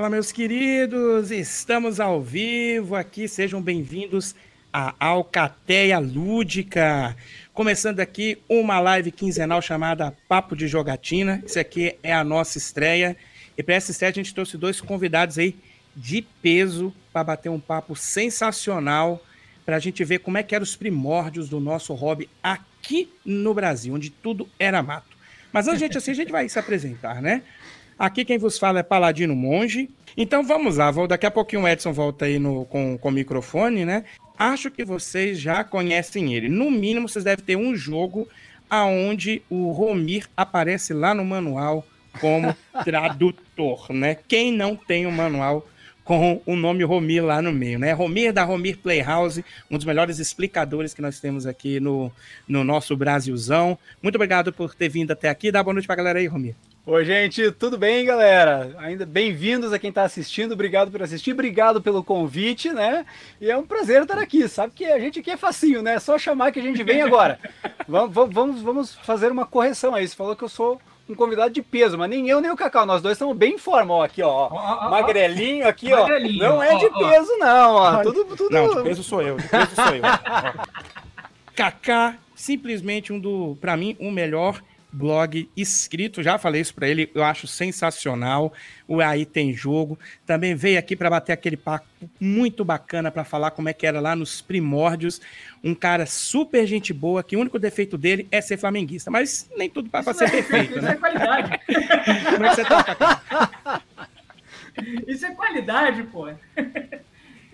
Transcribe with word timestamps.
Fala, 0.00 0.08
meus 0.08 0.32
queridos, 0.32 1.30
estamos 1.30 2.00
ao 2.00 2.22
vivo 2.22 2.96
aqui, 2.96 3.28
sejam 3.28 3.60
bem-vindos 3.60 4.34
à 4.72 4.94
Alcateia 4.98 5.98
Lúdica. 5.98 7.14
Começando 7.52 8.00
aqui 8.00 8.38
uma 8.48 8.80
live 8.80 9.12
quinzenal 9.12 9.60
chamada 9.60 10.16
Papo 10.26 10.56
de 10.56 10.66
Jogatina. 10.66 11.42
Isso 11.44 11.60
aqui 11.60 11.98
é 12.02 12.14
a 12.14 12.24
nossa 12.24 12.56
estreia. 12.56 13.14
E 13.58 13.62
para 13.62 13.74
essa 13.74 13.90
estreia 13.90 14.10
a 14.10 14.14
gente 14.14 14.32
trouxe 14.32 14.56
dois 14.56 14.80
convidados 14.80 15.36
aí 15.36 15.54
de 15.94 16.22
peso 16.40 16.94
para 17.12 17.24
bater 17.24 17.50
um 17.50 17.60
papo 17.60 17.94
sensacional 17.94 19.22
para 19.66 19.76
a 19.76 19.80
gente 19.80 20.02
ver 20.02 20.20
como 20.20 20.38
é 20.38 20.42
que 20.42 20.54
eram 20.54 20.62
os 20.62 20.76
primórdios 20.76 21.50
do 21.50 21.60
nosso 21.60 21.92
hobby 21.92 22.26
aqui 22.42 23.12
no 23.22 23.52
Brasil, 23.52 23.92
onde 23.92 24.08
tudo 24.08 24.48
era 24.58 24.82
mato. 24.82 25.14
Mas 25.52 25.68
antes, 25.68 25.80
gente, 25.80 25.98
assim, 25.98 26.12
a 26.12 26.14
gente 26.14 26.32
vai 26.32 26.48
se 26.48 26.58
apresentar, 26.58 27.20
né? 27.20 27.42
Aqui 28.00 28.24
quem 28.24 28.38
vos 28.38 28.58
fala 28.58 28.78
é 28.78 28.82
Paladino 28.82 29.36
Monge. 29.36 29.90
Então 30.16 30.42
vamos 30.42 30.78
lá, 30.78 30.90
vou, 30.90 31.06
daqui 31.06 31.26
a 31.26 31.30
pouquinho 31.30 31.64
o 31.64 31.68
Edson 31.68 31.92
volta 31.92 32.24
aí 32.24 32.38
no, 32.38 32.64
com, 32.64 32.96
com 32.96 33.08
o 33.10 33.12
microfone, 33.12 33.84
né? 33.84 34.04
Acho 34.38 34.70
que 34.70 34.86
vocês 34.86 35.38
já 35.38 35.62
conhecem 35.62 36.32
ele. 36.32 36.48
No 36.48 36.70
mínimo, 36.70 37.06
vocês 37.06 37.26
devem 37.26 37.44
ter 37.44 37.56
um 37.56 37.76
jogo 37.76 38.26
aonde 38.70 39.42
o 39.50 39.70
Romir 39.72 40.26
aparece 40.34 40.94
lá 40.94 41.12
no 41.12 41.26
manual 41.26 41.86
como 42.18 42.56
tradutor, 42.86 43.92
né? 43.92 44.16
Quem 44.26 44.50
não 44.50 44.74
tem 44.74 45.04
o 45.04 45.10
um 45.10 45.12
manual 45.12 45.68
com 46.02 46.40
o 46.46 46.56
nome 46.56 46.82
Romir 46.84 47.22
lá 47.22 47.42
no 47.42 47.52
meio, 47.52 47.78
né? 47.78 47.92
Romir 47.92 48.32
da 48.32 48.44
Romir 48.44 48.78
Playhouse, 48.78 49.44
um 49.70 49.76
dos 49.76 49.84
melhores 49.84 50.18
explicadores 50.18 50.94
que 50.94 51.02
nós 51.02 51.20
temos 51.20 51.46
aqui 51.46 51.78
no, 51.78 52.10
no 52.48 52.64
nosso 52.64 52.96
Brasilzão. 52.96 53.78
Muito 54.02 54.14
obrigado 54.14 54.54
por 54.54 54.74
ter 54.74 54.88
vindo 54.88 55.10
até 55.10 55.28
aqui. 55.28 55.52
Dá 55.52 55.62
boa 55.62 55.74
noite 55.74 55.86
pra 55.86 55.96
galera 55.96 56.18
aí, 56.18 56.26
Romir. 56.26 56.56
Oi, 56.86 57.04
gente, 57.04 57.52
tudo 57.52 57.76
bem, 57.76 58.06
galera? 58.06 58.74
Ainda 58.78 59.04
bem-vindos 59.04 59.70
a 59.70 59.78
quem 59.78 59.90
está 59.90 60.02
assistindo, 60.02 60.52
obrigado 60.52 60.90
por 60.90 61.02
assistir, 61.02 61.32
obrigado 61.32 61.82
pelo 61.82 62.02
convite, 62.02 62.70
né? 62.70 63.04
E 63.38 63.50
é 63.50 63.56
um 63.56 63.66
prazer 63.66 64.00
estar 64.02 64.16
aqui, 64.16 64.48
sabe 64.48 64.72
que 64.74 64.86
a 64.86 64.98
gente 64.98 65.20
aqui 65.20 65.30
é 65.30 65.36
facinho, 65.36 65.82
né? 65.82 65.96
É 65.96 65.98
só 65.98 66.18
chamar 66.18 66.50
que 66.50 66.58
a 66.58 66.62
gente 66.62 66.82
vem 66.82 67.02
agora. 67.02 67.38
vamos, 67.86 68.32
vamos, 68.32 68.62
vamos 68.62 68.94
fazer 68.94 69.30
uma 69.30 69.44
correção 69.44 69.94
aí. 69.94 70.08
Você 70.08 70.16
falou 70.16 70.34
que 70.34 70.42
eu 70.42 70.48
sou 70.48 70.80
um 71.06 71.14
convidado 71.14 71.52
de 71.52 71.60
peso, 71.60 71.98
mas 71.98 72.08
nem 72.08 72.30
eu 72.30 72.40
nem 72.40 72.50
o 72.50 72.56
Cacau, 72.56 72.86
nós 72.86 73.02
dois 73.02 73.12
estamos 73.12 73.36
bem 73.36 73.54
em 73.54 73.58
forma, 73.58 73.92
ó, 73.92 74.02
aqui, 74.02 74.22
ó, 74.22 74.48
ó, 74.50 74.86
ó 74.86 74.90
magrelinho 74.90 75.68
aqui, 75.68 75.92
ó, 75.92 76.08
não 76.38 76.62
é 76.62 76.76
de 76.76 76.88
peso 76.88 77.36
não, 77.38 77.74
ó, 77.74 78.02
tudo, 78.02 78.24
tudo... 78.36 78.50
Não, 78.50 78.76
de 78.76 78.82
peso 78.84 79.02
sou 79.02 79.20
eu, 79.20 79.36
de 79.36 79.48
peso 79.48 79.74
sou 79.74 79.94
eu. 79.94 80.02
Kaká, 81.54 82.16
simplesmente 82.34 83.12
um 83.12 83.18
do, 83.18 83.58
para 83.60 83.76
mim, 83.76 83.96
o 83.98 84.06
um 84.06 84.10
melhor 84.10 84.62
blog 84.92 85.48
escrito, 85.56 86.22
já 86.22 86.38
falei 86.38 86.60
isso 86.60 86.74
para 86.74 86.88
ele, 86.88 87.10
eu 87.14 87.22
acho 87.22 87.46
sensacional. 87.46 88.52
O 88.86 89.00
Aí 89.00 89.24
tem 89.24 89.52
jogo. 89.54 89.98
Também 90.26 90.54
veio 90.54 90.78
aqui 90.78 90.96
para 90.96 91.10
bater 91.10 91.32
aquele 91.32 91.56
papo 91.56 91.86
muito 92.20 92.64
bacana 92.64 93.10
para 93.10 93.24
falar 93.24 93.50
como 93.52 93.68
é 93.68 93.72
que 93.72 93.86
era 93.86 94.00
lá 94.00 94.16
nos 94.16 94.40
primórdios. 94.40 95.20
Um 95.62 95.74
cara 95.74 96.06
super 96.06 96.66
gente 96.66 96.92
boa, 96.92 97.22
que 97.22 97.36
o 97.36 97.40
único 97.40 97.58
defeito 97.58 97.96
dele 97.96 98.26
é 98.30 98.40
ser 98.40 98.56
flamenguista, 98.56 99.10
mas 99.10 99.48
nem 99.56 99.68
tudo 99.70 99.88
para 99.90 100.12
ser 100.12 100.24
é, 100.24 100.30
perfeito, 100.30 100.78
isso 100.78 100.82
né? 100.82 100.88
Isso 100.88 100.92
é 100.92 100.96
qualidade. 100.96 101.60
como 102.30 102.44
é 102.44 102.48
que 102.48 102.54
você 102.56 102.64
tá, 102.64 103.82
Isso 105.06 105.26
é 105.26 105.34
qualidade, 105.34 106.02
pô. 106.04 106.28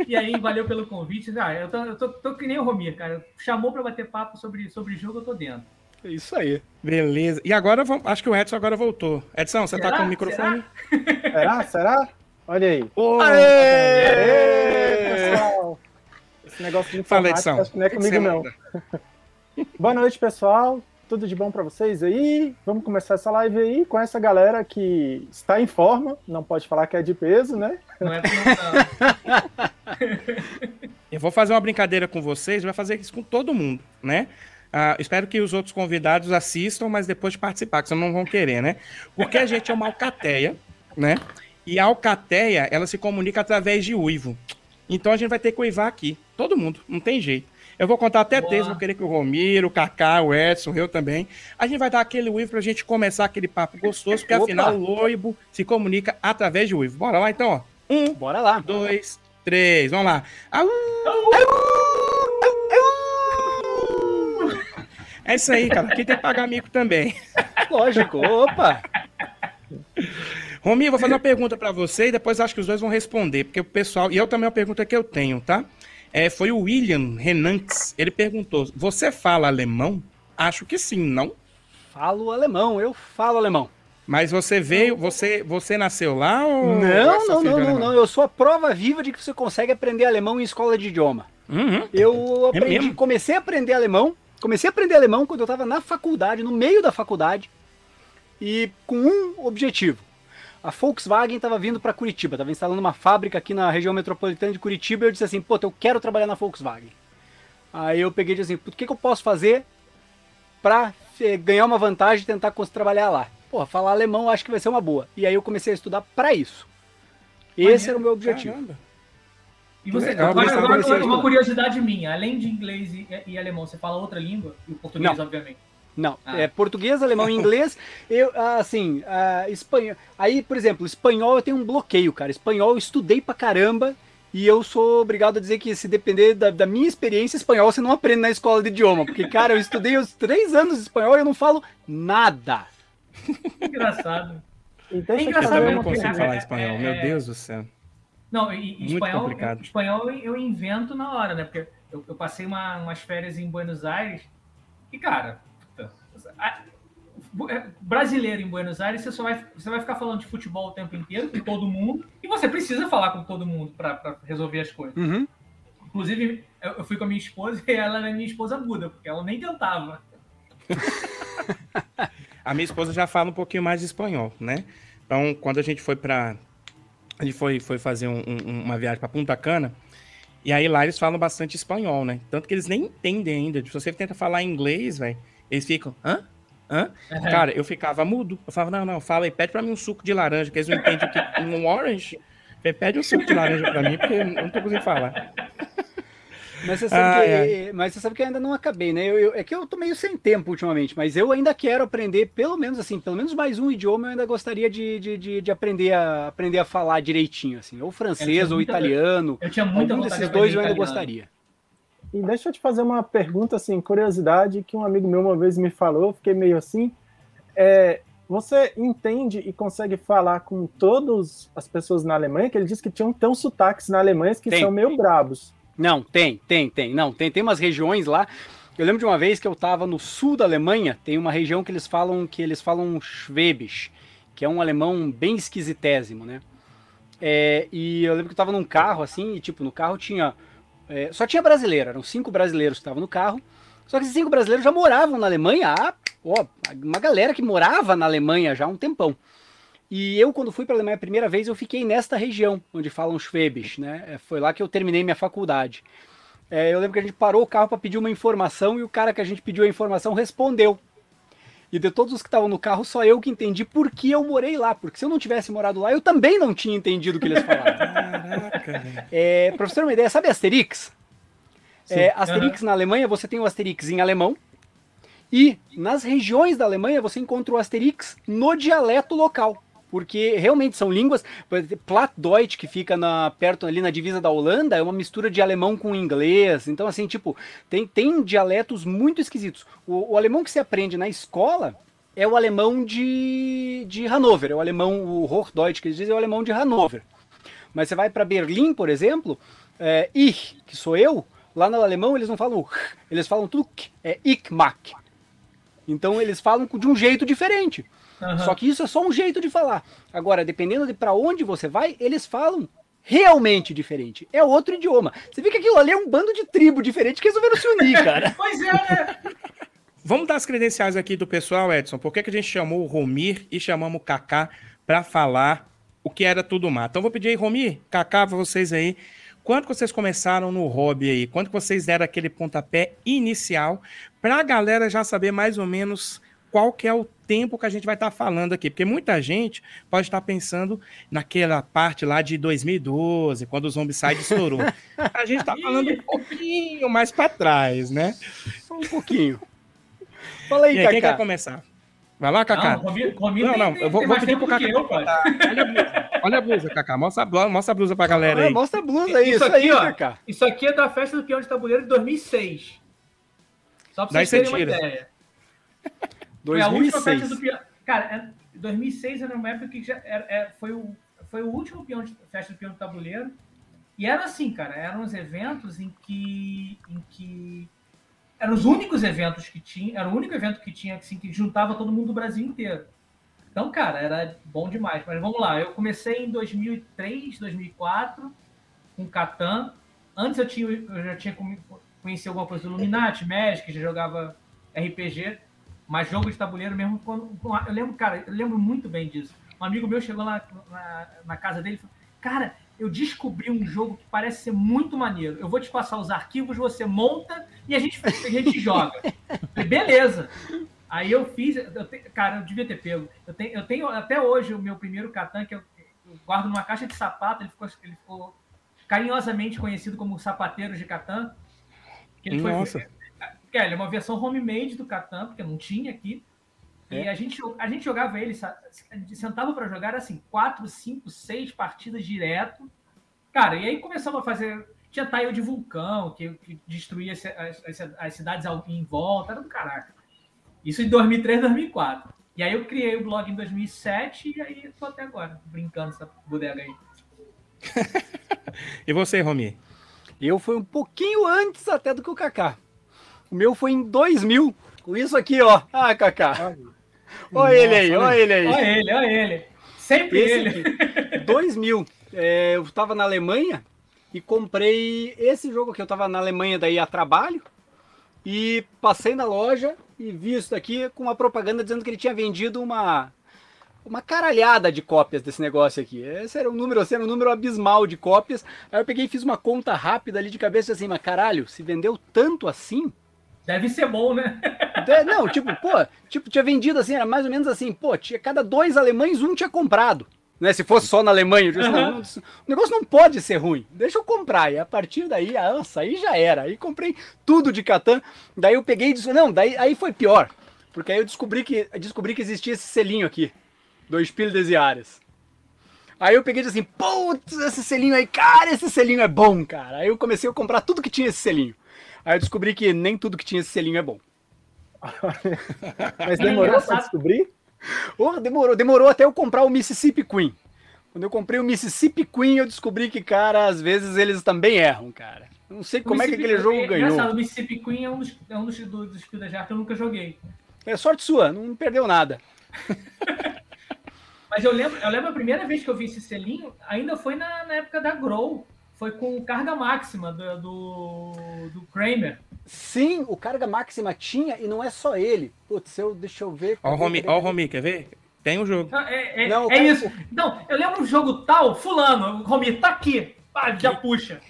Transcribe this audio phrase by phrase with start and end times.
[0.06, 1.32] E aí, valeu pelo convite.
[1.38, 3.24] Ah, eu tô, eu tô, tô que nem o Romir, cara.
[3.38, 5.66] Chamou para bater papo sobre, sobre jogo, eu tô dentro.
[6.04, 6.62] É isso aí.
[6.82, 7.40] Beleza.
[7.44, 9.22] E agora, acho que o Edson agora voltou.
[9.36, 9.90] Edson, você Será?
[9.90, 10.64] tá com o microfone?
[11.22, 11.62] Será?
[11.64, 12.08] Será?
[12.46, 12.84] Olha aí.
[12.94, 14.06] Oh, Aê!
[14.06, 15.30] Aê!
[15.32, 15.78] pessoal.
[16.46, 17.60] Esse negócio de Fala, Edson.
[17.60, 18.42] acho que não é comigo, não.
[19.78, 20.80] Boa noite, pessoal.
[21.08, 22.54] Tudo de bom para vocês aí?
[22.64, 26.16] Vamos começar essa live aí com essa galera que está em forma.
[26.26, 27.78] Não pode falar que é de peso, né?
[28.00, 29.66] Não é não.
[31.10, 34.26] Eu vou fazer uma brincadeira com vocês, vai fazer isso com todo mundo, né?
[34.66, 38.24] Uh, espero que os outros convidados assistam, mas depois de participar, que vocês não vão
[38.24, 38.76] querer, né?
[39.14, 40.56] Porque a gente é uma alcateia,
[40.96, 41.16] né?
[41.66, 44.36] E a alcateia, ela se comunica através de uivo.
[44.88, 46.16] Então a gente vai ter que uivar aqui.
[46.36, 47.48] Todo mundo, não tem jeito.
[47.78, 50.88] Eu vou contar até três, vou querer que o Romiro, o Kaká, o Edson, eu
[50.88, 51.28] também.
[51.58, 54.44] A gente vai dar aquele uivo pra gente começar aquele papo gostoso, porque Opa.
[54.44, 56.96] afinal o loibo se comunica através de uivo.
[56.96, 57.60] Bora lá então, ó.
[57.88, 58.60] Um, Bora lá.
[58.60, 60.22] dois, três, vamos lá.
[60.50, 62.15] Au, au, au,
[65.26, 65.88] é isso aí, cara.
[65.88, 67.14] Aqui tem que pagar amigo também.
[67.70, 68.82] Lógico, opa!
[70.62, 73.44] Rominho, vou fazer uma pergunta para você e depois acho que os dois vão responder,
[73.44, 74.10] porque o pessoal.
[74.10, 75.64] E eu também é uma pergunta que eu tenho, tá?
[76.12, 77.94] É, foi o William Renanx.
[77.98, 80.02] Ele perguntou: Você fala alemão?
[80.36, 81.32] Acho que sim, não?
[81.92, 83.70] Falo alemão, eu falo alemão.
[84.06, 86.76] Mas você veio, você, você nasceu lá ou.
[86.76, 87.92] Não, não, não, não, não.
[87.92, 91.26] Eu sou a prova viva de que você consegue aprender alemão em escola de idioma.
[91.48, 91.88] Uhum.
[91.92, 95.64] Eu é aprendi, é comecei a aprender alemão Comecei a aprender alemão quando eu estava
[95.64, 97.50] na faculdade, no meio da faculdade,
[98.40, 100.04] e com um objetivo.
[100.62, 104.58] A Volkswagen estava vindo para Curitiba, estava instalando uma fábrica aqui na região metropolitana de
[104.58, 106.92] Curitiba, e eu disse assim, pô, eu quero trabalhar na Volkswagen.
[107.72, 109.64] Aí eu peguei e disse assim, o que, que eu posso fazer
[110.62, 113.28] para eh, ganhar uma vantagem e tentar trabalhar lá?
[113.50, 115.08] Pô, falar alemão acho que vai ser uma boa.
[115.16, 116.66] E aí eu comecei a estudar para isso.
[117.56, 118.52] Esse era o meu objetivo.
[118.54, 118.85] Caramba.
[119.86, 123.64] E você, Legal, agora, agora, agora uma curiosidade minha, além de inglês e, e, alemão,
[123.64, 124.56] você fala outra língua?
[124.66, 125.24] E o português, Não.
[125.24, 125.58] obviamente.
[125.96, 126.36] Não, ah.
[126.36, 127.78] é português, alemão e inglês.
[128.10, 129.96] Eu, assim, uh, espanhol.
[130.18, 132.32] Aí, por exemplo, espanhol eu tenho um bloqueio, cara.
[132.32, 133.94] Espanhol eu estudei pra caramba.
[134.34, 137.80] E eu sou obrigado a dizer que se depender da, da, minha experiência, espanhol você
[137.80, 139.06] não aprende na escola de idioma.
[139.06, 142.66] Porque, cara, eu estudei os três anos de espanhol e eu não falo nada.
[143.62, 144.42] Engraçado.
[144.92, 147.02] Então, é engraçado eu não consigo falar espanhol, é, meu é.
[147.02, 147.64] Deus do céu.
[148.36, 149.62] Não, e, Muito espanhol, complicado.
[149.62, 151.44] espanhol eu invento na hora, né?
[151.44, 154.28] Porque eu, eu passei uma, umas férias em Buenos Aires
[154.92, 155.40] e, cara,
[156.38, 156.62] a,
[157.48, 160.72] é, brasileiro em Buenos Aires, você só vai, você vai ficar falando de futebol o
[160.72, 164.70] tempo inteiro com todo mundo e você precisa falar com todo mundo para resolver as
[164.70, 164.94] coisas.
[164.94, 165.26] Uhum.
[165.86, 169.24] Inclusive, eu fui com a minha esposa e ela era minha esposa muda, porque ela
[169.24, 170.02] nem tentava.
[172.44, 174.66] a minha esposa já fala um pouquinho mais de espanhol, né?
[175.06, 176.36] Então, quando a gente foi para
[177.18, 179.72] a gente foi, foi fazer um, um, uma viagem para Punta Cana,
[180.44, 182.20] e aí lá eles falam bastante espanhol, né?
[182.30, 183.64] Tanto que eles nem entendem ainda.
[183.64, 185.16] Se você tenta falar inglês, velho,
[185.50, 186.24] eles ficam, hã?
[186.70, 186.90] Hã?
[187.10, 187.22] Uhum.
[187.22, 188.38] Cara, eu ficava mudo.
[188.46, 190.68] Eu falava, não, não, fala aí, pede pra mim um suco de laranja, que eles
[190.68, 192.18] não entendem o que um orange.
[192.78, 195.32] Pede um suco de laranja pra mim, porque eu não tô conseguindo falar.
[196.66, 199.06] Mas você, sabe que, mas você sabe que eu ainda não acabei, né?
[199.06, 202.26] Eu, eu, é que eu tô meio sem tempo ultimamente, mas eu ainda quero aprender,
[202.34, 205.50] pelo menos assim, pelo menos mais um idioma eu ainda gostaria de, de, de, de
[205.50, 209.38] aprender, a, aprender a falar direitinho, assim, ou francês ou italiano.
[209.40, 210.76] Eu tinha muita Algum desses dois eu ainda italiano.
[210.76, 211.28] gostaria.
[212.12, 215.58] E deixa eu te fazer uma pergunta, assim, curiosidade, que um amigo meu uma vez
[215.58, 216.92] me falou, fiquei meio assim.
[217.54, 222.50] É, você entende e consegue falar com todas as pessoas na Alemanha?
[222.50, 224.60] Que ele disse que tinham tão sotaques na Alemanha que tem.
[224.60, 225.54] são meio brabos.
[225.76, 226.94] Não, tem, tem, tem.
[226.94, 228.26] Não, tem, tem umas regiões lá.
[228.78, 231.64] Eu lembro de uma vez que eu estava no sul da Alemanha, tem uma região
[231.64, 233.90] que eles falam que eles falam Schwäbisch,
[234.34, 236.40] que é um alemão bem esquisitésimo, né?
[237.20, 240.34] É, e eu lembro que eu estava num carro assim, e tipo, no carro tinha.
[240.88, 243.40] É, só tinha brasileiro, eram cinco brasileiros que estavam no carro.
[243.86, 245.94] Só que esses cinco brasileiros já moravam na Alemanha há,
[246.24, 246.44] ó,
[246.82, 249.16] uma galera que morava na Alemanha já há um tempão.
[249.90, 252.90] E eu, quando fui para a Alemanha a primeira vez, eu fiquei nesta região, onde
[252.90, 254.04] falam Schwäbisch, né?
[254.08, 255.84] É, foi lá que eu terminei minha faculdade.
[256.50, 258.88] É, eu lembro que a gente parou o carro para pedir uma informação e o
[258.88, 260.78] cara que a gente pediu a informação respondeu.
[261.72, 264.24] E de todos os que estavam no carro, só eu que entendi por que eu
[264.24, 264.74] morei lá.
[264.74, 267.42] Porque se eu não tivesse morado lá, eu também não tinha entendido o que eles
[267.44, 267.76] falavam.
[267.76, 270.92] Caraca, é, professor, uma ideia, sabe Asterix?
[271.88, 272.66] É, Asterix uhum.
[272.66, 274.36] na Alemanha, você tem o Asterix em alemão.
[275.32, 280.90] E nas regiões da Alemanha, você encontra o Asterix no dialeto local porque realmente são
[280.90, 281.24] línguas.
[281.84, 285.76] Plattdeutsch, que fica na, perto ali na divisa da Holanda, é uma mistura de alemão
[285.76, 286.68] com inglês.
[286.68, 287.36] Então, assim, tipo,
[287.68, 289.66] tem, tem dialetos muito esquisitos.
[289.86, 291.74] O, o alemão que se aprende na escola
[292.14, 296.14] é o alemão de, de Hannover, é o alemão, o Hochdeutsch, que eles dizem, é
[296.14, 297.02] o alemão de Hannover.
[297.74, 299.38] Mas você vai para Berlim, por exemplo,
[299.78, 302.66] é, ich, que sou eu, lá no alemão eles não falam
[303.10, 303.68] eles falam tudo
[304.02, 304.76] é ich mag.
[305.86, 307.84] Então eles falam de um jeito diferente.
[308.20, 308.38] Uhum.
[308.38, 309.84] Só que isso é só um jeito de falar.
[310.12, 312.68] Agora, dependendo de para onde você vai, eles falam
[313.02, 314.28] realmente diferente.
[314.32, 315.12] É outro idioma.
[315.32, 318.02] Você vê que aquilo ali é um bando de tribo diferente que resolveram se unir,
[318.02, 318.34] cara.
[318.36, 319.16] pois é, né?
[320.04, 321.98] Vamos dar as credenciais aqui do pessoal, Edson.
[321.98, 324.50] Por que, que a gente chamou o Romir e chamamos o Kaká
[324.86, 325.68] para falar
[326.02, 326.92] o que era tudo mato?
[326.92, 328.96] Então vou pedir aí, Romir, Kaká, vocês aí.
[329.42, 331.26] Quando vocês começaram no hobby aí?
[331.28, 333.80] Quando vocês deram aquele pontapé inicial
[334.20, 336.20] para a galera já saber mais ou menos
[336.50, 339.20] qual que é o tempo que a gente vai estar tá falando aqui, porque muita
[339.20, 344.60] gente pode estar tá pensando naquela parte lá de 2012, quando o Zombicide estourou.
[345.12, 348.14] A gente está falando um pouquinho mais para trás, né?
[348.62, 349.40] Só um pouquinho.
[350.48, 351.62] Fala aí, aí Quem quer começar?
[352.18, 352.78] Vai lá, Cacá.
[352.78, 354.66] Não, não, não, eu vou, vou pedir pro Cacá.
[354.66, 356.96] Eu, olha a blusa, olha a blusa, Cacá.
[356.96, 358.48] Mostra a blusa, mostra a blusa pra galera aí.
[358.48, 360.18] Ah, mostra a blusa aí, isso, isso aqui, aí, ó, Cacá.
[360.26, 362.80] Isso aqui é da festa do peão de tabuleiro de 2006.
[363.92, 365.08] Só pra vocês terem uma ideia.
[366.46, 366.46] 2006.
[366.46, 367.58] Foi a última festa do peão.
[367.84, 370.96] Cara, 2006 é, era uma época que já era, é, foi, o,
[371.28, 373.32] foi o último peão de, festa do peão de tabuleiro.
[373.98, 377.68] E era assim, cara, eram os eventos em que, em que
[378.38, 381.74] eram os únicos eventos que tinha, era o único evento que tinha assim, que juntava
[381.74, 382.86] todo mundo do Brasil inteiro.
[383.50, 385.02] Então, cara, era bom demais.
[385.06, 388.30] Mas vamos lá, eu comecei em 2003, 2004
[388.94, 389.72] com Catan.
[390.14, 391.36] Antes eu, tinha, eu já tinha
[392.02, 394.36] conhecido alguma coisa do Illuminati, Magic, já jogava
[394.74, 395.38] RPG.
[395.86, 399.34] Mas jogo de tabuleiro mesmo, quando, eu lembro, cara, eu lembro muito bem disso.
[399.60, 403.64] Um amigo meu chegou lá na, na casa dele e falou: Cara, eu descobri um
[403.64, 405.38] jogo que parece ser muito maneiro.
[405.38, 409.00] Eu vou te passar os arquivos, você monta e a gente, a gente joga.
[409.66, 410.28] Beleza.
[410.88, 413.08] Aí eu fiz, eu te, cara, eu devia ter pego.
[413.26, 416.62] Eu tenho, eu tenho até hoje o meu primeiro Catan, que eu, eu, guardo numa
[416.62, 418.36] caixa de sapato, ele ficou, ele ficou
[418.86, 421.34] carinhosamente conhecido como Sapateiro de Catan.
[422.22, 422.80] Que Nossa.
[422.80, 422.88] Foi,
[423.52, 426.22] é, ele é uma versão homemade do Catan, porque não tinha aqui.
[426.90, 427.04] É.
[427.04, 428.34] E a gente, a gente jogava ele,
[429.14, 432.70] sentava para jogar assim, quatro, cinco, seis partidas direto.
[433.32, 434.68] Cara, e aí começamos a fazer.
[434.90, 439.48] Tinha tile de vulcão, que, que destruía as, as, as, cidades em volta, era do
[439.48, 439.94] caraca.
[440.64, 442.14] Isso em 2003, 2004.
[442.36, 446.10] E aí eu criei o blog em 2007 e aí tô até agora brincando essa
[446.26, 446.74] bodega aí.
[448.86, 449.58] e você, Romi?
[450.20, 452.56] Eu fui um pouquinho antes até do que o Kaká.
[453.30, 454.54] O meu foi em 2000.
[454.82, 455.62] Com isso aqui, ó.
[455.72, 456.56] Ah, Kaká.
[457.34, 458.46] Olha ele aí, olha ele aí.
[458.46, 459.44] Olha ele, olha ele.
[459.78, 460.48] Sempre esse ele.
[460.48, 461.86] Aqui, 2000.
[462.12, 463.64] É, eu estava na Alemanha
[464.12, 467.42] e comprei esse jogo que eu estava na Alemanha daí a trabalho.
[468.24, 472.14] E passei na loja e vi isso daqui com uma propaganda dizendo que ele tinha
[472.14, 473.12] vendido uma
[473.84, 476.02] uma caralhada de cópias desse negócio aqui.
[476.02, 478.44] Esse era um número, esse era um número abismal de cópias.
[478.70, 481.62] Aí eu peguei e fiz uma conta rápida ali de cabeça assim, mas caralho, se
[481.62, 482.92] vendeu tanto assim,
[483.46, 484.40] Deve ser bom, né?
[485.06, 488.42] Não, tipo, pô, tipo, tinha vendido assim, era mais ou menos assim, pô, tinha cada
[488.42, 490.06] dois alemães, um tinha comprado.
[490.38, 491.72] Né, se fosse só na Alemanha, disse, uhum.
[491.72, 493.66] não, não, o negócio não pode ser ruim.
[493.70, 494.52] Deixa eu comprar.
[494.52, 496.42] E a partir daí, ah, nossa, aí já era.
[496.42, 498.02] Aí comprei tudo de Catan.
[498.36, 500.28] Daí eu peguei e disse, não, daí aí foi pior.
[500.74, 503.32] Porque aí eu descobri que, descobri que existia esse selinho aqui.
[503.88, 505.00] Do Spiel des Jahres.
[505.98, 509.42] Aí eu peguei e disse assim, putz, esse selinho aí, cara, esse selinho é bom,
[509.46, 509.78] cara.
[509.78, 511.54] Aí eu comecei a comprar tudo que tinha esse selinho.
[512.06, 513.98] Aí eu descobri que nem tudo que tinha esse selinho é bom.
[515.98, 517.28] Mas demorou pra descobrir?
[517.98, 520.32] Oh, demorou, demorou até eu comprar o Mississippi Queen.
[520.92, 524.92] Quando eu comprei o Mississippi Queen, eu descobri que, cara, às vezes eles também erram,
[524.92, 525.28] cara.
[525.50, 526.90] Não sei como é que aquele jogo é, ganhou.
[526.90, 530.16] Engraçado, o Mississippi Queen é um dos, é um dos, dos, que eu nunca joguei.
[530.64, 532.20] É sorte sua, não perdeu nada.
[534.30, 537.16] Mas eu lembro, eu lembro a primeira vez que eu vi esse selinho, ainda foi
[537.16, 538.46] na, na época da Grow.
[538.76, 541.12] Foi com carga máxima do, do,
[541.52, 542.18] do, Kramer.
[542.44, 545.32] Sim, o carga máxima tinha e não é só ele.
[545.48, 546.58] Putz, eu, deixa eu ver.
[546.62, 547.88] Ó o Romi, ó o Romi, quer ver?
[548.22, 548.74] Tem um jogo.
[548.76, 549.90] É, é, não, é isso.
[550.12, 553.14] Não, eu lembro um jogo tal, fulano, o Romi, tá aqui.
[553.34, 554.20] Ah, já puxa.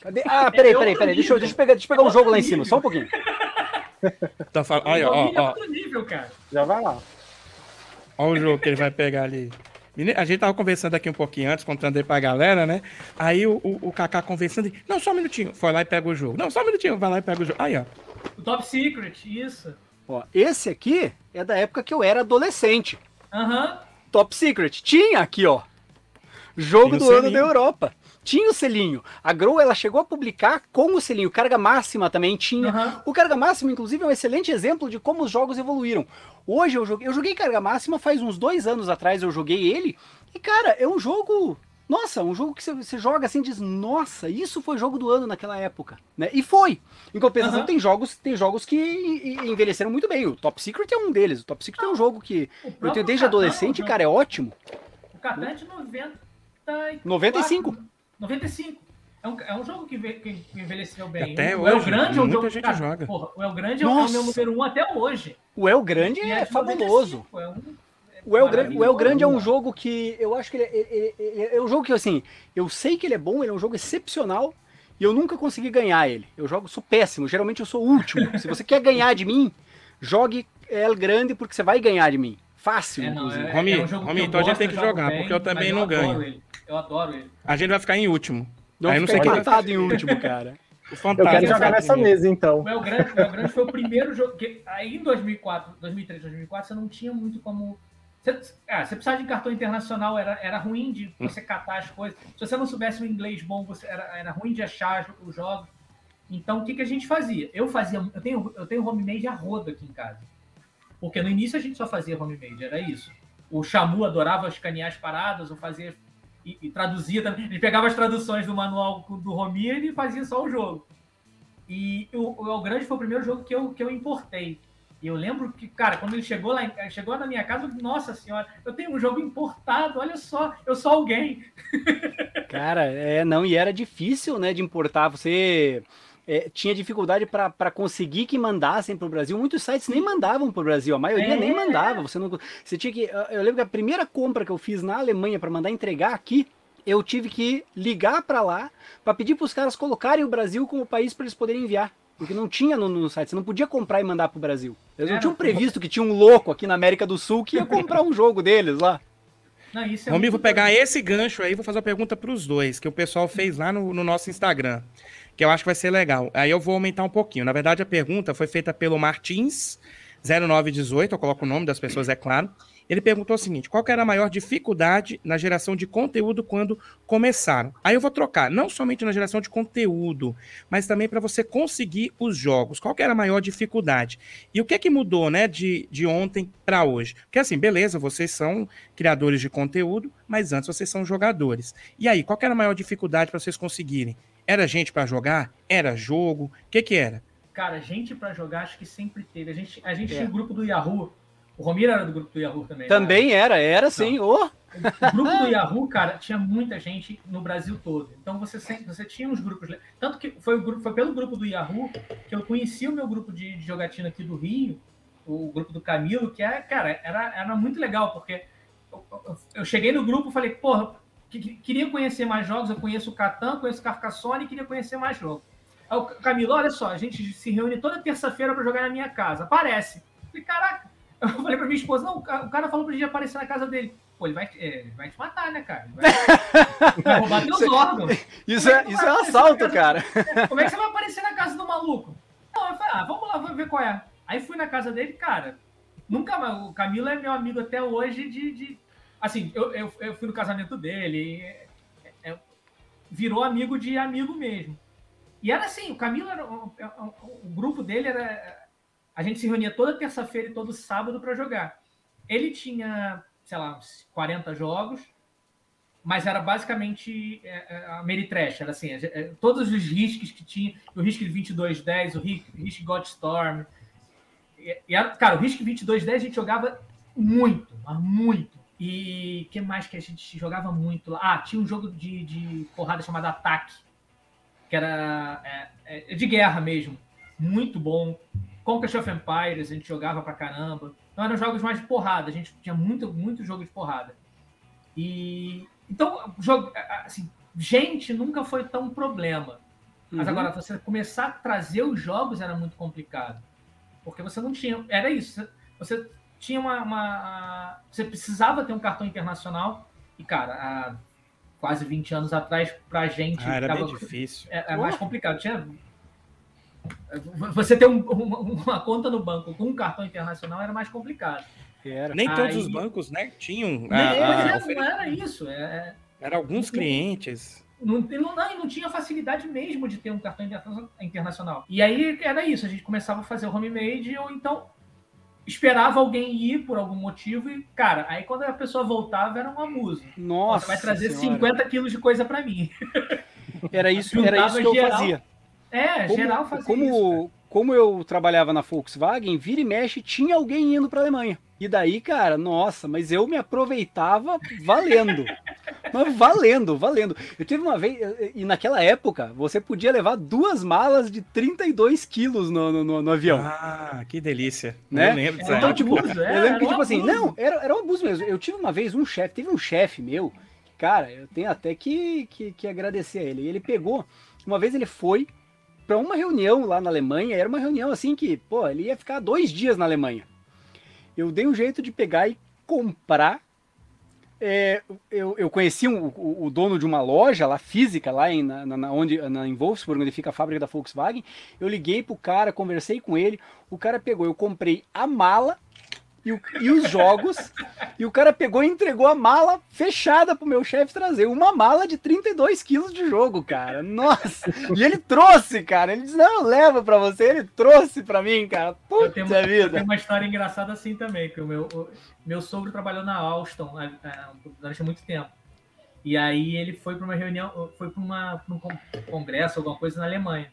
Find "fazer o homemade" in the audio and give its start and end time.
333.24-334.16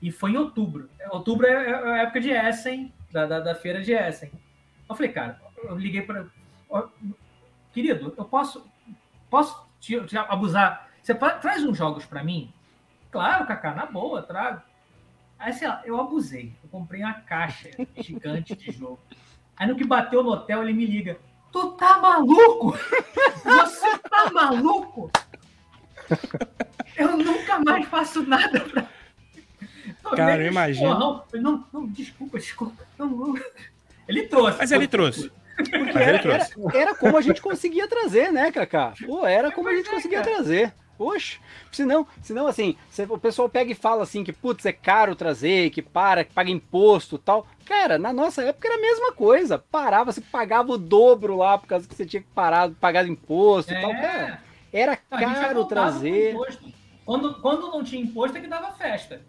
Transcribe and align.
E 0.00 0.10
foi 0.10 0.32
em 0.32 0.36
outubro. 0.36 0.88
Outubro 1.10 1.46
é, 1.46 1.52
é 1.52 1.74
a 1.74 1.98
época 2.02 2.20
de 2.20 2.30
Essen, 2.30 2.92
da, 3.12 3.26
da, 3.26 3.40
da 3.40 3.54
feira 3.54 3.82
de 3.82 3.92
Essen. 3.92 4.30
Eu 4.90 4.96
falei, 4.96 5.12
cara, 5.12 5.40
eu 5.62 5.78
liguei 5.78 6.02
para. 6.02 6.26
Querido, 7.72 8.12
eu 8.18 8.24
posso. 8.24 8.66
Posso 9.30 9.64
te, 9.78 10.04
te 10.04 10.18
abusar? 10.18 10.90
Você 11.00 11.14
traz 11.14 11.64
uns 11.64 11.78
jogos 11.78 12.04
para 12.04 12.24
mim? 12.24 12.52
Claro, 13.12 13.46
Kaká, 13.46 13.72
na 13.72 13.86
boa, 13.86 14.20
trago. 14.20 14.60
Aí, 15.38 15.52
sei 15.52 15.68
lá, 15.68 15.80
eu 15.84 15.98
abusei. 15.98 16.52
Eu 16.62 16.68
comprei 16.68 17.02
uma 17.02 17.14
caixa 17.14 17.70
gigante 17.96 18.56
de 18.56 18.72
jogo. 18.72 18.98
Aí 19.56 19.68
no 19.68 19.76
que 19.76 19.84
bateu 19.84 20.24
no 20.24 20.32
hotel, 20.32 20.64
ele 20.64 20.72
me 20.72 20.86
liga. 20.86 21.18
Tu 21.52 21.72
tá 21.72 21.98
maluco? 21.98 22.76
Você 23.44 23.98
tá 23.98 24.30
maluco? 24.32 25.10
Eu 26.96 27.16
nunca 27.16 27.60
mais 27.60 27.86
faço 27.86 28.26
nada 28.26 28.60
pra. 28.60 28.88
Cara, 30.16 30.42
eu 30.42 30.50
imagino. 30.50 30.98
Não, 30.98 31.24
não, 31.34 31.66
não, 31.72 31.86
desculpa, 31.86 32.38
desculpa. 32.38 32.84
Não, 32.98 33.06
não. 33.06 33.34
Ele 34.10 34.22
trouxe. 34.24 34.58
Mas 34.58 34.72
ele 34.72 34.88
trouxe. 34.88 35.30
Porque 35.56 35.98
era, 35.98 36.18
era, 36.18 36.48
era, 36.74 36.94
como 36.94 37.16
a 37.16 37.20
gente 37.20 37.40
conseguia 37.40 37.86
trazer, 37.86 38.32
né, 38.32 38.50
Kaká? 38.50 38.94
Pô, 39.06 39.26
era 39.26 39.50
como 39.52 39.68
a 39.68 39.74
gente 39.74 39.90
conseguia 39.90 40.22
trazer. 40.22 40.72
Poxa, 40.96 41.38
senão, 41.72 42.06
senão 42.20 42.46
assim, 42.46 42.76
o 43.08 43.16
pessoal 43.16 43.48
pega 43.48 43.72
e 43.72 43.74
fala 43.74 44.02
assim 44.02 44.22
que, 44.22 44.34
putz, 44.34 44.66
é 44.66 44.72
caro 44.72 45.16
trazer, 45.16 45.70
que 45.70 45.80
para, 45.80 46.24
que 46.24 46.32
paga 46.34 46.50
imposto 46.50 47.16
tal. 47.16 47.46
Cara, 47.64 47.98
na 47.98 48.12
nossa 48.12 48.42
época 48.42 48.68
era 48.68 48.76
a 48.76 48.80
mesma 48.80 49.12
coisa. 49.12 49.58
Parava, 49.58 50.12
você 50.12 50.20
pagava 50.20 50.72
o 50.72 50.78
dobro 50.78 51.36
lá 51.36 51.56
por 51.56 51.66
causa 51.66 51.88
que 51.88 51.94
você 51.94 52.04
tinha 52.04 52.20
que 52.20 52.28
parar, 52.34 52.70
pagar 52.72 53.08
imposto 53.08 53.72
e 53.72 53.76
é. 53.76 53.80
tal. 53.80 53.92
Cara, 53.92 54.42
era 54.72 54.96
caro 54.96 55.64
trazer. 55.64 56.36
Quando, 57.04 57.40
quando 57.40 57.70
não 57.70 57.82
tinha 57.82 58.02
imposto 58.02 58.36
é 58.36 58.40
que 58.40 58.46
dava 58.46 58.72
festa. 58.72 59.22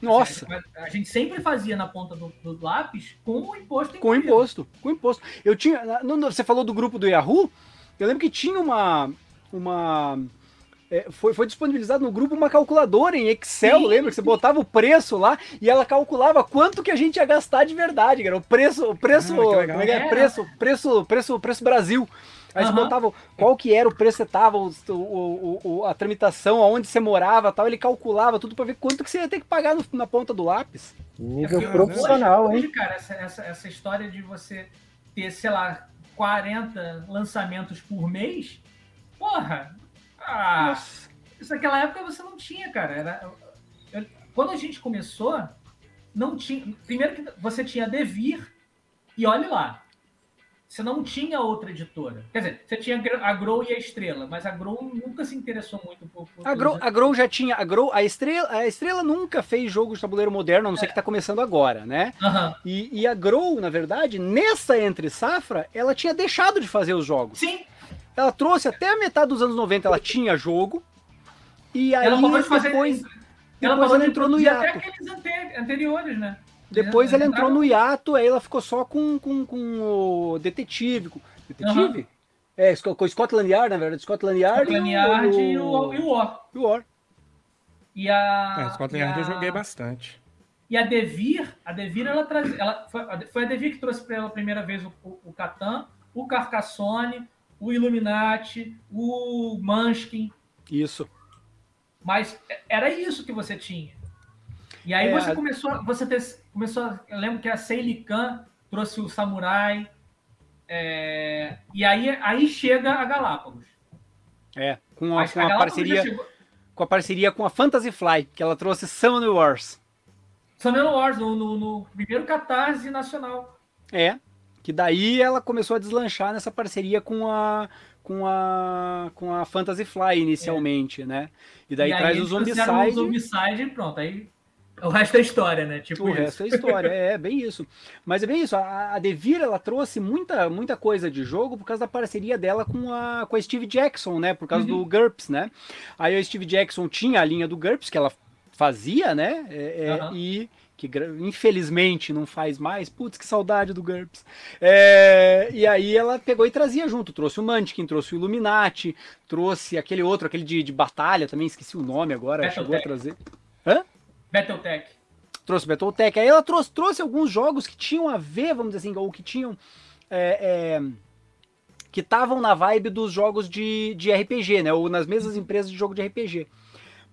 Nossa! 0.00 0.46
A 0.76 0.88
gente 0.88 1.08
sempre 1.08 1.40
fazia 1.40 1.76
na 1.76 1.86
ponta 1.86 2.14
do, 2.14 2.32
do 2.42 2.58
lápis 2.62 3.16
com 3.24 3.50
o 3.50 3.56
imposto 3.56 3.98
Com 3.98 4.14
imposto, 4.14 4.66
com 4.80 4.90
imposto. 4.90 5.22
Eu 5.44 5.56
tinha. 5.56 5.82
Você 6.22 6.44
falou 6.44 6.64
do 6.64 6.72
grupo 6.72 6.98
do 6.98 7.08
Yahoo? 7.08 7.50
Eu 7.98 8.06
lembro 8.06 8.20
que 8.20 8.30
tinha 8.30 8.60
uma. 8.60 9.10
uma 9.52 10.18
é, 10.90 11.06
foi, 11.10 11.34
foi 11.34 11.46
disponibilizado 11.46 12.04
no 12.04 12.12
grupo 12.12 12.34
uma 12.34 12.48
calculadora 12.48 13.16
em 13.16 13.28
Excel, 13.28 13.80
sim, 13.80 13.86
lembra? 13.86 14.10
Que 14.10 14.14
você 14.14 14.22
botava 14.22 14.58
o 14.58 14.64
preço 14.64 15.18
lá 15.18 15.36
e 15.60 15.68
ela 15.68 15.84
calculava 15.84 16.42
quanto 16.42 16.82
que 16.82 16.90
a 16.90 16.96
gente 16.96 17.16
ia 17.16 17.26
gastar 17.26 17.64
de 17.64 17.74
verdade, 17.74 18.22
cara. 18.22 18.36
O 18.36 18.40
preço, 18.40 18.90
o 18.90 18.96
preço, 18.96 19.34
ah, 19.34 19.66
como 19.66 19.82
é 19.82 19.86
que 19.86 19.92
é? 19.92 19.96
é? 19.96 20.08
Preço, 20.08 20.46
preço, 20.58 21.04
preço, 21.04 21.40
preço 21.40 21.64
Brasil. 21.64 22.08
Aí 22.58 22.64
uhum. 22.64 22.72
você 22.72 22.76
botava 22.76 23.12
qual 23.36 23.56
que 23.56 23.72
era 23.72 23.88
o 23.88 23.94
preço 23.94 24.26
que 24.26 24.32
tava, 24.32 24.56
o, 24.58 24.72
o, 24.88 25.60
o, 25.62 25.84
a 25.84 25.94
tramitação, 25.94 26.60
aonde 26.60 26.88
você 26.88 26.98
morava 26.98 27.52
tal, 27.52 27.68
ele 27.68 27.78
calculava 27.78 28.40
tudo 28.40 28.56
para 28.56 28.64
ver 28.64 28.74
quanto 28.74 29.04
que 29.04 29.10
você 29.10 29.18
ia 29.18 29.28
ter 29.28 29.38
que 29.38 29.46
pagar 29.46 29.76
no, 29.76 29.84
na 29.92 30.08
ponta 30.08 30.34
do 30.34 30.42
lápis. 30.42 30.92
Nível 31.16 31.60
é 31.60 31.70
profissional, 31.70 32.48
hoje, 32.48 32.66
hein? 32.66 32.72
Cara, 32.72 32.94
essa, 32.96 33.14
essa, 33.14 33.44
essa 33.44 33.68
história 33.68 34.10
de 34.10 34.20
você 34.20 34.68
ter, 35.14 35.30
sei 35.30 35.50
lá, 35.50 35.88
40 36.16 37.06
lançamentos 37.08 37.80
por 37.80 38.10
mês, 38.10 38.60
porra! 39.16 39.76
Ah, 40.20 40.76
isso 41.40 41.54
naquela 41.54 41.78
época 41.78 42.02
você 42.02 42.24
não 42.24 42.36
tinha, 42.36 42.72
cara. 42.72 42.92
Era, 42.92 43.32
eu, 43.92 44.04
quando 44.34 44.50
a 44.50 44.56
gente 44.56 44.80
começou, 44.80 45.48
não 46.12 46.36
tinha. 46.36 46.74
Primeiro 46.86 47.14
que 47.14 47.40
você 47.40 47.64
tinha 47.64 47.88
Devir, 47.88 48.52
e 49.16 49.24
olhe 49.26 49.46
lá. 49.46 49.84
Você 50.68 50.82
não 50.82 51.02
tinha 51.02 51.40
outra 51.40 51.70
editora. 51.70 52.26
Quer 52.30 52.40
dizer, 52.40 52.62
você 52.66 52.76
tinha 52.76 53.02
a 53.22 53.32
Grow 53.32 53.64
e 53.64 53.72
a 53.72 53.78
Estrela, 53.78 54.26
mas 54.26 54.44
a 54.44 54.50
Grow 54.50 54.78
nunca 54.82 55.24
se 55.24 55.34
interessou 55.34 55.80
muito 55.82 56.06
por. 56.06 56.28
por 56.28 56.46
a, 56.46 56.54
Grow, 56.54 56.78
a 56.78 56.90
Grow 56.90 57.14
já 57.14 57.26
tinha. 57.26 57.56
A, 57.56 57.64
Grow, 57.64 57.90
a, 57.90 58.02
Estrela, 58.02 58.50
a 58.50 58.66
Estrela 58.66 59.02
nunca 59.02 59.42
fez 59.42 59.72
jogo 59.72 59.94
de 59.94 60.00
tabuleiro 60.00 60.30
moderno, 60.30 60.68
a 60.68 60.70
não 60.70 60.76
é. 60.76 60.80
ser 60.80 60.86
que 60.86 60.92
está 60.92 61.00
começando 61.00 61.40
agora, 61.40 61.86
né? 61.86 62.12
Uhum. 62.20 62.54
E, 62.66 63.00
e 63.00 63.06
a 63.06 63.14
Grow, 63.14 63.58
na 63.58 63.70
verdade, 63.70 64.18
nessa 64.18 64.78
entre 64.78 65.08
safra, 65.08 65.66
ela 65.72 65.94
tinha 65.94 66.12
deixado 66.12 66.60
de 66.60 66.68
fazer 66.68 66.92
os 66.92 67.06
jogos. 67.06 67.38
Sim. 67.38 67.60
Ela 68.14 68.30
trouxe 68.30 68.68
até 68.68 68.90
a 68.90 68.98
metade 68.98 69.28
dos 69.28 69.40
anos 69.40 69.56
90, 69.56 69.88
ela 69.88 69.98
tinha 69.98 70.36
jogo. 70.36 70.82
E 71.74 71.94
aí 71.94 72.06
ela 72.06 72.16
depois, 72.16 72.46
fazer, 72.46 72.68
depois 72.68 73.02
ela, 73.62 73.84
ela 73.86 74.06
entrou 74.06 74.28
no 74.28 74.38
hiato. 74.38 74.58
Até 74.58 74.68
aqueles 74.68 75.56
anteriores, 75.56 76.18
né? 76.18 76.36
Depois 76.70 77.12
ela 77.12 77.24
entrou 77.24 77.50
no 77.50 77.64
hiato, 77.64 78.14
aí 78.14 78.26
ela 78.26 78.40
ficou 78.40 78.60
só 78.60 78.84
com, 78.84 79.18
com, 79.18 79.46
com 79.46 79.80
o 79.80 80.38
detetive. 80.38 81.10
Detetive? 81.48 82.00
Uhum. 82.00 82.06
É, 82.56 82.74
com 82.76 83.04
o 83.04 83.08
Scotland 83.08 83.48
Yard, 83.48 83.70
na 83.70 83.78
verdade. 83.78 84.02
Scotland 84.02 84.38
Yard, 84.38 84.64
Scotland 84.64 84.90
Yard 84.90 85.40
e, 85.40 85.58
o, 85.58 85.94
e 85.94 85.98
o 85.98 86.08
War. 86.08 86.40
E 86.52 86.58
o 86.58 86.62
War. 86.62 86.84
E 87.94 88.10
a. 88.10 88.56
É, 88.58 88.74
Scotland 88.74 88.98
Yard 88.98 89.18
a... 89.18 89.22
eu 89.22 89.24
joguei 89.24 89.50
bastante. 89.50 90.20
E 90.68 90.76
a 90.76 90.84
Devir, 90.84 91.56
a 91.64 91.72
Devir, 91.72 92.06
ela 92.06 92.26
traz, 92.26 92.52
ela 92.58 92.86
foi, 92.90 93.26
foi 93.32 93.44
a 93.44 93.46
Devir 93.46 93.72
que 93.72 93.78
trouxe 93.78 94.04
pela 94.04 94.28
primeira 94.28 94.62
vez 94.62 94.84
o, 94.84 94.92
o, 95.02 95.18
o 95.24 95.32
Catan, 95.32 95.86
o 96.12 96.26
Carcassonne, 96.26 97.26
o 97.58 97.72
Illuminati, 97.72 98.76
o 98.92 99.58
Munchkin. 99.62 100.30
Isso. 100.70 101.08
Mas 102.04 102.38
era 102.68 102.90
isso 102.90 103.24
que 103.24 103.32
você 103.32 103.56
tinha. 103.56 103.92
E 104.84 104.92
aí 104.94 105.08
é, 105.08 105.12
você 105.12 105.34
começou, 105.34 105.84
você 105.84 106.06
ter, 106.06 106.22
começou, 106.58 106.98
eu 107.08 107.18
lembro 107.18 107.38
que 107.38 107.48
a 107.48 107.56
Seilican 107.56 108.44
trouxe 108.68 109.00
o 109.00 109.08
Samurai, 109.08 109.88
é, 110.68 111.56
e 111.72 111.84
aí, 111.84 112.10
aí 112.20 112.48
chega 112.48 112.92
a 112.92 113.04
Galápagos. 113.04 113.64
É, 114.56 114.76
com 114.96 115.16
a, 115.16 115.28
com 115.28 115.40
a, 115.40 115.56
parceria 115.56 116.18
com 116.74 116.82
a 116.82 116.86
parceria 116.86 117.30
com 117.30 117.44
a 117.44 117.50
Fantasy 117.50 117.92
Fly, 117.92 118.24
que 118.34 118.42
ela 118.42 118.56
trouxe 118.56 118.88
Summoner 118.88 119.32
Wars. 119.32 119.80
Summoner 120.56 120.92
Wars, 120.92 121.16
no, 121.16 121.36
no, 121.36 121.56
no 121.56 121.86
primeiro 121.94 122.24
catarse 122.24 122.90
nacional. 122.90 123.56
É, 123.92 124.18
que 124.60 124.72
daí 124.72 125.22
ela 125.22 125.40
começou 125.40 125.76
a 125.76 125.78
deslanchar 125.78 126.32
nessa 126.32 126.50
parceria 126.50 127.00
com 127.00 127.30
a 127.30 127.68
com 128.02 128.26
a 128.26 129.12
com 129.14 129.32
a 129.32 129.44
Fantasy 129.44 129.84
Fly 129.84 130.18
inicialmente, 130.18 131.02
é. 131.02 131.06
né? 131.06 131.30
E 131.70 131.76
daí 131.76 131.92
e 131.92 131.96
traz 131.96 132.20
o 132.20 132.24
Zombicide. 132.24 132.68
O 132.68 132.90
Zombicide 132.90 133.66
pronto, 133.66 134.00
aí 134.00 134.28
o 134.82 134.88
resto 134.88 135.16
é 135.16 135.20
história, 135.20 135.66
né? 135.66 135.80
Tipo 135.80 136.04
o 136.04 136.10
isso. 136.10 136.18
resto 136.18 136.42
é 136.42 136.46
história, 136.48 136.88
é, 136.88 137.18
bem 137.18 137.40
isso. 137.40 137.66
Mas 138.04 138.22
é 138.22 138.26
bem 138.26 138.42
isso. 138.42 138.56
A, 138.56 138.94
a 138.94 138.98
Devir 138.98 139.40
ela 139.40 139.58
trouxe 139.58 140.00
muita, 140.00 140.48
muita 140.48 140.76
coisa 140.76 141.10
de 141.10 141.24
jogo 141.24 141.56
por 141.56 141.64
causa 141.64 141.80
da 141.80 141.88
parceria 141.88 142.38
dela 142.38 142.64
com 142.64 142.92
a, 142.92 143.26
com 143.26 143.36
a 143.36 143.42
Steve 143.42 143.66
Jackson, 143.66 144.18
né? 144.18 144.34
Por 144.34 144.46
causa 144.46 144.66
uhum. 144.66 144.82
do 144.82 144.84
GURPS, 144.84 145.28
né? 145.28 145.50
Aí 145.98 146.16
a 146.16 146.22
Steve 146.22 146.44
Jackson 146.44 146.88
tinha 146.88 147.20
a 147.20 147.24
linha 147.24 147.48
do 147.48 147.56
GURPS 147.56 147.90
que 147.90 147.98
ela 147.98 148.12
fazia, 148.52 149.14
né? 149.14 149.46
É, 149.50 149.86
é, 149.86 150.04
uhum. 150.04 150.16
E 150.16 150.50
que 150.78 150.88
infelizmente 151.20 152.12
não 152.12 152.24
faz 152.24 152.56
mais. 152.56 152.88
Putz, 152.88 153.18
que 153.18 153.26
saudade 153.26 153.72
do 153.72 153.82
GURPS. 153.82 154.24
É, 154.60 155.48
e 155.52 155.66
aí 155.66 155.96
ela 155.96 156.20
pegou 156.20 156.46
e 156.46 156.50
trazia 156.50 156.88
junto. 156.88 157.12
Trouxe 157.12 157.40
o 157.40 157.42
Mantiquin, 157.42 157.84
trouxe 157.84 158.14
o 158.14 158.16
Illuminati, 158.16 158.94
trouxe 159.26 159.76
aquele 159.76 160.04
outro, 160.04 160.28
aquele 160.28 160.44
de, 160.44 160.62
de 160.62 160.72
batalha 160.72 161.26
também, 161.26 161.48
esqueci 161.48 161.76
o 161.76 161.82
nome 161.82 162.14
agora, 162.14 162.48
chegou 162.50 162.76
a 162.76 162.80
trazer. 162.80 163.16
Hã? 163.66 163.82
Battletech. 164.32 164.86
Trouxe 165.44 165.66
Battletech. 165.66 166.18
Aí 166.18 166.28
ela 166.28 166.42
trouxe, 166.42 166.70
trouxe 166.70 167.02
alguns 167.02 167.30
jogos 167.30 167.66
que 167.66 167.76
tinham 167.76 168.08
a 168.08 168.16
ver, 168.16 168.54
vamos 168.54 168.74
dizer 168.74 168.88
assim, 168.88 168.98
ou 168.98 169.10
que 169.10 169.22
tinham. 169.22 169.56
É, 170.10 170.78
é, 170.78 170.82
que 171.90 172.00
estavam 172.00 172.40
na 172.40 172.54
vibe 172.54 172.90
dos 172.90 173.12
jogos 173.12 173.48
de, 173.48 173.94
de 173.94 174.12
RPG, 174.12 174.62
né? 174.62 174.72
Ou 174.72 174.88
nas 174.88 175.06
mesmas 175.06 175.36
empresas 175.36 175.70
de 175.70 175.76
jogo 175.76 175.94
de 175.94 176.02
RPG. 176.02 176.46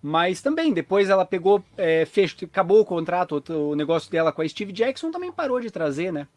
Mas 0.02 0.42
também, 0.42 0.72
depois 0.74 1.10
ela 1.10 1.26
pegou, 1.26 1.64
é, 1.78 2.06
fez, 2.06 2.36
acabou 2.44 2.82
o 2.82 2.86
contrato, 2.86 3.44
o 3.50 3.76
negócio 3.76 4.12
dela 4.12 4.32
com 4.32 4.42
a 4.42 4.48
Steve 4.48 4.72
Jackson 4.72 5.12
também 5.12 5.32
parou 5.32 5.60
de 5.60 5.72
trazer, 5.72 6.12
né? 6.12 6.28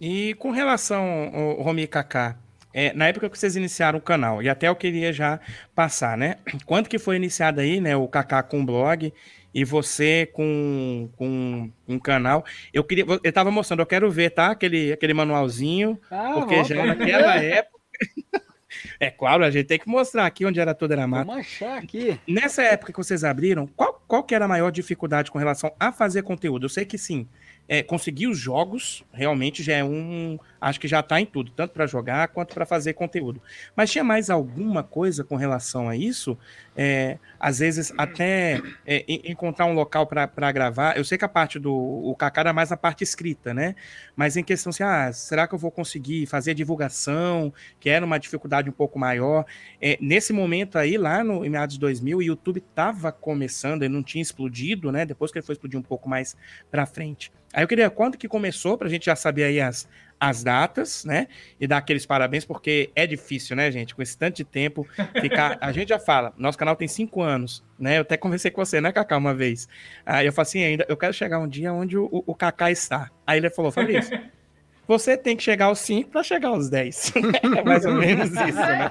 E 0.00 0.34
com 0.34 0.50
relação 0.50 1.32
ao 1.34 1.62
Romi 1.62 1.82
e 1.82 1.86
Kaká, 1.86 2.36
é, 2.72 2.92
na 2.92 3.08
época 3.08 3.28
que 3.28 3.38
vocês 3.38 3.56
iniciaram 3.56 3.98
o 3.98 4.02
canal, 4.02 4.42
e 4.42 4.48
até 4.48 4.68
eu 4.68 4.76
queria 4.76 5.12
já 5.12 5.40
passar, 5.74 6.16
né? 6.16 6.36
Quando 6.66 6.88
que 6.88 6.98
foi 6.98 7.16
iniciado 7.16 7.60
aí, 7.60 7.80
né, 7.80 7.96
o 7.96 8.06
Kaká 8.06 8.42
com 8.42 8.60
o 8.60 8.64
blog 8.64 9.12
e 9.56 9.64
você 9.64 10.28
com, 10.34 11.08
com 11.16 11.70
um 11.88 11.98
canal. 11.98 12.44
Eu 12.74 12.84
queria, 12.84 13.06
eu 13.24 13.32
tava 13.32 13.50
mostrando, 13.50 13.80
eu 13.80 13.86
quero 13.86 14.10
ver, 14.10 14.28
tá? 14.28 14.50
Aquele, 14.50 14.92
aquele 14.92 15.14
manualzinho, 15.14 15.98
ah, 16.10 16.34
porque 16.34 16.62
já 16.62 16.84
naquela 16.84 17.36
época. 17.36 17.80
é 19.00 19.10
claro, 19.10 19.42
a 19.46 19.50
gente 19.50 19.64
tem 19.64 19.78
que 19.78 19.88
mostrar 19.88 20.26
aqui 20.26 20.44
onde 20.44 20.60
era 20.60 20.74
toda 20.74 20.92
era 20.92 21.06
mato. 21.06 21.28
Vamos 21.28 21.40
achar 21.40 21.78
aqui. 21.78 22.20
Nessa 22.28 22.64
época 22.64 22.92
que 22.92 22.98
vocês 22.98 23.24
abriram, 23.24 23.66
qual, 23.66 24.04
qual 24.06 24.22
que 24.22 24.34
era 24.34 24.44
a 24.44 24.48
maior 24.48 24.70
dificuldade 24.70 25.30
com 25.30 25.38
relação 25.38 25.74
a 25.80 25.90
fazer 25.90 26.20
conteúdo? 26.20 26.66
Eu 26.66 26.70
sei 26.70 26.84
que 26.84 26.98
sim, 26.98 27.26
é, 27.68 27.82
conseguir 27.82 28.28
os 28.28 28.38
jogos 28.38 29.04
realmente 29.12 29.62
já 29.62 29.74
é 29.74 29.84
um. 29.84 30.38
Acho 30.60 30.80
que 30.80 30.88
já 30.88 31.00
está 31.00 31.20
em 31.20 31.26
tudo, 31.26 31.50
tanto 31.50 31.72
para 31.72 31.86
jogar 31.86 32.28
quanto 32.28 32.54
para 32.54 32.64
fazer 32.64 32.94
conteúdo. 32.94 33.42
Mas 33.74 33.90
tinha 33.90 34.04
mais 34.04 34.30
alguma 34.30 34.82
coisa 34.82 35.22
com 35.22 35.36
relação 35.36 35.88
a 35.88 35.96
isso? 35.96 36.38
É, 36.76 37.18
às 37.38 37.58
vezes, 37.58 37.92
até 37.96 38.60
é, 38.86 39.04
encontrar 39.24 39.66
um 39.66 39.72
local 39.72 40.06
para 40.06 40.52
gravar. 40.52 40.96
Eu 40.96 41.04
sei 41.04 41.18
que 41.18 41.24
a 41.24 41.28
parte 41.28 41.58
do. 41.58 41.72
O 41.72 42.14
Kaká 42.14 42.42
era 42.42 42.52
mais 42.52 42.70
a 42.70 42.76
parte 42.76 43.02
escrita, 43.02 43.52
né? 43.52 43.74
Mas 44.14 44.36
em 44.36 44.44
questão 44.44 44.70
assim, 44.70 44.82
ah, 44.82 45.12
será 45.12 45.46
que 45.48 45.54
eu 45.54 45.58
vou 45.58 45.70
conseguir 45.70 46.26
fazer 46.26 46.54
divulgação? 46.54 47.52
Que 47.80 47.90
era 47.90 48.04
uma 48.04 48.18
dificuldade 48.18 48.68
um 48.70 48.72
pouco 48.72 48.98
maior. 48.98 49.44
É, 49.80 49.98
nesse 50.00 50.32
momento 50.32 50.78
aí, 50.78 50.96
lá 50.96 51.24
no, 51.24 51.44
em 51.44 51.50
meados 51.50 51.74
de 51.74 51.80
2000, 51.80 52.18
o 52.18 52.22
YouTube 52.22 52.58
estava 52.58 53.10
começando, 53.10 53.82
ele 53.82 53.94
não 53.94 54.02
tinha 54.02 54.22
explodido, 54.22 54.92
né? 54.92 55.04
Depois 55.04 55.32
que 55.32 55.38
ele 55.38 55.46
foi 55.46 55.54
explodir 55.54 55.78
um 55.78 55.82
pouco 55.82 56.08
mais 56.08 56.36
para 56.70 56.86
frente. 56.86 57.32
Aí 57.56 57.62
eu 57.64 57.68
queria 57.68 57.88
quando 57.88 58.18
que 58.18 58.28
começou, 58.28 58.76
para 58.76 58.86
a 58.86 58.90
gente 58.90 59.06
já 59.06 59.16
saber 59.16 59.44
aí 59.44 59.62
as, 59.62 59.88
as 60.20 60.44
datas, 60.44 61.06
né? 61.06 61.26
E 61.58 61.66
dar 61.66 61.78
aqueles 61.78 62.04
parabéns, 62.04 62.44
porque 62.44 62.90
é 62.94 63.06
difícil, 63.06 63.56
né, 63.56 63.70
gente? 63.70 63.94
Com 63.94 64.02
esse 64.02 64.14
tanto 64.18 64.36
de 64.36 64.44
tempo, 64.44 64.86
ficar. 65.18 65.56
A 65.62 65.72
gente 65.72 65.88
já 65.88 65.98
fala, 65.98 66.34
nosso 66.36 66.58
canal 66.58 66.76
tem 66.76 66.86
cinco 66.86 67.22
anos, 67.22 67.64
né? 67.78 67.96
Eu 67.96 68.02
até 68.02 68.18
conversei 68.18 68.50
com 68.50 68.62
você, 68.62 68.78
né, 68.78 68.92
Cacá, 68.92 69.16
uma 69.16 69.34
vez. 69.34 69.66
Aí 70.04 70.26
eu 70.26 70.34
falei 70.34 70.48
assim, 70.48 70.62
ainda, 70.64 70.84
eu 70.86 70.98
quero 70.98 71.14
chegar 71.14 71.38
um 71.38 71.48
dia 71.48 71.72
onde 71.72 71.96
o, 71.96 72.22
o 72.26 72.34
Cacá 72.34 72.70
está. 72.70 73.10
Aí 73.26 73.38
ele 73.38 73.48
falou, 73.48 73.72
Fabrício. 73.72 74.20
Você 74.86 75.16
tem 75.16 75.34
que 75.34 75.42
chegar 75.42 75.64
aos 75.64 75.80
5 75.80 76.10
para 76.10 76.22
chegar 76.22 76.50
aos 76.50 76.68
10. 76.68 77.12
é 77.56 77.64
mais 77.64 77.86
ou 77.86 77.94
menos 77.94 78.30
isso, 78.30 78.54
né? 78.54 78.90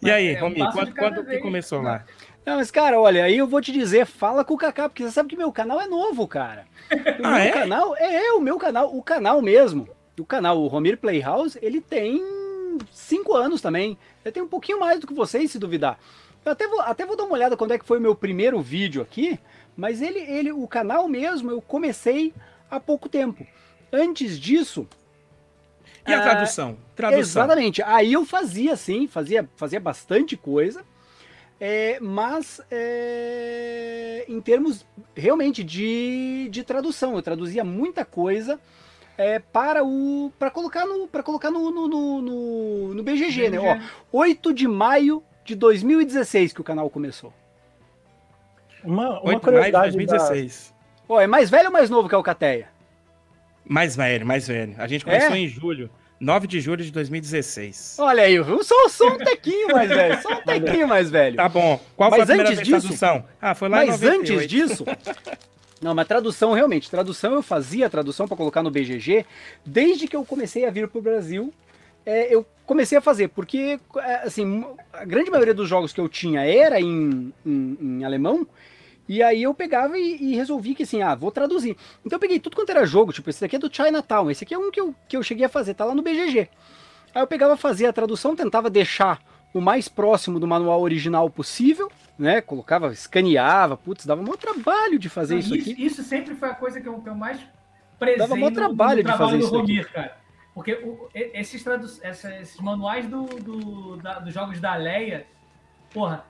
e 0.00 0.10
aí, 0.10 0.34
Romi, 0.34 0.60
quando, 0.70 0.94
quando 0.94 1.24
que 1.24 1.38
começou 1.38 1.80
lá? 1.80 2.04
Não, 2.44 2.56
mas, 2.56 2.70
cara, 2.70 3.00
olha, 3.00 3.24
aí 3.24 3.38
eu 3.38 3.46
vou 3.46 3.60
te 3.60 3.70
dizer, 3.70 4.04
fala 4.04 4.44
com 4.44 4.54
o 4.54 4.58
Kaká, 4.58 4.88
porque 4.88 5.04
você 5.04 5.12
sabe 5.12 5.28
que 5.28 5.36
meu 5.36 5.52
canal 5.52 5.80
é 5.80 5.86
novo, 5.86 6.26
cara. 6.26 6.66
O 6.92 7.26
ah, 7.26 7.30
meu 7.30 7.38
é? 7.38 7.50
canal 7.50 7.96
é, 7.96 8.26
é, 8.26 8.32
o 8.32 8.40
meu 8.40 8.58
canal, 8.58 8.94
o 8.94 9.02
canal 9.02 9.40
mesmo. 9.40 9.88
O 10.18 10.26
canal, 10.26 10.60
o 10.60 10.66
Romir 10.66 10.98
Playhouse, 10.98 11.58
ele 11.62 11.80
tem 11.80 12.22
cinco 12.92 13.34
anos 13.34 13.60
também. 13.60 13.96
Ele 14.24 14.32
tem 14.32 14.42
um 14.42 14.48
pouquinho 14.48 14.78
mais 14.78 15.00
do 15.00 15.06
que 15.06 15.14
vocês, 15.14 15.50
se 15.50 15.58
duvidar. 15.58 15.98
Eu 16.44 16.52
até 16.52 16.66
vou, 16.66 16.80
até 16.80 17.06
vou 17.06 17.16
dar 17.16 17.24
uma 17.24 17.34
olhada 17.34 17.56
quando 17.56 17.72
é 17.72 17.78
que 17.78 17.84
foi 17.84 17.98
o 17.98 18.00
meu 18.00 18.14
primeiro 18.14 18.60
vídeo 18.60 19.00
aqui, 19.00 19.38
mas 19.76 20.02
ele, 20.02 20.18
ele, 20.18 20.52
o 20.52 20.66
canal 20.66 21.08
mesmo, 21.08 21.50
eu 21.50 21.62
comecei 21.62 22.34
há 22.70 22.80
pouco 22.80 23.08
tempo. 23.08 23.46
Antes 23.92 24.38
disso. 24.38 24.86
E 26.06 26.12
a 26.12 26.18
ah, 26.18 26.22
tradução? 26.22 26.76
tradução? 26.96 27.42
Exatamente. 27.44 27.82
Aí 27.82 28.12
eu 28.12 28.24
fazia, 28.24 28.74
sim, 28.76 29.06
fazia, 29.06 29.48
fazia 29.56 29.78
bastante 29.78 30.36
coisa. 30.36 30.84
É, 31.64 32.00
mas 32.00 32.60
é, 32.72 34.24
em 34.26 34.40
termos 34.40 34.84
realmente 35.14 35.62
de, 35.62 36.48
de 36.50 36.64
tradução, 36.64 37.14
eu 37.14 37.22
traduzia 37.22 37.62
muita 37.62 38.04
coisa 38.04 38.58
é, 39.16 39.38
para 39.38 39.84
o 39.84 40.32
para 40.36 40.50
colocar 40.50 40.84
no 40.84 41.06
para 41.06 41.22
colocar 41.22 41.52
no 41.52 41.70
no, 41.70 41.86
no, 41.86 42.94
no 42.94 43.02
BGG, 43.04 43.26
BGG, 43.26 43.50
né? 43.50 43.80
Ó, 44.12 44.18
8 44.24 44.52
de 44.52 44.66
maio 44.66 45.22
de 45.44 45.54
2016 45.54 46.52
que 46.52 46.60
o 46.60 46.64
canal 46.64 46.90
começou. 46.90 47.32
Uma, 48.82 49.20
uma 49.20 49.28
8 49.28 49.40
curiosidade 49.40 49.92
de 49.92 49.98
2016. 49.98 50.74
Da... 51.08 51.14
Ó, 51.14 51.20
é 51.20 51.28
mais 51.28 51.48
velho 51.48 51.66
ou 51.66 51.72
mais 51.72 51.88
novo 51.88 52.08
que 52.08 52.14
a 52.16 52.18
Alcateia? 52.18 52.70
Mais 53.64 53.94
velho, 53.94 54.26
mais 54.26 54.48
velho. 54.48 54.74
A 54.78 54.88
gente 54.88 55.04
começou 55.04 55.36
é? 55.36 55.38
em 55.38 55.46
julho. 55.46 55.88
9 56.22 56.46
de 56.46 56.60
julho 56.60 56.84
de 56.84 56.92
2016. 56.92 57.96
Olha 57.98 58.22
aí, 58.22 58.36
eu 58.36 58.62
sou, 58.62 58.88
sou 58.88 59.10
um 59.14 59.18
tequinho 59.18 59.72
mais 59.72 59.88
velho, 59.88 60.22
só 60.22 60.32
um 60.34 60.40
tequinho 60.46 60.86
mais 60.86 61.10
velho. 61.10 61.36
Tá 61.36 61.48
bom. 61.48 61.80
Qual 61.96 62.10
mas 62.12 62.24
foi 62.24 62.36
a 62.36 62.40
antes 62.40 62.58
disso, 62.60 62.80
tradução? 62.80 63.24
Ah, 63.40 63.54
foi 63.56 63.68
lá 63.68 63.84
Mas 63.84 64.02
antes 64.04 64.46
disso... 64.46 64.84
Não, 65.82 65.96
mas 65.96 66.06
tradução, 66.06 66.52
realmente, 66.52 66.88
tradução 66.88 67.34
eu 67.34 67.42
fazia 67.42 67.90
tradução 67.90 68.28
para 68.28 68.36
colocar 68.36 68.62
no 68.62 68.70
BGG 68.70 69.26
desde 69.66 70.06
que 70.06 70.14
eu 70.14 70.24
comecei 70.24 70.64
a 70.64 70.70
vir 70.70 70.86
para 70.86 70.96
o 71.00 71.02
Brasil. 71.02 71.52
É, 72.06 72.32
eu 72.32 72.46
comecei 72.64 72.96
a 72.96 73.00
fazer, 73.00 73.26
porque, 73.26 73.80
é, 73.96 74.14
assim, 74.18 74.64
a 74.92 75.04
grande 75.04 75.28
maioria 75.28 75.52
dos 75.52 75.68
jogos 75.68 75.92
que 75.92 76.00
eu 76.00 76.08
tinha 76.08 76.46
era 76.46 76.80
em, 76.80 77.32
em, 77.44 77.78
em 77.80 78.04
alemão, 78.04 78.46
E 79.12 79.22
aí 79.22 79.42
eu 79.42 79.52
pegava 79.52 79.98
e, 79.98 80.16
e, 80.18 80.34
resolvi 80.34 80.74
que 80.74 80.84
assim, 80.84 81.02
ah, 81.02 81.14
vou 81.14 81.30
traduzir. 81.30 81.76
Então 82.02 82.16
eu 82.16 82.18
peguei 82.18 82.40
tudo 82.40 82.56
quanto 82.56 82.70
era 82.70 82.86
jogo, 82.86 83.12
tipo, 83.12 83.28
esse 83.28 83.42
daqui 83.42 83.56
é 83.56 83.58
do 83.58 83.68
Chinatown, 83.70 84.30
esse 84.30 84.42
aqui 84.42 84.54
é 84.54 84.58
um 84.58 84.70
que 84.70 84.80
eu, 84.80 84.94
que 85.06 85.14
eu 85.18 85.22
cheguei 85.22 85.44
a 85.44 85.50
fazer, 85.50 85.74
tá 85.74 85.84
lá 85.84 85.94
no 85.94 86.00
BGG. 86.00 86.48
Aí 87.14 87.20
eu 87.20 87.26
pegava, 87.26 87.54
fazia 87.54 87.90
a 87.90 87.92
tradução, 87.92 88.34
tentava 88.34 88.70
deixar 88.70 89.20
o 89.52 89.60
mais 89.60 89.86
próximo 89.86 90.40
do 90.40 90.48
manual 90.48 90.80
original 90.80 91.28
possível, 91.28 91.92
né? 92.18 92.40
Colocava, 92.40 92.90
escaneava, 92.90 93.76
putz, 93.76 94.06
dava 94.06 94.22
um 94.22 94.34
trabalho 94.34 94.98
de 94.98 95.10
fazer 95.10 95.36
isso, 95.36 95.54
isso, 95.54 95.70
aqui. 95.72 95.84
Isso 95.84 96.02
sempre 96.02 96.34
foi 96.34 96.48
a 96.48 96.54
coisa 96.54 96.80
que 96.80 96.88
eu, 96.88 96.98
que 96.98 97.10
eu 97.10 97.14
mais 97.14 97.38
prezei 97.98 98.16
dava 98.16 98.34
um 98.34 98.50
trabalho 98.50 99.02
no, 99.02 99.08
no 99.08 99.12
de 99.12 99.18
fazer 99.18 99.36
isso 99.36 99.54
Romir, 99.54 99.82
aqui. 99.82 99.92
cara. 99.92 100.16
Porque 100.54 100.72
o, 100.72 101.10
esses, 101.12 101.62
tradu 101.62 101.84
esses 101.84 102.58
manuais 102.60 103.06
do, 103.06 103.24
do 103.26 103.96
da, 103.98 104.20
dos 104.20 104.32
jogos 104.32 104.58
da 104.58 104.74
Leia, 104.74 105.26
porra, 105.92 106.24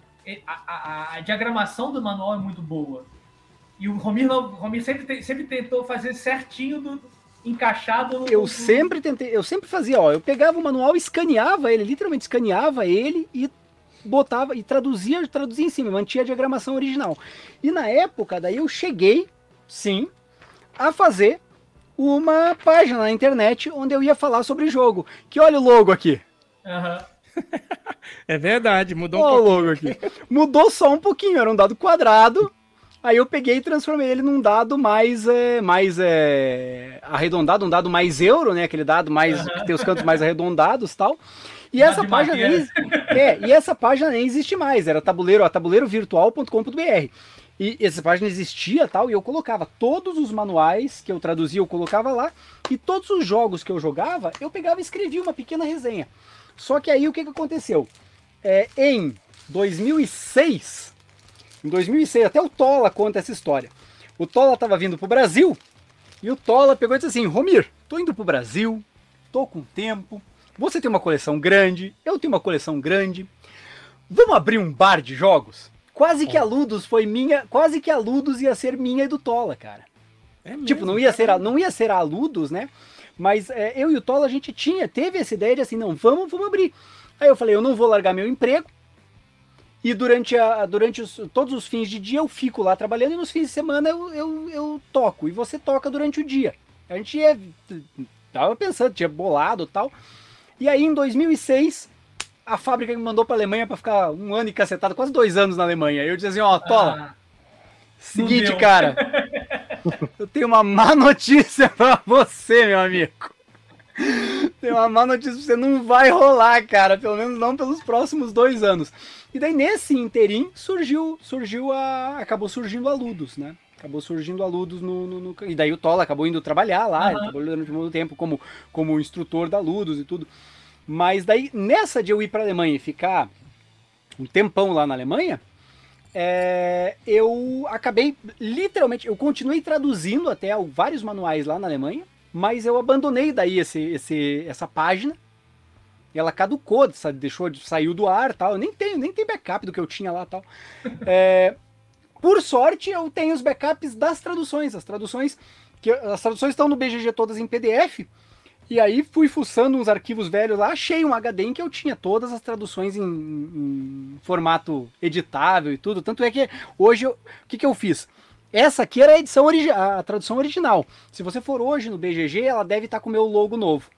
a, 0.46 0.62
a, 0.66 1.16
a, 1.16 1.20
diagramação 1.20 1.92
do 1.92 2.00
manual 2.00 2.35
é 2.35 2.38
muito 2.38 2.62
boa. 2.62 3.04
E 3.78 3.88
o 3.88 3.96
Romir, 3.96 4.30
o 4.30 4.40
Romir 4.40 4.82
sempre, 4.82 5.22
sempre 5.22 5.44
tentou 5.44 5.85
fazer 5.85 6.14
certinho 6.14 6.80
do, 6.80 7.00
encaixado 7.44 8.20
no, 8.20 8.28
Eu 8.28 8.46
sempre 8.46 9.00
tentei, 9.00 9.35
eu 9.35 9.42
sempre 9.42 9.68
fazia, 9.68 10.00
ó, 10.00 10.12
eu 10.12 10.20
pegava 10.20 10.58
o 10.58 10.62
manual, 10.62 10.94
escaneava 10.94 11.72
ele, 11.72 11.85
literalmente 11.85 12.22
escaneava 12.22 12.87
ele 12.87 13.28
e 13.35 13.50
botava 14.04 14.54
e 14.56 14.62
traduzia, 14.62 15.26
traduzia 15.26 15.66
em 15.66 15.70
cima, 15.70 15.90
mantinha 15.90 16.22
a 16.22 16.26
diagramação 16.26 16.74
original. 16.74 17.16
E 17.62 17.70
na 17.70 17.88
época, 17.88 18.40
daí 18.40 18.56
eu 18.56 18.68
cheguei, 18.68 19.28
sim, 19.66 20.08
a 20.78 20.92
fazer 20.92 21.40
uma 21.96 22.54
página 22.54 22.98
na 22.98 23.11
internet 23.11 23.70
onde 23.70 23.94
eu 23.94 24.02
ia 24.02 24.14
falar 24.14 24.42
sobre 24.42 24.64
o 24.64 24.70
jogo. 24.70 25.06
Que 25.28 25.40
olha 25.40 25.58
o 25.58 25.62
logo 25.62 25.92
aqui. 25.92 26.20
Uhum. 26.64 27.12
É 28.29 28.38
verdade, 28.38 28.95
mudou 28.95 29.21
um 29.21 29.29
pouquinho. 29.29 29.45
logo 29.45 29.71
aqui. 29.71 29.99
Mudou 30.29 30.71
só 30.71 30.92
um 30.92 30.99
pouquinho, 30.99 31.38
era 31.38 31.51
um 31.51 31.57
dado 31.57 31.77
quadrado. 31.77 32.51
Aí 33.03 33.16
eu 33.16 33.27
peguei 33.27 33.57
e 33.57 33.61
transformei 33.61 34.09
ele 34.09 34.23
num 34.23 34.40
dado 34.40 34.79
mais, 34.79 35.27
é, 35.27 35.61
mais 35.61 35.99
é, 35.99 37.01
arredondado, 37.03 37.66
um 37.66 37.71
dado 37.71 37.90
mais 37.90 38.21
euro, 38.21 38.55
né? 38.55 38.62
Aquele 38.62 38.85
dado 38.85 39.11
mais 39.11 39.40
uhum. 39.40 39.55
que 39.55 39.66
tem 39.66 39.75
os 39.75 39.83
cantos 39.83 40.05
mais 40.05 40.23
arredondados 40.23 40.95
tal. 40.95 41.18
E 41.73 41.83
essa 41.83 42.07
página 42.07 42.37
nem, 42.37 42.68
é, 43.09 43.38
e 43.40 43.51
essa 43.51 43.75
página 43.75 44.11
nem 44.11 44.25
existe 44.25 44.55
mais, 44.55 44.87
era 44.87 45.01
tabuleiro, 45.01 45.49
tabuleirovirtual.com.br. 45.49 47.09
E 47.59 47.79
essa 47.81 48.03
página 48.03 48.29
existia 48.29 48.87
tal, 48.87 49.09
e 49.09 49.14
eu 49.14 49.23
colocava 49.23 49.66
todos 49.79 50.18
os 50.18 50.31
manuais 50.31 51.03
que 51.05 51.11
eu 51.11 51.18
traduzia, 51.18 51.61
eu 51.61 51.66
colocava 51.66 52.12
lá, 52.12 52.31
e 52.71 52.77
todos 52.77 53.09
os 53.11 53.25
jogos 53.25 53.64
que 53.64 53.73
eu 53.73 53.81
jogava, 53.81 54.33
eu 54.40 54.51
pegava 54.51 54.81
e 54.81 54.83
escrevia 54.83 55.23
uma 55.23 55.33
pequena 55.33 55.64
resenha. 55.64 56.09
Só 56.56 56.80
que 56.80 56.90
aí 56.90 57.08
o 57.08 57.12
que, 57.12 57.24
que 57.24 57.30
aconteceu? 57.30 57.88
É, 58.42 58.68
em 58.76 59.14
2006, 59.48 60.92
em 61.64 61.68
2006, 61.68 62.26
até 62.26 62.40
o 62.40 62.48
Tola 62.48 62.90
conta 62.90 63.18
essa 63.18 63.32
história. 63.32 63.70
O 64.18 64.26
Tola 64.26 64.54
estava 64.54 64.76
vindo 64.76 64.98
para 64.98 65.06
o 65.06 65.08
Brasil, 65.08 65.56
e 66.22 66.30
o 66.30 66.36
Tola 66.36 66.76
pegou 66.76 66.96
e 66.96 66.98
disse 66.98 67.18
assim, 67.18 67.26
Romir, 67.26 67.68
tô 67.88 67.98
indo 67.98 68.14
para 68.14 68.22
o 68.22 68.26
Brasil, 68.26 68.82
tô 69.30 69.46
com 69.46 69.62
tempo, 69.62 70.22
você 70.58 70.80
tem 70.80 70.88
uma 70.88 71.00
coleção 71.00 71.40
grande, 71.40 71.94
eu 72.04 72.18
tenho 72.18 72.32
uma 72.32 72.40
coleção 72.40 72.80
grande, 72.80 73.26
vamos 74.08 74.36
abrir 74.36 74.58
um 74.58 74.72
bar 74.72 75.00
de 75.00 75.14
jogos? 75.14 75.70
Quase 75.94 76.26
que 76.26 76.36
a 76.36 76.44
Ludus 76.44 76.86
foi 76.86 77.06
minha, 77.06 77.44
quase 77.50 77.80
que 77.80 77.90
a 77.90 77.98
Ludus 77.98 78.40
ia 78.40 78.54
ser 78.54 78.76
minha 78.76 79.04
e 79.04 79.08
do 79.08 79.18
Tola, 79.18 79.54
cara. 79.54 79.84
É 80.44 80.50
mesmo, 80.50 80.66
tipo, 80.66 80.86
não 80.86 80.98
ia 80.98 81.12
ser 81.12 81.30
a, 81.30 81.38
não 81.38 81.58
ia 81.58 81.70
ser 81.70 81.90
a 81.90 82.00
Ludus, 82.00 82.50
né? 82.50 82.68
Mas 83.22 83.50
é, 83.50 83.72
eu 83.76 83.88
e 83.88 83.96
o 83.96 84.00
Tola 84.00 84.26
a 84.26 84.28
gente 84.28 84.52
tinha, 84.52 84.88
teve 84.88 85.16
essa 85.16 85.32
ideia 85.35 85.54
de 85.54 85.61
assim, 85.61 85.76
não, 85.76 85.94
vamos, 85.94 86.28
vamos 86.28 86.48
abrir. 86.48 86.74
Aí 87.20 87.28
eu 87.28 87.37
falei, 87.37 87.54
eu 87.54 87.62
não 87.62 87.76
vou 87.76 87.87
largar 87.87 88.12
meu 88.12 88.26
emprego. 88.26 88.66
E 89.85 89.94
durante, 89.94 90.37
a, 90.37 90.66
durante 90.66 91.00
os, 91.00 91.20
todos 91.32 91.54
os 91.54 91.64
fins 91.64 91.88
de 91.88 92.00
dia 92.00 92.18
eu 92.18 92.26
fico 92.26 92.64
lá 92.64 92.74
trabalhando 92.74 93.12
e 93.12 93.16
nos 93.16 93.30
fins 93.30 93.42
de 93.42 93.52
semana 93.52 93.88
eu, 93.88 94.12
eu, 94.12 94.50
eu 94.50 94.82
toco. 94.92 95.28
E 95.28 95.30
você 95.30 95.56
toca 95.56 95.88
durante 95.88 96.18
o 96.18 96.26
dia. 96.26 96.52
A 96.90 96.96
gente 96.96 97.16
ia, 97.16 97.38
tava 98.32 98.56
pensando, 98.56 98.92
tinha 98.92 99.08
bolado 99.08 99.68
tal. 99.68 99.92
E 100.58 100.68
aí 100.68 100.82
em 100.82 100.92
2006 100.92 101.88
a 102.44 102.58
fábrica 102.58 102.92
me 102.92 103.00
mandou 103.00 103.24
para 103.24 103.37
Alemanha 103.37 103.68
para 103.68 103.76
ficar 103.76 104.11
um 104.11 104.35
ano 104.35 104.48
e 104.48 104.52
cacetado, 104.52 104.96
quase 104.96 105.12
dois 105.12 105.37
anos 105.37 105.56
na 105.56 105.62
Alemanha. 105.62 106.02
Eu 106.02 106.16
dizia 106.16 106.30
assim, 106.30 106.40
ó, 106.40 106.58
Tola, 106.58 107.11
ah, 107.11 107.14
seguinte, 108.00 108.52
cara, 108.56 108.96
eu 110.18 110.27
tenho 110.27 110.47
uma 110.47 110.62
má 110.62 110.95
notícia 110.95 111.68
para 111.77 112.03
você, 112.07 112.66
meu 112.66 112.81
amigo. 112.81 113.12
Tem 114.61 114.71
uma 114.71 114.88
má 114.88 115.05
notícia 115.07 115.33
pra 115.33 115.42
você, 115.42 115.57
não 115.57 115.85
vai 115.85 116.11
rolar, 116.11 116.66
cara, 116.66 116.97
pelo 116.97 117.16
menos 117.16 117.38
não 117.38 117.57
pelos 117.57 117.83
próximos 117.83 118.33
dois 118.33 118.62
anos. 118.62 118.92
E 119.35 119.38
daí 119.38 119.53
nesse 119.53 119.95
interim 119.95 120.51
surgiu, 120.55 121.18
surgiu 121.23 121.73
a, 121.73 122.18
acabou 122.18 122.49
surgindo 122.49 122.88
a 122.88 122.95
Ludus, 122.95 123.37
né? 123.37 123.57
Acabou 123.79 124.01
surgindo 124.01 124.42
a 124.42 124.47
Ludus 124.47 124.81
no, 124.81 125.07
no, 125.07 125.21
no, 125.21 125.37
E 125.42 125.55
daí 125.55 125.73
o 125.73 125.77
Tola 125.77 126.05
acabou 126.05 126.27
indo 126.27 126.40
trabalhar 126.40 126.87
lá, 126.87 127.07
uhum. 127.07 127.11
ele 127.11 127.21
trabalhou 127.21 127.45
durante 127.57 127.73
muito 127.73 127.92
tempo 127.92 128.14
como, 128.14 128.40
como 128.73 129.01
instrutor 129.01 129.49
da 129.49 129.59
Ludus 129.59 129.99
e 129.99 130.05
tudo. 130.05 130.27
Mas 130.87 131.25
daí, 131.25 131.51
nessa 131.53 132.03
de 132.03 132.12
eu 132.12 132.23
ir 132.23 132.29
para 132.29 132.40
a 132.40 132.45
Alemanha 132.45 132.75
e 132.75 132.79
ficar 132.79 133.29
um 134.18 134.27
tempão 134.27 134.73
lá 134.73 134.87
na 134.87 134.95
Alemanha, 134.95 135.40
é, 136.14 136.96
eu 137.07 137.64
acabei 137.68 138.16
literalmente, 138.38 139.07
eu 139.07 139.16
continuei 139.16 139.61
traduzindo 139.61 140.29
até 140.29 140.51
vários 140.57 141.03
manuais 141.03 141.46
lá 141.46 141.59
na 141.59 141.66
Alemanha, 141.66 142.05
mas 142.33 142.66
eu 142.66 142.79
abandonei 142.79 143.33
daí 143.33 143.59
esse, 143.59 143.81
esse, 143.81 144.44
essa 144.46 144.66
página. 144.66 145.16
Ela 146.14 146.31
caducou, 146.31 146.92
sabe, 146.92 147.18
deixou 147.18 147.48
de 147.48 147.61
saiu 147.61 147.94
do 147.94 148.07
ar, 148.07 148.35
tal. 148.35 148.53
Eu 148.53 148.59
nem 148.59 148.72
tenho, 148.72 148.98
nem 148.98 149.12
tem 149.12 149.27
backup 149.27 149.64
do 149.64 149.72
que 149.72 149.81
eu 149.81 149.87
tinha 149.87 150.12
lá, 150.12 150.27
tal. 150.27 150.44
É, 151.07 151.57
por 152.20 152.42
sorte, 152.42 152.90
eu 152.90 153.11
tenho 153.11 153.35
os 153.35 153.40
backups 153.40 153.94
das 153.94 154.20
traduções, 154.20 154.75
as 154.75 154.85
traduções 154.85 155.38
que 155.81 155.90
as 155.90 156.22
traduções 156.22 156.51
estão 156.51 156.68
no 156.68 156.77
BGG 156.77 157.12
todas 157.12 157.38
em 157.38 157.46
PDF. 157.46 158.01
E 158.70 158.81
aí 158.81 159.03
fui 159.03 159.29
fuçando 159.29 159.77
uns 159.77 159.88
arquivos 159.88 160.29
velhos 160.29 160.59
lá, 160.59 160.68
achei 160.68 161.05
um 161.05 161.12
HD 161.12 161.42
em 161.44 161.53
que 161.53 161.61
eu 161.61 161.68
tinha 161.68 161.94
todas 161.94 162.33
as 162.33 162.40
traduções 162.40 162.96
em, 162.96 163.03
em 163.03 164.20
formato 164.22 164.88
editável 165.01 165.72
e 165.72 165.79
tudo. 165.79 166.01
Tanto 166.01 166.25
é 166.25 166.31
que 166.31 166.48
hoje, 166.79 167.07
o 167.07 167.16
que, 167.46 167.59
que 167.59 167.66
eu 167.66 167.75
fiz? 167.75 168.09
Essa 168.53 168.83
aqui 168.83 169.03
era 169.03 169.12
a 169.12 169.18
edição 169.18 169.46
a 169.75 170.03
tradução 170.03 170.37
original. 170.37 170.87
Se 171.11 171.22
você 171.22 171.40
for 171.40 171.61
hoje 171.61 171.88
no 171.88 171.98
BGG, 171.98 172.42
ela 172.42 172.62
deve 172.62 172.87
estar 172.87 173.01
com 173.01 173.09
o 173.09 173.12
meu 173.12 173.25
logo 173.25 173.57
novo. 173.57 173.90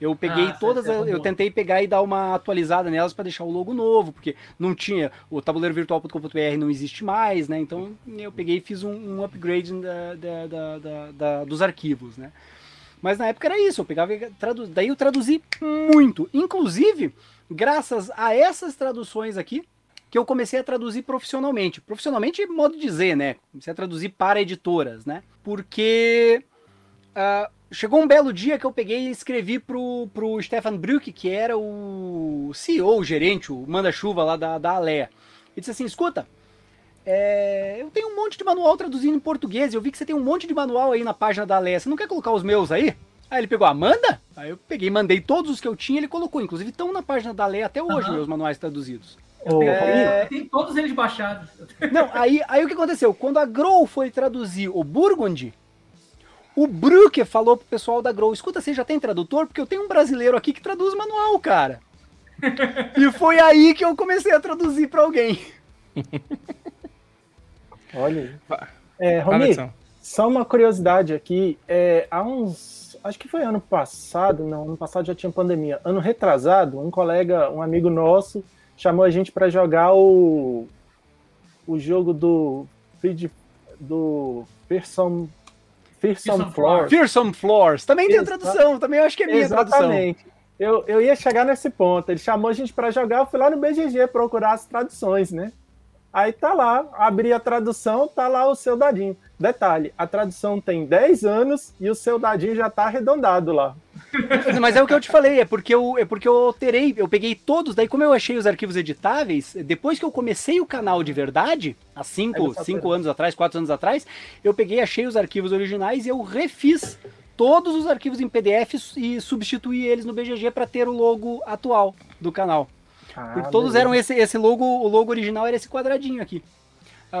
Eu 0.00 0.14
peguei 0.14 0.48
ah, 0.48 0.52
todas, 0.52 0.86
é 0.86 0.98
eu 1.10 1.20
tentei 1.20 1.50
pegar 1.50 1.82
e 1.82 1.86
dar 1.86 2.02
uma 2.02 2.34
atualizada 2.34 2.90
nelas 2.90 3.14
para 3.14 3.24
deixar 3.24 3.44
o 3.44 3.50
logo 3.50 3.72
novo, 3.72 4.12
porque 4.12 4.34
não 4.58 4.74
tinha, 4.74 5.10
o 5.30 5.40
tabuleirovirtual.com.br 5.40 6.58
não 6.58 6.68
existe 6.68 7.04
mais, 7.04 7.48
né? 7.48 7.58
Então 7.58 7.92
eu 8.18 8.32
peguei 8.32 8.58
e 8.58 8.60
fiz 8.60 8.82
um, 8.82 8.92
um 8.92 9.24
upgrade 9.24 9.72
da, 9.80 10.14
da, 10.46 11.12
da, 11.12 11.44
dos 11.44 11.62
arquivos, 11.62 12.18
né? 12.18 12.32
Mas 13.04 13.18
na 13.18 13.26
época 13.26 13.48
era 13.48 13.60
isso, 13.60 13.82
eu 13.82 13.84
pegava 13.84 14.14
e 14.14 14.30
traduz... 14.30 14.70
daí 14.70 14.88
eu 14.88 14.96
traduzi 14.96 15.42
muito. 15.60 16.26
Inclusive, 16.32 17.14
graças 17.50 18.10
a 18.16 18.34
essas 18.34 18.76
traduções 18.76 19.36
aqui, 19.36 19.62
que 20.10 20.16
eu 20.16 20.24
comecei 20.24 20.58
a 20.58 20.64
traduzir 20.64 21.02
profissionalmente. 21.02 21.82
Profissionalmente, 21.82 22.46
modo 22.46 22.74
de 22.74 22.80
dizer, 22.80 23.14
né? 23.14 23.36
Comecei 23.52 23.70
a 23.70 23.76
traduzir 23.76 24.08
para 24.08 24.40
editoras, 24.40 25.04
né? 25.04 25.22
Porque 25.42 26.42
uh, 27.10 27.52
chegou 27.70 28.00
um 28.00 28.06
belo 28.06 28.32
dia 28.32 28.58
que 28.58 28.64
eu 28.64 28.72
peguei 28.72 29.00
e 29.00 29.10
escrevi 29.10 29.58
pro, 29.58 30.08
pro 30.14 30.40
Stefan 30.40 30.74
Brück, 30.74 31.12
que 31.12 31.28
era 31.28 31.58
o 31.58 32.52
CEO, 32.54 33.00
o 33.00 33.04
gerente, 33.04 33.52
o 33.52 33.66
manda-chuva 33.68 34.24
lá 34.24 34.34
da, 34.38 34.56
da 34.56 34.76
Alea. 34.76 35.10
E 35.54 35.60
disse 35.60 35.72
assim: 35.72 35.84
escuta, 35.84 36.26
é, 37.06 37.76
eu 37.80 37.90
tenho 37.90 38.08
um 38.08 38.16
monte 38.16 38.38
de 38.38 38.44
manual 38.44 38.76
traduzindo 38.76 39.16
em 39.16 39.20
português. 39.20 39.74
Eu 39.74 39.80
vi 39.80 39.90
que 39.90 39.98
você 39.98 40.06
tem 40.06 40.14
um 40.14 40.22
monte 40.22 40.46
de 40.46 40.54
manual 40.54 40.92
aí 40.92 41.04
na 41.04 41.12
página 41.12 41.44
da 41.44 41.56
Alessia. 41.56 41.80
Você 41.80 41.88
não 41.88 41.96
quer 41.96 42.08
colocar 42.08 42.32
os 42.32 42.42
meus 42.42 42.72
aí? 42.72 42.96
Aí 43.30 43.40
ele 43.40 43.46
pegou, 43.46 43.66
Amanda? 43.66 44.20
Aí 44.36 44.50
eu 44.50 44.56
peguei, 44.56 44.90
mandei 44.90 45.20
todos 45.20 45.50
os 45.50 45.60
que 45.60 45.68
eu 45.68 45.76
tinha, 45.76 45.98
ele 45.98 46.08
colocou. 46.08 46.40
Inclusive 46.40 46.70
estão 46.70 46.92
na 46.92 47.02
página 47.02 47.34
da 47.34 47.46
Leia 47.46 47.66
até 47.66 47.82
hoje, 47.82 48.08
uhum. 48.08 48.14
meus 48.14 48.28
manuais 48.28 48.58
traduzidos. 48.58 49.18
é... 49.62 50.26
Tem 50.26 50.46
todos 50.46 50.76
eles 50.76 50.92
baixados. 50.92 51.48
Não, 51.92 52.08
aí, 52.12 52.40
aí 52.48 52.64
o 52.64 52.66
que 52.66 52.74
aconteceu? 52.74 53.12
Quando 53.12 53.38
a 53.38 53.44
Grow 53.44 53.86
foi 53.86 54.10
traduzir 54.10 54.68
o 54.68 54.82
Burgundy, 54.82 55.52
o 56.56 56.66
Brucker 56.66 57.26
falou 57.26 57.56
pro 57.56 57.66
pessoal 57.66 58.00
da 58.00 58.12
Grow: 58.12 58.32
escuta, 58.32 58.60
você 58.60 58.72
já 58.72 58.84
tem 58.84 58.98
tradutor? 58.98 59.46
Porque 59.46 59.60
eu 59.60 59.66
tenho 59.66 59.84
um 59.84 59.88
brasileiro 59.88 60.36
aqui 60.36 60.52
que 60.52 60.62
traduz 60.62 60.94
manual, 60.94 61.38
cara. 61.38 61.80
e 62.96 63.12
foi 63.12 63.38
aí 63.38 63.74
que 63.74 63.84
eu 63.84 63.94
comecei 63.94 64.32
a 64.32 64.40
traduzir 64.40 64.88
para 64.88 65.02
alguém. 65.02 65.38
Olha 67.96 68.38
É, 68.98 69.18
Romi, 69.20 69.54
só 70.00 70.28
uma 70.28 70.44
curiosidade 70.44 71.14
aqui. 71.14 71.58
É, 71.66 72.06
há 72.10 72.22
uns. 72.22 72.96
Acho 73.02 73.18
que 73.18 73.28
foi 73.28 73.42
ano 73.42 73.60
passado, 73.60 74.44
não, 74.44 74.64
ano 74.64 74.76
passado 74.76 75.06
já 75.06 75.14
tinha 75.14 75.32
pandemia. 75.32 75.80
Ano 75.84 76.00
retrasado, 76.00 76.78
um 76.80 76.90
colega, 76.90 77.50
um 77.50 77.60
amigo 77.60 77.90
nosso, 77.90 78.44
chamou 78.76 79.04
a 79.04 79.10
gente 79.10 79.32
para 79.32 79.48
jogar 79.48 79.94
o, 79.94 80.68
o 81.66 81.78
jogo 81.78 82.12
do. 82.12 82.66
do 83.80 84.44
Fearsome, 84.68 85.30
Fearsome 85.98 86.52
Floors. 86.52 86.90
Fearsome 86.90 87.32
Floors. 87.32 87.84
Também 87.84 88.08
tem 88.08 88.24
tradução, 88.24 88.78
também 88.78 89.00
eu 89.00 89.06
acho 89.06 89.16
que 89.16 89.24
é 89.24 89.26
minha 89.26 89.38
Exatamente. 89.40 90.22
tradução. 90.22 90.34
Eu, 90.58 90.84
eu 90.86 91.00
ia 91.00 91.16
chegar 91.16 91.44
nesse 91.44 91.68
ponto. 91.68 92.10
Ele 92.10 92.18
chamou 92.18 92.48
a 92.48 92.52
gente 92.52 92.72
para 92.72 92.90
jogar, 92.90 93.18
eu 93.18 93.26
fui 93.26 93.38
lá 93.38 93.50
no 93.50 93.56
BGG 93.56 94.06
procurar 94.08 94.52
as 94.52 94.66
traduções, 94.66 95.32
né? 95.32 95.52
Aí 96.14 96.32
tá 96.32 96.54
lá, 96.54 96.86
abri 96.92 97.32
a 97.32 97.40
tradução, 97.40 98.06
tá 98.06 98.28
lá 98.28 98.48
o 98.48 98.54
seu 98.54 98.76
dadinho. 98.76 99.16
Detalhe, 99.36 99.92
a 99.98 100.06
tradução 100.06 100.60
tem 100.60 100.86
10 100.86 101.24
anos 101.24 101.74
e 101.80 101.90
o 101.90 101.94
seu 101.94 102.20
dadinho 102.20 102.54
já 102.54 102.70
tá 102.70 102.84
arredondado 102.84 103.50
lá. 103.50 103.74
Mas 104.60 104.76
é 104.76 104.82
o 104.82 104.86
que 104.86 104.94
eu 104.94 105.00
te 105.00 105.10
falei, 105.10 105.40
é 105.40 105.44
porque 105.44 105.74
eu, 105.74 105.98
é 105.98 106.04
porque 106.04 106.28
eu 106.28 106.36
alterei, 106.36 106.94
eu 106.96 107.08
peguei 107.08 107.34
todos, 107.34 107.74
daí 107.74 107.88
como 107.88 108.04
eu 108.04 108.12
achei 108.12 108.36
os 108.36 108.46
arquivos 108.46 108.76
editáveis, 108.76 109.56
depois 109.64 109.98
que 109.98 110.04
eu 110.04 110.12
comecei 110.12 110.60
o 110.60 110.66
canal 110.66 111.02
de 111.02 111.12
verdade, 111.12 111.76
há 111.96 112.04
5 112.04 112.62
cinco 112.62 112.92
anos 112.92 113.08
atrás, 113.08 113.34
4 113.34 113.58
anos 113.58 113.70
atrás, 113.70 114.06
eu 114.44 114.54
peguei, 114.54 114.80
achei 114.80 115.08
os 115.08 115.16
arquivos 115.16 115.50
originais 115.50 116.06
e 116.06 116.10
eu 116.10 116.22
refiz 116.22 116.96
todos 117.36 117.74
os 117.74 117.88
arquivos 117.88 118.20
em 118.20 118.28
PDF 118.28 118.96
e 118.96 119.20
substituí 119.20 119.84
eles 119.84 120.04
no 120.04 120.12
BGG 120.12 120.52
para 120.52 120.64
ter 120.64 120.86
o 120.86 120.92
logo 120.92 121.42
atual 121.44 121.92
do 122.20 122.30
canal. 122.30 122.68
Ah, 123.16 123.48
todos 123.50 123.74
eram 123.74 123.94
esse, 123.94 124.14
esse 124.14 124.36
logo, 124.36 124.64
o 124.64 124.88
logo 124.88 125.10
original 125.10 125.46
era 125.46 125.56
esse 125.56 125.68
quadradinho 125.68 126.22
aqui. 126.22 126.42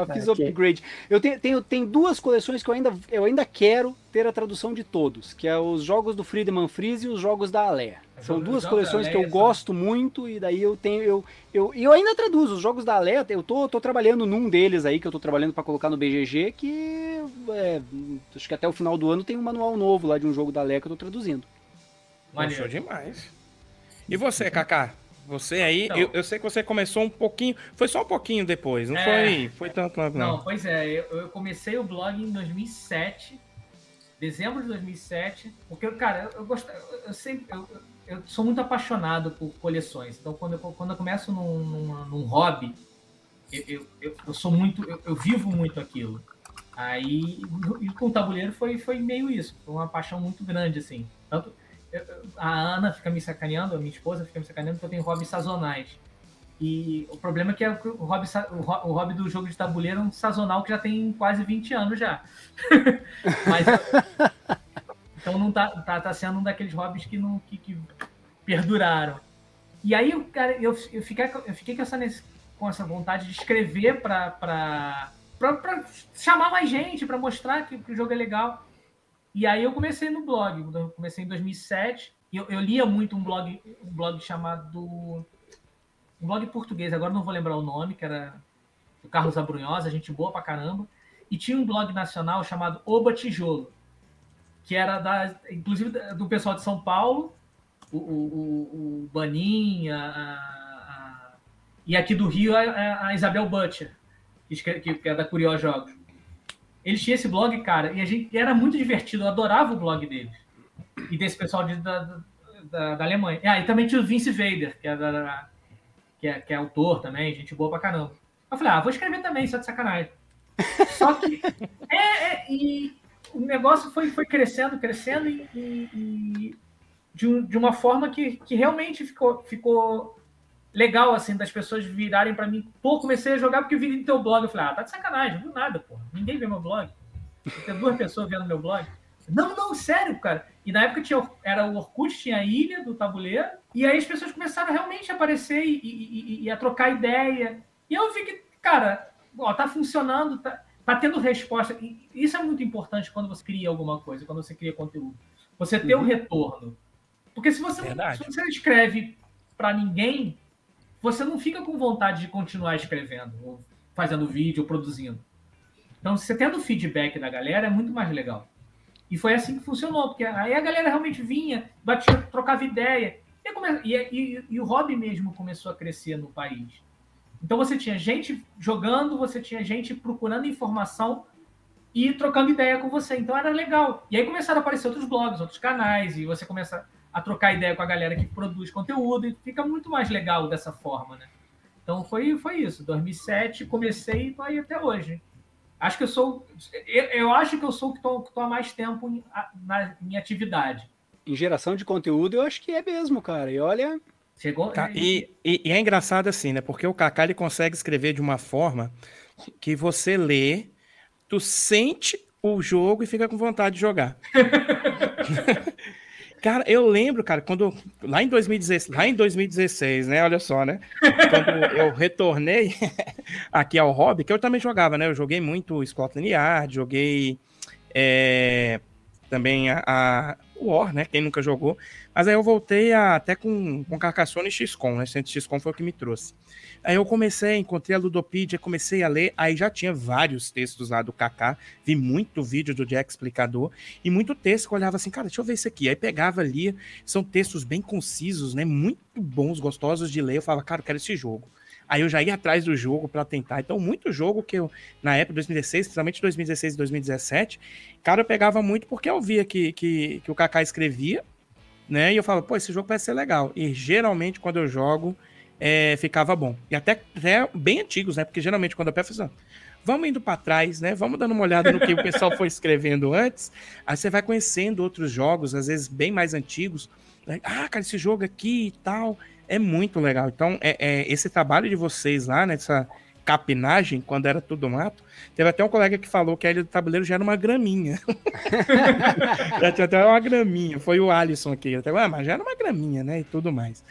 Eu 0.00 0.06
fiz 0.06 0.28
okay. 0.28 0.48
upgrade. 0.48 0.82
Eu 1.08 1.20
tenho, 1.20 1.38
tenho, 1.38 1.62
tenho 1.62 1.86
duas 1.86 2.18
coleções 2.18 2.62
que 2.62 2.68
eu 2.70 2.74
ainda, 2.74 2.92
eu 3.10 3.24
ainda 3.24 3.44
quero 3.44 3.96
ter 4.12 4.26
a 4.26 4.32
tradução 4.32 4.74
de 4.74 4.82
todos, 4.82 5.32
que 5.32 5.46
é 5.46 5.56
os 5.56 5.84
jogos 5.84 6.16
do 6.16 6.24
Friedemann 6.24 6.68
Friese 6.68 7.06
e 7.06 7.08
os 7.08 7.20
jogos 7.20 7.50
da 7.50 7.62
Alea. 7.62 7.98
São 8.20 8.40
duas 8.40 8.64
coleções 8.64 9.06
que 9.06 9.16
eu 9.16 9.28
gosto 9.28 9.74
muito 9.74 10.28
e 10.28 10.40
daí 10.40 10.62
eu 10.62 10.76
tenho 10.76 11.02
eu, 11.02 11.24
eu, 11.52 11.74
eu 11.74 11.92
ainda 11.92 12.14
traduzo 12.14 12.54
os 12.54 12.60
jogos 12.60 12.84
da 12.84 12.94
Alea. 12.94 13.26
Eu 13.28 13.42
tô, 13.42 13.68
tô 13.68 13.80
trabalhando 13.80 14.24
num 14.24 14.48
deles 14.48 14.86
aí 14.86 14.98
que 14.98 15.06
eu 15.06 15.12
tô 15.12 15.20
trabalhando 15.20 15.52
para 15.52 15.62
colocar 15.62 15.90
no 15.90 15.96
BGG 15.96 16.52
que 16.56 17.22
é, 17.50 17.82
acho 18.34 18.48
que 18.48 18.54
até 18.54 18.66
o 18.66 18.72
final 18.72 18.96
do 18.96 19.10
ano 19.10 19.22
tem 19.22 19.36
um 19.36 19.42
manual 19.42 19.76
novo 19.76 20.06
lá 20.06 20.16
de 20.16 20.26
um 20.26 20.32
jogo 20.32 20.50
da 20.50 20.60
Alea 20.60 20.80
que 20.80 20.86
eu 20.86 20.90
tô 20.90 20.96
traduzindo. 20.96 21.46
Show 22.56 22.68
demais. 22.68 23.30
E 24.08 24.16
você, 24.16 24.50
Kaká? 24.50 24.94
Você 25.26 25.62
aí, 25.62 25.84
então, 25.84 25.96
eu, 25.96 26.10
eu, 26.12 26.24
sei 26.24 26.38
que 26.38 26.44
você 26.44 26.62
começou 26.62 27.02
um 27.02 27.10
pouquinho, 27.10 27.56
foi 27.74 27.88
só 27.88 28.02
um 28.02 28.04
pouquinho 28.04 28.44
depois, 28.44 28.90
não 28.90 28.98
é, 28.98 29.04
foi, 29.04 29.48
foi 29.50 29.70
tanto 29.70 29.98
não. 30.00 30.10
Não, 30.10 30.38
pois 30.38 30.66
é, 30.66 30.86
eu, 30.86 31.04
eu, 31.04 31.28
comecei 31.30 31.78
o 31.78 31.84
blog 31.84 32.22
em 32.22 32.30
2007, 32.30 33.40
dezembro 34.20 34.62
de 34.62 34.68
2007, 34.68 35.54
porque, 35.68 35.90
cara, 35.92 36.24
eu, 36.24 36.40
eu 36.40 36.46
gosto, 36.46 36.70
eu, 37.06 37.12
sempre, 37.14 37.46
eu, 37.50 37.66
eu, 38.06 38.22
sou 38.26 38.44
muito 38.44 38.60
apaixonado 38.60 39.30
por 39.30 39.52
coleções, 39.60 40.18
então 40.18 40.34
quando 40.34 40.54
eu, 40.54 40.58
quando 40.58 40.90
eu 40.90 40.96
começo 40.96 41.32
num, 41.32 41.58
num, 41.58 42.04
num 42.04 42.22
hobby, 42.24 42.74
eu, 43.50 43.86
eu, 44.00 44.34
sou 44.34 44.50
muito, 44.50 44.88
eu, 44.88 45.00
eu 45.04 45.14
vivo 45.14 45.50
muito 45.50 45.78
aquilo. 45.80 46.20
Aí, 46.76 47.40
e 47.80 47.88
com 47.92 48.06
o 48.06 48.10
tabuleiro 48.10 48.52
foi, 48.52 48.78
foi 48.78 48.98
meio 48.98 49.30
isso, 49.30 49.56
foi 49.64 49.74
uma 49.74 49.86
paixão 49.86 50.20
muito 50.20 50.42
grande, 50.44 50.80
assim. 50.80 51.06
Tanto, 51.30 51.52
a 52.36 52.48
Ana 52.48 52.92
fica 52.92 53.10
me 53.10 53.20
sacaneando, 53.20 53.74
a 53.74 53.78
minha 53.78 53.90
esposa 53.90 54.24
fica 54.24 54.40
me 54.40 54.46
sacaneando 54.46 54.78
porque 54.78 54.86
eu 54.86 54.90
tenho 54.90 55.02
hobbies 55.02 55.28
sazonais. 55.28 55.98
E 56.60 57.06
o 57.10 57.16
problema 57.16 57.50
é 57.50 57.54
que 57.54 57.64
é 57.64 57.70
o 57.70 58.04
hobby, 58.04 58.28
o 58.84 58.92
hobby 58.92 59.14
do 59.14 59.28
jogo 59.28 59.48
de 59.48 59.56
tabuleiro 59.56 60.00
é 60.00 60.02
um 60.02 60.12
sazonal 60.12 60.62
que 60.62 60.70
já 60.70 60.78
tem 60.78 61.12
quase 61.12 61.42
20 61.42 61.74
anos 61.74 61.98
já. 61.98 62.22
Mas, 63.48 63.66
então 65.16 65.38
não 65.38 65.50
tá, 65.50 65.68
tá, 65.68 66.00
tá 66.00 66.12
sendo 66.12 66.38
um 66.38 66.42
daqueles 66.42 66.72
hobbies 66.72 67.06
que, 67.06 67.18
não, 67.18 67.40
que, 67.40 67.56
que 67.56 67.76
perduraram. 68.44 69.18
E 69.82 69.94
aí, 69.94 70.12
cara, 70.32 70.52
eu, 70.52 70.76
eu, 70.92 71.02
fiquei, 71.02 71.30
eu 71.46 71.54
fiquei 71.54 71.76
com, 71.76 71.82
essa, 71.82 71.98
com 72.58 72.68
essa 72.68 72.84
vontade 72.84 73.26
de 73.26 73.32
escrever 73.32 74.00
para 74.00 75.12
chamar 76.14 76.50
mais 76.50 76.70
gente, 76.70 77.04
para 77.04 77.18
mostrar 77.18 77.66
que, 77.66 77.76
que 77.78 77.92
o 77.92 77.96
jogo 77.96 78.12
é 78.12 78.16
legal. 78.16 78.64
E 79.34 79.46
aí 79.46 79.64
eu 79.64 79.72
comecei 79.72 80.10
no 80.10 80.24
blog, 80.24 80.60
eu 80.74 80.90
comecei 80.90 81.24
em 81.24 81.28
2007. 81.28 82.14
Eu, 82.32 82.46
eu 82.48 82.60
lia 82.60 82.86
muito 82.86 83.16
um 83.16 83.22
blog, 83.22 83.60
um 83.82 83.90
blog 83.90 84.20
chamado 84.20 85.26
um 86.20 86.26
blog 86.26 86.46
português, 86.46 86.92
agora 86.92 87.12
não 87.12 87.24
vou 87.24 87.34
lembrar 87.34 87.56
o 87.56 87.62
nome, 87.62 87.94
que 87.94 88.04
era 88.04 88.34
o 89.02 89.08
Carlos 89.08 89.36
Abrunhosa, 89.36 89.90
gente 89.90 90.12
boa 90.12 90.32
pra 90.32 90.40
caramba. 90.40 90.86
E 91.30 91.36
tinha 91.36 91.58
um 91.58 91.66
blog 91.66 91.92
nacional 91.92 92.44
chamado 92.44 92.80
Oba 92.86 93.12
Tijolo, 93.12 93.72
que 94.62 94.74
era 94.74 94.98
da, 95.00 95.34
inclusive 95.50 95.90
do 96.14 96.26
pessoal 96.26 96.54
de 96.54 96.62
São 96.62 96.80
Paulo, 96.80 97.34
o, 97.92 97.98
o, 97.98 99.04
o 99.04 99.10
Banin, 99.12 99.88
a, 99.90 100.06
a, 100.06 101.32
e 101.86 101.96
aqui 101.96 102.14
do 102.14 102.28
Rio 102.28 102.56
a, 102.56 103.06
a 103.06 103.14
Isabel 103.14 103.48
Butcher, 103.48 103.94
que, 104.48 104.94
que 104.94 105.08
é 105.08 105.14
da 105.14 105.24
Curió 105.24 105.56
Jogos. 105.56 106.03
Eles 106.84 107.02
tinham 107.02 107.14
esse 107.14 107.28
blog, 107.28 107.58
cara, 107.62 107.92
e 107.92 108.00
a 108.00 108.04
gente 108.04 108.36
era 108.36 108.54
muito 108.54 108.76
divertido, 108.76 109.24
eu 109.24 109.28
adorava 109.28 109.72
o 109.72 109.78
blog 109.78 110.06
deles. 110.06 110.32
E 111.10 111.16
desse 111.16 111.36
pessoal 111.36 111.64
de, 111.64 111.76
da, 111.76 112.20
da, 112.70 112.94
da, 112.94 113.04
Alemanha. 113.04 113.40
Ah, 113.44 113.60
e 113.60 113.64
também 113.64 113.86
tinha 113.86 114.00
o 114.00 114.04
Vince 114.04 114.30
Vader, 114.30 114.78
que 114.80 114.86
é, 114.86 114.96
da, 114.96 115.48
que 116.20 116.28
é, 116.28 116.40
que 116.40 116.52
é 116.52 116.56
autor 116.56 117.00
também, 117.00 117.34
gente 117.34 117.54
boa 117.54 117.70
pra 117.70 117.78
caramba. 117.78 118.12
Eu 118.50 118.58
falei, 118.58 118.72
ah, 118.72 118.80
vou 118.80 118.90
escrever 118.90 119.22
também, 119.22 119.46
só 119.46 119.58
de 119.58 119.66
sacanagem. 119.66 120.10
Só 120.90 121.14
que. 121.14 121.40
É, 121.90 122.24
é, 122.24 122.52
e 122.52 122.96
o 123.32 123.38
negócio 123.38 123.88
foi, 123.92 124.10
foi 124.10 124.26
crescendo, 124.26 124.80
crescendo, 124.80 125.28
e, 125.28 125.48
e, 125.54 125.90
e 125.94 126.56
de, 127.14 127.42
de 127.42 127.56
uma 127.56 127.72
forma 127.72 128.10
que, 128.10 128.36
que 128.38 128.56
realmente 128.56 129.04
ficou, 129.04 129.44
ficou 129.44 130.18
legal, 130.74 131.14
assim, 131.14 131.36
das 131.36 131.52
pessoas 131.52 131.84
virarem 131.84 132.34
para 132.34 132.48
mim. 132.48 132.68
Pô, 132.82 132.98
comecei 132.98 133.34
a 133.34 133.38
jogar 133.38 133.62
porque 133.62 133.76
eu 133.76 133.78
vi 133.78 133.96
no 133.96 134.04
teu 134.04 134.20
blog. 134.20 134.42
Eu 134.42 134.50
falei, 134.50 134.66
ah, 134.66 134.74
tá 134.74 134.82
de 134.82 134.90
sacanagem, 134.90 135.44
não 135.44 135.52
nada, 135.52 135.78
pô. 135.78 135.96
Ninguém 136.12 136.36
vê 136.36 136.46
meu 136.46 136.60
blog. 136.60 136.90
Tem 137.64 137.78
duas 137.78 137.96
pessoas 137.96 138.28
vendo 138.28 138.44
meu 138.44 138.58
blog. 138.58 138.84
Não, 139.28 139.54
não, 139.56 139.72
sério, 139.72 140.18
cara. 140.18 140.46
E 140.66 140.72
na 140.72 140.84
época 140.84 141.02
tinha, 141.02 141.30
era 141.42 141.66
o 141.66 141.76
Orkut, 141.76 142.18
tinha 142.18 142.38
a 142.38 142.44
ilha 142.44 142.84
do 142.84 142.94
tabuleiro, 142.94 143.48
e 143.74 143.86
aí 143.86 143.96
as 143.96 144.04
pessoas 144.04 144.32
começaram 144.32 144.72
realmente 144.72 145.10
a 145.10 145.14
aparecer 145.14 145.64
e, 145.64 145.80
e, 145.82 146.42
e 146.42 146.50
a 146.50 146.56
trocar 146.56 146.90
ideia. 146.90 147.62
E 147.88 147.94
eu 147.94 148.12
vi 148.12 148.24
que, 148.24 148.42
cara, 148.60 149.10
ó, 149.38 149.52
tá 149.54 149.68
funcionando, 149.68 150.38
tá, 150.38 150.62
tá 150.84 150.96
tendo 150.96 151.20
resposta. 151.20 151.76
E 151.80 152.08
isso 152.14 152.36
é 152.36 152.42
muito 152.42 152.62
importante 152.62 153.10
quando 153.12 153.28
você 153.28 153.44
cria 153.44 153.68
alguma 153.68 154.00
coisa, 154.00 154.26
quando 154.26 154.42
você 154.42 154.54
cria 154.54 154.72
conteúdo. 154.72 155.16
Você 155.58 155.78
ter 155.78 155.94
o 155.94 155.98
uhum. 155.98 156.04
um 156.04 156.06
retorno. 156.06 156.76
Porque 157.34 157.52
se 157.52 157.60
você, 157.60 157.82
se 157.82 158.24
você 158.24 158.42
escreve 158.48 159.16
para 159.56 159.72
ninguém, 159.72 160.38
você 161.04 161.22
não 161.22 161.38
fica 161.38 161.60
com 161.60 161.76
vontade 161.76 162.22
de 162.22 162.28
continuar 162.28 162.76
escrevendo, 162.76 163.60
fazendo 163.94 164.26
vídeo, 164.26 164.64
produzindo. 164.64 165.22
Então, 166.00 166.16
você 166.16 166.34
tendo 166.34 166.58
feedback 166.60 167.18
da 167.18 167.28
galera 167.28 167.66
é 167.66 167.70
muito 167.70 167.92
mais 167.92 168.10
legal. 168.10 168.48
E 169.10 169.18
foi 169.18 169.34
assim 169.34 169.58
que 169.58 169.64
funcionou, 169.66 170.08
porque 170.08 170.24
aí 170.24 170.54
a 170.54 170.60
galera 170.62 170.88
realmente 170.88 171.20
vinha, 171.20 171.70
batia, 171.84 172.22
trocava 172.32 172.64
ideia. 172.64 173.18
E, 173.44 173.52
come... 173.52 173.80
e, 173.84 173.94
e, 173.94 174.44
e 174.48 174.58
o 174.58 174.64
hobby 174.64 174.96
mesmo 174.96 175.34
começou 175.34 175.70
a 175.70 175.74
crescer 175.74 176.16
no 176.16 176.28
país. 176.28 176.82
Então 177.42 177.58
você 177.58 177.76
tinha 177.76 177.98
gente 177.98 178.42
jogando, 178.58 179.18
você 179.18 179.42
tinha 179.42 179.62
gente 179.62 179.92
procurando 179.92 180.46
informação 180.46 181.26
e 181.94 182.14
trocando 182.14 182.50
ideia 182.50 182.78
com 182.78 182.88
você. 182.88 183.18
Então 183.18 183.36
era 183.36 183.50
legal. 183.50 184.06
E 184.10 184.16
aí 184.16 184.24
começaram 184.24 184.60
a 184.60 184.62
aparecer 184.62 184.88
outros 184.88 185.04
blogs, 185.04 185.38
outros 185.38 185.58
canais, 185.58 186.16
e 186.16 186.24
você 186.24 186.46
começa 186.46 186.88
a 187.14 187.20
trocar 187.20 187.54
ideia 187.54 187.76
com 187.76 187.82
a 187.82 187.86
galera 187.86 188.16
que 188.16 188.26
produz 188.26 188.72
conteúdo 188.72 189.28
e 189.28 189.36
fica 189.44 189.64
muito 189.64 189.88
mais 189.88 190.10
legal 190.10 190.48
dessa 190.48 190.72
forma, 190.72 191.16
né? 191.16 191.28
Então 191.80 192.02
foi, 192.02 192.36
foi 192.36 192.56
isso. 192.56 192.84
2007 192.84 193.66
comecei 193.66 194.28
e 194.28 194.34
tô 194.34 194.42
aí 194.42 194.58
até 194.58 194.82
hoje. 194.82 195.22
Acho 195.78 195.96
que 195.96 196.02
eu 196.02 196.08
sou. 196.08 196.44
Eu, 196.86 197.04
eu 197.04 197.32
acho 197.32 197.56
que 197.56 197.64
eu 197.64 197.70
sou 197.70 197.90
o 197.90 197.92
que 197.92 197.98
estou 197.98 198.42
há 198.42 198.48
mais 198.48 198.72
tempo 198.72 199.22
na 199.64 199.94
minha 200.00 200.18
atividade. 200.18 200.90
Em 201.24 201.36
geração 201.36 201.76
de 201.76 201.84
conteúdo, 201.84 202.34
eu 202.36 202.42
acho 202.42 202.60
que 202.60 202.72
é 202.72 202.82
mesmo, 202.82 203.22
cara. 203.22 203.50
E 203.50 203.60
olha. 203.60 204.00
Chegou. 204.36 204.72
E, 204.92 205.30
e, 205.44 205.62
e 205.64 205.70
é 205.70 205.78
engraçado 205.78 206.26
assim, 206.26 206.52
né? 206.52 206.60
Porque 206.60 206.86
o 206.86 206.94
Kaká 206.94 207.22
ele 207.22 207.34
consegue 207.34 207.76
escrever 207.76 208.12
de 208.12 208.20
uma 208.20 208.38
forma 208.38 208.92
que 209.60 209.76
você 209.76 210.16
lê, 210.16 210.66
tu 211.28 211.38
sente 211.38 212.18
o 212.42 212.60
jogo 212.60 213.04
e 213.04 213.06
fica 213.06 213.28
com 213.28 213.36
vontade 213.36 213.76
de 213.76 213.80
jogar. 213.80 214.18
Cara, 216.44 216.62
eu 216.66 216.86
lembro, 216.86 217.24
cara, 217.24 217.40
quando 217.40 217.72
lá 218.02 218.22
em 218.22 218.28
2016, 218.28 218.94
lá 218.94 219.08
em 219.08 219.14
2016, 219.14 220.08
né? 220.08 220.22
Olha 220.22 220.38
só, 220.38 220.62
né? 220.62 220.78
Quando 221.00 221.48
eu 221.74 221.90
retornei 221.94 222.74
aqui 223.50 223.78
ao 223.78 223.90
hobby, 223.92 224.24
que 224.24 224.30
eu 224.30 224.38
também 224.38 224.60
jogava, 224.60 224.98
né? 224.98 225.06
Eu 225.06 225.14
joguei 225.14 225.40
muito 225.40 225.82
Scotland 225.86 226.28
Yard, 226.28 226.74
joguei 226.74 227.38
é, 227.94 228.78
também 229.30 229.70
a, 229.70 229.82
a, 229.86 230.36
War, 230.56 230.92
né? 230.92 231.04
Quem 231.04 231.20
nunca 231.20 231.42
jogou. 231.42 231.76
Mas 232.14 232.28
aí 232.28 232.34
eu 232.34 232.42
voltei 232.42 232.92
a, 232.92 233.16
até 233.16 233.34
com, 233.34 233.84
com 233.84 233.98
Carcassonne 233.98 234.48
e 234.48 234.50
XCOM, 234.50 234.96
né? 234.96 235.04
XCOM 235.06 235.60
foi 235.60 235.72
o 235.72 235.74
que 235.74 235.82
me 235.82 235.92
trouxe. 235.92 236.34
Aí 236.82 236.96
eu 236.96 237.04
comecei, 237.04 237.56
encontrei 237.56 237.96
a 237.96 237.98
Ludopedia, 237.98 238.58
comecei 238.58 239.02
a 239.02 239.08
ler, 239.08 239.32
aí 239.36 239.56
já 239.56 239.70
tinha 239.70 239.92
vários 239.92 240.50
textos 240.50 240.90
lá 240.90 241.00
do 241.00 241.12
Kaká, 241.12 241.56
vi 241.84 241.96
muito 241.96 242.42
vídeo 242.42 242.74
do 242.74 242.84
Jack 242.84 243.10
Explicador, 243.10 243.70
e 244.04 244.10
muito 244.10 244.34
texto 244.34 244.68
que 244.68 244.74
eu 244.74 244.76
olhava 244.76 244.96
assim, 244.96 245.10
cara, 245.10 245.26
deixa 245.26 245.40
eu 245.40 245.44
ver 245.44 245.54
isso 245.54 245.66
aqui. 245.66 245.88
Aí 245.88 245.96
pegava 245.96 246.42
ali, 246.42 246.76
são 247.06 247.24
textos 247.24 247.64
bem 247.64 247.80
concisos, 247.80 248.54
né, 248.54 248.64
muito 248.64 248.98
bons, 249.16 249.60
gostosos 249.60 250.10
de 250.10 250.20
ler, 250.20 250.36
eu 250.36 250.42
falava, 250.42 250.64
cara, 250.64 250.80
eu 250.80 250.84
quero 250.84 250.96
esse 250.96 251.16
jogo. 251.16 251.48
Aí 251.88 252.00
eu 252.02 252.08
já 252.08 252.22
ia 252.22 252.34
atrás 252.34 252.64
do 252.64 252.76
jogo 252.76 253.08
para 253.08 253.24
tentar. 253.24 253.60
Então, 253.60 253.78
muito 253.78 254.12
jogo 254.12 254.42
que 254.42 254.56
eu, 254.56 254.70
na 255.02 255.16
época, 255.16 255.34
2016, 255.34 255.86
principalmente 255.86 256.20
2016 256.20 256.74
e 256.74 256.76
2017, 256.76 257.60
cara, 258.02 258.20
eu 258.22 258.24
pegava 258.24 258.62
muito 258.62 258.86
porque 258.86 259.08
eu 259.08 259.20
via 259.20 259.44
que, 259.44 259.72
que, 259.72 260.20
que 260.24 260.30
o 260.30 260.34
Kaká 260.34 260.62
escrevia, 260.62 261.24
né? 261.88 262.12
E 262.12 262.16
eu 262.16 262.22
falava, 262.22 262.46
pô, 262.46 262.56
esse 262.56 262.72
jogo 262.72 262.88
vai 262.88 262.98
ser 262.98 263.12
legal. 263.12 263.52
E 263.54 263.72
geralmente, 263.74 264.40
quando 264.40 264.58
eu 264.58 264.66
jogo, 264.66 265.16
é, 265.60 265.96
ficava 265.98 266.34
bom. 266.34 266.56
E 266.70 266.74
até, 266.74 267.02
até 267.16 267.48
bem 267.54 267.80
antigos, 267.80 268.16
né? 268.16 268.24
Porque 268.24 268.40
geralmente 268.40 268.74
quando 268.74 268.88
eu 268.88 268.94
peço, 268.94 269.12
assim, 269.12 269.32
vamos 269.84 270.08
indo 270.08 270.20
para 270.20 270.36
trás, 270.36 270.80
né? 270.80 270.94
Vamos 270.94 271.18
dando 271.18 271.32
uma 271.32 271.42
olhada 271.42 271.72
no 271.72 271.80
que 271.80 271.92
o 271.92 272.02
pessoal 272.02 272.36
foi 272.36 272.48
escrevendo 272.48 273.12
antes. 273.12 273.52
Aí 273.86 273.96
você 273.96 274.10
vai 274.10 274.22
conhecendo 274.22 274.82
outros 274.82 275.10
jogos, 275.10 275.54
às 275.54 275.66
vezes 275.66 275.88
bem 275.88 276.10
mais 276.10 276.34
antigos. 276.34 276.90
Né? 277.26 277.40
Ah, 277.42 277.68
cara, 277.68 277.80
esse 277.80 277.98
jogo 277.98 278.24
aqui 278.24 278.68
e 278.68 278.70
tal. 278.82 279.18
É 279.48 279.58
muito 279.58 280.00
legal. 280.00 280.28
Então, 280.28 280.58
é, 280.60 280.76
é 280.78 281.12
esse 281.12 281.28
trabalho 281.28 281.68
de 281.68 281.76
vocês 281.76 282.26
lá, 282.26 282.46
nessa 282.46 282.88
capinagem, 283.24 284.00
quando 284.00 284.26
era 284.26 284.40
tudo 284.40 284.68
mato, 284.68 285.02
teve 285.34 285.48
até 285.48 285.64
um 285.64 285.68
colega 285.68 285.96
que 285.96 286.06
falou 286.06 286.36
que 286.36 286.46
a 286.46 286.50
ilha 286.50 286.62
do 286.62 286.68
tabuleiro 286.68 287.04
já 287.04 287.14
era 287.14 287.24
uma 287.24 287.36
graminha. 287.36 287.98
já 289.60 289.72
tinha 289.72 289.86
até 289.86 290.04
uma 290.04 290.20
graminha. 290.20 290.78
Foi 290.78 291.00
o 291.00 291.10
Alisson 291.10 291.52
aqui. 291.52 291.74
Até, 291.74 291.90
ah, 291.90 292.08
mas 292.08 292.26
já 292.26 292.34
era 292.34 292.42
uma 292.42 292.54
graminha, 292.54 293.02
né? 293.02 293.20
E 293.20 293.24
tudo 293.24 293.50
mais. 293.50 293.82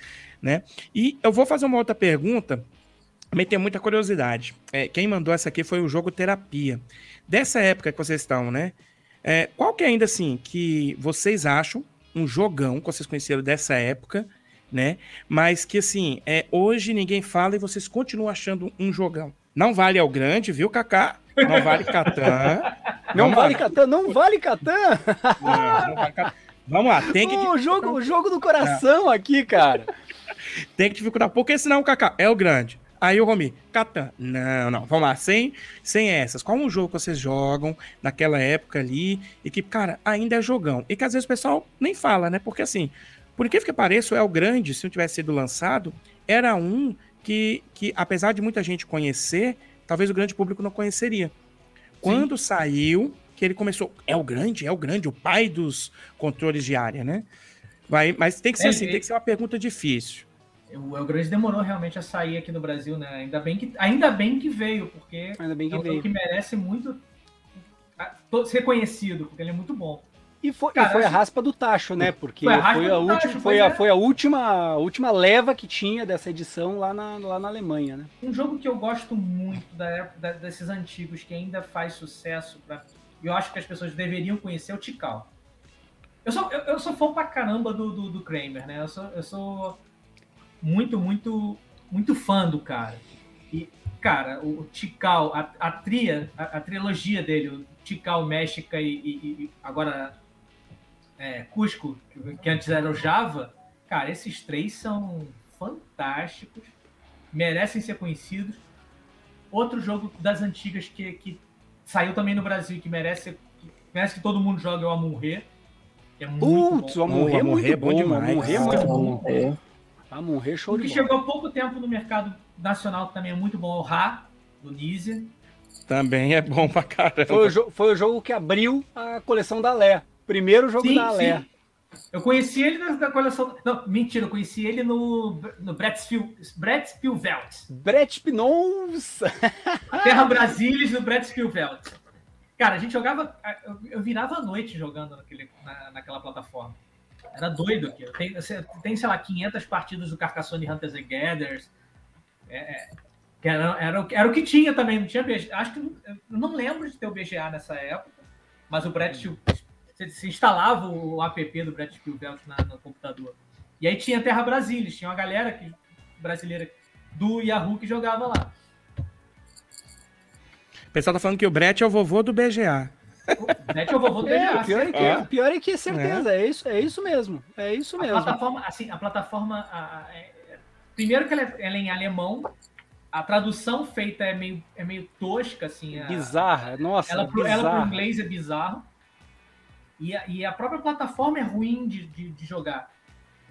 Né? 0.41 0.61
E 0.93 1.17
eu 1.23 1.31
vou 1.31 1.45
fazer 1.45 1.65
uma 1.65 1.77
outra 1.77 1.95
pergunta. 1.95 2.63
Também 3.29 3.45
tenho 3.45 3.61
muita 3.61 3.79
curiosidade. 3.79 4.53
É, 4.71 4.87
quem 4.87 5.07
mandou 5.07 5.33
essa 5.33 5.49
aqui 5.49 5.63
foi 5.63 5.81
o 5.81 5.89
jogo 5.89 6.11
Terapia. 6.11 6.79
Dessa 7.27 7.59
época 7.59 7.91
que 7.91 7.97
vocês 7.97 8.21
estão, 8.21 8.51
né? 8.51 8.73
É, 9.23 9.49
qual 9.55 9.73
que 9.73 9.83
é 9.83 9.87
ainda 9.87 10.05
assim 10.05 10.37
que 10.43 10.95
vocês 10.99 11.45
acham 11.45 11.83
um 12.13 12.27
jogão 12.27 12.79
que 12.79 12.85
vocês 12.85 13.07
conheceram 13.07 13.41
dessa 13.41 13.73
época 13.75 14.27
né? 14.73 14.97
Mas 15.29 15.63
que 15.63 15.77
assim, 15.77 16.21
é, 16.25 16.45
hoje 16.51 16.93
ninguém 16.93 17.21
fala 17.21 17.55
e 17.55 17.59
vocês 17.59 17.87
continuam 17.87 18.27
achando 18.27 18.73
um 18.79 18.91
jogão. 18.91 19.31
Não 19.55 19.73
vale 19.73 19.99
ao 19.99 20.09
grande, 20.09 20.51
viu, 20.51 20.69
Kaká? 20.69 21.17
Não 21.37 21.61
vale 21.61 21.83
Catan. 21.83 22.61
Não, 23.13 23.27
não 23.27 23.35
vale 23.35 23.53
Catan, 23.53 23.85
não 23.85 24.11
vale 24.11 24.39
Catan. 24.39 24.99
Vamos 26.67 26.87
lá, 26.87 27.01
tem 27.11 27.27
que. 27.27 27.35
O 27.35 27.57
jogo, 27.59 27.91
o 27.91 28.01
jogo 28.01 28.27
do 28.27 28.39
coração 28.39 29.07
aqui, 29.07 29.45
cara. 29.45 29.85
tem 30.75 30.89
que 30.89 30.95
dificultar, 30.95 31.29
porque 31.29 31.55
senão 31.59 31.81
o 31.81 31.83
Kaká 31.83 32.15
é 32.17 32.27
o 32.27 32.35
grande. 32.35 32.79
Aí 32.99 33.19
o 33.19 33.25
Romi, 33.25 33.53
Catan. 33.71 34.11
Não, 34.17 34.71
não, 34.71 34.85
vamos 34.85 35.07
lá, 35.07 35.15
sem, 35.15 35.53
sem 35.83 36.09
essas. 36.09 36.41
Qual 36.41 36.57
um 36.57 36.69
jogo 36.69 36.87
que 36.87 36.93
vocês 36.93 37.19
jogam 37.19 37.77
naquela 38.01 38.39
época 38.39 38.79
ali 38.79 39.19
e 39.43 39.51
que, 39.51 39.61
cara, 39.61 39.99
ainda 40.05 40.37
é 40.37 40.41
jogão? 40.41 40.85
E 40.87 40.95
que 40.95 41.03
às 41.03 41.11
vezes 41.13 41.25
o 41.25 41.27
pessoal 41.27 41.67
nem 41.79 41.93
fala, 41.93 42.29
né? 42.29 42.39
Porque 42.39 42.61
assim, 42.61 42.89
por 43.35 43.45
incrível 43.45 43.65
que 43.65 43.73
pareça, 43.73 44.15
o 44.15 44.17
El 44.17 44.27
Grande, 44.27 44.73
se 44.73 44.83
não 44.83 44.91
tivesse 44.91 45.15
sido 45.15 45.31
lançado, 45.31 45.93
era 46.27 46.55
um 46.55 46.95
que, 47.23 47.63
que, 47.73 47.93
apesar 47.95 48.33
de 48.33 48.41
muita 48.41 48.61
gente 48.61 48.85
conhecer, 48.85 49.57
talvez 49.87 50.09
o 50.09 50.13
grande 50.13 50.35
público 50.35 50.61
não 50.61 50.71
conheceria. 50.71 51.31
Quando 51.99 52.37
Sim. 52.37 52.43
saiu, 52.45 53.13
que 53.35 53.43
ele 53.45 53.53
começou. 53.53 53.91
É 54.05 54.15
o 54.15 54.23
grande, 54.23 54.65
é 54.65 54.71
o 54.71 54.77
grande, 54.77 55.07
o 55.07 55.11
pai 55.11 55.49
dos 55.49 55.91
controles 56.17 56.63
de 56.63 56.75
área, 56.75 57.03
né? 57.03 57.23
Vai, 57.89 58.15
mas 58.17 58.39
tem 58.39 58.53
que 58.53 58.59
ser 58.59 58.67
é, 58.67 58.69
assim, 58.69 58.87
tem 58.87 58.99
que 58.99 59.05
ser 59.05 59.13
uma 59.13 59.21
pergunta 59.21 59.59
difícil. 59.59 60.25
O 60.73 60.97
El 60.97 61.05
Grande 61.05 61.29
demorou 61.29 61.61
realmente 61.61 61.99
a 61.99 62.01
sair 62.01 62.37
aqui 62.37 62.51
no 62.51 62.59
Brasil, 62.59 62.97
né? 62.97 63.07
Ainda 63.07 63.39
bem 63.39 63.57
que, 63.57 63.73
ainda 63.77 64.09
bem 64.09 64.39
que 64.39 64.49
veio, 64.49 64.87
porque 64.87 65.33
ainda 65.37 65.53
bem 65.53 65.69
que 65.69 65.75
é 65.75 65.77
um 65.77 65.81
veio. 65.81 66.01
que 66.01 66.09
merece 66.09 66.55
muito 66.55 66.99
ser 68.45 68.63
conhecido, 68.63 69.25
porque 69.25 69.43
ele 69.43 69.51
é 69.51 69.53
muito 69.53 69.73
bom. 69.75 70.03
E 70.43 70.51
foi, 70.51 70.73
Cara, 70.73 70.89
e 70.89 70.91
foi 70.91 71.03
a 71.05 71.07
raspa 71.07 71.41
do 71.41 71.53
tacho, 71.53 71.95
né? 71.95 72.11
Porque 72.11 72.45
foi 72.45 72.53
a, 72.53 72.73
foi 72.73 72.89
a, 72.89 72.97
última, 72.97 73.19
tacho, 73.19 73.39
foi, 73.39 73.61
a, 73.61 73.65
é. 73.67 73.69
foi 73.71 73.89
a 73.89 73.95
última, 73.95 74.75
última 74.75 75.09
leva 75.09 75.55
que 75.55 75.65
tinha 75.65 76.05
dessa 76.05 76.29
edição 76.29 76.77
lá 76.77 76.93
na, 76.93 77.17
lá 77.17 77.39
na 77.39 77.47
Alemanha, 77.47 77.95
né? 77.95 78.05
Um 78.21 78.33
jogo 78.33 78.59
que 78.59 78.67
eu 78.67 78.75
gosto 78.75 79.15
muito 79.15 79.73
da 79.73 79.89
época, 79.89 80.33
desses 80.33 80.67
antigos, 80.67 81.23
que 81.23 81.33
ainda 81.33 81.63
faz 81.63 81.93
sucesso, 81.93 82.61
pra, 82.67 82.83
e 83.23 83.27
eu 83.27 83.33
acho 83.33 83.53
que 83.53 83.59
as 83.59 83.65
pessoas 83.65 83.93
deveriam 83.93 84.35
conhecer, 84.35 84.73
é 84.73 84.75
o 84.75 84.77
Tikal. 84.77 85.31
Eu 86.25 86.31
sou, 86.33 86.51
eu, 86.51 86.59
eu, 86.59 86.79
sou 86.79 86.93
fã 86.93 87.13
pra 87.13 87.23
caramba 87.23 87.73
do, 87.73 87.91
do, 87.91 88.09
do 88.09 88.21
Kramer, 88.21 88.67
né? 88.67 88.81
Eu 88.81 88.87
sou, 88.89 89.05
eu 89.15 89.23
sou 89.23 89.79
muito, 90.61 90.99
muito, 90.99 91.57
muito 91.89 92.13
fã 92.13 92.49
do 92.49 92.59
cara. 92.59 92.99
E, 93.51 93.69
cara, 94.01 94.43
o 94.43 94.65
Tikal, 94.73 95.33
a, 95.33 95.49
a, 95.57 95.71
tria, 95.71 96.29
a, 96.37 96.43
a 96.43 96.59
trilogia 96.59 97.23
dele, 97.23 97.47
o 97.47 97.65
Tikal, 97.85 98.25
México 98.25 98.75
e, 98.75 98.81
e, 98.81 99.43
e 99.43 99.51
agora 99.63 100.21
é, 101.23 101.43
Cusco, 101.43 101.97
que 102.41 102.49
antes 102.49 102.67
era 102.67 102.89
o 102.89 102.93
Java, 102.93 103.53
cara, 103.87 104.11
esses 104.11 104.41
três 104.41 104.73
são 104.73 105.25
fantásticos, 105.57 106.63
merecem 107.31 107.81
ser 107.81 107.95
conhecidos. 107.95 108.57
Outro 109.49 109.79
jogo 109.79 110.11
das 110.19 110.41
antigas 110.41 110.89
que, 110.89 111.13
que 111.13 111.39
saiu 111.85 112.13
também 112.13 112.35
no 112.35 112.41
Brasil 112.41 112.81
que 112.81 112.89
merece, 112.89 113.37
que 113.57 113.71
merece 113.93 114.15
que 114.15 114.19
todo 114.19 114.39
mundo 114.39 114.59
jogue 114.59 114.83
é 114.83 114.87
o 114.87 114.89
Amorrer. 114.89 115.45
É 116.19 116.27
muito 116.27 116.45
Putz, 116.45 116.95
bom. 116.95 117.01
o 117.01 117.03
Amorrer 117.05 117.39
é 117.39 117.43
muito 117.43 117.77
bom, 117.77 117.93
demais. 117.93 118.29
Amorrer 118.29 118.55
é 118.55 118.59
muito 118.59 118.85
bom. 118.85 119.23
É. 119.25 119.57
Amorrer 120.11 120.57
show 120.57 120.75
o 120.75 120.79
que 120.79 120.89
chegou 120.89 121.19
há 121.19 121.23
pouco 121.23 121.49
tempo 121.49 121.79
no 121.79 121.87
mercado 121.87 122.35
nacional 122.57 123.07
também 123.07 123.31
é 123.31 123.35
muito 123.35 123.57
bom, 123.57 123.77
é 123.77 123.79
o 123.79 123.81
Ra, 123.81 124.27
do 124.61 124.71
Nizia. 124.71 125.23
Também 125.87 126.35
é 126.35 126.41
bom 126.41 126.67
pra 126.67 126.83
caramba. 126.83 127.25
Foi 127.25 127.47
o, 127.47 127.71
foi 127.71 127.93
o 127.93 127.95
jogo 127.95 128.21
que 128.21 128.33
abriu 128.33 128.83
a 128.93 129.21
coleção 129.21 129.61
da 129.61 129.71
Lé. 129.71 130.03
Primeiro 130.25 130.69
jogo 130.69 130.87
sim, 130.87 130.95
da 130.95 131.07
Alé. 131.07 131.45
Eu 132.11 132.21
conheci 132.21 132.63
ele 132.63 132.77
na, 132.77 133.11
coleção. 133.11 133.55
Não, 133.63 133.87
mentira, 133.87 134.25
eu 134.25 134.29
conheci 134.29 134.65
ele 134.65 134.83
no, 134.83 135.41
no 135.59 135.73
Brett 135.73 135.99
Spielveld. 136.01 137.55
Brett 137.69 138.31
Nossa! 138.31 139.31
Terra 140.03 140.25
Brasilis 140.25 140.91
no 140.91 141.01
Brett 141.01 141.27
Spielveld. 141.27 141.79
Cara, 142.57 142.75
a 142.75 142.77
gente 142.77 142.93
jogava. 142.93 143.35
Eu, 143.65 143.79
eu 143.91 144.01
virava 144.01 144.35
a 144.35 144.41
noite 144.41 144.77
jogando 144.77 145.15
naquele, 145.17 145.49
na, 145.63 145.91
naquela 145.91 146.19
plataforma. 146.19 146.75
Era 147.33 147.49
doido 147.49 147.87
aqui. 147.87 148.05
Tem, 148.13 148.35
tem, 148.81 148.95
sei 148.95 149.09
lá, 149.09 149.17
500 149.17 149.65
partidas 149.65 150.09
do 150.09 150.17
Carcassonne 150.17 150.69
Hunters 150.69 150.93
and 150.93 151.03
Gatherers. 151.03 151.71
É, 152.47 152.57
é, 152.57 152.89
era, 153.43 153.77
era, 153.79 154.07
era, 154.11 154.29
o 154.29 154.31
que 154.31 154.43
tinha 154.43 154.73
também. 154.73 154.99
Não 154.99 155.07
tinha 155.07 155.25
Acho 155.53 155.73
que. 155.73 155.79
Eu 155.79 156.17
não 156.29 156.55
lembro 156.55 156.89
de 156.89 156.97
ter 156.97 157.07
o 157.07 157.11
BGA 157.11 157.49
nessa 157.49 157.75
época. 157.75 158.11
Mas 158.69 158.85
o 158.85 158.91
Brett 158.91 159.29
você, 159.93 160.09
você 160.09 160.27
instalava 160.27 160.87
o 160.87 161.23
app 161.23 161.63
do 161.63 161.71
Brett 161.71 161.95
Spielberg 161.95 162.39
na, 162.47 162.57
no 162.65 162.77
computador. 162.79 163.35
E 163.79 163.87
aí 163.87 163.95
tinha 163.95 164.21
Terra 164.21 164.43
Brasília, 164.43 164.89
tinha 164.89 165.09
uma 165.09 165.15
galera 165.15 165.51
que, 165.51 165.71
brasileira 166.19 166.69
do 167.13 167.41
Yahoo 167.41 167.77
que 167.77 167.85
jogava 167.85 168.27
lá. 168.27 168.51
O 170.87 170.91
pessoal 170.91 171.13
tá 171.13 171.19
falando 171.19 171.37
que 171.37 171.45
o 171.45 171.51
Brett 171.51 171.83
é 171.83 171.85
o 171.85 171.89
vovô 171.89 172.23
do 172.23 172.33
BGA. 172.33 172.91
O 173.27 173.73
Brett 173.73 173.93
é 173.93 173.95
o 173.95 173.99
vovô 173.99 174.21
do 174.21 174.27
BGA. 174.27 174.35
É, 174.35 174.63
pior, 174.63 174.81
é 174.81 174.91
que, 174.91 174.97
é. 174.97 175.25
pior 175.25 175.51
é 175.51 175.59
que 175.59 175.71
é 175.71 175.77
certeza, 175.77 176.33
é. 176.33 176.41
é. 176.41 176.47
isso, 176.47 176.67
é 176.67 176.79
isso 176.79 177.03
mesmo. 177.03 177.43
É 177.55 177.73
isso 177.73 177.97
mesmo. 177.97 178.17
A 178.17 178.23
plataforma, 178.23 178.63
assim, 178.65 178.89
a 178.89 178.97
plataforma. 178.97 179.59
A, 179.71 179.79
a, 179.79 180.15
é, 180.15 180.31
primeiro 180.95 181.27
que 181.27 181.33
ela 181.33 181.43
é, 181.43 181.55
ela 181.59 181.75
é, 181.75 181.79
em 181.79 181.89
alemão, 181.89 182.43
a 183.11 183.23
tradução 183.23 183.85
feita 183.85 184.23
é 184.23 184.33
meio, 184.33 184.63
é 184.75 184.83
meio 184.83 185.09
tosca, 185.19 185.67
assim. 185.67 185.99
A, 185.99 186.05
bizarra, 186.05 186.77
nossa. 186.77 187.13
Ela, 187.13 187.27
bizarra. 187.27 187.51
ela 187.51 187.81
pro 187.81 187.87
inglês 187.87 188.19
é 188.19 188.23
bizarro. 188.23 188.83
E 190.03 190.13
a, 190.13 190.27
e 190.27 190.45
a 190.45 190.51
própria 190.51 190.81
plataforma 190.81 191.39
é 191.39 191.43
ruim 191.43 191.87
de, 191.87 192.05
de, 192.07 192.29
de 192.29 192.45
jogar. 192.45 192.91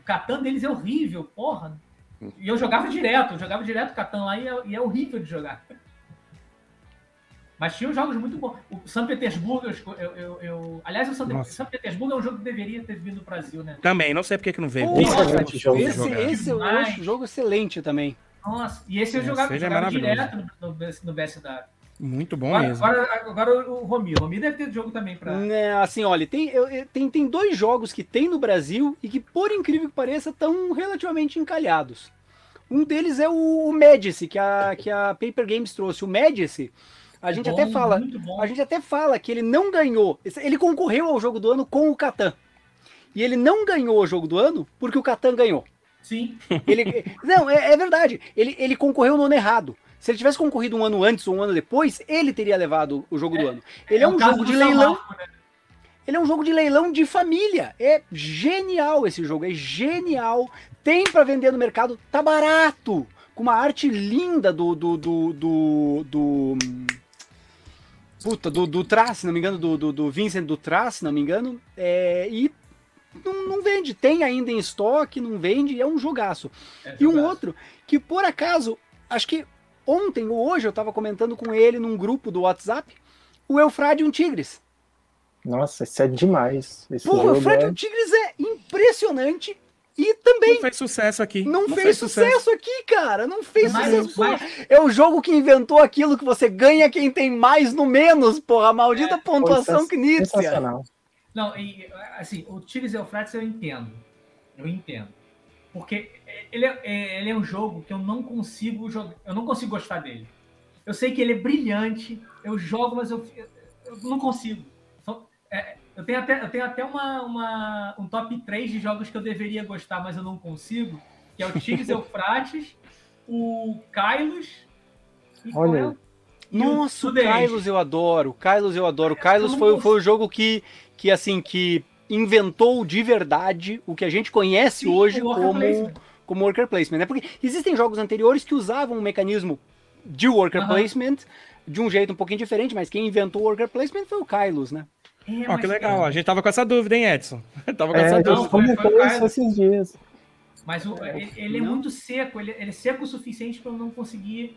O 0.01 0.05
Catan 0.05 0.43
deles 0.43 0.63
é 0.63 0.69
horrível, 0.69 1.25
porra. 1.25 1.81
E 2.39 2.47
eu 2.47 2.59
jogava 2.59 2.89
direto, 2.89 3.35
eu 3.35 3.39
jogava 3.39 3.65
direto 3.65 3.93
o 3.93 3.95
Catan 3.95 4.25
lá 4.27 4.39
e 4.39 4.47
é, 4.47 4.67
e 4.67 4.75
é 4.75 4.81
horrível 4.81 5.19
de 5.19 5.31
jogar. 5.31 5.65
Mas 7.59 7.77
tinha 7.77 7.91
jogos 7.91 8.17
muito 8.17 8.37
bons. 8.37 8.57
O 8.71 8.87
São 8.87 9.07
Petersburgo, 9.07 9.67
eu, 9.67 9.95
eu, 9.95 10.17
eu, 10.17 10.43
eu... 10.43 10.83
aliás, 10.85 11.09
o 11.09 11.15
São, 11.15 11.45
São, 11.45 11.65
Petersburgo 11.65 12.13
é 12.13 12.17
um 12.19 12.23
jogo 12.23 12.39
que 12.39 12.45
deveria 12.45 12.85
ter 12.85 12.97
vindo 12.97 13.17
no 13.17 13.23
Brasil, 13.23 13.65
né? 13.65 13.79
Também, 13.81 14.13
não 14.13 14.23
sei 14.23 14.37
porque 14.37 14.53
que 14.53 14.61
não 14.61 14.69
veio. 14.69 14.91
esse, 15.01 15.81
esse, 15.81 16.11
esse 16.11 16.51
eu 16.51 16.63
acho 16.63 17.01
um 17.01 17.05
jogo 17.05 17.25
excelente 17.25 17.81
também. 17.81 18.15
Nossa, 18.45 18.85
e 18.87 19.01
esse 19.01 19.17
eu 19.17 19.25
jogava, 19.25 19.57
jogava 19.57 19.87
é 19.87 19.91
direto 19.91 20.37
no, 20.37 20.69
no, 20.69 20.77
no 21.05 21.13
BSW. 21.15 21.65
Muito 22.05 22.37
bom 22.37 22.49
agora, 22.49 22.67
mesmo. 22.67 22.85
Agora, 22.85 23.31
agora 23.31 23.71
o 23.71 23.85
Romi. 23.85 24.15
O 24.15 24.23
Romi 24.23 24.41
deve 24.41 24.57
ter 24.57 24.73
jogo 24.73 24.91
também 24.91 25.17
para. 25.17 25.35
É, 25.47 25.73
assim, 25.75 26.03
olha, 26.03 26.27
tem, 26.27 26.49
eu, 26.49 26.67
tem, 26.93 27.09
tem 27.09 27.29
dois 27.29 27.57
jogos 27.57 27.93
que 27.93 28.03
tem 28.03 28.29
no 28.29 28.41
Brasil 28.41 28.97
e 29.01 29.09
que, 29.09 29.21
por 29.21 29.53
incrível 29.53 29.89
que 29.89 29.95
pareça, 29.95 30.31
estão 30.31 30.73
relativamente 30.73 31.39
encalhados. 31.39 32.11
Um 32.69 32.83
deles 32.83 33.21
é 33.21 33.29
o, 33.29 33.69
o 33.69 33.73
Medici, 33.73 34.27
que 34.27 34.37
a, 34.37 34.75
que 34.77 34.91
a 34.91 35.15
Paper 35.15 35.47
Games 35.47 35.75
trouxe. 35.75 36.05
O 36.05 36.09
Medici, 36.09 36.73
a 37.21 37.31
é 37.31 37.35
gente 37.35 37.49
bom, 37.49 37.53
até 37.53 37.71
fala. 37.71 38.03
A 38.41 38.47
gente 38.49 38.61
até 38.61 38.81
fala 38.81 39.17
que 39.17 39.31
ele 39.31 39.43
não 39.43 39.71
ganhou. 39.71 40.19
Ele 40.39 40.59
concorreu 40.59 41.07
ao 41.07 41.21
jogo 41.21 41.39
do 41.39 41.53
ano 41.53 41.65
com 41.65 41.89
o 41.89 41.95
Catan. 41.95 42.33
E 43.15 43.23
ele 43.23 43.37
não 43.37 43.65
ganhou 43.65 43.97
o 43.97 44.07
jogo 44.09 44.27
do 44.27 44.39
ano 44.39 44.67
porque 44.77 44.99
o 44.99 45.03
Catan 45.05 45.37
ganhou. 45.37 45.65
Sim. 46.03 46.37
Ele, 46.67 47.05
não, 47.23 47.49
é, 47.49 47.75
é 47.75 47.77
verdade. 47.77 48.21
Ele, 48.37 48.57
ele 48.59 48.75
concorreu 48.75 49.17
no 49.17 49.23
ano 49.23 49.35
errado. 49.35 49.77
Se 50.03 50.11
ele 50.11 50.19
tivesse 50.19 50.37
concorrido 50.37 50.77
um 50.77 50.85
ano 50.85 51.05
antes 51.05 51.29
ou 51.29 51.37
um 51.37 51.43
ano 51.43 51.55
depois, 51.55 52.03
ele 52.09 52.33
teria 52.33 52.57
levado 52.57 53.07
o 53.09 53.17
jogo 53.17 53.37
é, 53.37 53.41
do 53.41 53.49
ano. 53.51 53.63
Ele 53.89 54.03
é, 54.03 54.05
é 54.05 54.09
um 54.09 54.19
jogo 54.19 54.45
de 54.45 54.53
leilão. 54.53 54.95
Marco, 54.95 55.15
né? 55.17 55.25
Ele 56.05 56.17
é 56.17 56.21
um 56.21 56.27
jogo 56.27 56.43
de 56.43 56.53
leilão 56.53 56.91
de 56.91 57.07
família. 57.07 57.73
É 57.79 58.03
genial 58.11 59.07
esse 59.07 59.23
jogo, 59.23 59.45
é 59.45 59.51
genial. 59.51 60.51
Tem 60.83 61.05
para 61.05 61.23
vender 61.23 61.53
no 61.53 61.59
mercado, 61.59 61.97
tá 62.11 62.21
barato. 62.21 63.07
Com 63.33 63.45
uma 63.45 63.55
arte 63.55 63.89
linda 63.89 64.53
do. 64.53 64.75
do. 64.75 64.97
do. 64.97 65.33
do. 65.35 66.05
do 66.05 66.59
puta, 68.25 68.51
do, 68.51 68.67
do 68.67 68.83
Trace, 68.83 69.21
se 69.21 69.27
não 69.27 69.33
me 69.33 69.39
engano, 69.39 69.57
do, 69.57 69.79
do, 69.79 69.93
do 69.93 70.11
Vincent 70.11 70.45
do 70.45 70.57
Trace, 70.57 70.99
se 70.99 71.05
não 71.05 71.13
me 71.13 71.21
engano. 71.21 71.61
É, 71.77 72.29
e 72.29 72.51
não, 73.25 73.47
não 73.47 73.63
vende. 73.63 73.95
Tem 73.95 74.25
ainda 74.25 74.51
em 74.51 74.59
estoque, 74.59 75.21
não 75.21 75.39
vende, 75.39 75.81
é 75.81 75.87
um 75.87 75.97
jogaço. 75.97 76.51
É 76.85 76.97
e 76.99 77.07
um 77.07 77.23
outro 77.23 77.55
que, 77.87 78.01
por 78.01 78.25
acaso, 78.25 78.77
acho 79.09 79.29
que 79.29 79.47
ontem 79.87 80.29
ou 80.29 80.51
hoje 80.51 80.67
eu 80.67 80.71
estava 80.71 80.93
comentando 80.93 81.37
com 81.37 81.55
ele 81.55 81.79
num 81.79 81.97
grupo 81.97 82.31
do 82.31 82.43
WhatsApp, 82.43 82.95
o 83.49 83.59
Eufradium 83.59 84.11
Tigres. 84.11 84.61
Nossa, 85.45 85.85
isso 85.85 86.03
é 86.03 86.09
demais. 86.09 86.87
Esse 86.91 87.07
Pô, 87.07 87.17
o 87.17 87.35
Eufradium 87.35 87.71
é... 87.71 87.75
Tigres 87.75 88.13
é 88.13 88.35
impressionante. 88.39 89.57
E 89.97 90.15
também. 90.15 90.55
Não 90.55 90.61
fez 90.63 90.77
sucesso 90.77 91.23
aqui. 91.23 91.45
Não, 91.45 91.69
não 91.69 91.69
fez, 91.69 91.83
fez 91.83 91.99
sucesso. 91.99 92.39
sucesso. 92.39 92.51
aqui, 92.51 92.85
cara. 92.85 93.27
Não 93.27 93.43
fez 93.43 93.73
mas, 93.73 93.95
sucesso. 93.95 94.21
Mas... 94.21 94.67
É 94.69 94.81
o 94.81 94.89
jogo 94.89 95.21
que 95.21 95.31
inventou 95.31 95.79
aquilo 95.79 96.17
que 96.17 96.25
você 96.25 96.49
ganha 96.49 96.89
quem 96.89 97.11
tem 97.11 97.31
mais 97.31 97.75
no 97.75 97.85
menos, 97.85 98.41
porra. 98.41 98.69
A 98.69 98.73
maldita 98.73 99.17
é, 99.17 99.19
pontuação 99.19 99.87
Knizia. 99.87 100.63
Não, 101.35 101.57
e, 101.57 101.91
assim, 102.19 102.45
o 102.49 102.61
Tigres 102.61 102.95
Eufrates 102.95 103.35
eu 103.35 103.43
entendo. 103.43 103.91
Eu 104.57 104.67
entendo. 104.67 105.09
Porque 105.73 106.11
ele 106.51 106.67
é, 106.67 106.81
é, 106.85 107.21
ele 107.21 107.31
é 107.31 107.37
um 107.37 107.45
jogo 107.45 107.83
que 107.83 107.93
eu 107.93 107.99
não 107.99 108.23
consigo 108.23 108.91
jogar. 108.91 109.15
Eu 109.25 109.35
não 109.35 109.47
consigo 109.47 109.71
gostar 109.71 110.01
dele. 110.01 110.27
Eu 110.85 110.95
sei 110.95 111.13
que 111.13 111.21
ele 111.21 111.33
é 111.33 111.39
brilhante. 111.39 112.21
Eu 112.45 112.59
jogo, 112.59 112.97
mas 112.97 113.11
eu, 113.11 113.25
eu 113.87 113.97
não 114.03 114.19
consigo. 114.19 114.65
É, 115.51 115.77
eu 115.95 116.05
tenho 116.05 116.19
até, 116.19 116.43
eu 116.43 116.49
tenho 116.49 116.65
até 116.65 116.83
uma, 116.83 117.23
uma, 117.23 117.95
um 117.99 118.07
top 118.07 118.39
3 118.39 118.71
de 118.71 118.81
jogos 118.81 119.11
que 119.11 119.17
eu 119.17 119.21
deveria 119.21 119.65
gostar, 119.65 120.03
mas 120.03 120.17
eu 120.17 120.23
não 120.23 120.39
consigo. 120.39 121.01
Que 121.37 121.43
é 121.43 121.47
o 121.47 121.53
Tigres 121.61 121.89
Eufrates, 121.91 122.75
o 123.29 123.79
Kylos 123.93 124.49
e 125.45 125.51
Olha. 125.55 125.97
É 126.53 126.57
Nossa, 126.57 127.09
o 127.09 127.15
Kylos 127.15 127.67
eu 127.67 127.77
adoro. 127.77 128.31
O 128.31 128.35
Kylos 128.35 128.77
eu 128.77 128.87
adoro. 128.87 129.15
O 129.15 129.17
Kylos 129.17 129.55
foi, 129.55 129.81
foi 129.81 129.97
o 129.97 130.01
jogo 130.01 130.29
que, 130.29 130.63
que 130.97 131.11
assim, 131.11 131.41
que 131.41 131.85
inventou 132.09 132.85
de 132.85 133.03
verdade 133.03 133.83
o 133.87 133.95
que 133.95 134.05
a 134.05 134.11
gente 134.11 134.31
conhece 134.31 134.85
Sim, 134.85 134.95
hoje 134.95 135.21
como, 135.21 135.91
como 136.33 136.47
worker 136.47 136.67
placement. 136.67 136.99
Né? 137.01 137.07
Porque 137.07 137.29
existem 137.43 137.77
jogos 137.77 137.99
anteriores 137.99 138.43
que 138.43 138.55
usavam 138.55 138.97
um 138.97 139.03
mecanismo 139.03 139.59
de 140.05 140.27
worker 140.27 140.67
placement 140.67 141.19
de 141.69 141.81
um 141.81 141.91
jeito 141.91 142.15
um 142.15 142.17
pouquinho 142.17 142.39
diferente, 142.39 142.75
mas 142.75 142.89
quem 142.89 143.07
inventou 143.07 143.43
o 143.43 143.45
worker 143.45 143.69
placement 143.69 144.07
foi 144.07 144.19
o 144.19 144.25
Kylos, 144.25 144.73
né? 144.73 144.87
É, 145.29 145.49
Ó, 145.49 145.59
que 145.59 145.67
legal. 145.67 146.05
A 146.05 146.11
gente 146.11 146.25
tava 146.25 146.43
com 146.43 146.49
essa 146.49 146.65
dúvida, 146.65 146.97
hein, 146.97 147.05
Edson? 147.05 147.43
tava 147.77 147.93
com 147.93 147.99
é, 147.99 148.03
essa 148.03 148.23
dúvida. 148.23 148.49
comentou 148.49 149.07
isso 149.07 149.25
esses 149.27 149.55
dias. 149.55 149.97
Mas 150.65 150.87
o, 150.87 151.05
ele, 151.05 151.33
ele, 151.37 151.59
é 151.59 151.61
muito 151.61 151.91
seco, 151.91 152.41
ele, 152.41 152.53
ele, 152.53 152.71
é 152.71 152.73
seco 152.73 153.05
o 153.05 153.07
suficiente 153.07 153.61
para 153.61 153.71
eu 153.71 153.77
não 153.77 153.91
conseguir 153.91 154.57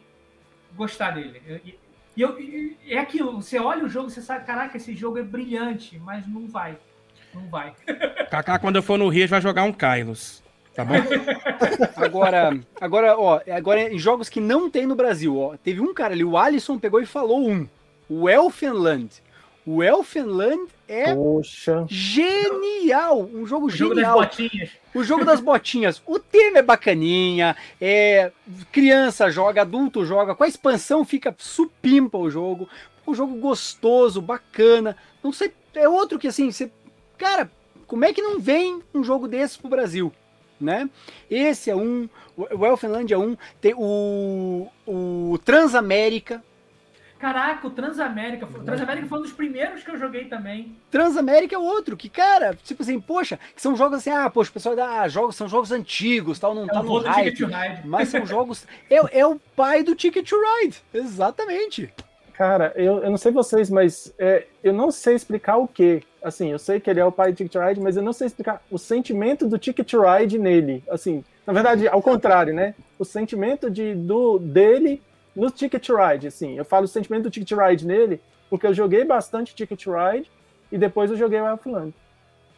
gostar 0.75 1.11
dele. 1.11 1.41
E, 1.65 1.77
e, 2.15 2.21
eu, 2.21 2.39
e, 2.39 2.77
é 2.87 2.99
aquilo, 2.99 3.41
você 3.41 3.59
olha 3.59 3.83
o 3.83 3.89
jogo, 3.89 4.09
você 4.09 4.21
sabe, 4.21 4.45
caraca, 4.45 4.77
esse 4.77 4.95
jogo 4.95 5.17
é 5.17 5.23
brilhante, 5.23 5.99
mas 5.99 6.25
não 6.25 6.47
vai. 6.47 6.77
Não 7.33 7.49
vai. 7.49 7.73
Kaká, 8.31 8.59
quando 8.59 8.77
eu 8.77 8.83
for 8.83 8.97
no 8.97 9.09
Rio, 9.09 9.27
vai 9.27 9.41
jogar 9.41 9.63
um 9.63 9.73
Kylos. 9.73 10.44
Tá 10.75 10.83
bom? 10.83 10.95
agora, 11.95 12.59
agora, 12.81 13.17
ó, 13.17 13.39
agora 13.49 13.93
em 13.93 13.97
jogos 13.97 14.27
que 14.27 14.41
não 14.41 14.69
tem 14.69 14.85
no 14.85 14.95
Brasil, 14.95 15.37
ó, 15.37 15.55
teve 15.55 15.79
um 15.79 15.93
cara 15.93 16.13
ali, 16.13 16.23
o 16.23 16.37
Alisson 16.37 16.77
pegou 16.77 17.01
e 17.01 17.05
falou 17.05 17.49
um. 17.49 17.67
O 18.09 18.29
Elfenland. 18.29 19.09
O 19.65 19.81
Elfenland 19.81 20.67
é 20.87 21.15
Poxa. 21.15 21.85
genial. 21.89 23.27
Um 23.33 23.47
jogo 23.47 23.65
o 23.65 23.69
genial. 23.69 23.95
Jogo 23.95 23.95
das 23.95 24.13
botinhas. 24.13 24.69
O 24.93 25.03
jogo 25.03 25.25
das 25.25 25.39
botinhas. 25.39 26.01
O 26.05 26.19
tema 26.19 26.59
é 26.59 26.61
bacaninha. 26.61 27.55
É, 27.81 28.31
criança 28.71 29.31
joga, 29.31 29.61
adulto 29.61 30.05
joga. 30.05 30.35
Com 30.35 30.43
a 30.43 30.47
expansão 30.47 31.03
fica 31.03 31.33
supimpa 31.39 32.17
o 32.17 32.29
jogo. 32.29 32.69
Um 33.07 33.15
jogo 33.15 33.35
gostoso, 33.37 34.21
bacana. 34.21 34.95
Não 35.23 35.31
sei, 35.31 35.51
é 35.73 35.89
outro 35.89 36.19
que 36.19 36.27
assim, 36.27 36.51
você, 36.51 36.71
cara, 37.17 37.49
como 37.87 38.05
é 38.05 38.13
que 38.13 38.21
não 38.21 38.39
vem 38.39 38.83
um 38.93 39.03
jogo 39.03 39.27
desse 39.27 39.57
pro 39.57 39.69
Brasil? 39.69 40.13
Né? 40.59 40.89
Esse 41.29 41.69
é 41.69 41.75
um, 41.75 42.07
o 42.37 42.65
Elfenland 42.65 43.13
é 43.13 43.17
um, 43.17 43.35
tem 43.59 43.73
o, 43.75 44.67
o 44.87 45.37
Transamérica, 45.43 46.41
Caraca, 47.25 47.65
o 47.65 47.71
Transamérica. 47.71 48.45
O 48.45 48.63
Transamérica 48.63 49.07
foi 49.07 49.19
um 49.19 49.21
dos 49.21 49.31
primeiros 49.31 49.83
que 49.83 49.89
eu 49.89 49.97
joguei 49.97 50.25
também. 50.25 50.75
Transamérica 50.91 51.55
é 51.55 51.57
outro, 51.57 51.95
que, 51.95 52.09
cara, 52.09 52.55
tipo 52.63 52.83
assim, 52.83 52.99
poxa, 52.99 53.39
que 53.55 53.61
são 53.61 53.75
jogos 53.75 53.99
assim, 53.99 54.09
ah, 54.09 54.29
poxa, 54.29 54.49
o 54.49 54.53
pessoal 54.53 54.75
dá 54.75 55.01
ah, 55.01 55.07
jogos, 55.07 55.35
são 55.35 55.47
jogos 55.47 55.71
antigos, 55.71 56.37
tal, 56.37 56.53
não 56.53 56.65
é 56.65 56.67
tá 56.67 56.83
no 56.83 56.99
hype, 56.99 57.45
Mas 57.85 58.09
são 58.09 58.25
jogos. 58.27 58.67
é, 58.89 59.19
é 59.19 59.25
o 59.25 59.39
pai 59.55 59.81
do 59.81 59.95
Ticket 59.95 60.27
to 60.27 60.35
Ride. 60.35 60.77
Exatamente. 60.93 61.91
Cara, 62.33 62.73
eu, 62.75 63.01
eu 63.01 63.09
não 63.09 63.17
sei 63.17 63.31
vocês, 63.31 63.69
mas 63.69 64.13
é, 64.19 64.45
eu 64.61 64.73
não 64.73 64.91
sei 64.91 65.15
explicar 65.15 65.55
o 65.55 65.67
que. 65.67 66.03
Assim, 66.25 66.51
eu 66.51 66.57
sei 66.57 66.79
que 66.79 66.89
ele 66.89 66.99
é 66.99 67.05
o 67.05 67.11
pai 67.11 67.31
do 67.31 67.35
Ticket 67.35 67.53
Ride, 67.53 67.79
mas 67.79 67.95
eu 67.95 68.01
não 68.01 68.11
sei 68.11 68.25
explicar 68.25 68.59
o 68.71 68.79
sentimento 68.79 69.47
do 69.47 69.59
Ticket 69.59 69.93
Ride 69.93 70.39
nele. 70.39 70.83
Assim, 70.89 71.23
na 71.45 71.53
verdade, 71.53 71.87
ao 71.87 72.01
contrário, 72.01 72.51
né? 72.51 72.73
O 72.97 73.05
sentimento 73.05 73.69
de, 73.69 73.93
do, 73.93 74.39
dele 74.39 75.03
no 75.35 75.51
Ticket 75.51 75.87
Ride, 75.87 76.25
assim. 76.25 76.57
Eu 76.57 76.65
falo 76.65 76.85
o 76.85 76.87
sentimento 76.87 77.25
do 77.25 77.29
Ticket 77.29 77.51
Ride 77.55 77.85
nele, 77.85 78.19
porque 78.49 78.65
eu 78.65 78.73
joguei 78.73 79.05
bastante 79.05 79.53
Ticket 79.53 79.85
Ride 79.85 80.31
e 80.71 80.79
depois 80.79 81.11
eu 81.11 81.15
joguei 81.15 81.39
o 81.39 81.45
Elfland. 81.45 81.93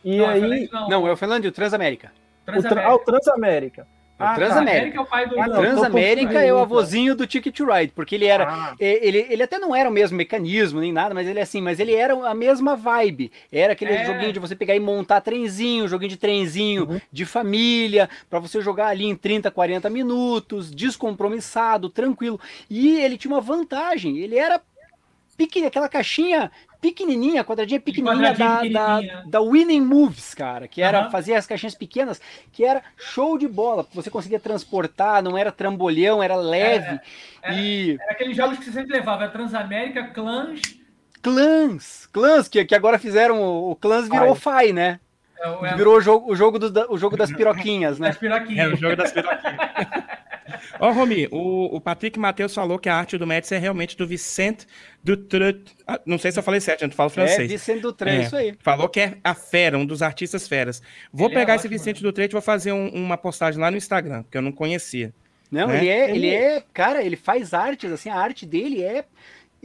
E 0.02 0.18
não, 0.18 0.30
aí. 0.30 0.70
Não, 0.72 0.88
não 0.88 1.04
o 1.04 1.08
Elfland 1.10 1.46
e 1.46 1.50
o 1.50 1.52
Transamérica. 1.52 2.14
Transamérica. 2.46 2.80
O, 2.80 2.84
tra... 2.84 2.90
ah, 2.90 2.96
o 2.96 3.00
Transamérica. 3.00 3.88
Ah, 4.20 4.34
Transamérica. 4.34 4.96
Tá. 4.96 4.98
é 4.98 5.02
o 5.02 5.06
pai 5.06 5.28
do... 5.28 5.40
Ah, 5.40 5.48
não, 5.48 5.56
Transamérica 5.58 6.42
é 6.42 6.52
o 6.52 6.58
avôzinho 6.58 7.16
do 7.16 7.28
Ticket 7.28 7.56
to 7.56 7.66
Ride, 7.66 7.92
porque 7.94 8.16
ele 8.16 8.26
era. 8.26 8.50
Ah. 8.50 8.76
Ele, 8.80 9.28
ele 9.30 9.44
até 9.44 9.60
não 9.60 9.76
era 9.76 9.90
o 9.90 9.94
mesmo 9.94 10.18
mecanismo 10.18 10.80
nem 10.80 10.92
nada, 10.92 11.14
mas 11.14 11.28
ele 11.28 11.40
é 11.40 11.44
assim, 11.44 11.62
mas 11.62 11.80
ele 11.80 11.94
era 11.94 12.14
a 12.28 12.34
mesma 12.34 12.76
vibe. 12.76 13.32
Era 13.52 13.74
aquele 13.74 13.92
é. 13.92 14.06
joguinho 14.06 14.34
de 14.34 14.40
você 14.40 14.56
pegar 14.56 14.76
e 14.76 14.80
montar 14.80 15.22
trenzinho, 15.22 15.88
joguinho 15.88 16.10
de 16.10 16.18
trenzinho 16.18 16.90
uhum. 16.90 17.02
de 17.12 17.26
família, 17.26 18.10
para 18.30 18.40
você 18.40 18.60
jogar 18.60 18.88
ali 18.88 19.06
em 19.06 19.16
30, 19.16 19.52
40 19.52 19.90
minutos, 19.90 20.72
descompromissado, 20.72 21.90
tranquilo. 21.90 22.40
E 22.70 23.00
ele 23.00 23.18
tinha 23.18 23.34
uma 23.34 23.42
vantagem, 23.42 24.18
ele 24.18 24.38
era 24.38 24.60
pequeno, 25.38 25.68
aquela 25.68 25.88
caixinha 25.88 26.52
pequenininha, 26.82 27.44
quadradinha 27.44 27.80
pequenininha, 27.80 28.34
da, 28.34 28.62
da, 28.64 29.02
da, 29.26 29.42
Winning 29.42 29.82
Moves, 29.82 30.34
cara, 30.34 30.68
que 30.68 30.82
era 30.82 31.06
uhum. 31.06 31.12
fazer 31.12 31.34
as 31.36 31.46
caixinhas 31.48 31.76
pequenas, 31.76 32.22
que 32.52 32.64
era 32.64 32.82
show 32.96 33.38
de 33.38 33.48
bola, 33.48 33.86
você 33.94 34.10
conseguia 34.10 34.40
transportar, 34.40 35.22
não 35.22 35.38
era 35.38 35.52
trambolhão, 35.52 36.22
era 36.22 36.36
leve. 36.36 37.00
É, 37.42 37.54
é, 37.54 37.60
e... 37.60 37.98
Era 38.00 38.12
aqueles 38.12 38.38
jogos 38.38 38.58
que 38.60 38.66
você 38.66 38.72
sempre 38.72 38.94
levava, 38.94 39.24
era 39.24 39.32
Transamérica, 39.32 40.04
Clans. 40.08 40.62
Clans, 41.22 42.06
Clans, 42.08 42.48
que, 42.48 42.64
que 42.64 42.76
agora 42.76 43.00
fizeram, 43.00 43.42
o 43.42 43.76
Clans 43.76 44.08
virou 44.08 44.36
Fai, 44.36 44.72
né? 44.72 45.00
É, 45.40 45.68
é, 45.68 45.76
virou 45.76 45.98
o 45.98 46.02
jogo, 46.02 46.32
o 46.32 46.36
jogo, 46.36 46.58
do, 46.58 46.94
o 46.94 46.98
jogo 46.98 47.16
das 47.16 47.32
piroquinhas, 47.32 48.00
né? 48.00 48.08
Das 48.08 48.18
piroquinhas. 48.18 48.72
É, 48.72 48.74
o 48.74 48.78
jogo 48.78 48.96
das 48.96 49.12
piroquinhas. 49.12 49.56
Ó, 50.80 50.90
oh, 50.90 50.94
Romi, 50.94 51.28
o, 51.32 51.76
o 51.76 51.82
Patrick 51.82 52.18
Matheus 52.20 52.54
falou 52.54 52.80
que 52.80 52.90
a 52.90 52.96
arte 52.96 53.18
do 53.18 53.28
Médici 53.28 53.56
é 53.56 53.58
realmente 53.58 53.98
do 53.98 54.08
Vicente 54.08 54.66
Dutreux. 55.04 55.60
Ah, 55.86 56.00
não 56.06 56.18
sei 56.18 56.32
se 56.32 56.40
eu 56.40 56.44
falei 56.44 56.60
certo, 56.60 56.84
eu 56.84 56.88
não 56.88 56.96
falo 56.96 57.10
francês. 57.10 57.50
É, 57.52 57.54
Vicente 57.54 57.82
Dutreux, 57.82 58.20
é, 58.20 58.24
isso 58.24 58.36
aí. 58.36 58.56
Falou 58.60 58.90
que 58.90 59.00
é 59.00 59.18
a 59.24 59.34
fera, 59.34 59.78
um 59.78 59.86
dos 59.86 60.02
artistas 60.02 60.48
feras. 60.48 60.82
Vou 61.12 61.28
ele 61.28 61.36
é 61.36 61.40
pegar 61.40 61.54
é 61.54 61.56
esse 61.56 61.68
ótimo, 61.68 61.80
Vicente 61.80 62.02
Dutreux 62.02 62.30
e 62.30 62.34
vou 62.34 62.42
fazer 62.42 62.72
um, 62.72 62.90
uma 62.90 63.18
postagem 63.18 63.60
lá 63.60 63.70
no 63.70 63.78
Instagram, 63.78 64.24
que 64.30 64.38
eu 64.38 64.42
não 64.42 64.52
conhecia. 64.52 65.14
Não, 65.50 65.68
né? 65.68 65.78
ele, 65.78 65.90
é, 65.90 66.12
ele 66.12 66.30
é, 66.30 66.64
cara, 66.74 67.02
ele 67.02 67.16
faz 67.16 67.54
artes, 67.54 67.92
assim, 67.92 68.10
a 68.10 68.16
arte 68.16 68.46
dele 68.46 68.84
é 68.84 69.06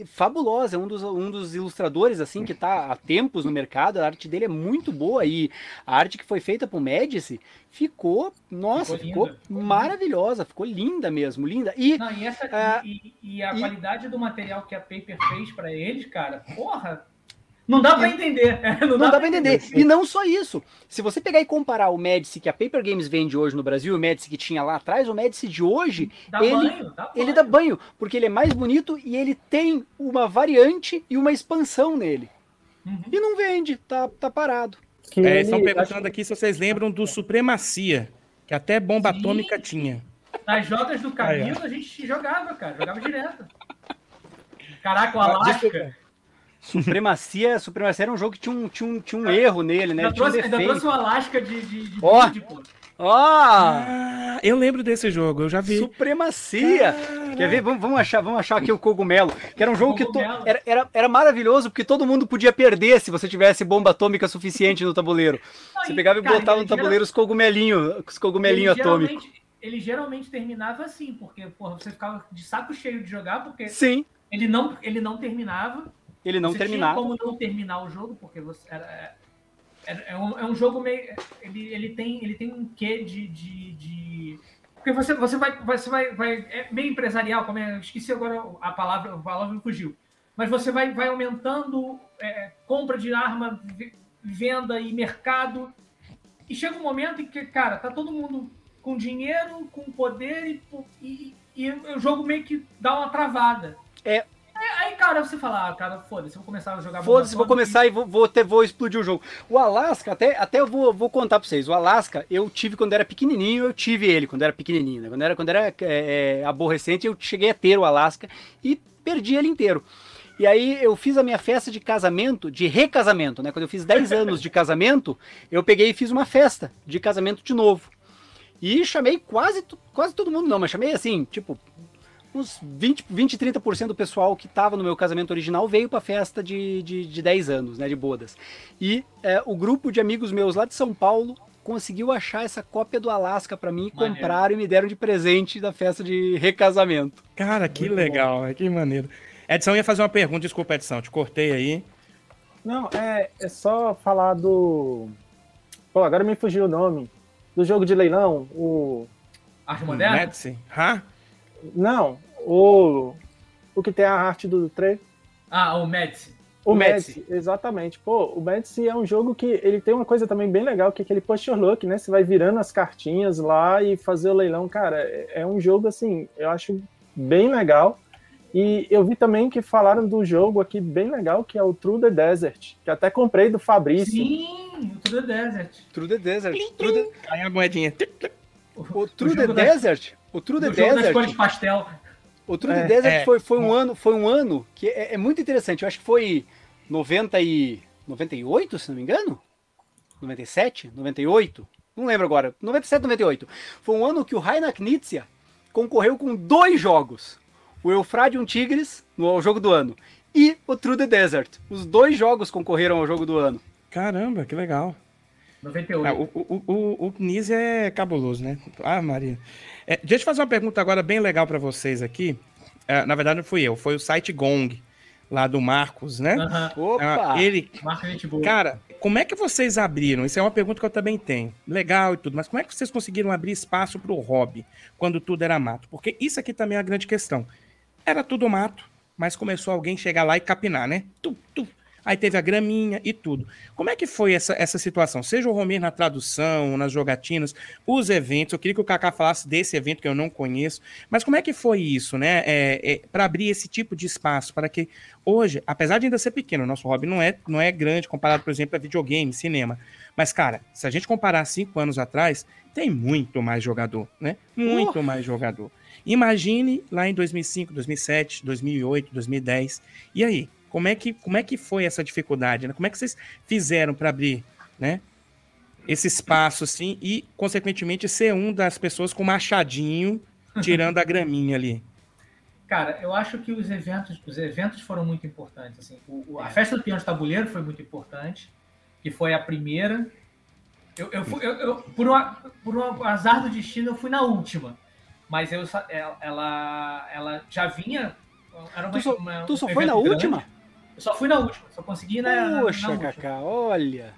fabulosa, 0.05 0.75
é 0.75 0.79
um 0.79 0.87
dos, 0.87 1.03
um 1.03 1.29
dos 1.29 1.53
ilustradores 1.55 2.19
assim 2.19 2.43
que 2.43 2.51
está 2.51 2.91
há 2.91 2.95
tempos 2.95 3.45
no 3.45 3.51
mercado, 3.51 3.97
a 3.97 4.05
arte 4.05 4.27
dele 4.27 4.45
é 4.45 4.47
muito 4.49 4.91
boa 4.91 5.25
e 5.25 5.51
a 5.85 5.95
arte 5.95 6.17
que 6.17 6.25
foi 6.25 6.39
feita 6.39 6.67
por 6.67 6.81
Médici 6.81 7.39
ficou, 7.69 8.33
nossa, 8.49 8.97
ficou, 8.97 9.27
ficou, 9.27 9.39
ficou 9.41 9.63
maravilhosa, 9.63 10.45
ficou 10.45 10.65
linda 10.65 11.09
mesmo, 11.09 11.47
linda. 11.47 11.73
E, 11.77 11.97
Não, 11.97 12.11
e, 12.11 12.25
essa, 12.25 12.45
uh, 12.45 12.85
e, 12.85 13.13
e 13.21 13.43
a 13.43 13.53
e, 13.53 13.59
qualidade 13.59 14.07
do 14.07 14.17
material 14.17 14.63
que 14.63 14.75
a 14.75 14.79
Paper 14.79 15.17
fez 15.29 15.51
para 15.51 15.71
eles, 15.71 16.05
cara, 16.05 16.43
porra, 16.55 17.05
não 17.67 17.81
dá 17.81 17.95
para 17.95 18.09
entender. 18.09 18.59
não, 18.81 18.87
não, 18.89 18.97
dá, 18.97 19.11
dá 19.11 19.19
para 19.19 19.27
entender. 19.27 19.53
entender. 19.53 19.79
E 19.79 19.83
não 19.83 20.05
só 20.05 20.23
isso. 20.23 20.61
Se 20.87 21.01
você 21.01 21.21
pegar 21.21 21.39
e 21.39 21.45
comparar 21.45 21.89
o 21.89 21.97
Medici 21.97 22.39
que 22.39 22.49
a 22.49 22.53
Paper 22.53 22.83
Games 22.83 23.07
vende 23.07 23.37
hoje 23.37 23.55
no 23.55 23.63
Brasil, 23.63 23.95
o 23.95 23.99
Medici 23.99 24.29
que 24.29 24.37
tinha 24.37 24.61
lá 24.63 24.75
atrás, 24.75 25.07
o 25.07 25.13
Medici 25.13 25.47
de 25.47 25.63
hoje, 25.63 26.11
dá 26.27 26.43
ele, 26.43 26.55
banho, 26.55 26.93
dá 26.95 27.11
ele 27.15 27.33
dá 27.33 27.43
banho, 27.43 27.79
porque 27.97 28.17
ele 28.17 28.25
é 28.25 28.29
mais 28.29 28.51
bonito 28.53 28.99
e 29.03 29.15
ele 29.15 29.35
tem 29.49 29.85
uma 29.97 30.27
variante 30.27 31.03
e 31.09 31.17
uma 31.17 31.31
expansão 31.31 31.95
nele. 31.95 32.29
Uhum. 32.85 33.01
E 33.11 33.19
não 33.19 33.37
vende, 33.37 33.77
tá, 33.77 34.09
tá 34.09 34.29
parado. 34.29 34.77
É, 35.15 35.41
estão 35.41 35.61
perguntando 35.61 36.07
aqui 36.07 36.23
se 36.23 36.35
vocês 36.35 36.57
lembram 36.57 36.91
do 36.91 37.07
Supremacia, 37.07 38.09
que 38.45 38.53
até 38.53 38.79
bomba 38.79 39.13
Sim. 39.13 39.19
atômica 39.19 39.59
tinha. 39.59 40.03
Nas 40.45 40.67
jogas 40.67 41.01
do 41.01 41.11
Camilo 41.11 41.59
a 41.61 41.69
gente 41.69 42.05
jogava, 42.05 42.53
cara, 42.55 42.75
jogava 42.77 42.99
direto. 42.99 43.45
Caraca, 44.81 45.17
o 45.17 45.21
Alasca. 45.21 45.95
Supremacia, 46.63 47.59
Supremacia 47.59 48.03
era 48.03 48.11
um 48.11 48.17
jogo 48.17 48.31
que 48.31 48.39
tinha 48.39 48.55
um, 48.55 48.69
tinha 48.69 48.89
um, 48.89 49.01
tinha 49.01 49.21
um 49.21 49.29
erro 49.29 49.61
nele, 49.61 49.93
né? 49.93 50.05
Ainda 50.05 50.15
trouxe, 50.15 50.39
um 50.39 50.43
ainda 50.43 50.57
trouxe 50.57 50.85
o 50.85 50.89
Alasca 50.89 51.41
de, 51.41 51.61
de, 51.61 51.89
de 51.89 51.99
oh. 52.01 52.21
vídeo, 52.21 52.43
pô. 52.47 52.63
Ó! 52.97 53.05
Oh. 53.05 53.11
Ah, 53.11 54.39
eu 54.41 54.55
lembro 54.55 54.81
desse 54.81 55.11
jogo, 55.11 55.41
eu 55.41 55.49
já 55.49 55.59
vi. 55.59 55.79
Supremacia! 55.79 56.93
Caraca. 56.93 57.35
Quer 57.35 57.49
ver? 57.49 57.61
Vamos, 57.61 57.81
vamos, 57.81 57.99
achar, 57.99 58.21
vamos 58.21 58.39
achar 58.39 58.57
aqui 58.57 58.71
o 58.71 58.79
Cogumelo. 58.79 59.33
Que 59.55 59.61
era 59.61 59.71
um 59.71 59.75
jogo 59.75 59.95
que 59.95 60.05
to... 60.05 60.19
era, 60.19 60.61
era, 60.65 60.89
era 60.93 61.09
maravilhoso, 61.09 61.69
porque 61.69 61.83
todo 61.83 62.05
mundo 62.05 62.25
podia 62.25 62.53
perder 62.53 63.01
se 63.01 63.11
você 63.11 63.27
tivesse 63.27 63.65
bomba 63.65 63.91
atômica 63.91 64.27
suficiente 64.29 64.85
no 64.85 64.93
tabuleiro. 64.93 65.41
Não, 65.75 65.83
você 65.83 65.93
pegava 65.93 66.19
e, 66.19 66.23
cara, 66.23 66.39
botava 66.39 66.61
no 66.61 66.67
tabuleiro 66.67 66.93
geral... 66.93 67.03
os 67.03 67.11
cogumelinhos, 67.11 68.03
os 68.07 68.17
cogumelinhos 68.17 68.79
atômicos. 68.79 69.27
Ele 69.61 69.79
geralmente 69.81 70.29
terminava 70.29 70.85
assim, 70.85 71.13
porque 71.13 71.45
porra, 71.47 71.77
você 71.77 71.91
ficava 71.91 72.23
de 72.31 72.43
saco 72.43 72.73
cheio 72.73 73.03
de 73.03 73.09
jogar, 73.09 73.43
porque 73.43 73.67
Sim. 73.67 74.05
Ele, 74.31 74.47
não, 74.47 74.77
ele 74.81 75.01
não 75.01 75.17
terminava. 75.17 75.85
Ele 76.25 76.39
não 76.39 76.51
você 76.51 76.59
terminava. 76.59 76.93
Tinha 76.93 77.03
como 77.03 77.31
não 77.31 77.37
terminar 77.37 77.83
o 77.83 77.89
jogo, 77.89 78.15
porque 78.15 78.39
você 78.39 78.67
era, 78.69 79.17
é, 79.85 80.11
é, 80.13 80.17
um, 80.17 80.39
é 80.39 80.45
um 80.45 80.55
jogo 80.55 80.79
meio. 80.79 81.13
Ele, 81.41 81.73
ele, 81.73 81.89
tem, 81.89 82.23
ele 82.23 82.35
tem 82.35 82.51
um 82.51 82.65
quê 82.65 83.03
de. 83.03 83.27
de, 83.27 83.71
de... 83.73 84.39
Porque 84.75 84.91
você, 84.91 85.13
você, 85.13 85.37
vai, 85.37 85.63
você 85.63 85.89
vai, 85.89 86.13
vai. 86.13 86.33
É 86.49 86.67
meio 86.71 86.91
empresarial, 86.91 87.45
como 87.45 87.59
é, 87.59 87.79
esqueci 87.79 88.11
agora 88.11 88.43
a 88.61 88.71
palavra, 88.71 89.13
a 89.13 89.17
palavra 89.17 89.53
me 89.53 89.61
fugiu. 89.61 89.95
Mas 90.35 90.49
você 90.49 90.71
vai, 90.71 90.93
vai 90.93 91.09
aumentando 91.09 91.99
é, 92.19 92.51
compra 92.65 92.97
de 92.97 93.13
arma, 93.13 93.61
venda 94.23 94.79
e 94.79 94.91
mercado. 94.91 95.71
E 96.49 96.55
chega 96.55 96.77
um 96.77 96.83
momento 96.83 97.21
em 97.21 97.25
que, 97.25 97.45
cara, 97.45 97.77
tá 97.77 97.91
todo 97.91 98.11
mundo 98.11 98.51
com 98.81 98.97
dinheiro, 98.97 99.67
com 99.71 99.83
poder 99.91 100.45
e, 100.45 100.61
e, 101.01 101.35
e 101.55 101.71
o 101.71 101.99
jogo 101.99 102.23
meio 102.23 102.43
que 102.43 102.65
dá 102.79 102.97
uma 102.97 103.09
travada. 103.09 103.77
É, 104.03 104.25
Aí, 104.79 104.95
cara, 104.95 105.23
você 105.23 105.37
fala, 105.37 105.69
ah, 105.69 105.73
cara, 105.73 105.99
foda-se, 105.99 106.35
vou 106.35 106.43
começar 106.43 106.75
a 106.75 106.81
jogar 106.81 107.03
Foda-se, 107.03 107.35
vou 107.35 107.45
começar 107.45 107.85
e, 107.85 107.89
vou, 107.89 108.05
vou, 108.05 108.27
ter, 108.27 108.43
vou 108.43 108.63
explodir 108.63 108.99
o 108.99 109.03
jogo. 109.03 109.21
O 109.49 109.57
Alaska, 109.57 110.11
até, 110.11 110.37
até 110.37 110.59
eu 110.59 110.67
vou, 110.67 110.93
vou 110.93 111.09
contar 111.09 111.39
pra 111.39 111.47
vocês. 111.47 111.67
O 111.67 111.73
Alaska, 111.73 112.25
eu 112.29 112.49
tive 112.49 112.75
quando 112.75 112.93
era 112.93 113.05
pequenininho, 113.05 113.65
eu 113.65 113.73
tive 113.73 114.07
ele 114.07 114.27
quando 114.27 114.41
era 114.41 114.53
pequenininho. 114.53 115.03
Né? 115.03 115.09
Quando 115.09 115.21
era, 115.21 115.35
quando 115.35 115.49
era 115.49 115.67
é, 115.67 115.75
é, 115.81 116.45
aborrecente, 116.45 117.07
eu 117.07 117.15
cheguei 117.19 117.49
a 117.49 117.53
ter 117.53 117.77
o 117.77 117.85
Alaska 117.85 118.27
e 118.63 118.75
perdi 119.03 119.35
ele 119.35 119.47
inteiro. 119.47 119.83
E 120.39 120.47
aí 120.47 120.83
eu 120.83 120.95
fiz 120.95 121.17
a 121.17 121.23
minha 121.23 121.37
festa 121.37 121.69
de 121.69 121.79
casamento, 121.79 122.49
de 122.49 122.65
recasamento, 122.67 123.43
né? 123.43 123.51
Quando 123.51 123.63
eu 123.63 123.69
fiz 123.69 123.85
10 123.85 124.11
anos 124.13 124.41
de 124.41 124.49
casamento, 124.49 125.17
eu 125.51 125.63
peguei 125.63 125.91
e 125.91 125.93
fiz 125.93 126.09
uma 126.09 126.25
festa 126.25 126.71
de 126.85 126.99
casamento 126.99 127.43
de 127.43 127.53
novo. 127.53 127.89
E 128.61 128.83
chamei 128.85 129.19
quase, 129.19 129.63
quase 129.93 130.15
todo 130.15 130.31
mundo, 130.31 130.47
não, 130.47 130.57
mas 130.57 130.71
chamei 130.71 130.93
assim, 130.93 131.25
tipo, 131.29 131.59
uns 132.33 132.59
20, 132.61 133.05
20 133.09 133.37
30% 133.37 133.87
do 133.87 133.95
pessoal 133.95 134.35
que 134.35 134.47
estava 134.47 134.75
no 134.75 134.83
meu 134.83 134.95
casamento 134.95 135.31
original 135.31 135.67
veio 135.67 135.87
para 135.87 135.99
a 135.99 136.01
festa 136.01 136.43
de, 136.43 136.81
de, 136.83 137.05
de 137.05 137.21
10 137.21 137.49
anos, 137.49 137.77
né, 137.77 137.87
de 137.87 137.95
bodas. 137.95 138.35
E 138.79 139.03
é, 139.21 139.41
o 139.45 139.55
grupo 139.55 139.91
de 139.91 139.99
amigos 139.99 140.31
meus 140.31 140.55
lá 140.55 140.65
de 140.65 140.73
São 140.73 140.93
Paulo 140.93 141.35
conseguiu 141.63 142.11
achar 142.11 142.43
essa 142.43 142.61
cópia 142.61 142.99
do 142.99 143.09
Alasca 143.09 143.55
para 143.55 143.71
mim, 143.71 143.91
maneiro. 143.93 144.15
compraram 144.15 144.53
e 144.53 144.57
me 144.57 144.67
deram 144.67 144.87
de 144.87 144.95
presente 144.95 145.59
da 145.59 145.71
festa 145.71 146.03
de 146.03 146.35
recasamento. 146.37 147.23
Cara, 147.35 147.69
que 147.69 147.83
Muito 147.83 147.95
legal, 147.95 148.41
bom. 148.45 148.53
que 148.53 148.69
maneiro. 148.69 149.09
Edson 149.47 149.75
ia 149.75 149.83
fazer 149.83 150.01
uma 150.01 150.09
pergunta, 150.09 150.41
desculpa, 150.41 150.75
Edson, 150.75 151.01
te 151.01 151.11
cortei 151.11 151.51
aí. 151.51 151.83
Não, 152.63 152.89
é, 152.93 153.29
é 153.39 153.49
só 153.49 153.93
falar 153.93 154.33
do. 154.35 155.09
Pô, 155.91 156.03
agora 156.03 156.23
me 156.23 156.35
fugiu 156.35 156.65
o 156.65 156.67
nome. 156.67 157.09
Do 157.55 157.63
jogo 157.63 157.85
de 157.85 157.93
leilão, 157.93 158.47
o. 158.55 159.05
Arte 159.65 159.85
Moderna? 159.85 160.17
Medicine. 160.17 160.57
Hã? 160.75 161.01
Não, 161.75 162.17
o, 162.39 163.13
o 163.75 163.83
que 163.83 163.91
tem 163.91 164.05
a 164.05 164.13
arte 164.13 164.47
do 164.47 164.69
trem. 164.69 164.99
Ah, 165.49 165.77
o 165.77 165.87
Médici. 165.87 166.33
O, 166.65 166.71
o 166.71 166.75
Médici, 166.75 167.25
exatamente. 167.29 167.99
Pô, 167.99 168.25
o 168.27 168.41
Médici 168.41 168.87
é 168.87 168.95
um 168.95 169.05
jogo 169.05 169.35
que 169.35 169.59
ele 169.63 169.81
tem 169.81 169.93
uma 169.93 170.05
coisa 170.05 170.25
também 170.25 170.49
bem 170.49 170.63
legal, 170.63 170.91
que 170.91 171.01
é 171.01 171.03
aquele 171.03 171.21
push 171.21 171.47
your 171.47 171.57
luck, 171.57 171.85
né? 171.85 171.97
Você 171.97 172.09
vai 172.09 172.23
virando 172.23 172.59
as 172.59 172.71
cartinhas 172.71 173.37
lá 173.37 173.83
e 173.83 173.97
fazer 173.97 174.29
o 174.29 174.33
leilão. 174.33 174.67
Cara, 174.67 174.97
é, 174.97 175.41
é 175.41 175.45
um 175.45 175.59
jogo, 175.59 175.87
assim, 175.87 176.27
eu 176.37 176.49
acho 176.49 176.81
bem 177.15 177.49
legal. 177.49 177.99
E 178.53 178.87
eu 178.91 179.03
vi 179.03 179.15
também 179.15 179.49
que 179.49 179.63
falaram 179.63 180.07
do 180.07 180.23
jogo 180.23 180.61
aqui 180.61 180.79
bem 180.79 181.09
legal, 181.09 181.43
que 181.43 181.57
é 181.57 181.63
o 181.63 181.73
True 181.73 181.99
the 181.99 182.11
Desert, 182.11 182.75
que 182.83 182.89
até 182.89 183.09
comprei 183.09 183.49
do 183.49 183.57
Fabrício. 183.57 184.13
Sim, 184.13 184.91
o 184.95 184.99
True 184.99 185.21
the 185.21 185.27
Desert. 185.27 185.77
True 185.91 186.07
the 186.07 186.17
Desert. 186.19 186.57
True 186.77 186.93
the... 186.93 187.09
Aí 187.29 187.41
a 187.41 187.49
moedinha. 187.49 187.91
O 188.75 189.07
True 189.07 189.35
the 189.35 189.47
Desert? 189.47 190.13
O 190.33 190.41
True 190.41 190.59
the 190.59 190.71
Desert. 190.71 191.13
Das 191.13 191.27
de 191.27 191.35
pastel. 191.35 191.87
O 192.47 192.57
True 192.57 192.73
é, 192.73 192.81
the 192.81 192.87
Desert 192.87 193.13
é. 193.13 193.23
foi, 193.23 193.39
foi, 193.39 193.59
um 193.59 193.71
ano, 193.71 193.95
foi 193.95 194.15
um 194.15 194.27
ano 194.27 194.65
que 194.73 194.89
é, 194.89 195.13
é, 195.13 195.17
muito 195.17 195.39
interessante. 195.39 195.83
Eu 195.83 195.87
acho 195.87 195.99
que 195.99 196.05
foi 196.05 196.45
90 196.89 197.39
e 197.39 197.81
98, 198.07 198.79
se 198.79 198.89
não 198.89 198.95
me 198.95 199.03
engano. 199.03 199.39
97, 200.19 200.91
98, 200.95 201.67
não 201.95 202.05
lembro 202.05 202.25
agora. 202.25 202.55
97, 202.61 203.03
98. 203.03 203.47
Foi 203.81 203.95
um 203.95 204.05
ano 204.05 204.25
que 204.25 204.35
o 204.35 204.39
Rainer 204.39 204.73
Knizia 204.73 205.25
concorreu 205.71 206.17
com 206.17 206.35
dois 206.35 206.79
jogos. 206.79 207.39
O 207.83 207.91
Eufradium 207.91 208.45
Tigres, 208.45 209.05
no 209.17 209.41
jogo 209.41 209.59
do 209.59 209.71
ano, 209.71 209.95
e 210.33 210.57
o 210.65 210.75
True 210.75 210.97
the 210.97 211.05
Desert. 211.05 211.59
Os 211.69 211.85
dois 211.85 212.17
jogos 212.17 212.49
concorreram 212.49 212.97
ao 212.97 213.05
jogo 213.05 213.25
do 213.25 213.37
ano. 213.37 213.59
Caramba, 213.91 214.45
que 214.45 214.55
legal. 214.55 214.95
98. 215.61 216.07
Ah, 216.07 216.13
o, 216.13 216.23
o, 216.33 216.63
o, 216.65 217.07
o 217.07 217.11
Knizia 217.11 217.57
é 217.57 217.91
cabuloso, 217.91 218.43
né? 218.43 218.57
Ah, 218.81 219.01
Maria. 219.01 219.37
É, 219.85 219.99
deixa 220.03 220.23
eu 220.23 220.25
fazer 220.25 220.41
uma 220.41 220.47
pergunta 220.47 220.79
agora 220.79 221.03
bem 221.03 221.19
legal 221.19 221.45
para 221.45 221.59
vocês 221.59 222.01
aqui. 222.01 222.37
É, 222.87 223.05
na 223.05 223.15
verdade, 223.15 223.37
não 223.37 223.43
fui 223.43 223.61
eu, 223.61 223.75
foi 223.75 223.95
o 223.95 223.99
site 223.99 224.31
Gong, 224.33 224.81
lá 225.29 225.47
do 225.47 225.59
Marcos, 225.59 226.19
né? 226.19 226.35
Uhum. 226.77 226.95
Opa! 226.95 227.41
ele. 227.41 227.71
Cara, 228.43 228.79
como 228.99 229.17
é 229.17 229.25
que 229.25 229.35
vocês 229.35 229.77
abriram? 229.77 230.25
Isso 230.25 230.37
é 230.37 230.41
uma 230.41 230.51
pergunta 230.51 230.79
que 230.79 230.85
eu 230.85 230.89
também 230.89 231.17
tenho. 231.17 231.53
Legal 231.67 232.13
e 232.13 232.17
tudo, 232.17 232.35
mas 232.35 232.47
como 232.47 232.59
é 232.59 232.63
que 232.63 232.73
vocês 232.73 232.91
conseguiram 232.91 233.31
abrir 233.31 233.51
espaço 233.51 233.97
para 233.97 234.11
o 234.11 234.19
hobby 234.19 234.65
quando 234.97 235.19
tudo 235.19 235.43
era 235.43 235.57
mato? 235.59 235.87
Porque 235.89 236.15
isso 236.19 236.39
aqui 236.39 236.53
também 236.53 236.77
é 236.77 236.79
a 236.79 236.83
grande 236.83 237.07
questão. 237.07 237.47
Era 238.05 238.23
tudo 238.23 238.47
mato, 238.49 238.89
mas 239.17 239.35
começou 239.35 239.73
alguém 239.73 239.97
chegar 239.97 240.23
lá 240.23 240.37
e 240.37 240.39
capinar, 240.39 240.87
né? 240.87 241.03
Tu, 241.21 241.35
tu, 241.53 241.67
aí 242.03 242.17
teve 242.17 242.37
a 242.37 242.41
graminha 242.41 242.99
e 243.03 243.13
tudo. 243.13 243.47
Como 243.75 243.89
é 243.89 243.95
que 243.95 244.05
foi 244.05 244.33
essa, 244.33 244.53
essa 244.53 244.77
situação? 244.77 245.23
Seja 245.23 245.49
o 245.49 245.53
Romir 245.53 245.79
na 245.79 245.91
tradução, 245.91 246.77
nas 246.77 246.91
jogatinas, 246.91 247.55
os 247.85 248.09
eventos. 248.09 248.53
Eu 248.53 248.59
queria 248.59 248.75
que 248.75 248.81
o 248.81 248.83
Kaká 248.83 249.11
falasse 249.11 249.47
desse 249.47 249.75
evento 249.75 250.01
que 250.01 250.07
eu 250.07 250.15
não 250.15 250.29
conheço, 250.29 250.81
mas 251.09 251.23
como 251.23 251.35
é 251.35 251.41
que 251.41 251.53
foi 251.53 251.81
isso, 251.81 252.17
né? 252.17 252.43
É, 252.45 252.81
é, 252.83 253.01
para 253.11 253.25
abrir 253.25 253.49
esse 253.49 253.67
tipo 253.67 253.95
de 253.95 254.05
espaço, 254.05 254.53
para 254.53 254.67
que 254.67 254.89
hoje, 255.25 255.61
apesar 255.65 255.99
de 255.99 256.07
ainda 256.07 256.17
ser 256.17 256.31
pequeno, 256.31 256.63
o 256.63 256.67
nosso 256.67 256.87
hobby 256.87 257.07
não 257.07 257.21
é, 257.21 257.37
não 257.47 257.61
é 257.61 257.71
grande 257.71 258.07
comparado, 258.07 258.43
por 258.43 258.51
exemplo, 258.51 258.75
a 258.75 258.79
videogame, 258.79 259.31
cinema. 259.33 259.79
Mas, 260.15 260.31
cara, 260.31 260.61
se 260.73 260.85
a 260.85 260.89
gente 260.89 261.07
comparar 261.07 261.45
cinco 261.45 261.79
anos 261.79 261.97
atrás, 261.97 262.45
tem 262.73 262.89
muito 262.89 263.41
mais 263.41 263.63
jogador, 263.63 264.07
né? 264.19 264.37
Muito 264.55 264.99
uh. 264.99 265.03
mais 265.03 265.23
jogador. 265.23 265.71
Imagine 266.05 266.83
lá 266.91 267.07
em 267.07 267.13
2005, 267.13 267.73
2007, 267.73 268.45
2008, 268.45 269.13
2010. 269.13 269.81
E 270.13 270.23
aí? 270.23 270.49
Como 270.73 270.87
é 270.87 270.95
que, 270.95 271.13
como 271.13 271.37
é 271.37 271.43
que 271.43 271.55
foi 271.55 271.85
essa 271.85 272.03
dificuldade? 272.03 272.67
Né? 272.67 272.73
Como 272.73 272.87
é 272.87 272.89
que 272.89 272.97
vocês 272.97 273.15
fizeram 273.45 273.93
para 273.93 274.09
abrir 274.09 274.43
né, 274.79 275.01
esse 275.87 276.07
espaço 276.07 276.63
assim 276.63 276.97
e, 276.99 277.23
consequentemente, 277.37 278.09
ser 278.09 278.33
um 278.33 278.51
das 278.51 278.79
pessoas 278.79 279.13
com 279.13 279.23
machadinho 279.23 280.19
tirando 280.63 280.97
a 280.97 281.03
graminha 281.03 281.55
ali? 281.55 281.83
Cara, 282.67 282.97
eu 283.03 283.13
acho 283.13 283.37
que 283.37 283.51
os 283.51 283.69
eventos, 283.69 284.19
os 284.25 284.35
eventos 284.39 284.81
foram 284.81 285.05
muito 285.05 285.27
importantes. 285.27 285.77
Assim, 285.77 285.99
o, 286.07 286.25
o, 286.27 286.39
a 286.39 286.47
festa 286.47 286.75
do 286.75 286.81
peão 286.81 286.97
de 286.97 287.05
tabuleiro 287.05 287.45
foi 287.45 287.61
muito 287.61 287.79
importante, 287.79 288.51
que 289.03 289.11
foi 289.11 289.31
a 289.31 289.37
primeira. 289.39 290.07
Eu, 290.97 291.11
eu, 291.11 291.23
fui, 291.23 291.45
eu, 291.45 291.51
eu 291.51 291.75
por, 291.75 292.07
uma, 292.07 292.33
por 292.63 292.75
um 292.75 293.03
azar 293.03 293.43
do 293.43 293.49
destino, 293.51 293.91
eu 293.91 293.95
fui 293.95 294.09
na 294.09 294.23
última. 294.23 294.75
Mas 295.29 295.51
eu, 295.51 295.61
ela, 296.19 297.07
ela 297.13 297.43
já 297.47 297.67
vinha. 297.67 298.15
Era 298.75 298.87
uma, 298.87 298.93
tu 298.93 299.01
só, 299.01 299.13
uma, 299.13 299.43
tu 299.43 299.55
só 299.55 299.67
um 299.67 299.69
foi 299.69 299.85
na 299.85 299.93
grande. 299.93 300.09
última? 300.09 300.52
Eu 300.95 301.01
só 301.01 301.15
fui 301.15 301.27
na 301.27 301.39
última, 301.39 301.65
só 301.71 301.81
consegui 301.81 302.21
na. 302.21 302.61
Poxa, 302.61 302.87
na 302.87 302.97
Cacá, 302.97 303.39
olha. 303.39 304.13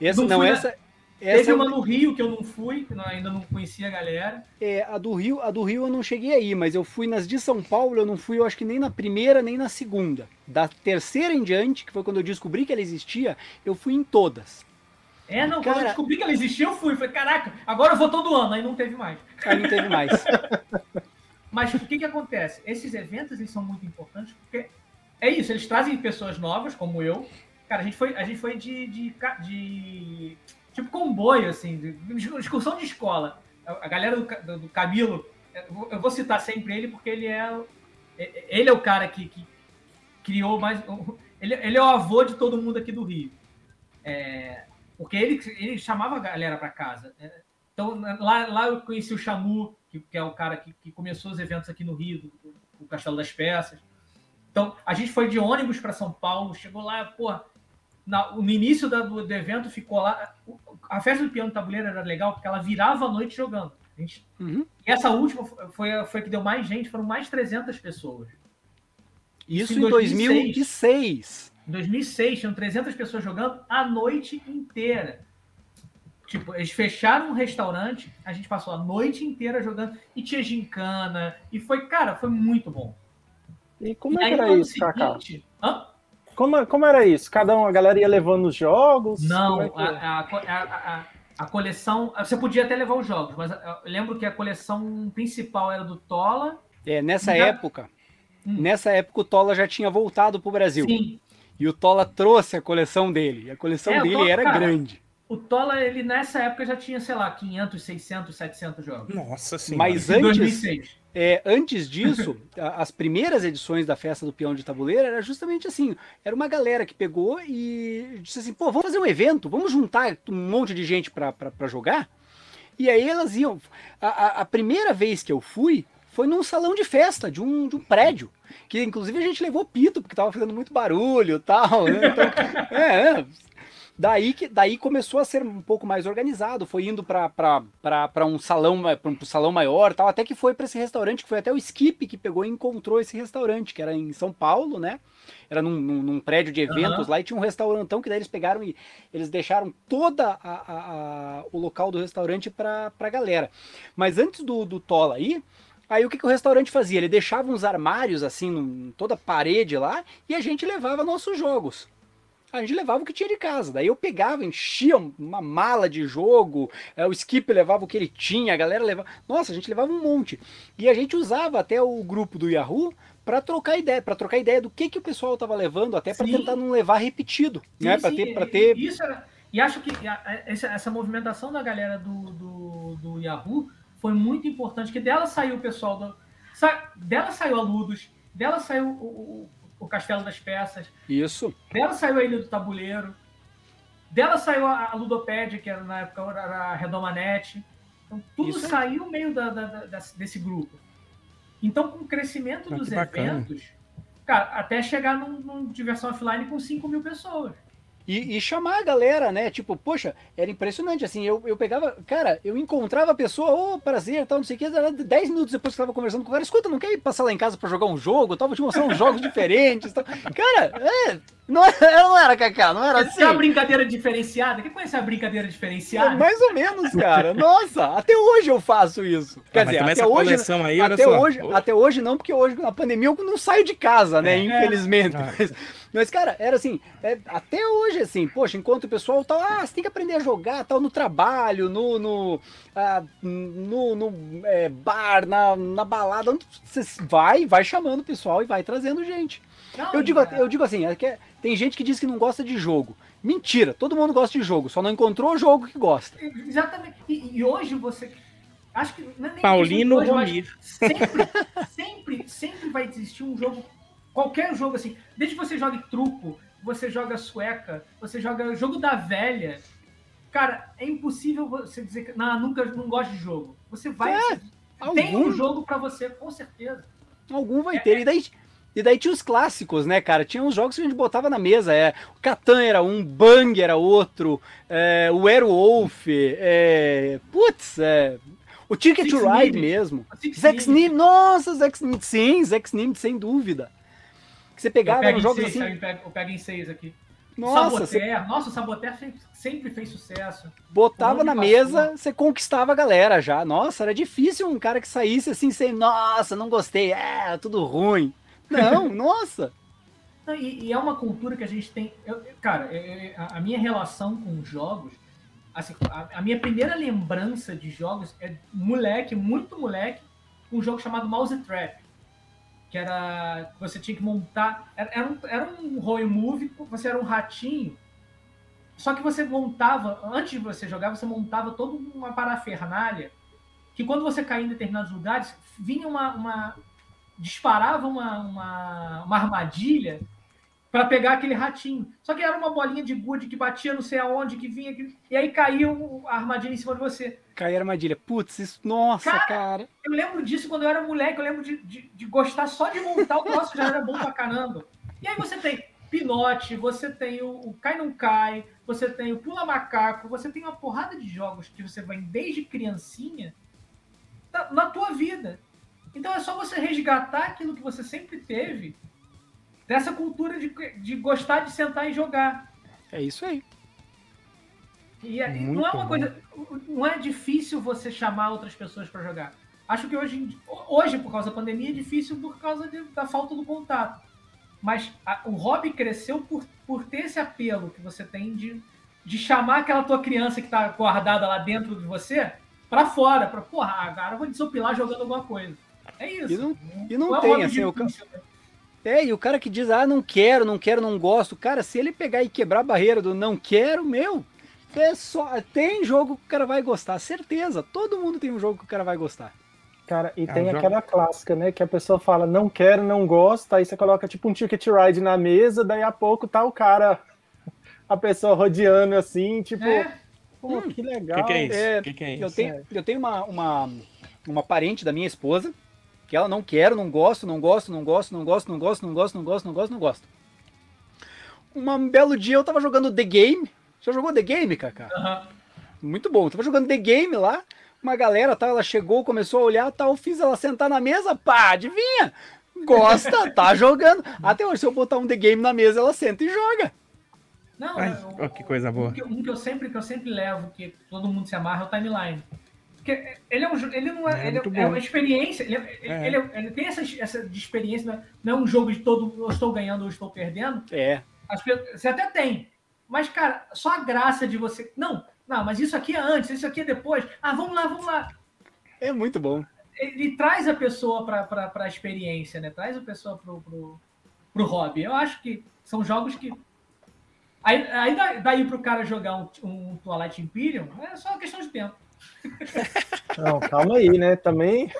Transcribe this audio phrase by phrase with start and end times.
[0.00, 0.74] Essa, não, não essa, na...
[1.20, 1.38] essa.
[1.38, 4.44] Teve uma no Rio que eu não fui, que ainda não conhecia a galera.
[4.60, 7.26] É, a do Rio, a do Rio eu não cheguei aí, mas eu fui nas
[7.26, 10.28] de São Paulo, eu não fui, eu acho que nem na primeira, nem na segunda.
[10.46, 14.04] Da terceira em diante, que foi quando eu descobri que ela existia, eu fui em
[14.04, 14.64] todas.
[15.26, 15.62] É, não, Cara...
[15.62, 16.94] quando eu descobri que ela existia, eu fui.
[16.94, 19.18] Falei, caraca, agora eu vou todo ano, aí não teve mais.
[19.44, 20.10] Aí não teve mais.
[21.50, 22.60] Mas o que que acontece?
[22.66, 24.68] Esses eventos, eles são muito importantes porque
[25.20, 27.28] é isso, eles trazem pessoas novas, como eu.
[27.68, 30.36] Cara, a gente foi, a gente foi de, de, de
[30.72, 33.42] tipo comboio, assim, de, excursão de escola.
[33.66, 35.24] A, a galera do, do, do, Camilo,
[35.90, 37.58] eu vou citar sempre ele porque ele é,
[38.48, 39.46] ele é o cara que, que
[40.22, 40.82] criou mais.
[41.40, 43.30] Ele, ele é o avô de todo mundo aqui do Rio.
[44.02, 44.64] É,
[44.96, 47.14] porque ele, ele chamava a galera para casa.
[47.18, 47.42] É,
[47.72, 51.32] Então, lá, lá eu conheci o Chamu, que, que é o cara que, que, começou
[51.32, 52.32] os eventos aqui no Rio,
[52.78, 53.80] o Castelo das Peças.
[54.54, 57.34] Então, a gente foi de ônibus para São Paulo, chegou lá, pô,
[58.06, 60.32] na, no início da, do, do, evento ficou lá.
[60.88, 63.72] A festa do piano tabuleiro era legal porque ela virava a noite jogando.
[63.98, 64.64] A gente, uhum.
[64.86, 68.28] E essa última foi, foi que deu mais gente, foram mais 300 pessoas.
[69.48, 70.54] Isso, Isso em 2006.
[70.54, 71.52] 2006.
[71.66, 75.26] Em 2006, tinham 300 pessoas jogando a noite inteira.
[76.28, 81.34] Tipo, eles fecharam um restaurante, a gente passou a noite inteira jogando, e tinha gincana,
[81.50, 82.96] e foi, cara, foi muito bom.
[83.80, 85.18] E como e é que era isso, Cacá?
[86.34, 87.30] Como, como era isso?
[87.30, 89.22] Cada um, a galera ia levando os jogos?
[89.22, 91.04] Não, é a, a, a,
[91.38, 92.12] a, coleção.
[92.18, 95.96] Você podia até levar os jogos, mas eu lembro que a coleção principal era do
[95.96, 96.58] Tola.
[96.84, 97.88] É, nessa época.
[98.46, 98.56] Hum.
[98.60, 100.84] Nessa época o Tola já tinha voltado para o Brasil.
[100.86, 101.20] Sim.
[101.58, 103.50] E o Tola trouxe a coleção dele.
[103.50, 105.02] A coleção é, dele Tola, era cara, grande.
[105.28, 109.14] O Tola, ele nessa época já tinha, sei lá, 500, 600, 700 jogos.
[109.14, 109.88] Nossa senhora.
[109.88, 111.03] Mas antes, 2006.
[111.14, 115.94] É, antes disso, as primeiras edições da festa do peão de tabuleiro era justamente assim:
[116.24, 120.18] era uma galera que pegou e disse assim, pô, vamos fazer um evento, vamos juntar
[120.28, 122.08] um monte de gente para jogar.
[122.78, 123.60] E aí elas iam.
[124.00, 127.76] A, a, primeira vez que eu fui foi num salão de festa de um, de
[127.76, 128.30] um prédio.
[128.68, 131.84] Que inclusive a gente levou pito, porque tava fazendo muito barulho e tal.
[131.84, 132.08] Né?
[132.08, 132.24] Então,
[132.76, 133.26] é, é
[133.96, 138.82] Daí, que, daí começou a ser um pouco mais organizado, foi indo para um salão
[138.82, 141.56] para um salão maior tal, até que foi para esse restaurante, que foi até o
[141.56, 144.98] Skip que pegou e encontrou esse restaurante, que era em São Paulo, né?
[145.48, 147.10] Era num, num, num prédio de eventos uhum.
[147.10, 148.74] lá e tinha um restaurantão que daí eles pegaram e
[149.12, 153.48] eles deixaram toda a, a, a o local do restaurante para a galera.
[153.94, 155.42] Mas antes do, do Tola aí,
[155.86, 156.98] Aí o que, que, o restaurante fazia?
[156.98, 161.38] Ele deixava uns armários assim, em toda a parede lá, e a gente levava nossos
[161.38, 161.86] jogos
[162.58, 163.72] a gente levava o que tinha de casa.
[163.72, 168.08] Daí eu pegava, enchia uma mala de jogo, é, o Skip levava o que ele
[168.08, 169.08] tinha, a galera levava.
[169.28, 170.38] Nossa, a gente levava um monte.
[170.78, 172.94] E a gente usava até o grupo do Yahoo
[173.24, 176.26] para trocar ideia, para trocar ideia do que, que o pessoal estava levando, até para
[176.26, 177.98] tentar não levar repetido, sim, né?
[177.98, 178.78] Para ter, para ter.
[178.78, 179.26] Isso era...
[179.52, 179.90] E acho que
[180.46, 185.56] essa, essa movimentação da galera do, do, do, Yahoo foi muito importante, que dela saiu
[185.56, 186.16] o pessoal do,
[186.52, 186.92] sa...
[186.96, 189.48] dela saiu a Ludos, dela saiu o,
[189.84, 190.90] o Castelo das Peças.
[191.08, 191.54] Isso.
[191.72, 193.14] Dela saiu a Ilha do Tabuleiro.
[194.10, 197.64] Dela saiu a, a Ludopédia, que era na época era a Redomanete.
[198.06, 200.78] Então, tudo Isso saiu meio da, da, da, desse grupo.
[201.62, 203.72] Então, com o crescimento ah, dos eventos,
[204.26, 207.54] cara, até chegar num, num diversão offline com 5 mil pessoas.
[208.06, 209.50] E, e, chamar a galera, né?
[209.50, 213.78] Tipo, poxa, era impressionante, assim, eu, eu pegava, cara, eu encontrava a pessoa, ô, oh,
[213.78, 216.32] prazer, tal, não sei o que, 10 minutos depois que eu tava conversando com o
[216.32, 218.54] cara, escuta, não quer ir passar lá em casa pra jogar um jogo, tal, vou
[218.54, 220.04] te mostrar uns jogos diferentes, tal.
[220.04, 220.72] Cara,
[221.08, 223.22] é, não era, não era, Cacá, não era assim.
[223.22, 224.62] É uma brincadeira diferenciada?
[224.62, 226.14] Quem conhece a brincadeira diferenciada?
[226.14, 229.42] É, mais ou menos, cara, nossa, até hoje eu faço isso.
[229.52, 230.34] Quer ah, dizer, até hoje,
[230.64, 234.22] aí, até, hoje até hoje não, porque hoje, na pandemia, eu não saio de casa,
[234.22, 234.38] né, é.
[234.38, 235.32] infelizmente, ah.
[235.38, 235.52] mas...
[235.94, 239.74] Mas, cara, era assim, é, até hoje, assim, poxa, enquanto o pessoal tal, ah, você
[239.74, 242.40] tem que aprender a jogar, tal, no trabalho, no, no,
[242.74, 244.12] ah, no, no
[244.44, 249.40] é, bar, na, na balada, você vai, vai chamando o pessoal e vai trazendo gente.
[249.76, 252.44] Não, eu, digo, eu digo assim, é que tem gente que diz que não gosta
[252.44, 252.96] de jogo.
[253.22, 256.16] Mentira, todo mundo gosta de jogo, só não encontrou o jogo que gosta.
[256.22, 256.96] Exatamente.
[257.08, 258.12] E, e hoje você.
[258.74, 259.08] Acho que.
[259.18, 261.28] Não é Paulino hoje, sempre,
[261.70, 263.64] sempre, sempre vai existir um jogo
[264.14, 268.94] Qualquer jogo assim, desde que você jogue truco, você joga sueca, você joga jogo da
[268.94, 269.60] velha.
[270.30, 273.56] Cara, é impossível você dizer que não, nunca não gosto de jogo.
[273.68, 274.14] Você vai.
[274.14, 274.40] É,
[274.94, 275.28] tem algum...
[275.28, 276.84] um jogo para você, com certeza.
[277.28, 277.96] Algum vai é, ter.
[277.96, 278.00] É...
[278.02, 278.24] E daí,
[278.74, 280.24] e daí tinha os clássicos, né, cara?
[280.24, 281.72] Tinha uns jogos que a gente botava na mesa.
[281.72, 288.18] É, o Catan era um, Bang era outro, é, o Airwolf, é, putz, é,
[288.68, 290.04] o Ticket to Ride mesmo.
[290.34, 293.70] Zex Nim, nossa, Zex Nim, sim, Zex Nim, sem dúvida.
[294.56, 295.72] Que você pegava nos jogos seis, assim.
[295.74, 296.94] Eu pego, eu pego em seis aqui.
[297.36, 298.28] Nossa, Saboter, você...
[298.28, 298.94] nossa, o Saboter
[299.32, 300.52] sempre fez sucesso.
[300.70, 303.44] Botava na mesa, você conquistava a galera já.
[303.44, 308.12] Nossa, era difícil um cara que saísse assim sem, nossa, não gostei, é, tudo ruim.
[308.50, 309.52] Não, nossa.
[310.28, 311.92] E, e, é uma cultura que a gente tem.
[312.06, 314.92] Eu, cara, eu, a, minha relação com jogos,
[315.54, 320.02] assim, a, a, minha primeira lembrança de jogos é moleque, muito moleque,
[320.50, 321.84] um jogo chamado Mouse Trap
[322.74, 326.98] que era você tinha que montar era, era um, era um roll movie você era
[326.98, 327.78] um ratinho
[328.76, 333.12] só que você montava antes de você jogar você montava toda uma parafernália
[333.76, 336.56] que quando você caía em determinados lugares vinha uma, uma
[337.18, 340.00] disparava uma, uma, uma armadilha
[340.74, 341.92] para pegar aquele ratinho.
[342.02, 344.96] Só que era uma bolinha de gude que batia não sei aonde, que vinha, que...
[345.08, 347.20] e aí caiu a armadilha em cima de você.
[347.34, 347.94] Caiu a armadilha.
[347.94, 349.68] Putz, isso, nossa, cara, cara.
[349.84, 352.80] Eu lembro disso quando eu era moleque, eu lembro de, de, de gostar só de
[352.80, 354.66] montar o troço, já era bom pra caramba.
[355.00, 359.18] E aí você tem Pinote, você tem o, o Cai Não Cai, você tem o
[359.18, 363.32] Pula Macaco, você tem uma porrada de jogos que você vai desde criancinha
[364.50, 365.38] na tua vida.
[365.94, 368.76] Então é só você resgatar aquilo que você sempre teve
[369.66, 372.52] dessa cultura de, de gostar de sentar e jogar.
[372.92, 373.42] É isso aí.
[375.02, 375.88] E não é uma bom.
[375.88, 376.16] coisa.
[376.66, 379.32] Não é difícil você chamar outras pessoas para jogar.
[379.68, 380.38] Acho que hoje,
[380.68, 384.00] hoje, por causa da pandemia, é difícil por causa de, da falta do contato.
[384.62, 388.62] Mas a, o hobby cresceu por, por ter esse apelo que você tem de,
[389.04, 392.32] de chamar aquela tua criança que está guardada lá dentro de você
[392.68, 393.26] para fora.
[393.26, 395.56] Para, porra, agora eu vou desopilar jogando alguma coisa.
[395.98, 396.32] É isso.
[396.32, 396.56] E não,
[396.90, 397.74] e não, não é tem, é assim, o,
[398.84, 401.34] é, e o cara que diz, ah, não quero, não quero, não gosto.
[401.34, 404.22] Cara, se ele pegar e quebrar a barreira do não quero, meu,
[404.76, 405.40] é só.
[405.52, 407.62] Tem jogo que o cara vai gostar, certeza.
[407.62, 409.32] Todo mundo tem um jogo que o cara vai gostar.
[409.86, 410.88] Cara, e é tem um aquela jogo...
[410.88, 411.50] clássica, né?
[411.50, 415.00] Que a pessoa fala, não quero, não gosto, aí você coloca tipo um ticket ride
[415.00, 417.00] na mesa, daí a pouco tá o cara,
[417.88, 419.64] a pessoa rodeando assim, tipo.
[419.64, 419.98] É.
[420.42, 421.24] Pô, hum, que legal.
[421.24, 421.58] Que que é isso?
[421.58, 422.24] É, que que é isso?
[422.24, 423.70] Eu tenho, eu tenho uma, uma,
[424.28, 425.54] uma parente da minha esposa
[426.06, 428.94] que ela não quer, não gosto, não gosto, não gosto, não gosto, não gosto, não
[428.94, 430.08] gosto, não gosto, não gosto, não gosto.
[431.54, 433.50] Um belo dia eu tava jogando The Game.
[433.80, 434.88] Já jogou The Game, Kaká?
[434.96, 435.90] Uhum.
[435.90, 436.26] Muito bom.
[436.26, 437.42] Eu tava jogando The Game lá.
[437.82, 441.50] Uma galera, tá, ela chegou, começou a olhar, tal, fiz ela sentar na mesa, pá,
[441.50, 442.14] adivinha?
[442.64, 444.02] Gosta, tá jogando.
[444.22, 446.72] Até hoje, se eu botar um The Game na mesa, ela senta e joga.
[447.58, 448.88] Não, Ai, eu, que coisa boa.
[448.88, 451.64] Um que, um que, eu sempre, que eu sempre levo, que todo mundo se amarra,
[451.64, 452.22] é o timeline.
[452.84, 455.78] Porque ele é um ele não é, é ele é, é, uma experiência, ele, é,
[455.84, 456.06] é.
[456.06, 459.52] Ele, ele, tem essa, essa de experiência, não é um jogo de todo eu estou
[459.52, 460.62] ganhando ou estou perdendo.
[460.70, 461.00] É.
[461.72, 462.50] Você até tem.
[462.86, 464.70] Mas, cara, só a graça de você.
[464.76, 467.06] Não, não, mas isso aqui é antes, isso aqui é depois.
[467.22, 468.10] Ah, vamos lá, vamos lá.
[468.78, 469.42] É muito bom.
[469.78, 472.50] Ele traz a pessoa para a experiência, né?
[472.50, 473.80] Traz a pessoa pro, pro,
[474.34, 474.82] pro hobby.
[474.82, 476.30] Eu acho que são jogos que.
[477.42, 481.48] Aí, aí daí pro cara jogar um, um Twilight Imperium é só uma questão de
[481.48, 481.82] tempo.
[483.18, 484.16] Não, calma aí, né?
[484.16, 484.72] Também.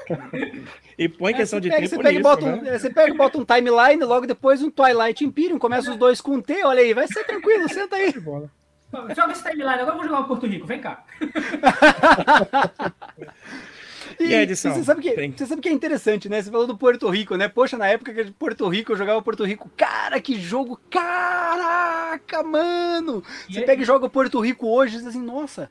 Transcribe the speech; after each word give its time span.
E 0.99 1.09
põe 1.09 1.33
é, 1.33 1.37
questão 1.37 1.61
de 1.61 1.68
pega, 1.68 1.83
tempo 1.83 1.91
você 1.91 1.97
pega, 1.97 2.11
nisso, 2.11 2.22
bota 2.22 2.45
um, 2.47 2.62
né? 2.62 2.79
Você 2.79 2.91
pega 2.91 3.11
e 3.11 3.16
bota 3.16 3.39
um 3.39 3.45
timeline, 3.45 4.03
logo 4.03 4.27
depois 4.27 4.62
um 4.62 4.70
Twilight 4.70 5.25
Imperium, 5.25 5.59
começa 5.59 5.91
os 5.91 5.97
dois 5.97 6.20
com 6.20 6.33
um 6.33 6.41
T, 6.41 6.64
olha 6.64 6.81
aí, 6.81 6.95
vai 6.95 7.07
ser 7.07 7.25
tranquilo, 7.25 7.68
senta 7.68 7.97
aí. 7.97 8.12
Joga 9.16 9.33
esse 9.33 9.43
timeline, 9.43 9.81
agora 9.81 9.91
eu 9.91 9.97
vou 9.97 10.05
jogar 10.05 10.20
o 10.20 10.29
Porto 10.29 10.47
Rico, 10.47 10.66
vem 10.66 10.81
cá. 10.81 11.05
E, 14.20 14.27
e 14.27 14.35
a 14.35 14.43
edição? 14.43 14.72
Você 14.72 14.85
sabe, 14.85 15.03
que, 15.03 15.33
você 15.37 15.47
sabe 15.47 15.61
que 15.61 15.68
é 15.68 15.72
interessante, 15.72 16.29
né? 16.29 16.41
Você 16.41 16.51
falou 16.51 16.66
do 16.66 16.77
Porto 16.77 17.09
Rico, 17.09 17.37
né? 17.37 17.49
Poxa, 17.49 17.77
na 17.77 17.89
época 17.89 18.12
que 18.12 18.31
Porto 18.33 18.68
Rico 18.68 18.93
eu 18.93 18.97
jogava 18.97 19.20
Porto 19.22 19.45
Rico, 19.45 19.68
cara, 19.77 20.20
que 20.20 20.39
jogo! 20.39 20.81
Caraca, 20.89 22.43
mano! 22.43 23.25
E 23.49 23.55
você 23.55 23.61
aí? 23.61 23.66
pega 23.66 23.83
e 23.83 23.85
joga 23.85 24.09
Porto 24.09 24.39
Rico 24.41 24.68
hoje 24.68 24.95
e 24.95 24.99
diz 24.99 25.07
assim, 25.09 25.22
nossa, 25.22 25.68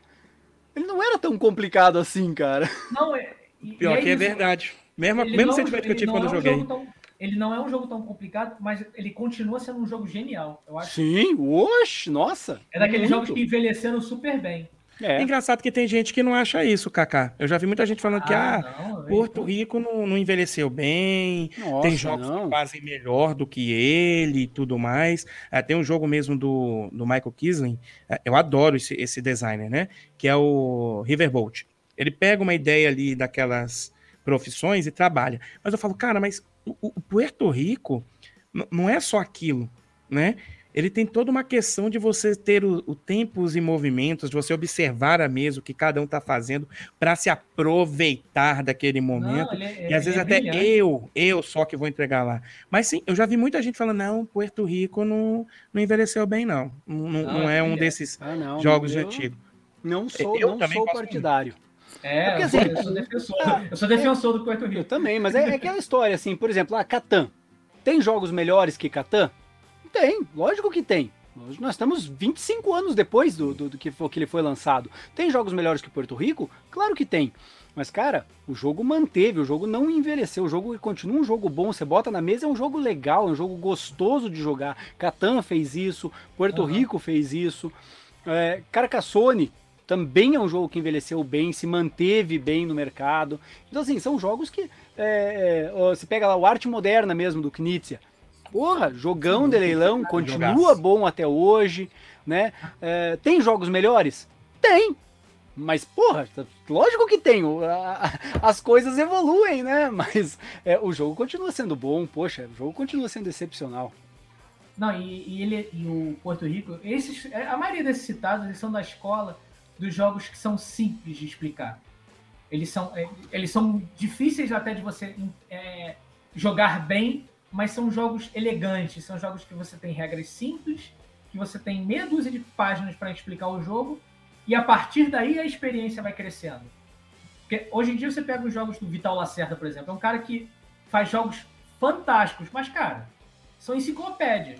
ele 0.75 0.85
não 0.85 1.01
era 1.01 1.17
tão 1.17 1.37
complicado 1.37 1.97
assim, 1.97 2.33
cara. 2.33 2.69
Não, 2.91 3.15
é. 3.15 3.33
Pior 3.77 3.97
é 3.97 4.01
que 4.01 4.09
é 4.09 4.15
verdade. 4.15 4.73
Mesmo, 4.97 5.23
mesmo 5.25 5.47
não, 5.47 5.53
sentimento 5.53 5.83
que 5.83 5.91
eu 5.91 5.95
tive 5.95 6.11
quando 6.11 6.25
eu 6.25 6.29
é 6.29 6.35
joguei. 6.35 6.63
tão, 6.65 6.87
ele 7.19 7.35
não 7.35 7.53
é 7.53 7.59
um 7.59 7.69
jogo 7.69 7.87
tão 7.87 8.01
complicado, 8.01 8.57
mas 8.59 8.85
ele 8.95 9.09
continua 9.11 9.59
sendo 9.59 9.79
um 9.79 9.87
jogo 9.87 10.05
genial, 10.07 10.63
eu 10.67 10.77
acho. 10.77 10.95
Sim, 10.95 11.35
oxe, 11.39 12.09
nossa. 12.09 12.59
É 12.71 12.79
daqueles 12.79 13.09
jogos 13.09 13.29
que 13.29 13.41
envelheceram 13.41 14.01
super 14.01 14.39
bem. 14.39 14.69
É. 15.01 15.17
é. 15.17 15.21
engraçado 15.21 15.61
que 15.61 15.71
tem 15.71 15.87
gente 15.87 16.13
que 16.13 16.21
não 16.21 16.33
acha 16.33 16.63
isso, 16.63 16.89
Kaká. 16.89 17.33
Eu 17.39 17.47
já 17.47 17.57
vi 17.57 17.65
muita 17.65 17.85
gente 17.85 18.01
falando 18.01 18.23
ah, 18.23 18.27
que 18.27 18.33
ah, 18.33 18.75
não, 18.79 19.05
Porto 19.05 19.43
Rico 19.43 19.79
não, 19.79 20.05
não, 20.05 20.17
envelheceu 20.17 20.69
bem, 20.69 21.49
Nossa, 21.57 21.81
tem 21.81 21.97
jogos 21.97 22.27
não. 22.27 22.43
que 22.45 22.49
fazem 22.49 22.81
melhor 22.81 23.33
do 23.33 23.47
que 23.47 23.71
ele 23.71 24.43
e 24.43 24.47
tudo 24.47 24.77
mais. 24.77 25.25
É, 25.51 25.61
tem 25.61 25.75
um 25.75 25.83
jogo 25.83 26.07
mesmo 26.07 26.37
do, 26.37 26.89
do 26.91 27.05
Michael 27.05 27.33
Kisling, 27.35 27.79
é, 28.09 28.21
eu 28.23 28.35
adoro 28.35 28.75
esse, 28.75 28.93
esse 28.95 29.21
designer, 29.21 29.69
né? 29.69 29.89
Que 30.17 30.27
é 30.27 30.35
o 30.35 31.03
Riverboat. 31.05 31.67
Ele 31.97 32.11
pega 32.11 32.41
uma 32.41 32.53
ideia 32.53 32.89
ali 32.89 33.15
daquelas 33.15 33.93
profissões 34.23 34.87
e 34.87 34.91
trabalha. 34.91 35.39
Mas 35.63 35.73
eu 35.73 35.77
falo, 35.77 35.93
cara, 35.93 36.19
mas 36.19 36.43
o, 36.65 36.75
o 36.81 37.01
Puerto 37.01 37.49
Rico 37.49 38.03
não 38.71 38.89
é 38.89 38.99
só 38.99 39.19
aquilo, 39.19 39.69
né? 40.09 40.35
Ele 40.73 40.89
tem 40.89 41.05
toda 41.05 41.29
uma 41.29 41.43
questão 41.43 41.89
de 41.89 41.99
você 41.99 42.35
ter 42.35 42.65
o, 42.65 42.83
o 42.87 42.95
tempos 42.95 43.55
e 43.55 43.61
movimentos, 43.61 44.29
de 44.29 44.35
você 44.35 44.53
observar 44.53 45.21
a 45.21 45.29
mesa, 45.29 45.59
o 45.59 45.63
que 45.63 45.73
cada 45.73 46.01
um 46.01 46.05
está 46.05 46.19
fazendo, 46.19 46.67
para 46.99 47.15
se 47.15 47.29
aproveitar 47.29 48.63
daquele 48.63 48.99
momento. 48.99 49.53
Não, 49.53 49.61
é, 49.61 49.89
e 49.89 49.93
às 49.93 50.05
vezes 50.05 50.17
é 50.17 50.21
até 50.21 50.39
brilhante. 50.39 50.65
eu, 50.65 51.09
eu 51.15 51.43
só 51.43 51.63
que 51.65 51.77
vou 51.77 51.87
entregar 51.87 52.23
lá. 52.23 52.41
Mas 52.71 52.87
sim, 52.87 53.03
eu 53.05 53.15
já 53.15 53.25
vi 53.25 53.37
muita 53.37 53.61
gente 53.61 53.77
falando, 53.77 53.97
não, 53.97 54.25
Puerto 54.25 54.65
Rico 54.65 55.05
não, 55.05 55.45
não 55.71 55.81
envelheceu 55.81 56.25
bem, 56.25 56.45
não. 56.45 56.71
Não, 56.87 57.09
não, 57.09 57.23
não 57.23 57.49
é 57.49 57.61
um 57.61 57.75
desses 57.75 58.17
ah, 58.19 58.35
não, 58.35 58.59
jogos 58.59 58.91
de 58.91 58.99
antigo. 58.99 59.37
Não 59.83 60.09
sou, 60.09 60.39
eu 60.39 60.55
não 60.55 60.67
sou 60.67 60.85
partidário. 60.85 61.53
É, 62.01 62.17
é 62.17 62.29
porque, 62.31 62.43
assim, 62.43 62.57
eu, 62.57 62.83
sou 62.83 62.93
defensor, 62.93 63.37
eu 63.69 63.77
sou 63.77 63.87
defensor 63.87 64.33
do 64.33 64.43
Puerto 64.43 64.65
Rico. 64.65 64.79
Eu 64.79 64.83
também, 64.83 65.19
mas 65.19 65.35
é, 65.35 65.49
é 65.49 65.55
aquela 65.55 65.77
história, 65.77 66.15
assim, 66.15 66.35
por 66.35 66.49
exemplo, 66.49 66.75
a 66.75 66.83
Catan. 66.83 67.29
Tem 67.83 68.01
jogos 68.01 68.31
melhores 68.31 68.77
que 68.77 68.89
Catan? 68.89 69.29
Tem, 69.93 70.27
lógico 70.35 70.71
que 70.71 70.81
tem. 70.81 71.11
Nós 71.59 71.75
estamos 71.75 72.05
25 72.05 72.73
anos 72.73 72.95
depois 72.95 73.37
do, 73.37 73.53
do, 73.53 73.69
do 73.69 73.77
que, 73.77 73.91
que 73.91 74.19
ele 74.19 74.25
foi 74.25 74.41
lançado. 74.41 74.89
Tem 75.15 75.29
jogos 75.29 75.53
melhores 75.53 75.81
que 75.81 75.89
Porto 75.89 76.15
Rico? 76.15 76.49
Claro 76.71 76.95
que 76.95 77.05
tem. 77.05 77.31
Mas, 77.75 77.91
cara, 77.91 78.25
o 78.47 78.55
jogo 78.55 78.83
manteve, 78.83 79.39
o 79.39 79.45
jogo 79.45 79.65
não 79.67 79.89
envelheceu, 79.89 80.43
o 80.43 80.49
jogo 80.49 80.77
continua 80.79 81.19
um 81.19 81.23
jogo 81.23 81.47
bom. 81.47 81.71
Você 81.71 81.85
bota 81.85 82.09
na 82.09 82.21
mesa, 82.21 82.45
é 82.45 82.49
um 82.49 82.55
jogo 82.55 82.77
legal, 82.77 83.27
é 83.27 83.31
um 83.31 83.35
jogo 83.35 83.55
gostoso 83.55 84.29
de 84.29 84.41
jogar. 84.41 84.77
Catan 84.97 85.41
fez 85.41 85.75
isso, 85.75 86.11
Porto 86.35 86.63
uhum. 86.63 86.67
Rico 86.67 86.99
fez 86.99 87.31
isso. 87.31 87.71
É, 88.25 88.61
Carcassone 88.71 89.51
também 89.85 90.35
é 90.35 90.39
um 90.39 90.47
jogo 90.47 90.69
que 90.69 90.79
envelheceu 90.79 91.23
bem, 91.23 91.53
se 91.53 91.67
manteve 91.67 92.39
bem 92.39 92.65
no 92.65 92.75
mercado. 92.75 93.39
Então, 93.69 93.81
assim, 93.83 93.99
são 93.99 94.17
jogos 94.17 94.49
que. 94.49 94.69
É, 94.95 95.69
é, 95.69 95.71
você 95.71 96.05
pega 96.05 96.27
lá 96.27 96.35
o 96.35 96.45
Arte 96.45 96.67
Moderna 96.67 97.13
mesmo 97.13 97.41
do 97.41 97.51
Knizia 97.51 97.99
Porra, 98.53 98.93
jogão 98.93 99.49
de 99.49 99.57
leilão, 99.57 100.03
continua 100.03 100.75
bom 100.75 101.07
até 101.07 101.25
hoje, 101.25 101.89
né? 102.23 102.53
É, 102.79 103.17
tem 103.17 103.41
jogos 103.41 103.67
melhores? 103.67 104.29
Tem. 104.61 104.95
Mas, 105.57 105.83
porra, 105.83 106.29
lógico 106.69 107.07
que 107.07 107.17
tem. 107.17 107.41
As 108.43 108.61
coisas 108.61 108.99
evoluem, 108.99 109.63
né? 109.63 109.89
Mas 109.91 110.37
é, 110.63 110.79
o 110.79 110.93
jogo 110.93 111.15
continua 111.15 111.51
sendo 111.51 111.75
bom, 111.75 112.05
poxa, 112.05 112.47
o 112.53 112.55
jogo 112.55 112.73
continua 112.73 113.09
sendo 113.09 113.27
excepcional. 113.27 113.91
Não, 114.77 115.01
e, 115.01 115.27
e 115.27 115.41
ele 115.41 115.69
e 115.73 115.87
o 115.87 116.15
Porto 116.21 116.45
Rico, 116.45 116.79
esses, 116.83 117.25
é, 117.31 117.47
a 117.47 117.57
maioria 117.57 117.83
desses 117.83 118.03
citados 118.03 118.45
eles 118.45 118.59
são 118.59 118.71
da 118.71 118.81
escola 118.81 119.39
dos 119.79 119.95
jogos 119.95 120.27
que 120.27 120.37
são 120.37 120.59
simples 120.59 121.17
de 121.17 121.25
explicar. 121.25 121.81
Eles 122.51 122.69
são, 122.69 122.95
é, 122.95 123.09
eles 123.31 123.49
são 123.49 123.81
difíceis 123.97 124.51
até 124.51 124.75
de 124.75 124.83
você 124.83 125.15
é, 125.49 125.95
jogar 126.35 126.85
bem 126.85 127.27
mas 127.53 127.69
são 127.69 127.91
jogos 127.91 128.31
elegantes, 128.33 129.05
são 129.05 129.17
jogos 129.19 129.45
que 129.45 129.53
você 129.53 129.77
tem 129.77 129.93
regras 129.93 130.27
simples, 130.27 130.91
que 131.31 131.37
você 131.37 131.59
tem 131.59 131.85
meia 131.85 132.07
dúzia 132.07 132.31
de 132.31 132.39
páginas 132.39 132.95
para 132.95 133.11
explicar 133.11 133.47
o 133.47 133.61
jogo, 133.61 134.01
e 134.47 134.55
a 134.55 134.63
partir 134.63 135.09
daí 135.09 135.37
a 135.37 135.45
experiência 135.45 136.01
vai 136.01 136.11
crescendo. 136.11 136.63
Porque 137.41 137.67
hoje 137.71 137.91
em 137.91 137.95
dia 137.95 138.09
você 138.09 138.23
pega 138.23 138.43
os 138.43 138.53
jogos 138.53 138.79
do 138.79 138.87
Vital 138.87 139.15
Lacerda, 139.15 139.55
por 139.55 139.67
exemplo, 139.67 139.91
é 139.91 139.93
um 139.93 139.99
cara 139.99 140.17
que 140.17 140.49
faz 140.87 141.09
jogos 141.09 141.45
fantásticos, 141.79 142.49
mas, 142.51 142.67
cara, 142.69 143.07
são 143.59 143.75
enciclopédias. 143.75 144.59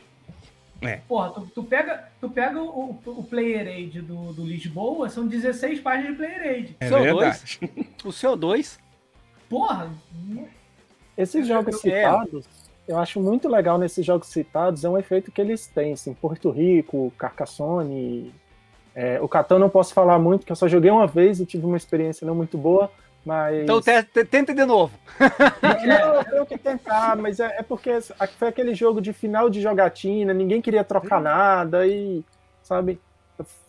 É. 0.80 0.98
Porra, 1.08 1.32
tu, 1.32 1.48
tu, 1.48 1.64
pega, 1.64 2.12
tu 2.22 2.30
pega 2.30 2.62
o, 2.62 3.00
o 3.06 3.24
Player 3.24 3.68
Aid 3.68 4.02
do, 4.02 4.34
do 4.34 4.46
Lisboa, 4.46 5.10
são 5.10 5.26
16 5.26 5.80
páginas 5.80 6.12
de 6.12 6.18
Player 6.18 6.42
Aid. 6.42 6.78
É 6.80 6.90
CO2, 6.90 7.70
o 8.04 8.10
CO2. 8.10 8.80
Porra. 9.50 9.92
Esses 11.18 11.48
jogos 11.48 11.80
citados, 11.80 12.46
eu 12.88 12.98
acho 12.98 13.20
muito 13.20 13.48
legal 13.48 13.78
nesses 13.78 14.06
jogos 14.06 14.28
citados, 14.28 14.84
é 14.84 14.90
um 14.90 14.98
efeito 14.98 15.32
que 15.32 15.40
eles 15.40 15.68
têm, 15.68 15.94
assim, 15.94 16.14
Porto 16.14 16.50
Rico, 16.50 17.14
Carcassonne. 17.18 18.34
É, 18.96 19.20
o 19.22 19.28
Catan 19.28 19.58
não 19.58 19.70
posso 19.70 19.94
falar 19.94 20.20
muito, 20.20 20.46
que 20.46 20.52
eu 20.52 20.56
só 20.56 20.68
joguei 20.68 20.92
uma 20.92 21.08
vez 21.08 21.40
e 21.40 21.46
tive 21.46 21.66
uma 21.66 21.78
experiência 21.78 22.28
não 22.28 22.36
muito 22.36 22.58
boa. 22.58 22.92
Mas... 23.26 23.64
Então 23.64 23.82
tenta 23.82 24.54
de 24.54 24.66
novo. 24.66 24.92
Não, 25.88 26.16
eu 26.16 26.26
tenho 26.26 26.46
que 26.46 26.58
tentar, 26.58 27.16
mas 27.16 27.40
é, 27.40 27.56
é, 27.60 27.64
porque 27.64 27.90
foi 28.38 28.50
aquele 28.50 28.76
jogo 28.76 29.00
de 29.00 29.14
final 29.14 29.50
de 29.50 29.62
jogatina, 29.62 30.34
ninguém 30.34 30.62
queria 30.62 30.84
trocar 30.84 31.22
nada 31.22 31.88
e, 31.88 32.22
sabe, 32.62 33.00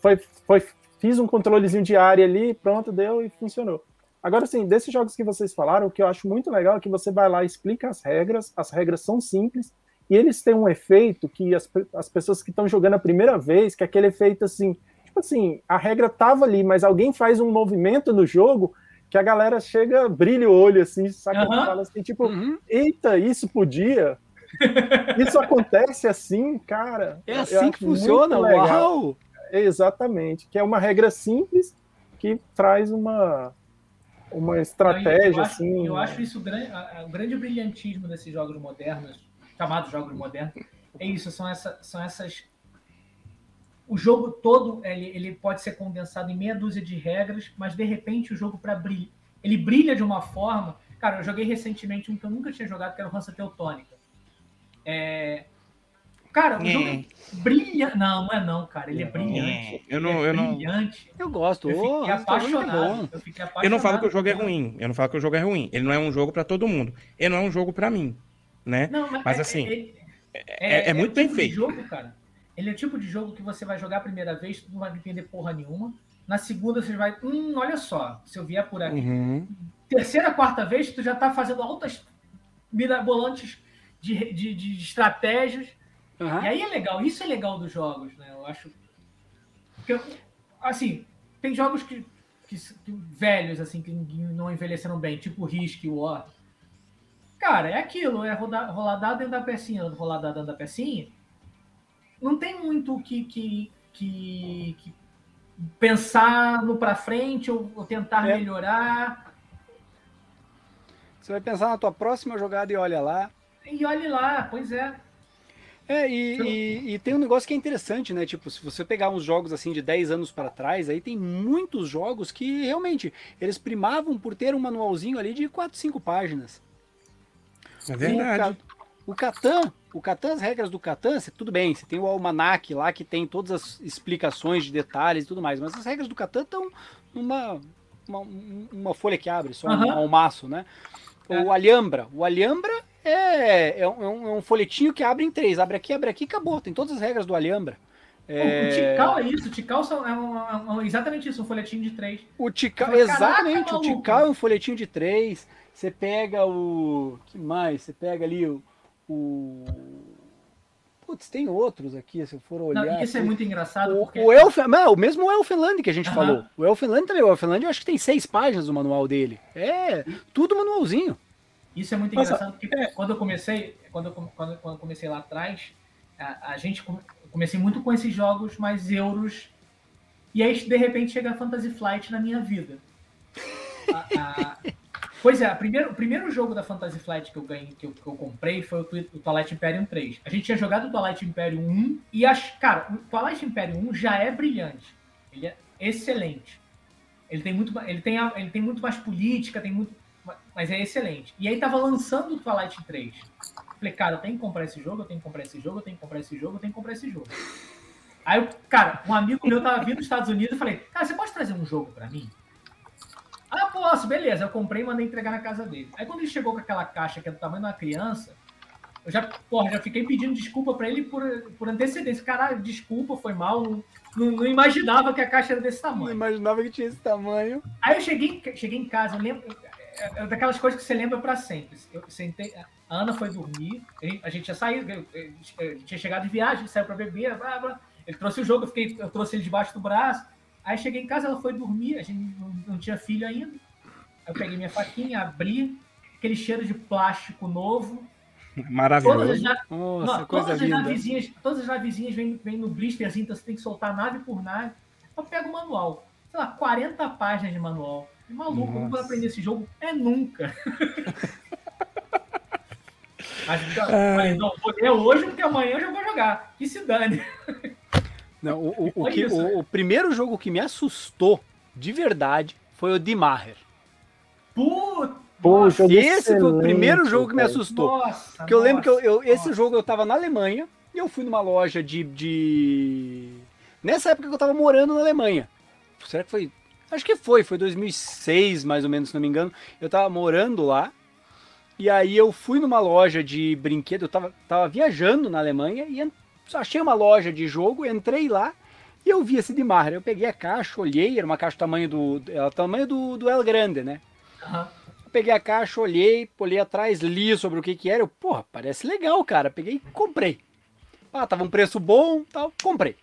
foi, 0.01 0.17
foi, 0.45 0.61
fiz 0.99 1.19
um 1.19 1.27
controlezinho 1.27 1.83
de 1.83 1.95
área 1.95 2.25
ali, 2.25 2.53
pronto, 2.53 2.91
deu 2.91 3.21
e 3.21 3.29
funcionou. 3.29 3.81
Agora, 4.25 4.45
assim, 4.45 4.65
desses 4.65 4.91
jogos 4.91 5.15
que 5.15 5.23
vocês 5.23 5.53
falaram, 5.53 5.85
o 5.85 5.91
que 5.91 6.01
eu 6.01 6.07
acho 6.07 6.27
muito 6.27 6.49
legal 6.49 6.77
é 6.77 6.79
que 6.79 6.89
você 6.89 7.11
vai 7.11 7.29
lá 7.29 7.43
e 7.43 7.45
explica 7.45 7.89
as 7.89 8.01
regras, 8.01 8.51
as 8.57 8.71
regras 8.71 9.01
são 9.01 9.21
simples, 9.21 9.71
e 10.09 10.15
eles 10.15 10.41
têm 10.41 10.55
um 10.55 10.67
efeito 10.67 11.29
que 11.29 11.53
as, 11.53 11.69
as 11.93 12.09
pessoas 12.09 12.41
que 12.41 12.49
estão 12.49 12.67
jogando 12.67 12.95
a 12.95 12.99
primeira 12.99 13.37
vez, 13.37 13.75
que 13.75 13.83
é 13.83 13.85
aquele 13.85 14.07
efeito 14.07 14.43
assim, 14.43 14.75
tipo 15.05 15.19
assim, 15.19 15.61
a 15.69 15.77
regra 15.77 16.09
tava 16.09 16.43
ali, 16.43 16.63
mas 16.63 16.83
alguém 16.83 17.13
faz 17.13 17.39
um 17.39 17.51
movimento 17.51 18.11
no 18.11 18.25
jogo 18.25 18.73
que 19.11 19.17
a 19.19 19.21
galera 19.21 19.59
chega, 19.59 20.09
brilha 20.09 20.49
o 20.49 20.59
olho 20.59 20.81
assim, 20.81 21.07
saca? 21.11 21.41
Uhum. 21.41 21.63
Fala 21.63 21.81
assim, 21.83 22.01
tipo, 22.01 22.25
uhum. 22.25 22.57
eita, 22.67 23.19
isso 23.19 23.47
podia? 23.47 24.17
isso 25.19 25.37
acontece 25.39 26.07
assim, 26.07 26.57
cara? 26.57 27.21
É 27.27 27.37
assim 27.41 27.69
que 27.69 27.85
funciona, 27.85 28.39
uau! 28.39 29.15
Exatamente, 29.51 30.47
que 30.47 30.57
é 30.57 30.63
uma 30.63 30.79
regra 30.79 31.11
simples 31.11 31.75
que 32.17 32.39
traz 32.55 32.91
uma 32.91 33.53
uma 34.37 34.59
estratégia 34.59 35.39
eu, 35.39 35.41
acho, 35.41 35.53
assim. 35.53 35.87
Eu 35.87 35.97
acho 35.97 36.21
isso 36.21 36.39
o 36.39 37.09
grande 37.09 37.35
brilhantismo 37.35 38.07
desses 38.07 38.31
jogos 38.31 38.59
modernos, 38.59 39.19
chamados 39.57 39.91
jogos 39.91 40.13
modernos, 40.13 40.53
é 40.99 41.05
isso, 41.05 41.31
são, 41.31 41.47
essa, 41.47 41.77
são 41.81 42.01
essas 42.01 42.43
o 43.87 43.97
jogo 43.97 44.31
todo 44.31 44.83
ele, 44.83 45.05
ele 45.07 45.35
pode 45.35 45.61
ser 45.61 45.73
condensado 45.73 46.31
em 46.31 46.35
meia 46.35 46.55
dúzia 46.55 46.81
de 46.81 46.95
regras, 46.95 47.51
mas 47.57 47.75
de 47.75 47.83
repente 47.83 48.33
o 48.33 48.37
jogo 48.37 48.57
para 48.57 48.75
brilhar, 48.75 49.09
ele 49.43 49.57
brilha 49.57 49.95
de 49.95 50.01
uma 50.01 50.21
forma. 50.21 50.77
Cara, 50.99 51.19
eu 51.19 51.23
joguei 51.23 51.45
recentemente 51.45 52.11
um 52.11 52.17
que 52.17 52.25
eu 52.25 52.31
nunca 52.31 52.51
tinha 52.51 52.67
jogado, 52.67 52.95
que 52.95 53.01
era 53.01 53.09
o 53.09 53.15
Hansa 53.15 53.31
Teutônica. 53.31 53.95
É... 54.83 55.45
Cara, 56.35 56.61
o 56.61 56.67
é. 56.67 56.69
jogo 56.69 57.05
brilha. 57.31 57.95
Não, 57.95 58.25
não 58.25 58.33
é 58.33 58.43
não, 58.43 58.67
cara. 58.67 58.91
Ele 58.91 59.03
é 59.03 59.05
brilhante. 59.05 59.75
É. 59.75 59.81
Eu 59.87 60.01
não, 60.01 60.25
é 60.25 60.27
eu 60.27 60.33
não. 60.33 60.55
Brilhante. 60.57 61.09
Eu 61.17 61.29
gosto. 61.29 61.69
Eu 61.69 61.75
fiquei, 61.75 61.89
oh, 61.89 62.11
apaixonado. 62.11 63.09
eu 63.09 63.19
fiquei 63.21 63.43
apaixonado. 63.45 63.63
Eu 63.63 63.69
não 63.69 63.79
falo 63.79 63.99
que 63.99 64.07
o 64.07 64.11
jogo 64.11 64.27
é 64.27 64.33
ruim. 64.33 64.75
Eu 64.77 64.89
não 64.89 64.95
falo 64.95 65.09
que 65.09 65.15
o 65.15 65.21
jogo 65.21 65.37
é 65.37 65.39
ruim. 65.39 65.69
Ele 65.71 65.85
não 65.85 65.93
é 65.93 65.97
um 65.97 66.11
jogo 66.11 66.33
para 66.33 66.43
todo 66.43 66.67
mundo. 66.67 66.93
Ele 67.17 67.29
não 67.29 67.37
é 67.37 67.47
um 67.47 67.51
jogo 67.51 67.71
para 67.71 67.89
mim, 67.89 68.17
né? 68.65 68.89
Não, 68.91 69.09
mas, 69.09 69.23
mas 69.23 69.37
é, 69.37 69.41
assim, 69.41 69.93
é, 70.33 70.89
é, 70.89 70.93
muito 70.93 71.15
bem 71.15 71.27
tipo 71.27 71.37
feito. 71.37 71.55
Jogo, 71.55 71.81
cara. 71.85 72.13
Ele 72.57 72.69
é 72.69 72.73
o 72.73 72.75
tipo 72.75 72.99
de 72.99 73.07
jogo 73.07 73.31
que 73.31 73.41
você 73.41 73.63
vai 73.63 73.79
jogar 73.79 73.97
a 73.97 74.01
primeira 74.01 74.35
vez, 74.35 74.59
tu 74.59 74.69
não 74.73 74.81
vai 74.81 74.91
entender 74.91 75.23
porra 75.23 75.53
nenhuma. 75.53 75.93
Na 76.27 76.37
segunda, 76.37 76.81
você 76.81 76.97
vai. 76.97 77.15
Hum, 77.23 77.53
olha 77.55 77.77
só, 77.77 78.21
se 78.25 78.37
eu 78.37 78.43
vier 78.43 78.67
por 78.67 78.83
aqui. 78.83 78.99
Uhum. 78.99 79.47
Terceira, 79.87 80.33
quarta 80.33 80.65
vez, 80.65 80.91
tu 80.91 81.01
já 81.01 81.15
tá 81.15 81.33
fazendo 81.33 81.61
altas 81.61 82.05
mirabolantes 82.69 83.57
de, 84.01 84.33
de, 84.33 84.53
de 84.53 84.73
estratégias. 84.73 85.69
Uhum. 86.19 86.43
E 86.43 86.47
aí 86.47 86.61
é 86.61 86.67
legal, 86.67 87.01
isso 87.01 87.23
é 87.23 87.27
legal 87.27 87.59
dos 87.59 87.71
jogos, 87.71 88.15
né? 88.17 88.27
Eu 88.31 88.45
acho. 88.45 88.71
Porque, 89.75 89.99
assim, 90.61 91.05
tem 91.41 91.53
jogos 91.53 91.83
que, 91.83 92.05
que, 92.47 92.55
que 92.57 92.91
velhos, 92.91 93.59
assim, 93.59 93.81
que 93.81 93.91
não 93.91 94.51
envelheceram 94.51 94.99
bem, 94.99 95.17
tipo 95.17 95.45
Risk 95.45 95.83
War. 95.85 96.27
Cara, 97.37 97.69
é 97.69 97.77
aquilo, 97.77 98.23
é 98.23 98.33
rodar, 98.33 98.73
rolar 98.73 98.95
dado 98.95 99.17
dentro 99.19 99.31
da 99.31 99.41
pecinha, 99.41 99.83
rolar 99.89 100.19
dado 100.19 100.35
dentro 100.35 100.47
da 100.47 100.53
pecinha 100.53 101.07
não 102.21 102.37
tem 102.37 102.59
muito 102.59 102.99
que, 102.99 103.23
que, 103.25 103.71
que, 103.93 104.75
que 104.79 104.93
pensar 105.79 106.63
no 106.63 106.77
para 106.77 106.95
frente 106.95 107.51
ou, 107.51 107.71
ou 107.75 107.85
tentar 107.85 108.27
é. 108.27 108.37
melhorar. 108.37 109.33
Você 111.21 111.31
vai 111.31 111.41
pensar 111.41 111.69
na 111.69 111.77
tua 111.77 111.91
próxima 111.91 112.37
jogada 112.37 112.71
e 112.71 112.75
olha 112.75 113.01
lá. 113.01 113.29
E 113.65 113.85
olhe 113.85 114.07
lá, 114.07 114.47
pois 114.49 114.71
é. 114.71 114.99
É, 115.87 116.09
e, 116.09 116.41
e, 116.41 116.93
e, 116.95 116.99
tem 116.99 117.13
um 117.13 117.19
negócio 117.19 117.47
que 117.47 117.53
é 117.53 117.57
interessante, 117.57 118.11
né? 118.11 118.25
Tipo, 118.25 118.49
se 118.49 118.63
você 118.63 118.83
pegar 118.83 119.09
uns 119.09 119.23
jogos 119.23 119.53
assim 119.53 119.71
de 119.71 119.83
10 119.83 120.11
anos 120.11 120.31
para 120.31 120.49
trás, 120.49 120.89
aí 120.89 120.99
tem 120.99 121.15
muitos 121.15 121.87
jogos 121.87 122.31
que 122.31 122.63
realmente 122.63 123.13
eles 123.39 123.57
primavam 123.57 124.17
por 124.17 124.33
ter 124.33 124.55
um 124.55 124.59
manualzinho 124.59 125.19
ali 125.19 125.33
de 125.33 125.47
4, 125.47 125.77
5 125.77 125.99
páginas. 125.99 126.59
É 127.87 127.95
verdade. 127.95 128.57
O 129.05 129.13
Catan, 129.13 129.71
o 129.93 130.01
Catan, 130.01 130.33
as 130.33 130.41
regras 130.41 130.71
do 130.71 130.79
Catan, 130.79 131.19
tudo 131.37 131.51
bem, 131.51 131.75
você 131.75 131.85
tem 131.85 131.99
o 131.99 132.07
almanac 132.07 132.73
lá 132.73 132.91
que 132.91 133.03
tem 133.03 133.27
todas 133.27 133.51
as 133.51 133.79
explicações 133.81 134.65
de 134.65 134.71
detalhes 134.71 135.25
e 135.25 135.27
tudo 135.27 135.43
mais, 135.43 135.59
mas 135.59 135.75
as 135.75 135.85
regras 135.85 136.07
do 136.07 136.15
Catan 136.15 136.41
estão 136.41 136.71
numa 137.13 137.61
uma, 138.07 138.27
uma, 138.71 138.93
folha 138.93 139.17
que 139.17 139.29
abre, 139.29 139.53
só 139.53 139.67
uhum. 139.67 139.87
um 139.87 139.91
almaço, 139.91 140.47
né? 140.47 140.65
É. 141.29 141.39
O 141.39 141.51
Alhambra, 141.51 142.07
o 142.13 142.23
Alhambra 142.23 142.83
é, 143.09 143.79
é, 143.81 143.87
um, 143.87 144.27
é 144.27 144.31
um 144.33 144.41
folhetinho 144.41 144.93
que 144.93 145.03
abre 145.03 145.23
em 145.23 145.31
três, 145.31 145.59
abre 145.59 145.77
aqui, 145.77 145.93
abre 145.93 146.09
aqui, 146.09 146.23
acabou, 146.23 146.59
tem 146.59 146.73
todas 146.73 146.93
as 146.93 147.01
regras 147.01 147.25
do 147.25 147.35
Alhambra. 147.35 147.77
É... 148.27 148.67
O 148.67 148.73
Tical 148.73 149.19
é 149.19 149.21
isso, 149.23 149.47
o 149.47 149.51
Tical 149.51 149.83
é 150.05 150.13
um, 150.13 150.81
é 150.81 150.85
exatamente 150.85 151.29
isso, 151.29 151.43
um 151.43 151.45
folhetinho 151.45 151.83
de 151.83 151.91
três. 151.91 152.21
O 152.37 152.49
Tical, 152.49 152.95
exatamente, 152.95 153.73
o 153.73 153.81
Tical 153.81 154.25
é 154.25 154.29
um 154.29 154.33
folhetinho 154.33 154.75
de 154.75 154.87
três. 154.87 155.47
Você 155.71 155.91
pega 155.91 156.45
o. 156.45 157.19
que 157.27 157.37
mais? 157.37 157.83
Você 157.83 157.93
pega 157.93 158.25
ali 158.25 158.47
o, 158.47 158.63
o. 159.07 159.65
Putz, 161.05 161.29
tem 161.29 161.47
outros 161.47 161.93
aqui, 161.95 162.25
se 162.25 162.33
eu 162.33 162.39
for 162.39 162.61
olhar. 162.61 162.83
Não, 162.83 163.03
isso 163.03 163.15
é 163.15 163.21
muito 163.21 163.43
engraçado. 163.43 163.93
O, 163.93 164.05
porque... 164.05 164.19
o, 164.19 164.33
Elfen, 164.33 164.67
não, 164.67 164.93
o 164.93 164.97
mesmo 164.97 165.31
Elfenland 165.31 165.83
que 165.83 165.89
a 165.89 165.93
gente 165.93 166.09
falou. 166.09 166.43
O 166.57 166.65
Elfenland 166.65 167.05
também. 167.05 167.21
O 167.21 167.27
Elfenland 167.27 167.63
eu 167.63 167.69
acho 167.69 167.81
que 167.81 167.85
tem 167.85 167.97
seis 167.97 168.25
páginas 168.25 168.65
do 168.65 168.73
manual 168.73 169.07
dele. 169.07 169.39
É, 169.53 170.03
tudo 170.33 170.55
manualzinho. 170.55 171.15
Isso 171.75 171.93
é 171.93 171.97
muito 171.97 172.13
engraçado, 172.13 172.53
porque 172.53 172.73
é... 172.73 172.87
quando 172.87 173.11
eu 173.11 173.17
comecei, 173.17 173.77
quando 173.91 174.07
eu, 174.07 174.11
quando, 174.13 174.57
quando 174.57 174.75
eu 174.75 174.79
comecei 174.79 175.09
lá 175.09 175.19
atrás, 175.19 175.73
a, 176.17 176.51
a 176.51 176.57
gente 176.57 176.83
comecei 177.31 177.59
muito 177.59 177.81
com 177.81 177.91
esses 177.91 178.13
jogos 178.13 178.57
mais 178.57 178.91
euros. 178.91 179.49
E 180.33 180.41
aí, 180.43 180.57
de 180.57 180.77
repente, 180.77 181.11
chega 181.11 181.31
a 181.31 181.35
Fantasy 181.35 181.69
Flight 181.69 182.11
na 182.11 182.19
minha 182.19 182.39
vida. 182.39 182.77
A, 183.93 184.07
a, 184.19 184.57
Pois 185.25 185.41
é, 185.41 185.49
primeiro, 185.55 185.89
o 185.89 185.95
primeiro 185.95 186.29
jogo 186.29 186.53
da 186.53 186.61
Fantasy 186.61 186.99
Flight 186.99 187.31
que 187.31 187.37
eu 187.39 187.41
ganhei, 187.41 187.69
que 187.79 187.87
eu, 187.87 187.91
que 187.91 188.05
eu 188.05 188.13
comprei 188.13 188.61
foi 188.61 188.81
o, 188.81 188.83
o 188.83 189.19
Twilight 189.19 189.55
Imperium 189.55 189.83
3. 189.83 190.21
A 190.23 190.29
gente 190.29 190.43
tinha 190.43 190.55
jogado 190.55 190.87
o 190.87 190.91
Twilight 190.91 191.25
Imperium 191.25 191.67
1 191.67 191.99
e 192.13 192.27
as, 192.27 192.51
cara, 192.59 192.93
o 192.93 192.97
Twilight 192.97 193.43
Imperium 193.43 193.89
1 193.89 193.95
já 193.95 194.17
é 194.17 194.29
brilhante. 194.29 194.95
Ele 195.33 195.47
é 195.47 195.57
excelente. 195.79 196.61
Ele 197.27 197.41
tem 197.41 197.55
muito, 197.55 197.73
ele 197.87 198.01
tem, 198.01 198.17
ele 198.35 198.51
tem 198.51 198.61
muito 198.61 198.83
mais 198.83 198.97
política, 198.97 199.59
tem 199.59 199.71
muito, 199.71 199.95
mas 200.55 200.71
é 200.71 200.81
excelente. 200.81 201.35
E 201.37 201.47
aí 201.47 201.59
tava 201.59 201.75
lançando 201.77 202.35
o 202.35 202.39
Twilight 202.39 202.81
3. 202.85 203.13
Falei, 203.77 203.93
cara, 203.93 204.15
eu 204.15 204.19
tenho 204.19 204.35
que 204.35 204.39
comprar 204.39 204.63
esse 204.63 204.81
jogo, 204.81 205.01
eu 205.01 205.05
tenho 205.05 205.19
que 205.19 205.23
comprar 205.23 205.43
esse 205.43 205.59
jogo, 205.59 205.79
eu 205.79 205.81
tenho 205.81 205.97
que 205.97 206.01
comprar 206.01 206.19
esse 206.19 206.39
jogo, 206.39 206.55
eu 206.55 206.59
tenho 206.59 206.71
que 206.71 206.77
comprar 206.77 206.93
esse 206.93 207.11
jogo. 207.11 207.27
Aí, 208.25 208.49
cara, 208.69 209.03
um 209.07 209.13
amigo 209.13 209.47
meu 209.47 209.61
tava 209.61 209.83
vindo 209.83 209.97
dos 209.97 210.05
Estados 210.05 210.29
Unidos 210.29 210.55
e 210.55 210.59
falei, 210.59 210.77
cara, 210.91 211.05
você 211.05 211.13
pode 211.13 211.33
trazer 211.33 211.53
um 211.53 211.65
jogo 211.65 211.91
para 211.91 212.09
mim? 212.09 212.29
Ah, 213.51 213.67
posso, 213.67 214.07
beleza. 214.07 214.45
Eu 214.45 214.49
comprei 214.49 214.81
e 214.81 214.85
mandei 214.85 215.05
entregar 215.05 215.31
na 215.31 215.39
casa 215.39 215.65
dele. 215.65 215.89
Aí 215.97 216.05
quando 216.05 216.19
ele 216.19 216.27
chegou 216.27 216.53
com 216.53 216.59
aquela 216.59 216.85
caixa 216.85 217.21
que 217.21 217.29
é 217.29 217.31
do 217.31 217.37
tamanho 217.37 217.61
de 217.61 217.67
uma 217.67 217.73
criança, 217.73 218.35
eu 219.05 219.11
já, 219.11 219.21
porra, 219.49 219.71
já 219.71 219.79
fiquei 219.79 220.03
pedindo 220.03 220.33
desculpa 220.33 220.73
para 220.73 220.89
ele 220.89 221.03
por, 221.03 221.21
por 221.59 221.69
antecedência. 221.69 222.23
Caralho, 222.23 222.59
desculpa, 222.63 223.15
foi 223.15 223.33
mal. 223.33 223.61
Não, 223.61 223.83
não, 224.17 224.31
não, 224.31 224.47
imaginava 224.47 225.13
que 225.13 225.21
a 225.21 225.29
caixa 225.29 225.53
era 225.53 225.61
desse 225.61 225.79
tamanho. 225.79 226.05
Não 226.05 226.11
imaginava 226.11 226.63
que 226.63 226.71
tinha 226.71 226.87
esse 226.87 226.97
tamanho. 226.97 227.61
Aí 227.83 227.97
eu 227.97 228.01
cheguei, 228.01 228.41
cheguei 228.55 228.79
em 228.79 228.87
casa, 228.87 229.15
eu 229.15 229.21
lembro. 229.21 229.43
É, 229.97 230.23
é 230.23 230.27
daquelas 230.27 230.59
coisas 230.59 230.79
que 230.79 230.85
você 230.85 230.93
lembra 230.93 231.19
para 231.19 231.35
sempre. 231.35 231.77
Eu 231.93 232.03
sentei, 232.07 232.53
a 232.89 232.95
Ana 232.95 233.13
foi 233.13 233.29
dormir, 233.29 233.81
a 234.23 234.29
gente 234.29 234.45
tinha 234.45 234.55
saído, 234.55 235.05
tinha 235.85 235.97
chegado 235.97 236.23
de 236.23 236.29
viagem, 236.29 236.67
saiu 236.67 236.85
para 236.85 236.95
beber, 236.95 237.37
blá, 237.37 237.59
blá. 237.59 237.79
ele 238.05 238.17
trouxe 238.17 238.41
o 238.41 238.45
jogo, 238.45 238.63
eu, 238.63 238.67
fiquei, 238.67 238.95
eu 238.99 239.09
trouxe 239.09 239.35
ele 239.35 239.43
debaixo 239.43 239.73
do 239.73 239.79
braço. 239.79 240.25
Aí 240.63 240.77
cheguei 240.77 241.01
em 241.01 241.07
casa, 241.07 241.27
ela 241.27 241.41
foi 241.41 241.53
dormir, 241.53 241.97
a 241.97 242.03
gente 242.03 242.35
não, 242.39 242.49
não 242.67 242.77
tinha 242.77 242.97
filho 242.97 243.27
ainda. 243.27 243.53
Aí 243.53 244.27
eu 244.27 244.33
peguei 244.33 244.57
minha 244.57 244.69
faquinha, 244.69 245.21
abri, 245.21 245.79
aquele 246.17 246.35
cheiro 246.35 246.65
de 246.65 246.73
plástico 246.73 247.47
novo. 247.47 248.03
Maravilhoso. 248.69 249.19
Todas 249.19 249.45
as, 249.45 249.69
Nossa, 249.69 250.17
não, 250.19 250.25
coisa 250.25 250.45
todas 250.45 250.61
linda. 250.61 250.77
as 250.77 250.83
navezinhas, 250.83 251.31
todas 251.43 251.59
as 251.59 251.67
navezinhas 251.67 252.15
vêm, 252.15 252.39
vêm 252.43 252.57
no 252.57 252.69
blisterzinho, 252.69 253.23
então 253.23 253.35
você 253.35 253.43
tem 253.43 253.55
que 253.55 253.61
soltar 253.61 253.95
nave 253.95 254.19
por 254.19 254.41
nave. 254.41 254.71
Eu 255.15 255.23
pego 255.23 255.49
o 255.49 255.53
manual. 255.53 256.07
Sei 256.31 256.39
lá, 256.39 256.47
40 256.47 257.09
páginas 257.09 257.53
de 257.53 257.59
manual. 257.59 258.09
E 258.29 258.33
maluco, 258.33 258.67
Nossa. 258.67 258.79
não 258.79 258.89
vou 258.89 258.99
aprender 258.99 259.27
esse 259.27 259.41
jogo 259.41 259.67
é 259.79 259.93
nunca. 259.93 260.55
Não, 264.37 264.51
ler 264.81 264.89
hoje 264.89 265.25
porque 265.25 265.41
amanhã 265.41 265.73
eu 265.73 265.79
já 265.81 265.91
vou 265.91 266.03
jogar. 266.03 266.55
Que 266.57 266.67
se 266.67 266.83
dane. 266.83 267.21
Não, 268.41 268.59
o, 268.59 268.91
o, 268.95 269.03
o, 269.03 269.05
que, 269.05 269.21
isso, 269.21 269.35
o, 269.35 269.59
o, 269.59 269.63
primeiro 269.63 270.11
jogo 270.11 270.37
que 270.37 270.49
me 270.49 270.59
assustou 270.59 271.39
de 271.75 271.91
verdade 271.91 272.55
foi 272.73 272.91
o 272.91 272.99
Dimaher. 272.99 273.55
Puta! 274.53 275.15
Pô, 275.41 275.67
esse 275.67 276.39
foi 276.39 276.51
o 276.51 276.59
primeiro 276.59 277.05
jogo 277.05 277.27
que 277.29 277.35
me 277.35 277.43
assustou. 277.43 277.99
Nossa, 277.99 278.37
porque 278.37 278.53
eu 278.53 278.59
lembro 278.59 278.81
que 278.81 278.89
eu, 278.89 278.99
eu 278.99 279.23
esse 279.23 279.53
jogo 279.53 279.75
eu 279.75 279.83
tava 279.83 280.05
na 280.05 280.15
Alemanha 280.15 280.67
e 280.93 280.97
eu 280.97 281.07
fui 281.07 281.23
numa 281.23 281.41
loja 281.41 281.83
de, 281.83 282.03
de. 282.03 283.33
Nessa 283.83 284.11
época 284.11 284.27
que 284.27 284.33
eu 284.33 284.39
tava 284.39 284.53
morando 284.53 284.93
na 284.95 285.01
Alemanha. 285.01 285.47
Será 286.05 286.23
que 286.23 286.31
foi. 286.31 286.51
Acho 286.91 287.05
que 287.05 287.15
foi, 287.15 287.43
foi 287.43 287.57
2006 287.57 288.63
mais 288.63 288.83
ou 288.83 288.89
menos, 288.89 289.09
se 289.09 289.15
não 289.15 289.21
me 289.21 289.27
engano. 289.27 289.51
Eu 289.81 289.89
tava 289.89 290.09
morando 290.09 290.65
lá. 290.65 290.91
E 291.77 291.89
aí 291.89 292.15
eu 292.15 292.31
fui 292.31 292.59
numa 292.59 292.79
loja 292.79 293.23
de 293.23 293.55
brinquedo, 293.57 294.03
eu 294.03 294.09
tava, 294.09 294.33
tava 294.47 294.69
viajando 294.69 295.29
na 295.29 295.39
Alemanha 295.39 295.85
e 295.89 296.09
achei 296.53 296.79
uma 296.79 296.93
loja 296.93 297.33
de 297.33 297.47
jogo, 297.47 297.85
entrei 297.85 298.29
lá 298.29 298.53
e 299.05 299.09
eu 299.09 299.23
vi 299.23 299.37
esse 299.37 299.53
de 299.53 299.63
Marra. 299.63 299.91
Eu 299.91 300.01
peguei 300.01 300.25
a 300.25 300.33
caixa, 300.33 300.79
olhei, 300.79 301.17
era 301.17 301.25
uma 301.25 301.37
caixa 301.37 301.57
do 301.57 301.59
tamanho 301.59 301.89
do, 301.89 302.23
era 302.27 302.47
o 302.47 302.51
tamanho 302.51 302.87
do, 302.87 303.17
do 303.17 303.29
El 303.29 303.43
Grande, 303.43 303.83
né? 303.83 303.99
Uhum. 304.47 304.65
Peguei 305.11 305.33
a 305.33 305.39
caixa, 305.39 305.79
olhei, 305.79 306.29
olhei 306.39 306.59
atrás, 306.59 306.99
li 306.99 307.37
sobre 307.37 307.59
o 307.59 307.61
que 307.61 307.75
que 307.75 307.89
era. 307.89 308.01
Eu, 308.01 308.07
porra, 308.07 308.45
parece 308.51 308.87
legal, 308.87 309.23
cara. 309.23 309.49
Peguei 309.49 309.75
e 309.75 309.79
comprei. 309.91 310.39
Ah, 311.13 311.27
tava 311.27 311.43
um 311.43 311.49
preço 311.49 311.79
bom, 311.79 312.23
tal, 312.23 312.51
comprei. 312.61 312.95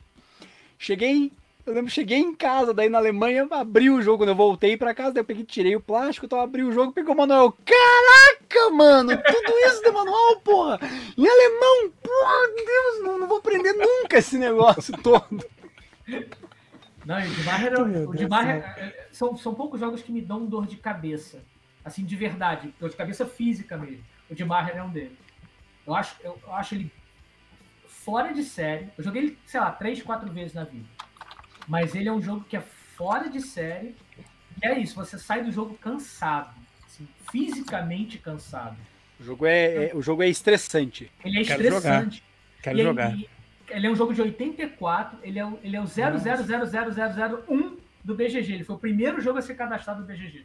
Cheguei, 0.78 1.30
eu 1.64 1.74
lembro, 1.74 1.90
cheguei 1.90 2.18
em 2.18 2.34
casa, 2.34 2.74
daí 2.74 2.88
na 2.88 2.98
Alemanha, 2.98 3.46
abri 3.50 3.88
o 3.88 4.02
jogo, 4.02 4.18
quando 4.18 4.30
eu 4.30 4.34
voltei 4.34 4.76
para 4.76 4.94
casa, 4.94 5.12
daí 5.12 5.20
eu 5.20 5.24
peguei, 5.24 5.44
tirei 5.44 5.76
o 5.76 5.80
plástico, 5.80 6.26
então 6.26 6.40
abri 6.40 6.62
o 6.62 6.72
jogo, 6.72 6.92
peguei 6.92 7.12
o 7.12 7.16
manual. 7.16 7.56
Caraca, 7.64 8.70
mano, 8.70 9.10
tudo 9.16 9.58
isso 9.66 9.82
de 9.82 9.90
manual, 9.90 10.40
porra! 10.40 10.80
Em 11.16 11.28
alemão, 11.28 11.92
porra, 12.02 12.48
Deus, 12.56 13.04
não, 13.04 13.18
não 13.18 13.28
vou 13.28 13.38
aprender 13.38 13.72
nunca 13.74 14.18
esse 14.18 14.36
negócio 14.38 14.96
todo. 14.98 15.44
Não, 17.04 17.18
o 17.18 17.28
de 17.28 17.42
Barra, 17.42 17.68
o 18.08 18.16
de 18.16 18.26
Barra 18.26 18.52
é, 18.52 19.06
são, 19.10 19.36
são 19.36 19.54
poucos 19.54 19.80
jogos 19.80 20.02
que 20.02 20.12
me 20.12 20.20
dão 20.20 20.46
dor 20.46 20.66
de 20.66 20.76
cabeça. 20.76 21.44
Assim, 21.84 22.04
de 22.04 22.14
verdade, 22.14 22.72
dor 22.78 22.90
de 22.90 22.96
cabeça 22.96 23.26
física 23.26 23.76
mesmo. 23.76 24.04
O 24.30 24.34
de 24.34 24.44
Barra 24.44 24.70
é 24.70 24.82
um 24.82 24.90
deles. 24.90 25.18
Eu 25.86 25.94
acho, 25.94 26.16
eu, 26.22 26.38
eu 26.44 26.52
acho 26.54 26.74
ele 26.74 26.92
fora 27.86 28.32
de 28.32 28.44
série. 28.44 28.88
Eu 28.96 29.02
joguei 29.02 29.22
ele, 29.22 29.38
sei 29.46 29.60
lá, 29.60 29.72
três, 29.72 30.00
quatro 30.00 30.30
vezes 30.30 30.54
na 30.54 30.64
vida. 30.64 30.86
Mas 31.66 31.94
ele 31.94 32.08
é 32.08 32.12
um 32.12 32.20
jogo 32.20 32.44
que 32.48 32.56
é 32.56 32.60
fora 32.96 33.28
de 33.28 33.40
série. 33.40 33.94
E 34.62 34.66
é 34.66 34.78
isso, 34.78 34.94
você 34.94 35.18
sai 35.18 35.42
do 35.42 35.50
jogo 35.50 35.74
cansado. 35.74 36.54
Assim, 36.86 37.08
fisicamente 37.30 38.18
cansado. 38.18 38.76
O 39.18 39.24
jogo 39.24 39.46
é, 39.46 39.86
é, 39.86 39.90
o 39.94 40.02
jogo 40.02 40.22
é 40.22 40.28
estressante. 40.28 41.10
Ele 41.24 41.40
é 41.40 41.44
Quero 41.44 41.62
estressante. 41.62 42.16
Jogar. 42.16 42.62
Quero 42.62 42.78
e, 42.78 42.82
jogar. 42.82 43.16
E, 43.16 43.28
ele 43.70 43.86
é 43.86 43.90
um 43.90 43.96
jogo 43.96 44.12
de 44.12 44.20
84, 44.20 45.18
ele 45.22 45.38
é 45.38 45.46
o, 45.46 45.58
ele 45.62 45.76
é 45.76 45.80
o 45.80 45.84
0000001 45.84 47.76
do 48.04 48.14
BGG. 48.14 48.52
Ele 48.52 48.64
foi 48.64 48.76
o 48.76 48.78
primeiro 48.78 49.20
jogo 49.20 49.38
a 49.38 49.42
ser 49.42 49.54
cadastrado 49.54 50.02
do 50.02 50.06
BGG. 50.06 50.44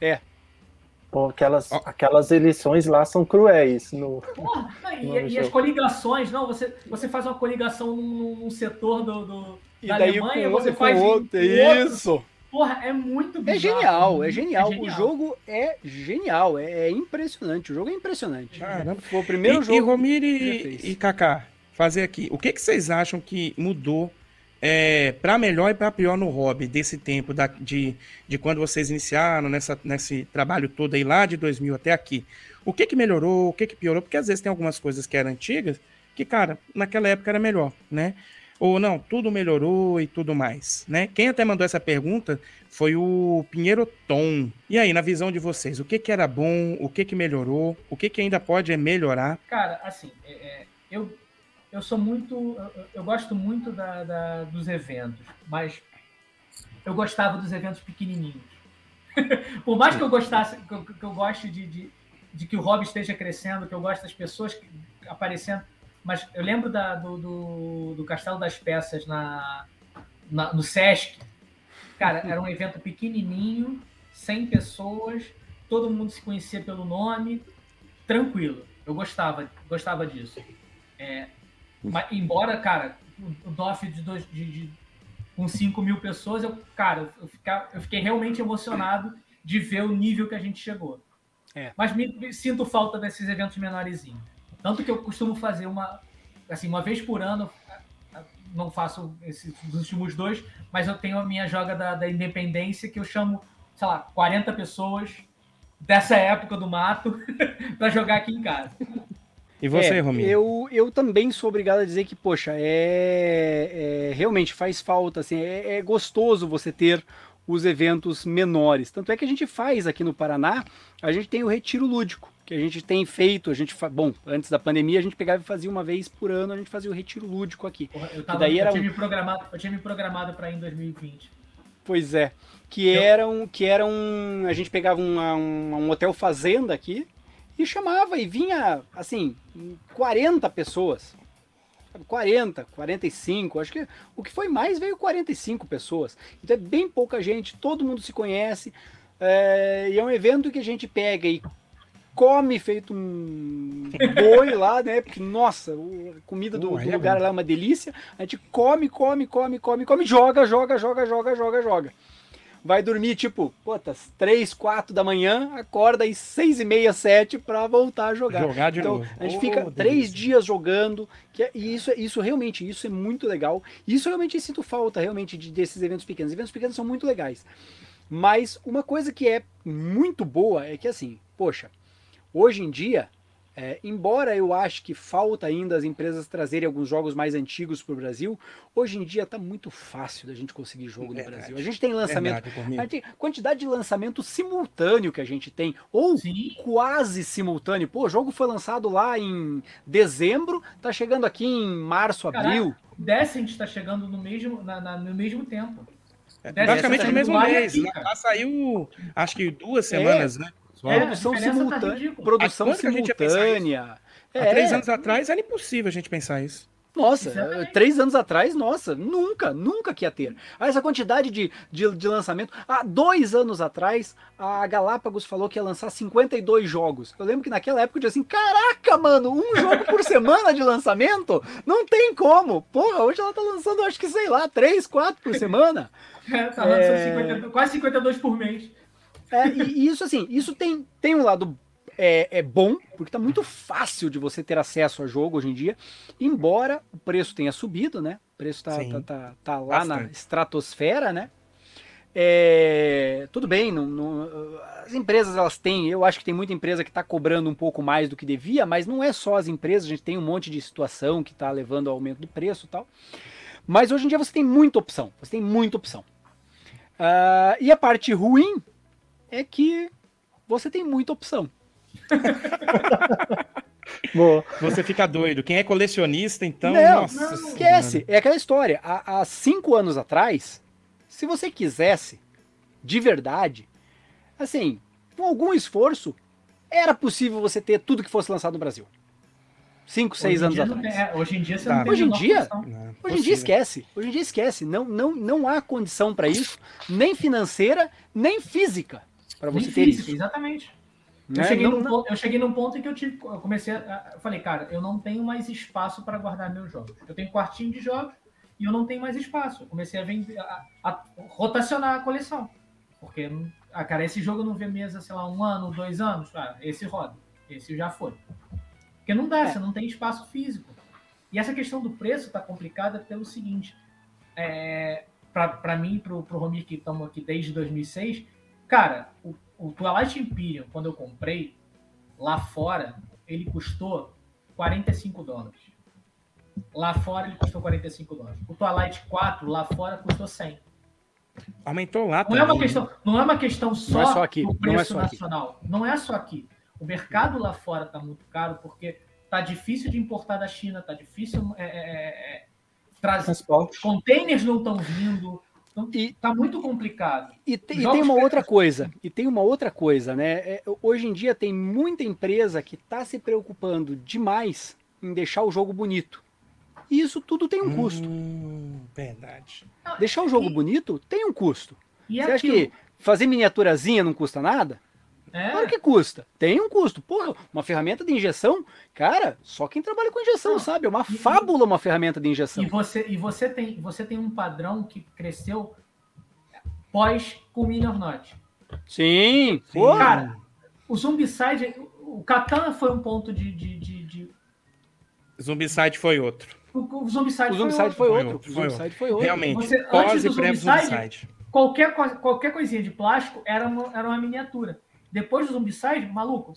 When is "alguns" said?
186.66-186.88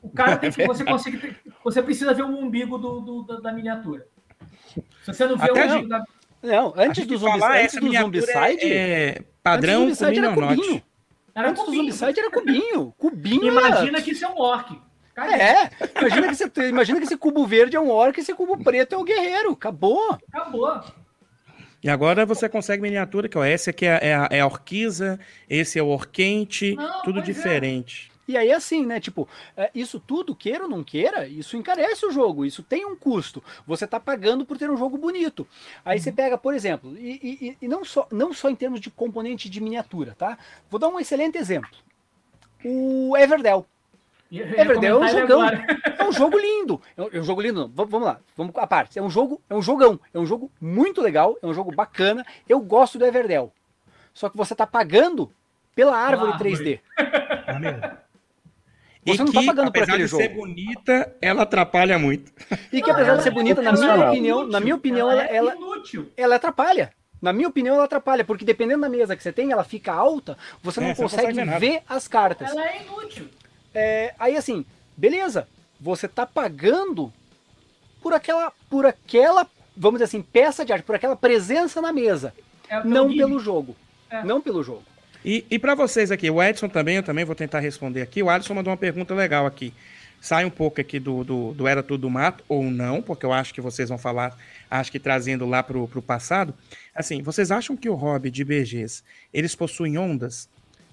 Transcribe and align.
o 0.00 0.08
cara 0.08 0.36
tem 0.36 0.52
que. 0.52 0.64
Você, 0.64 0.84
consegue, 0.86 1.36
você 1.64 1.82
precisa 1.82 2.14
ver 2.14 2.22
o 2.22 2.28
umbigo 2.28 2.78
do, 2.78 3.00
do 3.00 3.40
da, 3.42 3.52
miniatura. 3.52 4.06
Se 5.02 5.12
você 5.12 5.26
não 5.26 5.36
vê 5.36 5.50
Até 5.50 5.66
o 5.66 5.72
umbigo 5.72 5.88
da. 5.88 6.04
Não, 6.40 6.72
antes 6.76 7.04
do, 7.04 7.16
zumbi, 7.16 7.42
antes 7.42 7.80
do 7.80 7.92
Zombicide. 7.92 8.72
É 8.72 9.24
padrão 9.42 9.82
antes 9.82 9.98
do 9.98 10.04
Zombicide 10.04 10.24
era 10.24 10.32
cubinho. 10.32 10.82
Era 11.34 11.50
antes 11.50 11.62
cubinho. 11.66 11.84
do 11.86 11.92
Zombicide 11.92 12.20
era 12.20 12.30
cubinho. 12.30 12.94
Cubinho 12.96 13.48
Imagina 13.48 13.98
era... 13.98 14.02
que 14.02 14.12
isso 14.12 14.24
é 14.24 14.28
um 14.28 14.38
orc. 14.38 14.80
É, 15.16 15.68
imagina 15.98 16.28
que, 16.28 16.34
você, 16.36 16.68
imagina 16.68 16.98
que 17.00 17.06
esse 17.06 17.16
cubo 17.16 17.44
verde 17.44 17.74
é 17.74 17.80
um 17.80 17.90
orc 17.90 18.16
e 18.16 18.20
esse 18.20 18.32
cubo 18.32 18.62
preto 18.62 18.94
é 18.94 18.98
o 18.98 19.02
guerreiro. 19.02 19.50
Acabou. 19.50 20.16
Acabou. 20.32 20.80
E 21.82 21.88
agora 21.88 22.26
você 22.26 22.48
consegue 22.48 22.82
miniatura, 22.82 23.28
que 23.28 23.38
ó, 23.38 23.44
esse 23.44 23.70
aqui 23.70 23.86
é, 23.86 24.08
é, 24.08 24.14
a, 24.14 24.28
é 24.30 24.40
a 24.40 24.46
orquiza, 24.46 25.18
esse 25.48 25.78
é 25.78 25.82
o 25.82 25.86
orquente, 25.86 26.74
Não, 26.74 27.02
tudo 27.02 27.20
é. 27.20 27.22
diferente. 27.22 28.10
É. 28.14 28.18
E 28.28 28.36
aí, 28.36 28.52
assim, 28.52 28.84
né? 28.84 29.00
Tipo, 29.00 29.26
é, 29.56 29.70
isso 29.74 29.98
tudo, 29.98 30.36
queira 30.36 30.64
ou 30.64 30.68
não 30.68 30.84
queira, 30.84 31.26
isso 31.26 31.56
encarece 31.56 32.04
o 32.04 32.10
jogo, 32.10 32.44
isso 32.44 32.62
tem 32.62 32.84
um 32.84 32.94
custo. 32.94 33.42
Você 33.66 33.86
tá 33.86 33.98
pagando 33.98 34.44
por 34.44 34.58
ter 34.58 34.70
um 34.70 34.76
jogo 34.76 34.98
bonito. 34.98 35.48
Aí 35.82 35.96
uhum. 35.96 36.04
você 36.04 36.12
pega, 36.12 36.36
por 36.36 36.52
exemplo, 36.52 36.94
e, 36.98 37.38
e, 37.40 37.56
e, 37.62 37.68
não, 37.68 37.82
só, 37.86 38.06
não 38.12 38.34
só 38.34 38.50
em 38.50 38.54
termos 38.54 38.80
de 38.80 38.90
componente 38.90 39.48
de 39.48 39.62
miniatura, 39.62 40.14
tá? 40.18 40.36
Vou 40.68 40.78
dar 40.78 40.88
um 40.88 41.00
excelente 41.00 41.38
exemplo. 41.38 41.70
O 42.62 43.16
Everdell. 43.16 43.64
Everdell 44.30 45.02
é 45.02 45.06
um 45.06 45.08
jogão. 45.08 45.44
É 45.44 46.04
um 46.04 46.12
jogo 46.12 46.38
lindo. 46.38 46.80
É 46.96 47.18
um 47.18 47.24
jogo 47.24 47.40
lindo. 47.40 47.70
Vamos 47.74 48.02
lá, 48.02 48.20
vamos 48.36 48.54
à 48.56 48.66
parte. 48.66 48.98
É 48.98 49.02
um 49.02 49.10
jogo, 49.10 49.40
é 49.48 49.54
um 49.54 49.62
jogão. 49.62 49.98
É 50.12 50.18
um 50.18 50.26
jogo 50.26 50.50
muito 50.60 51.00
legal, 51.00 51.36
é 51.42 51.46
um 51.46 51.54
jogo 51.54 51.74
bacana. 51.74 52.24
Eu 52.48 52.60
gosto 52.60 52.98
do 52.98 53.06
Everdell. 53.06 53.52
Só 54.12 54.28
que 54.28 54.36
você 54.36 54.52
está 54.54 54.66
pagando 54.66 55.32
pela 55.74 55.96
árvore, 55.96 56.32
3D. 56.32 56.80
Você 59.06 59.22
não 59.22 59.28
está 59.30 59.42
pagando 59.42 59.72
por 59.72 59.82
aquele 59.82 60.06
jogo. 60.06 60.22
Apesar 60.22 60.28
de 60.28 60.34
ser 60.34 60.40
bonita, 60.40 61.16
ela 61.22 61.42
atrapalha 61.42 61.98
muito. 61.98 62.30
E 62.70 62.82
que 62.82 62.90
apesar 62.90 63.16
de 63.16 63.22
ser 63.22 63.30
bonita, 63.30 63.62
na 63.62 63.72
minha 63.72 64.08
opinião, 64.08 64.46
na 64.46 64.60
minha 64.60 64.74
opinião, 64.74 65.10
ela, 65.10 65.22
ela, 65.22 65.54
ela 66.14 66.36
atrapalha. 66.36 66.92
Na 67.20 67.32
minha 67.32 67.48
opinião, 67.48 67.74
ela 67.74 67.84
atrapalha, 67.84 68.22
porque 68.22 68.44
dependendo 68.44 68.82
da 68.82 68.88
mesa 68.88 69.16
que 69.16 69.22
você 69.22 69.32
tem, 69.32 69.50
ela 69.50 69.64
fica 69.64 69.92
alta, 69.92 70.36
você 70.62 70.80
não 70.80 70.88
é, 70.88 70.94
consegue, 70.94 71.28
consegue 71.28 71.58
ver 71.58 71.82
as 71.88 72.06
cartas. 72.06 72.50
Ela 72.50 72.68
é 72.68 72.82
inútil. 72.82 73.28
É, 73.78 74.14
aí 74.18 74.36
assim, 74.36 74.64
beleza. 74.96 75.46
você 75.80 76.06
está 76.06 76.26
pagando 76.26 77.12
por 78.02 78.12
aquela, 78.12 78.52
por 78.68 78.84
aquela, 78.84 79.46
vamos 79.76 79.98
dizer 79.98 80.04
assim, 80.04 80.22
peça 80.22 80.64
de 80.64 80.72
arte, 80.72 80.84
por 80.84 80.96
aquela 80.96 81.16
presença 81.16 81.80
na 81.80 81.92
mesa, 81.92 82.34
é 82.68 82.82
não 82.82 83.08
pelo 83.14 83.38
jogo, 83.38 83.76
é. 84.10 84.24
não 84.24 84.40
pelo 84.40 84.62
jogo. 84.62 84.82
E, 85.24 85.44
e 85.50 85.58
para 85.58 85.74
vocês 85.74 86.10
aqui, 86.10 86.30
o 86.30 86.42
Edson 86.42 86.68
também, 86.68 86.96
eu 86.96 87.02
também 87.02 87.24
vou 87.24 87.34
tentar 87.34 87.60
responder 87.60 88.02
aqui. 88.02 88.22
O 88.22 88.30
Alisson 88.30 88.54
mandou 88.54 88.70
uma 88.70 88.76
pergunta 88.76 89.14
legal 89.14 89.46
aqui. 89.46 89.74
Sai 90.20 90.44
um 90.44 90.50
pouco 90.50 90.80
aqui 90.80 90.98
do, 90.98 91.22
do, 91.22 91.52
do 91.52 91.68
Era 91.68 91.82
Tudo 91.82 92.10
Mato, 92.10 92.42
ou 92.48 92.64
não, 92.64 93.00
porque 93.00 93.24
eu 93.24 93.32
acho 93.32 93.54
que 93.54 93.60
vocês 93.60 93.88
vão 93.88 93.98
falar, 93.98 94.36
acho 94.68 94.90
que 94.90 94.98
trazendo 94.98 95.46
lá 95.46 95.62
para 95.62 95.78
o 95.78 96.02
passado. 96.02 96.54
Assim, 96.94 97.22
vocês 97.22 97.50
acham 97.50 97.76
que 97.76 97.88
o 97.88 97.94
hobby 97.94 98.30
de 98.30 98.44
BGs, 98.44 99.02
eles 99.32 99.54
possuem 99.54 99.96
ondas? 99.96 100.48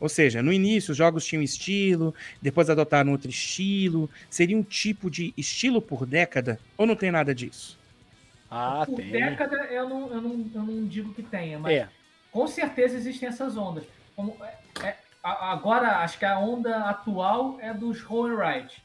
Ou 0.06 0.10
seja, 0.10 0.44
no 0.44 0.54
início 0.54 0.92
os 0.92 0.98
jogos 0.98 1.26
tinham 1.26 1.42
estilo, 1.42 2.14
depois 2.40 2.70
adotaram 2.70 3.12
outro 3.12 3.28
estilo. 3.28 4.08
Seria 4.30 4.56
um 4.56 4.62
tipo 4.62 5.10
de 5.10 5.34
estilo 5.36 5.82
por 5.82 6.06
década? 6.06 6.60
Ou 6.78 6.86
não 6.86 6.96
tem 6.96 7.10
nada 7.10 7.34
disso? 7.34 7.76
Ah, 8.52 8.84
por 8.86 8.98
tem. 8.98 9.10
década 9.10 9.56
eu 9.72 9.90
não, 9.90 10.14
eu, 10.14 10.22
não, 10.22 10.52
eu 10.54 10.62
não 10.62 10.86
digo 10.86 11.12
que 11.12 11.24
tenha, 11.24 11.58
mas 11.58 11.74
é. 11.74 11.90
com 12.32 12.46
certeza 12.46 12.96
existem 12.96 13.28
essas 13.28 13.58
ondas. 13.58 13.84
Como, 14.16 14.38
é, 14.44 14.86
é, 14.86 14.96
agora, 15.24 15.98
acho 16.04 16.20
que 16.20 16.26
a 16.26 16.38
onda 16.38 16.88
atual 16.88 17.58
é 17.60 17.74
dos 17.74 18.00
roll 18.04 18.28
and 18.28 18.38
ride. 18.38 18.84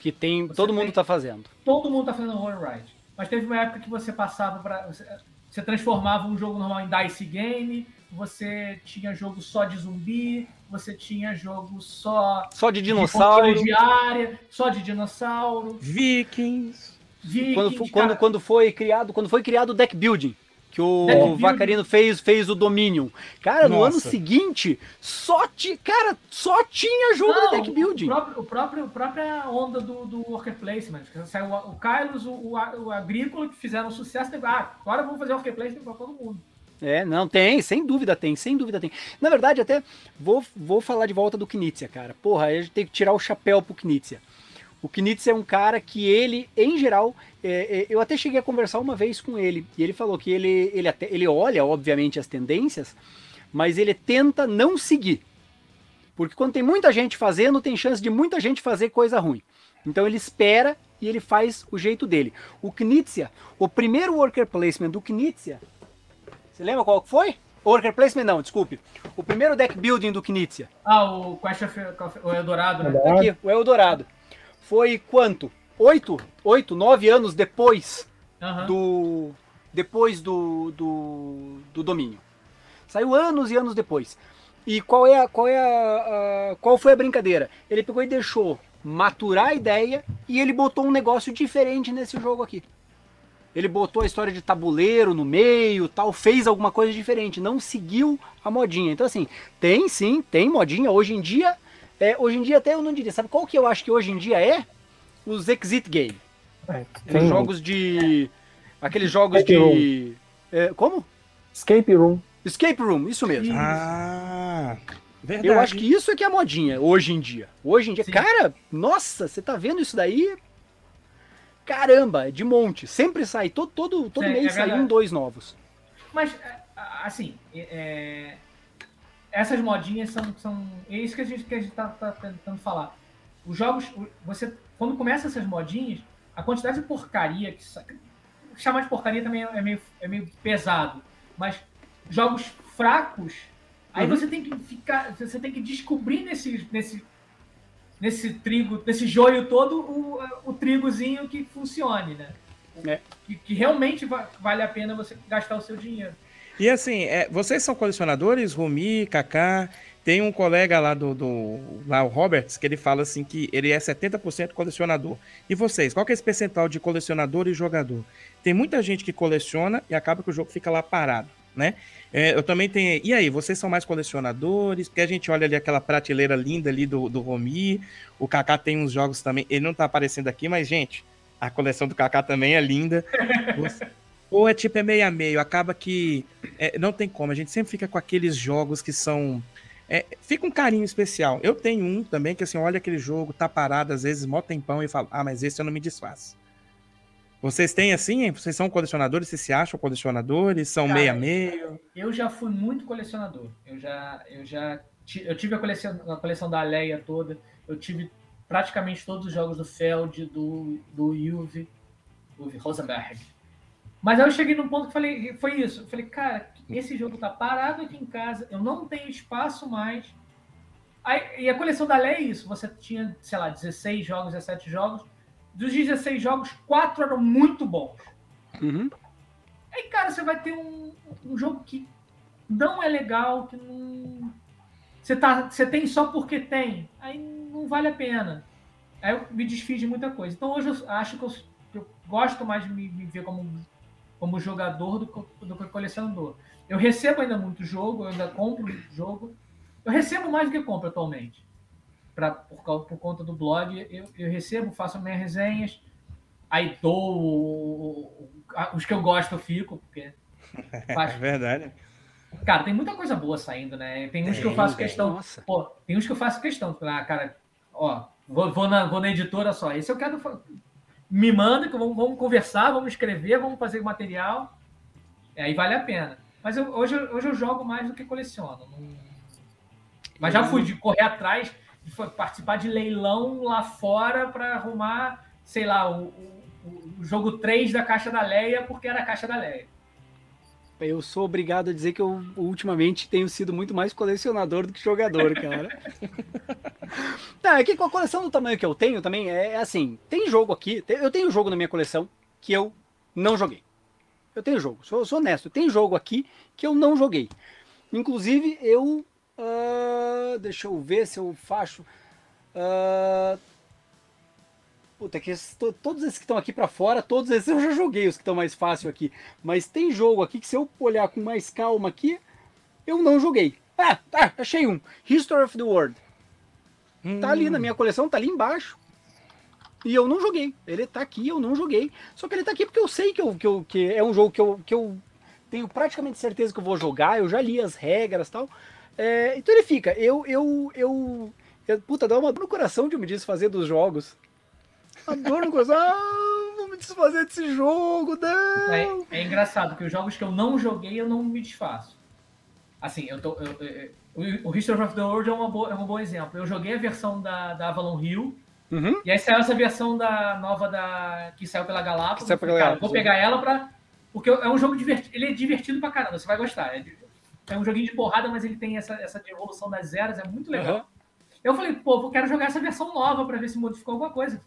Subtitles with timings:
[0.00, 0.48] Que tem.
[0.48, 1.44] Você todo tem, mundo está fazendo.
[1.64, 2.92] Todo mundo está fazendo roll and ride.
[3.16, 4.88] Mas teve uma época que você passava para.
[4.88, 5.06] Você,
[5.48, 7.86] você transformava um jogo normal em dice game,
[8.16, 12.48] você tinha jogo só de zumbi, você tinha jogo só.
[12.52, 13.62] Só de dinossauro.
[13.62, 15.78] De área, só de dinossauro.
[15.80, 16.94] Vikings.
[17.22, 20.36] Vikings quando, quando, quando, foi criado, quando foi criado o deck building.
[20.70, 23.08] Que o deck Vacarino fez, fez o Dominion.
[23.40, 23.74] Cara, Nossa.
[23.74, 28.06] no ano seguinte, só, ti, cara, só tinha jogo Não, de deck building.
[28.06, 31.04] O próprio, o próprio, a própria onda do, do Worker Placement.
[31.26, 34.32] Saiu o, o Kylos, o, o, o Agrícola, que fizeram sucesso.
[34.42, 36.40] Ah, agora vamos fazer Worker Placement para todo mundo.
[36.82, 38.90] É, não, tem, sem dúvida tem, sem dúvida tem.
[39.20, 39.82] Na verdade, até
[40.18, 42.14] vou, vou falar de volta do Knizia, cara.
[42.20, 44.20] Porra, a gente tem que tirar o chapéu pro Knizia.
[44.82, 48.42] O Knizia é um cara que ele, em geral, é, é, eu até cheguei a
[48.42, 52.18] conversar uma vez com ele, e ele falou que ele, ele, até, ele olha, obviamente,
[52.18, 52.94] as tendências,
[53.50, 55.22] mas ele tenta não seguir.
[56.14, 59.42] Porque quando tem muita gente fazendo, tem chance de muita gente fazer coisa ruim.
[59.86, 62.32] Então ele espera e ele faz o jeito dele.
[62.62, 65.60] O Knizia, o primeiro worker placement do Knizia
[66.54, 67.34] você lembra qual foi?
[67.66, 68.78] Worker Placement não, desculpe.
[69.16, 70.68] O primeiro deck building do Knizia.
[70.84, 71.80] Ah, o Quest of,
[72.22, 72.92] o Eldorado, né?
[73.10, 74.06] Aqui, o Eldorado.
[74.62, 75.50] Foi quanto?
[75.76, 76.16] Oito?
[76.44, 78.08] Oito, nove anos depois
[78.68, 79.30] do...
[79.72, 82.20] Depois do, do, do domínio.
[82.86, 84.16] Saiu anos e anos depois.
[84.64, 87.50] E qual é a, qual é a, a, qual foi a brincadeira?
[87.68, 92.44] Ele pegou e deixou maturar a ideia e ele botou um negócio diferente nesse jogo
[92.44, 92.62] aqui.
[93.54, 98.18] Ele botou a história de tabuleiro no meio, tal, fez alguma coisa diferente, não seguiu
[98.44, 98.92] a modinha.
[98.92, 99.28] Então assim,
[99.60, 100.90] tem sim, tem modinha.
[100.90, 101.56] Hoje em dia,
[102.00, 103.12] é, hoje em dia até eu não diria.
[103.12, 104.66] Sabe qual que eu acho que hoje em dia é?
[105.24, 106.16] Os exit game.
[106.68, 106.84] É,
[107.18, 108.30] Os jogos de,
[108.80, 110.14] aqueles jogos Escape de,
[110.50, 111.04] é, como?
[111.52, 112.18] Escape room.
[112.44, 113.54] Escape room, isso mesmo.
[113.56, 114.76] Ah.
[115.22, 115.48] Verdade.
[115.48, 117.48] Eu acho que isso é que é a modinha hoje em dia.
[117.64, 118.12] Hoje em dia, Sim.
[118.12, 120.36] cara, nossa, você tá vendo isso daí?
[121.64, 122.86] Caramba, de monte.
[122.86, 125.56] Sempre sai, todo, todo, todo Sim, mês é sai um, dois novos.
[126.12, 126.60] Mas, é,
[127.02, 128.36] assim, é,
[129.32, 130.66] essas modinhas são, são.
[130.88, 132.96] É isso que a gente, que a gente tá, tá tentando falar.
[133.44, 133.92] Os jogos,
[134.24, 136.00] você, quando começa essas modinhas,
[136.36, 137.64] a quantidade de porcaria que.
[138.56, 141.02] Chamar de porcaria também é meio, é meio pesado.
[141.36, 141.60] Mas
[142.08, 142.46] jogos
[142.76, 143.34] fracos,
[143.92, 144.16] aí uhum.
[144.16, 145.12] você tem que ficar.
[145.18, 147.04] Você tem que descobrir nesse, nesse
[148.00, 152.28] nesse trigo, nesse joio todo, o, o trigozinho que funcione, né?
[152.86, 152.98] É.
[153.26, 156.12] Que, que, realmente va vale a pena você gastar o seu dinheiro.
[156.58, 159.68] E assim, é, vocês são colecionadores, Rumi, Kaká,
[160.04, 163.70] tem um colega lá do, do lá, o Roberts, que ele fala assim que ele
[163.70, 165.16] é 70% colecionador.
[165.48, 168.04] E vocês, qual que é esse percentual de colecionador e jogador?
[168.42, 171.74] Tem muita gente que coleciona e acaba que o jogo fica lá parado né?
[172.12, 173.00] É, eu também tenho.
[173.02, 174.88] E aí, vocês são mais colecionadores?
[174.88, 177.80] Porque a gente olha ali aquela prateleira linda ali do, do Romi.
[178.18, 179.46] O Kaká tem uns jogos também.
[179.50, 181.04] Ele não tá aparecendo aqui, mas, gente,
[181.40, 183.04] a coleção do Kaká também é linda.
[184.30, 185.40] Ou é tipo, é meio a meio.
[185.40, 186.24] Acaba que.
[186.58, 187.32] É, não tem como.
[187.32, 189.42] A gente sempre fica com aqueles jogos que são.
[189.88, 191.40] É, fica um carinho especial.
[191.42, 194.82] Eu tenho um também que assim, olha aquele jogo, tá parado às vezes, mó tempão
[194.82, 196.36] e falo, ah, mas esse eu não me desfaço.
[197.44, 198.30] Vocês têm assim?
[198.30, 199.28] Vocês são colecionadores?
[199.28, 200.66] Vocês se acham colecionadores?
[200.70, 201.80] São Cara, meio a meio?
[201.94, 203.50] Eu já fui muito colecionador.
[203.66, 204.80] Eu já, eu já
[205.26, 207.36] eu tive a coleção, a coleção da Aleia toda.
[207.68, 208.10] Eu tive
[208.48, 211.68] praticamente todos os jogos do Feld, do, do Juve,
[212.38, 213.20] do Rosenberg.
[214.00, 215.82] Mas aí eu cheguei num ponto que falei, foi isso.
[215.82, 220.06] Eu falei, cara, esse jogo tá parado aqui em casa, eu não tenho espaço mais.
[221.04, 222.48] Aí, e a coleção da Leia é isso.
[222.48, 225.04] Você tinha, sei lá, 16 jogos, 17 jogos
[225.54, 227.96] dos 16 jogos, quatro eram muito bons.
[228.60, 228.90] Uhum.
[229.72, 230.92] Aí, cara, você vai ter um,
[231.24, 231.88] um jogo que
[232.48, 234.32] não é legal, que não.
[235.02, 236.88] Você, tá, você tem só porque tem.
[237.00, 238.44] Aí não vale a pena.
[239.02, 240.34] Aí eu me desfiz de muita coisa.
[240.34, 241.32] Então hoje eu acho que eu,
[241.74, 243.46] eu gosto mais de me, me, ver como,
[244.18, 246.36] como jogador do, do que colecionador.
[246.68, 249.34] Eu recebo ainda muito jogo, eu ainda compro jogo.
[249.84, 251.44] Eu recebo mais do que compro atualmente.
[252.14, 255.80] Pra, por, por conta do blog, eu, eu recebo, faço minhas resenhas,
[256.48, 258.30] aí dou
[258.74, 260.12] os que eu gosto, eu fico, porque.
[260.94, 261.14] Faz...
[261.14, 261.72] É verdade.
[262.44, 264.08] Cara, tem muita coisa boa saindo, né?
[264.08, 265.14] Tem uns que eu faço questão.
[265.14, 265.42] Nossa.
[265.42, 266.76] Pô, tem uns que eu faço questão.
[266.82, 267.36] Ah, cara,
[267.72, 269.72] ó, vou, vou, na, vou na editora só.
[269.72, 270.20] Esse eu quero.
[271.08, 274.58] Me manda que vamos, vamos conversar, vamos escrever, vamos fazer material.
[275.36, 276.18] Aí vale a pena.
[276.42, 278.66] Mas eu, hoje, hoje eu jogo mais do que coleciono.
[278.70, 278.88] Não...
[280.18, 281.54] Mas já fui de correr atrás,
[282.16, 286.04] participar de leilão lá fora para arrumar, sei lá, o,
[286.64, 289.66] o, o, jogo 3 da Caixa da Leia, porque era a Caixa da Leia.
[290.80, 294.82] Eu sou obrigado a dizer que eu ultimamente tenho sido muito mais colecionador do que
[294.82, 295.68] jogador, cara.
[297.40, 299.98] tá, é que com a coleção do tamanho que eu tenho também é, é assim,
[300.08, 302.08] tem jogo aqui, eu tenho jogo na minha coleção
[302.40, 302.72] que eu
[303.14, 303.62] não joguei.
[304.34, 307.28] Eu tenho jogo, sou, sou honesto, tem jogo aqui que eu não joguei.
[307.92, 309.04] Inclusive, eu.
[309.38, 311.84] Uh, deixa eu ver se eu faço.
[312.54, 313.38] Uh,
[314.98, 315.34] Puta, que
[315.82, 318.34] todos esses que estão aqui para fora, todos esses eu já joguei, os que estão
[318.34, 319.12] mais fácil aqui.
[319.42, 322.18] Mas tem jogo aqui que se eu olhar com mais calma aqui,
[322.86, 323.54] eu não joguei.
[323.76, 324.80] Ah, tá, achei um.
[325.08, 325.96] History of the World.
[327.04, 327.20] Hum.
[327.20, 328.78] Tá ali na minha coleção, tá ali embaixo.
[329.84, 330.54] E eu não joguei.
[330.66, 331.90] Ele tá aqui, eu não joguei.
[332.14, 334.14] Só que ele tá aqui porque eu sei que, eu, que, eu, que é um
[334.14, 334.96] jogo que eu, que eu
[335.50, 337.18] tenho praticamente certeza que eu vou jogar.
[337.18, 338.48] Eu já li as regras e tal.
[338.96, 339.92] É, então ele fica.
[339.92, 341.32] Eu, eu, eu,
[341.66, 341.80] eu.
[341.80, 344.16] Puta, dá uma dor no coração de me desfazer dos jogos.
[345.06, 345.76] A dor no coração.
[346.54, 348.72] Ah, vou me desfazer desse jogo, não.
[348.72, 351.98] É, é, engraçado, porque os jogos que eu não joguei, eu não me desfaço.
[352.80, 353.36] Assim, eu tô.
[353.40, 356.38] Eu, eu, o History of the World é, uma boa, é um bom exemplo.
[356.38, 358.38] Eu joguei a versão da, da Avalon Hill.
[358.70, 359.02] Uhum.
[359.04, 362.28] E aí saiu essa versão da nova da que saiu pela Galápagos.
[362.28, 362.80] Saiu pela Galápagos.
[362.80, 363.70] vou pegar ela pra.
[364.12, 365.14] Porque é um jogo divertido.
[365.14, 366.76] Ele é divertido pra caramba, você vai gostar.
[366.76, 366.84] É,
[367.48, 370.50] é um joguinho de porrada, mas ele tem essa, essa evolução das eras, é muito
[370.50, 370.76] legal.
[370.76, 370.82] Uhum.
[371.42, 374.40] Eu falei, pô, eu quero jogar essa versão nova pra ver se modificou alguma coisa.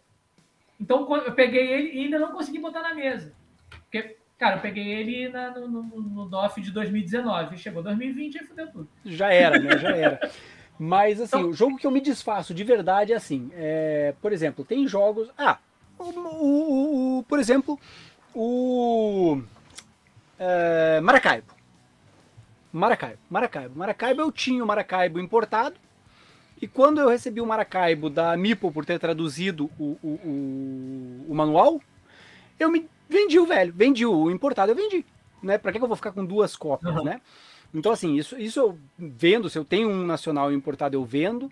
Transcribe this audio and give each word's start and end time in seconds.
Então 0.80 1.08
eu 1.16 1.32
peguei 1.32 1.72
ele 1.72 1.92
e 1.92 2.04
ainda 2.04 2.18
não 2.18 2.32
consegui 2.32 2.58
botar 2.58 2.82
na 2.82 2.94
mesa. 2.94 3.32
Porque, 3.70 4.16
cara, 4.36 4.56
eu 4.56 4.60
peguei 4.60 4.86
ele 4.88 5.28
na, 5.28 5.50
no, 5.52 5.68
no, 5.68 5.82
no 5.82 6.28
DOF 6.28 6.60
de 6.60 6.72
2019. 6.72 7.56
Chegou 7.56 7.82
2020 7.82 8.34
e 8.34 8.44
fudeu 8.44 8.66
tudo. 8.70 8.88
Já 9.04 9.32
era, 9.32 9.58
né? 9.58 9.78
Já 9.78 9.96
era. 9.96 10.30
Mas, 10.78 11.20
assim, 11.20 11.36
então, 11.38 11.50
o 11.50 11.52
jogo 11.52 11.76
que 11.76 11.86
eu 11.86 11.90
me 11.90 12.00
desfaço 12.00 12.54
de 12.54 12.62
verdade 12.62 13.12
é 13.12 13.16
assim. 13.16 13.50
É, 13.54 14.14
por 14.22 14.32
exemplo, 14.32 14.64
tem 14.64 14.86
jogos. 14.86 15.28
Ah, 15.36 15.58
o, 15.98 16.04
o, 16.04 17.18
o 17.18 17.22
por 17.24 17.40
exemplo, 17.40 17.78
o. 18.32 19.42
É, 20.38 21.00
Maracaibo. 21.00 21.57
Maracaibo. 22.78 23.18
Maracaibo. 23.28 23.78
Maracaibo 23.78 24.20
eu 24.20 24.32
tinha 24.32 24.62
o 24.62 24.66
Maracaibo 24.66 25.20
importado. 25.20 25.76
E 26.60 26.66
quando 26.66 27.00
eu 27.00 27.08
recebi 27.08 27.40
o 27.40 27.46
Maracaibo 27.46 28.10
da 28.10 28.36
Mipo 28.36 28.72
por 28.72 28.84
ter 28.84 28.98
traduzido 28.98 29.70
o, 29.78 29.96
o, 30.02 30.08
o, 30.08 31.26
o, 31.28 31.34
manual, 31.34 31.80
eu 32.58 32.70
me 32.70 32.88
vendi 33.08 33.38
o 33.38 33.46
velho, 33.46 33.72
vendi 33.72 34.04
o 34.04 34.30
importado, 34.30 34.72
eu 34.72 34.76
vendi. 34.76 35.06
Né? 35.40 35.56
Pra 35.56 35.70
que 35.70 35.78
eu 35.78 35.86
vou 35.86 35.96
ficar 35.96 36.10
com 36.10 36.24
duas 36.24 36.56
cópias, 36.56 36.96
uhum. 36.96 37.04
né? 37.04 37.20
Então, 37.72 37.92
assim, 37.92 38.16
isso, 38.16 38.36
isso 38.38 38.58
eu 38.58 38.78
vendo, 38.98 39.48
se 39.48 39.58
eu 39.58 39.64
tenho 39.64 39.88
um 39.88 40.04
nacional 40.04 40.52
importado, 40.52 40.96
eu 40.96 41.04
vendo. 41.04 41.50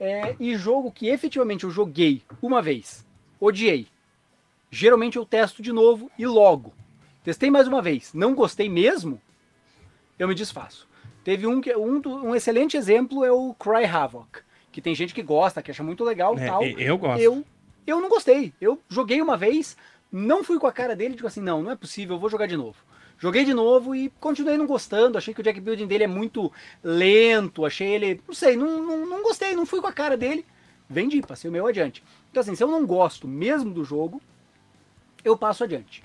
É, 0.00 0.34
e 0.38 0.56
jogo 0.56 0.92
que 0.92 1.08
efetivamente 1.08 1.64
eu 1.64 1.70
joguei 1.70 2.22
uma 2.40 2.62
vez, 2.62 3.04
odiei. 3.40 3.86
Geralmente 4.70 5.16
eu 5.16 5.26
testo 5.26 5.62
de 5.62 5.72
novo 5.72 6.10
e 6.18 6.26
logo. 6.26 6.72
Testei 7.24 7.50
mais 7.50 7.66
uma 7.66 7.82
vez, 7.82 8.12
não 8.14 8.34
gostei 8.34 8.68
mesmo, 8.68 9.20
eu 10.18 10.28
me 10.28 10.34
desfaço. 10.34 10.88
Teve 11.24 11.46
um 11.46 11.60
um, 11.76 12.08
um 12.28 12.34
excelente 12.34 12.76
exemplo 12.76 13.24
é 13.24 13.30
o 13.30 13.54
Cry 13.54 13.84
Havoc 13.84 14.40
que 14.78 14.82
tem 14.82 14.94
gente 14.94 15.12
que 15.12 15.22
gosta, 15.22 15.60
que 15.62 15.72
acha 15.72 15.82
muito 15.82 16.04
legal 16.04 16.38
é, 16.38 16.46
tal. 16.46 16.64
Eu 16.64 16.96
gosto. 16.96 17.20
Eu, 17.20 17.44
eu 17.84 18.00
não 18.00 18.08
gostei. 18.08 18.52
Eu 18.60 18.80
joguei 18.88 19.20
uma 19.20 19.36
vez, 19.36 19.76
não 20.10 20.44
fui 20.44 20.58
com 20.58 20.68
a 20.68 20.72
cara 20.72 20.94
dele, 20.94 21.16
digo 21.16 21.26
assim, 21.26 21.40
não, 21.40 21.62
não 21.62 21.72
é 21.72 21.76
possível, 21.76 22.14
eu 22.14 22.20
vou 22.20 22.30
jogar 22.30 22.46
de 22.46 22.56
novo. 22.56 22.76
Joguei 23.18 23.44
de 23.44 23.52
novo 23.52 23.96
e 23.96 24.08
continuei 24.20 24.56
não 24.56 24.68
gostando. 24.68 25.18
Achei 25.18 25.34
que 25.34 25.40
o 25.40 25.42
deck 25.42 25.60
building 25.60 25.88
dele 25.88 26.04
é 26.04 26.06
muito 26.06 26.52
lento. 26.84 27.66
Achei 27.66 27.88
ele. 27.88 28.20
Não 28.24 28.32
sei, 28.32 28.54
não, 28.54 28.80
não, 28.80 29.06
não 29.06 29.22
gostei, 29.24 29.56
não 29.56 29.66
fui 29.66 29.80
com 29.80 29.88
a 29.88 29.92
cara 29.92 30.16
dele. 30.16 30.46
Vendi, 30.88 31.20
passei 31.20 31.50
o 31.50 31.52
meu 31.52 31.66
adiante. 31.66 32.04
Então, 32.30 32.40
assim, 32.40 32.54
se 32.54 32.62
eu 32.62 32.70
não 32.70 32.86
gosto 32.86 33.26
mesmo 33.26 33.74
do 33.74 33.84
jogo, 33.84 34.22
eu 35.24 35.36
passo 35.36 35.64
adiante. 35.64 36.00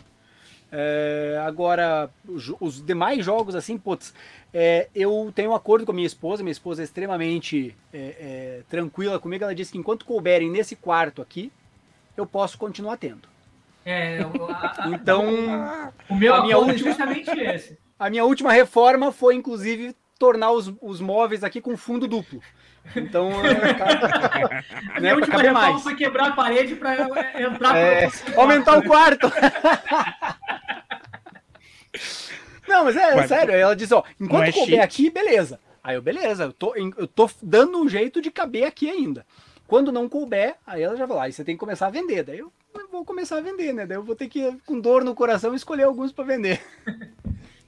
É, 0.75 1.39
agora, 1.45 2.09
os, 2.27 2.83
demais 2.83 3.23
jogos, 3.23 3.53
assim, 3.53 3.77
putz, 3.77 4.11
é, 4.51 4.89
eu 4.95 5.31
tenho 5.35 5.51
um 5.51 5.55
acordo 5.55 5.85
com 5.85 5.91
a 5.91 5.95
minha 5.95 6.07
esposa, 6.07 6.41
minha 6.41 6.51
esposa 6.51 6.81
é 6.81 6.85
extremamente 6.85 7.75
é, 7.93 7.97
é 7.99 8.61
tranquila 8.67 9.19
comigo, 9.19 9.43
ela 9.43 9.53
disse 9.53 9.71
que 9.71 9.77
enquanto 9.77 10.03
couberem 10.03 10.49
nesse 10.49 10.75
quarto 10.75 11.21
aqui, 11.21 11.51
eu 12.17 12.25
posso 12.25 12.57
continuar 12.57 12.97
tendo. 12.97 13.27
É, 13.85 14.19
a, 14.19 14.25
a, 14.85 14.89
então, 14.89 15.27
o 16.09 16.15
meu 16.15 16.33
a 16.33 16.41
minha 16.41 16.57
última, 16.57 16.73
é 16.73 16.77
justamente 16.77 17.29
esse. 17.29 17.77
A 17.99 18.09
minha 18.09 18.25
última 18.25 18.51
reforma 18.51 19.13
foi, 19.13 19.35
inclusive, 19.35 19.95
tornar 20.19 20.51
os, 20.51 20.73
os 20.81 20.99
móveis 20.99 21.41
aqui 21.41 21.61
com 21.61 21.77
fundo 21.77 22.05
duplo. 22.05 22.41
Então, 22.95 23.29
a 23.29 24.99
minha 24.99 25.13
né, 25.13 25.15
última 25.15 25.37
reforma 25.37 25.71
mais. 25.71 25.81
foi 25.83 25.95
quebrar 25.95 26.29
a 26.29 26.31
parede 26.33 26.75
para 26.75 27.41
entrar 27.41 27.75
é, 27.75 28.09
aumentar 28.35 28.77
o 28.77 28.83
quarto. 28.83 29.31
Não, 32.67 32.85
mas 32.85 32.95
é, 32.95 33.27
sério. 33.27 33.53
Ela 33.53 33.75
diz, 33.75 33.91
ó, 33.91 34.03
enquanto 34.19 34.47
é 34.47 34.51
couber 34.51 34.65
chique. 34.67 34.79
aqui, 34.79 35.09
beleza. 35.09 35.59
Aí 35.83 35.95
eu, 35.95 36.01
beleza, 36.01 36.45
eu 36.45 36.53
tô, 36.53 36.73
eu 36.75 37.07
tô 37.07 37.29
dando 37.41 37.77
um 37.77 37.89
jeito 37.89 38.21
de 38.21 38.31
caber 38.31 38.65
aqui 38.65 38.89
ainda. 38.89 39.25
Quando 39.67 39.91
não 39.91 40.07
couber, 40.07 40.55
aí 40.65 40.81
ela 40.81 40.95
já 40.95 41.05
vai 41.05 41.17
lá, 41.17 41.23
aí 41.23 41.33
você 41.33 41.43
tem 41.43 41.55
que 41.55 41.59
começar 41.59 41.87
a 41.87 41.91
vender. 41.91 42.23
Daí 42.23 42.39
eu 42.39 42.51
vou 42.91 43.03
começar 43.03 43.37
a 43.37 43.41
vender, 43.41 43.73
né? 43.73 43.85
Daí 43.85 43.97
eu 43.97 44.03
vou 44.03 44.15
ter 44.15 44.29
que, 44.29 44.55
com 44.65 44.79
dor 44.79 45.03
no 45.03 45.13
coração, 45.15 45.53
escolher 45.53 45.83
alguns 45.83 46.11
para 46.11 46.23
vender. 46.23 46.61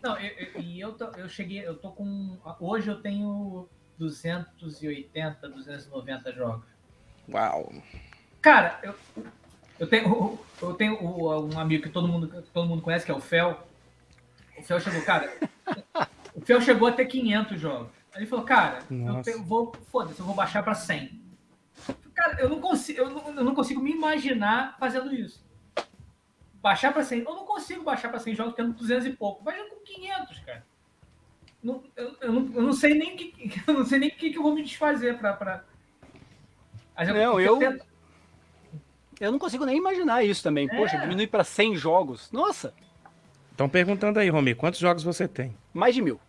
Não, 0.01 0.17
e 0.19 0.79
eu, 0.79 0.89
eu, 0.89 0.93
tô, 0.93 1.05
eu 1.17 1.27
cheguei, 1.27 1.65
eu 1.65 1.75
tô 1.75 1.91
com. 1.91 2.37
Hoje 2.59 2.89
eu 2.89 3.01
tenho 3.01 3.67
280, 3.97 5.49
290 5.49 6.31
jogos. 6.33 6.65
Uau! 7.29 7.71
Cara, 8.41 8.79
eu, 8.83 8.95
eu 9.79 9.87
tenho, 9.87 10.39
eu 10.61 10.73
tenho 10.73 11.03
um 11.03 11.59
amigo 11.59 11.83
que 11.83 11.89
todo 11.89 12.07
mundo, 12.07 12.43
todo 12.53 12.67
mundo 12.67 12.81
conhece, 12.81 13.05
que 13.05 13.11
é 13.11 13.15
o 13.15 13.21
Fel. 13.21 13.67
O 14.57 14.63
Fel 14.63 14.79
chegou, 14.79 15.01
cara. 15.01 15.33
o 16.35 16.41
Fel 16.41 16.61
chegou 16.61 16.87
a 16.87 16.91
ter 16.91 17.05
500 17.05 17.59
jogos. 17.59 17.91
Aí 18.13 18.21
ele 18.21 18.27
falou, 18.27 18.45
cara, 18.45 18.79
Nossa. 18.89 19.29
eu 19.29 19.43
vou, 19.43 19.73
foda-se, 19.91 20.19
eu 20.19 20.25
vou 20.25 20.35
baixar 20.35 20.63
para 20.63 20.73
100. 20.73 21.21
Cara, 22.13 22.39
eu 22.39 22.47
não 22.47 22.61
consigo, 22.61 22.99
eu 22.99 23.09
não, 23.09 23.27
eu 23.35 23.43
não 23.43 23.53
consigo 23.53 23.81
me 23.81 23.91
imaginar 23.91 24.77
fazendo 24.79 25.13
isso. 25.13 25.45
Baixar 26.61 26.93
para 26.93 27.03
100, 27.03 27.19
eu 27.19 27.35
não 27.35 27.45
consigo 27.45 27.83
baixar 27.83 28.09
para 28.09 28.19
100 28.19 28.35
jogos 28.35 28.53
tendo 28.55 28.73
200 28.73 29.05
e 29.05 29.11
pouco. 29.11 29.41
Imagina 29.41 29.69
com 29.69 29.83
500, 29.83 30.39
cara. 30.39 30.64
Não, 31.65 31.83
eu, 31.95 32.15
eu, 32.21 32.31
não, 32.31 32.51
eu 32.53 32.61
não 32.61 32.73
sei 32.73 32.93
nem 32.93 33.17
que 33.17 33.33
eu 33.65 33.73
não 33.73 33.83
sei 33.83 33.97
nem 33.97 34.09
o 34.09 34.11
que, 34.11 34.29
que 34.29 34.37
eu 34.37 34.43
vou 34.43 34.53
me 34.53 34.61
desfazer 34.61 35.17
para 35.17 35.33
pra... 35.33 35.63
Não, 36.95 37.41
eu, 37.41 37.59
eu, 37.59 37.79
eu 39.19 39.31
não 39.31 39.39
consigo 39.39 39.65
nem 39.65 39.75
imaginar 39.75 40.23
isso 40.23 40.43
também. 40.43 40.69
É. 40.71 40.75
Poxa, 40.77 40.97
diminuir 40.99 41.25
para 41.25 41.43
100 41.43 41.75
jogos. 41.75 42.31
Nossa! 42.31 42.71
Estão 43.49 43.67
perguntando 43.67 44.19
aí, 44.19 44.29
Romi, 44.29 44.53
quantos 44.53 44.79
jogos 44.79 45.03
você 45.03 45.27
tem? 45.27 45.57
Mais 45.73 45.95
de 45.95 46.03
mil. 46.03 46.19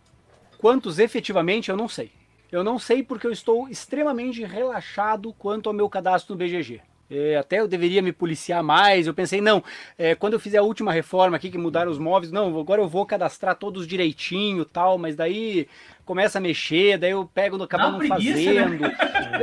Quantos 0.57 0.97
efetivamente 0.97 1.69
eu 1.69 1.77
não 1.77 1.87
sei. 1.87 2.11
Eu 2.51 2.63
não 2.63 2.79
sei 2.79 3.03
porque 3.03 3.27
eu 3.27 3.31
estou 3.31 3.69
extremamente 3.69 4.43
relaxado 4.43 5.31
quanto 5.33 5.67
ao 5.67 5.73
meu 5.73 5.87
cadastro 5.87 6.33
no 6.33 6.39
BGG. 6.39 6.81
É, 7.09 7.37
até 7.37 7.59
eu 7.59 7.67
deveria 7.67 8.01
me 8.01 8.11
policiar 8.11 8.61
mais. 8.61 9.07
Eu 9.07 9.13
pensei, 9.13 9.39
não, 9.41 9.63
é, 9.97 10.13
quando 10.15 10.33
eu 10.33 10.39
fizer 10.39 10.57
a 10.57 10.63
última 10.63 10.91
reforma 10.91 11.37
aqui, 11.37 11.49
que 11.49 11.57
mudaram 11.57 11.91
os 11.91 11.97
móveis, 11.97 12.31
não, 12.31 12.59
agora 12.59 12.81
eu 12.81 12.87
vou 12.87 13.05
cadastrar 13.05 13.55
todos 13.55 13.87
direitinho 13.87 14.65
tal, 14.65 14.97
mas 14.97 15.15
daí 15.15 15.67
começa 16.07 16.37
a 16.37 16.41
mexer, 16.41 16.97
daí 16.97 17.11
eu 17.11 17.29
pego 17.31 17.57
no 17.57 17.65
acabo 17.65 17.99
não, 17.99 18.07
fazendo. 18.07 18.79
Né? 18.79 18.97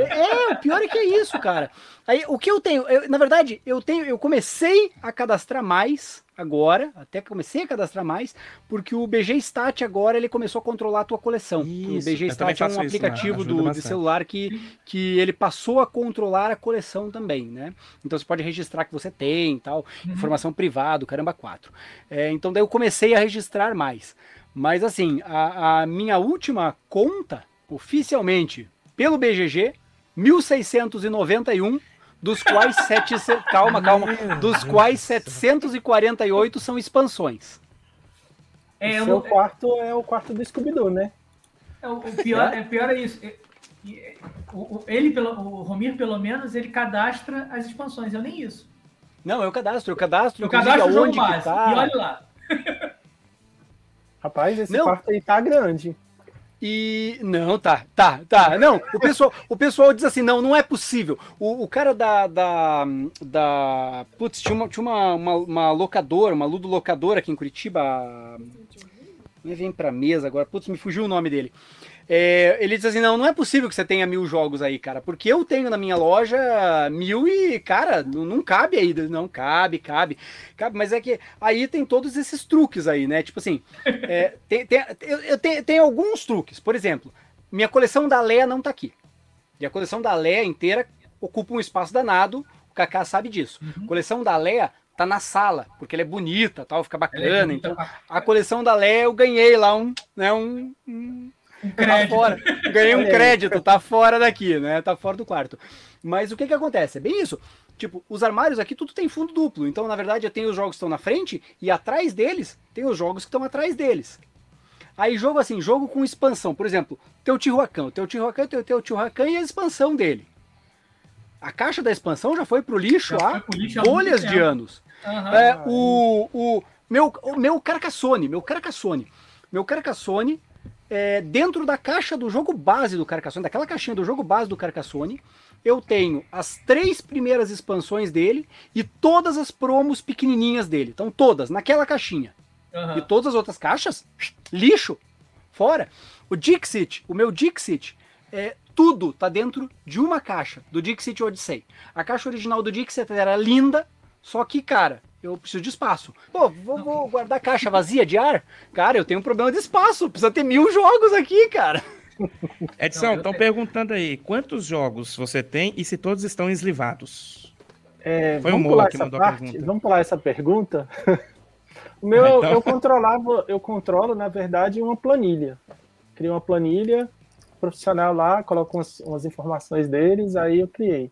É, 0.09 0.53
o 0.53 0.55
pior 0.57 0.81
é 0.81 0.87
que 0.87 0.97
é 0.97 1.05
isso, 1.21 1.39
cara. 1.39 1.69
Aí 2.07 2.23
o 2.27 2.39
que 2.39 2.49
eu 2.49 2.59
tenho, 2.59 2.87
eu, 2.89 3.07
na 3.07 3.19
verdade, 3.19 3.61
eu 3.65 3.79
tenho, 3.81 4.03
eu 4.03 4.17
comecei 4.17 4.91
a 5.01 5.11
cadastrar 5.11 5.63
mais 5.63 6.25
agora, 6.35 6.91
até 6.95 7.21
comecei 7.21 7.63
a 7.63 7.67
cadastrar 7.67 8.03
mais, 8.03 8.35
porque 8.67 8.95
o 8.95 9.05
BG 9.07 9.35
Stat 9.35 9.83
agora 9.83 10.17
ele 10.17 10.27
começou 10.27 10.59
a 10.59 10.61
controlar 10.61 11.01
a 11.01 11.03
tua 11.03 11.19
coleção. 11.19 11.61
Isso, 11.61 12.09
o 12.09 12.11
BG 12.11 12.27
Stat 12.27 12.61
é 12.61 12.67
um 12.67 12.81
aplicativo 12.81 13.41
isso, 13.41 13.55
né? 13.55 13.63
do, 13.63 13.71
de 13.71 13.81
celular 13.81 14.25
que, 14.25 14.59
que 14.83 15.19
ele 15.19 15.31
passou 15.31 15.79
a 15.79 15.87
controlar 15.87 16.51
a 16.51 16.55
coleção 16.55 17.11
também, 17.11 17.45
né? 17.45 17.73
Então 18.03 18.17
você 18.17 18.25
pode 18.25 18.41
registrar 18.41 18.85
que 18.85 18.91
você 18.91 19.11
tem 19.11 19.59
tal, 19.59 19.85
uhum. 20.03 20.13
informação 20.13 20.51
privada, 20.51 21.05
caramba, 21.05 21.31
quatro. 21.31 21.71
É, 22.09 22.31
então 22.31 22.51
daí 22.51 22.61
eu 22.61 22.67
comecei 22.67 23.13
a 23.13 23.19
registrar 23.19 23.75
mais. 23.75 24.15
Mas 24.55 24.85
assim, 24.85 25.21
a, 25.25 25.81
a 25.81 25.85
minha 25.85 26.17
última 26.17 26.77
conta, 26.87 27.43
oficialmente, 27.69 28.69
pelo 28.95 29.17
BGG, 29.17 29.73
1691 30.15 31.77
dos 32.21 32.41
quais 32.41 32.73
700, 32.87 33.43
calma, 33.51 33.81
calma, 33.81 34.07
dos 34.39 34.63
quais 34.63 35.01
748 35.01 36.57
são 36.61 36.77
expansões. 36.77 37.59
É, 38.79 39.01
o 39.01 39.05
seu 39.05 39.21
quarto 39.21 39.81
é 39.81 39.93
o 39.93 40.01
quarto 40.01 40.33
do 40.33 40.43
Scooby-Doo, 40.43 40.89
né? 40.89 41.11
É, 41.81 41.87
o, 41.89 41.99
pior, 41.99 42.53
é? 42.53 42.63
pior 42.63 42.89
é 42.89 42.95
isso. 42.95 43.19
O, 44.53 44.83
ele, 44.87 45.11
pelo, 45.11 45.31
o 45.31 45.63
Romir, 45.63 45.97
pelo 45.97 46.17
menos, 46.17 46.55
ele 46.55 46.69
cadastra 46.69 47.49
as 47.51 47.65
expansões, 47.65 48.13
eu 48.13 48.21
nem 48.21 48.41
isso. 48.41 48.67
Não, 49.23 49.43
eu 49.43 49.51
cadastro, 49.51 49.91
eu 49.91 49.97
cadastro, 49.97 50.45
eu 50.45 50.49
cadastro 50.49 51.01
onde 51.01 51.19
que 51.19 51.43
tá. 51.43 51.71
E 51.71 51.75
olha 51.75 51.95
lá. 51.95 52.24
Rapaz, 54.25 54.57
esse 54.57 54.73
Não. 54.73 54.85
quarto 54.85 55.11
aí 55.11 55.21
tá 55.21 55.39
grande. 55.39 55.95
E 56.59 57.19
não, 57.21 57.59
tá, 57.59 57.85
tá, 57.95 58.21
tá. 58.27 58.57
Não, 58.57 58.81
o 58.91 58.99
pessoal, 58.99 59.31
o 59.47 59.55
pessoal 59.55 59.93
diz 59.93 60.03
assim: 60.03 60.23
não, 60.23 60.41
não 60.41 60.55
é 60.55 60.63
possível. 60.63 61.19
O, 61.39 61.63
o 61.63 61.67
cara 61.67 61.93
da. 61.93 62.25
da, 62.25 62.87
da 63.21 64.05
putz, 64.17 64.41
tinha, 64.41 64.55
uma, 64.55 64.67
tinha 64.67 64.81
uma, 64.81 65.13
uma, 65.13 65.35
uma 65.35 65.71
locadora, 65.71 66.33
uma 66.33 66.45
ludo 66.45 66.67
locadora 66.67 67.19
aqui 67.19 67.31
em 67.31 67.35
Curitiba. 67.35 67.79
Vem 69.43 69.71
pra 69.71 69.91
mesa 69.91 70.25
agora, 70.25 70.47
putz, 70.47 70.67
me 70.67 70.77
fugiu 70.77 71.05
o 71.05 71.07
nome 71.07 71.29
dele. 71.29 71.53
É, 72.07 72.57
ele 72.59 72.77
diz 72.77 72.85
assim: 72.85 72.99
não, 72.99 73.17
não 73.17 73.25
é 73.25 73.33
possível 73.33 73.67
que 73.67 73.73
você 73.73 73.83
tenha 73.83 74.05
mil 74.05 74.25
jogos 74.25 74.61
aí, 74.61 74.77
cara, 74.77 75.01
porque 75.01 75.31
eu 75.31 75.43
tenho 75.43 75.69
na 75.69 75.77
minha 75.77 75.95
loja 75.95 76.37
mil 76.91 77.27
e, 77.27 77.59
cara, 77.59 78.03
não, 78.03 78.23
não 78.25 78.41
cabe 78.43 78.77
aí. 78.77 78.93
Não 78.93 79.27
cabe, 79.27 79.79
cabe, 79.79 80.17
cabe, 80.55 80.77
mas 80.77 80.93
é 80.93 81.01
que 81.01 81.19
aí 81.41 81.67
tem 81.67 81.83
todos 81.85 82.15
esses 82.15 82.45
truques 82.45 82.87
aí, 82.87 83.07
né? 83.07 83.23
Tipo 83.23 83.39
assim, 83.39 83.61
é, 83.85 84.35
tem, 84.47 84.65
tem, 84.65 84.85
eu, 85.01 85.19
eu 85.21 85.37
tenho, 85.37 85.63
tenho 85.63 85.83
alguns 85.83 86.25
truques, 86.25 86.59
por 86.59 86.75
exemplo, 86.75 87.11
minha 87.51 87.67
coleção 87.67 88.07
da 88.07 88.21
Leia 88.21 88.45
não 88.45 88.61
tá 88.61 88.69
aqui. 88.69 88.93
E 89.59 89.65
a 89.65 89.69
coleção 89.69 90.01
da 90.01 90.13
Leia 90.13 90.43
inteira 90.43 90.87
ocupa 91.19 91.53
um 91.53 91.59
espaço 91.59 91.93
danado, 91.93 92.45
o 92.69 92.73
Kaká 92.73 93.03
sabe 93.03 93.29
disso. 93.29 93.59
Uhum. 93.63 93.87
Coleção 93.87 94.23
da 94.23 94.37
Leia 94.37 94.71
tá 94.95 95.05
na 95.05 95.19
sala, 95.19 95.65
porque 95.79 95.95
ela 95.95 96.03
é 96.03 96.05
bonita, 96.05 96.65
tal, 96.65 96.83
fica 96.83 96.97
é 96.97 96.99
bacana. 96.99 97.51
É 97.51 97.55
então, 97.55 97.75
a 98.07 98.21
coleção 98.21 98.63
da 98.63 98.75
Leia 98.75 99.03
eu 99.03 99.13
ganhei 99.13 99.57
lá 99.57 99.75
um, 99.75 99.93
né, 100.15 100.31
um, 100.31 100.73
um 100.87 101.31
um 101.65 101.71
tá 101.71 102.07
fora. 102.07 102.37
Ganhei 102.71 102.95
um 102.95 103.05
crédito, 103.05 103.61
tá 103.61 103.79
fora 103.79 104.19
daqui, 104.19 104.59
né? 104.59 104.81
Tá 104.81 104.95
fora 104.95 105.17
do 105.17 105.25
quarto. 105.25 105.57
Mas 106.03 106.31
o 106.31 106.37
que 106.37 106.47
que 106.47 106.53
acontece? 106.53 106.97
É 106.97 107.01
bem 107.01 107.21
isso. 107.21 107.39
Tipo, 107.77 108.03
os 108.07 108.23
armários 108.23 108.59
aqui 108.59 108.75
tudo 108.75 108.93
tem 108.93 109.09
fundo 109.09 109.33
duplo. 109.33 109.67
Então, 109.67 109.87
na 109.87 109.95
verdade, 109.95 110.25
eu 110.25 110.31
tenho 110.31 110.49
os 110.49 110.55
jogos 110.55 110.71
que 110.71 110.77
estão 110.77 110.89
na 110.89 110.97
frente 110.97 111.41
e 111.61 111.69
atrás 111.69 112.13
deles 112.13 112.57
tem 112.73 112.85
os 112.85 112.97
jogos 112.97 113.25
que 113.25 113.29
estão 113.29 113.43
atrás 113.43 113.75
deles. 113.75 114.19
Aí 114.97 115.17
jogo 115.17 115.39
assim, 115.39 115.59
jogo 115.59 115.87
com 115.87 116.03
expansão. 116.03 116.55
Por 116.55 116.65
exemplo, 116.65 116.97
teu 117.23 117.37
Tihuacan. 117.37 117.85
O 117.85 117.91
teu 117.91 118.07
Tihuacan 118.07 118.47
tem 118.47 118.59
o 118.59 118.63
teu 118.63 118.81
Tihuacan 118.81 119.29
e 119.29 119.37
a 119.37 119.41
expansão 119.41 119.95
dele. 119.95 120.25
A 121.41 121.51
caixa 121.51 121.83
da 121.83 121.91
expansão 121.91 122.35
já 122.35 122.45
foi 122.45 122.61
pro 122.61 122.77
lixo 122.77 123.17
já 123.19 123.37
há 123.37 123.83
bolhas 123.83 124.21
de 124.21 124.39
anos. 124.39 124.81
Uhum. 125.05 125.27
É, 125.35 125.63
o, 125.65 126.29
o, 126.33 126.63
meu, 126.89 127.13
o 127.21 127.35
meu 127.35 127.59
Carcassone, 127.59 128.29
meu 128.29 128.41
Carcassone. 128.41 129.11
Meu 129.51 129.65
Carcassone 129.65 130.41
é, 130.89 131.21
dentro 131.21 131.65
da 131.65 131.77
caixa 131.77 132.15
do 132.15 132.29
jogo 132.29 132.53
base 132.53 132.97
do 132.97 133.05
Carcassonne, 133.05 133.43
daquela 133.43 133.65
caixinha 133.65 133.95
do 133.95 134.05
jogo 134.05 134.23
base 134.23 134.49
do 134.49 134.57
Carcassonne, 134.57 135.21
eu 135.63 135.81
tenho 135.81 136.23
as 136.31 136.57
três 136.65 137.01
primeiras 137.01 137.49
expansões 137.49 138.11
dele 138.11 138.47
e 138.73 138.83
todas 138.83 139.37
as 139.37 139.49
promos 139.49 139.99
pequenininhas 139.99 140.67
dele. 140.67 140.91
Então 140.93 141.09
todas, 141.09 141.49
naquela 141.49 141.85
caixinha. 141.85 142.35
Uhum. 142.73 142.97
E 142.97 143.01
todas 143.01 143.27
as 143.27 143.35
outras 143.35 143.57
caixas, 143.57 144.05
lixo, 144.53 144.97
fora. 145.51 145.89
O 146.29 146.35
Dixit, 146.35 147.03
o 147.07 147.13
meu 147.13 147.31
Dixit, 147.31 147.97
é, 148.31 148.55
tudo 148.75 149.13
tá 149.13 149.29
dentro 149.29 149.69
de 149.85 149.99
uma 149.99 150.19
caixa 150.19 150.61
do 150.71 150.81
Dixit 150.81 151.23
Odyssey. 151.23 151.63
A 151.95 152.03
caixa 152.03 152.29
original 152.29 152.61
do 152.61 152.71
Dixit 152.71 153.11
era 153.11 153.35
linda, 153.35 153.87
só 154.21 154.43
que, 154.43 154.61
cara, 154.61 155.01
eu 155.25 155.37
preciso 155.37 155.61
de 155.61 155.69
espaço. 155.69 156.13
Pô, 156.31 156.49
vou, 156.49 156.83
vou 156.83 157.07
guardar 157.09 157.39
caixa 157.39 157.69
vazia 157.69 158.05
de 158.05 158.17
ar? 158.17 158.43
Cara, 158.73 158.97
eu 158.97 159.05
tenho 159.05 159.19
um 159.19 159.23
problema 159.23 159.51
de 159.51 159.57
espaço. 159.57 160.09
Precisa 160.09 160.31
ter 160.31 160.43
mil 160.43 160.71
jogos 160.71 161.13
aqui, 161.13 161.49
cara. 161.49 161.83
Edson, 162.79 163.15
estão 163.15 163.33
perguntando 163.33 163.93
aí, 163.93 164.17
quantos 164.17 164.65
jogos 164.65 165.15
você 165.15 165.43
tem 165.43 165.73
e 165.75 165.83
se 165.83 165.97
todos 165.97 166.23
estão 166.23 166.49
eslivados? 166.49 167.53
É, 167.99 168.39
Foi 168.39 168.51
o 168.51 168.59
Moa 168.59 168.87
que 168.87 168.97
mandou 168.97 169.19
parte, 169.19 169.35
a 169.35 169.39
pergunta. 169.39 169.65
Vamos 169.65 169.81
pular 169.81 169.99
essa 169.99 170.17
pergunta? 170.17 170.87
o 172.01 172.07
meu, 172.07 172.37
então... 172.37 172.51
eu 172.51 172.61
controlava, 172.61 173.45
eu 173.47 173.59
controlo, 173.59 174.13
na 174.13 174.27
verdade, 174.27 174.81
uma 174.81 174.95
planilha. 174.95 175.57
Crio 176.13 176.31
uma 176.31 176.41
planilha 176.41 177.09
profissional 177.59 178.13
lá, 178.13 178.43
coloco 178.43 178.77
umas, 178.77 178.99
umas 178.99 179.25
informações 179.25 179.87
deles, 179.87 180.35
aí 180.35 180.59
eu 180.59 180.67
criei. 180.67 181.11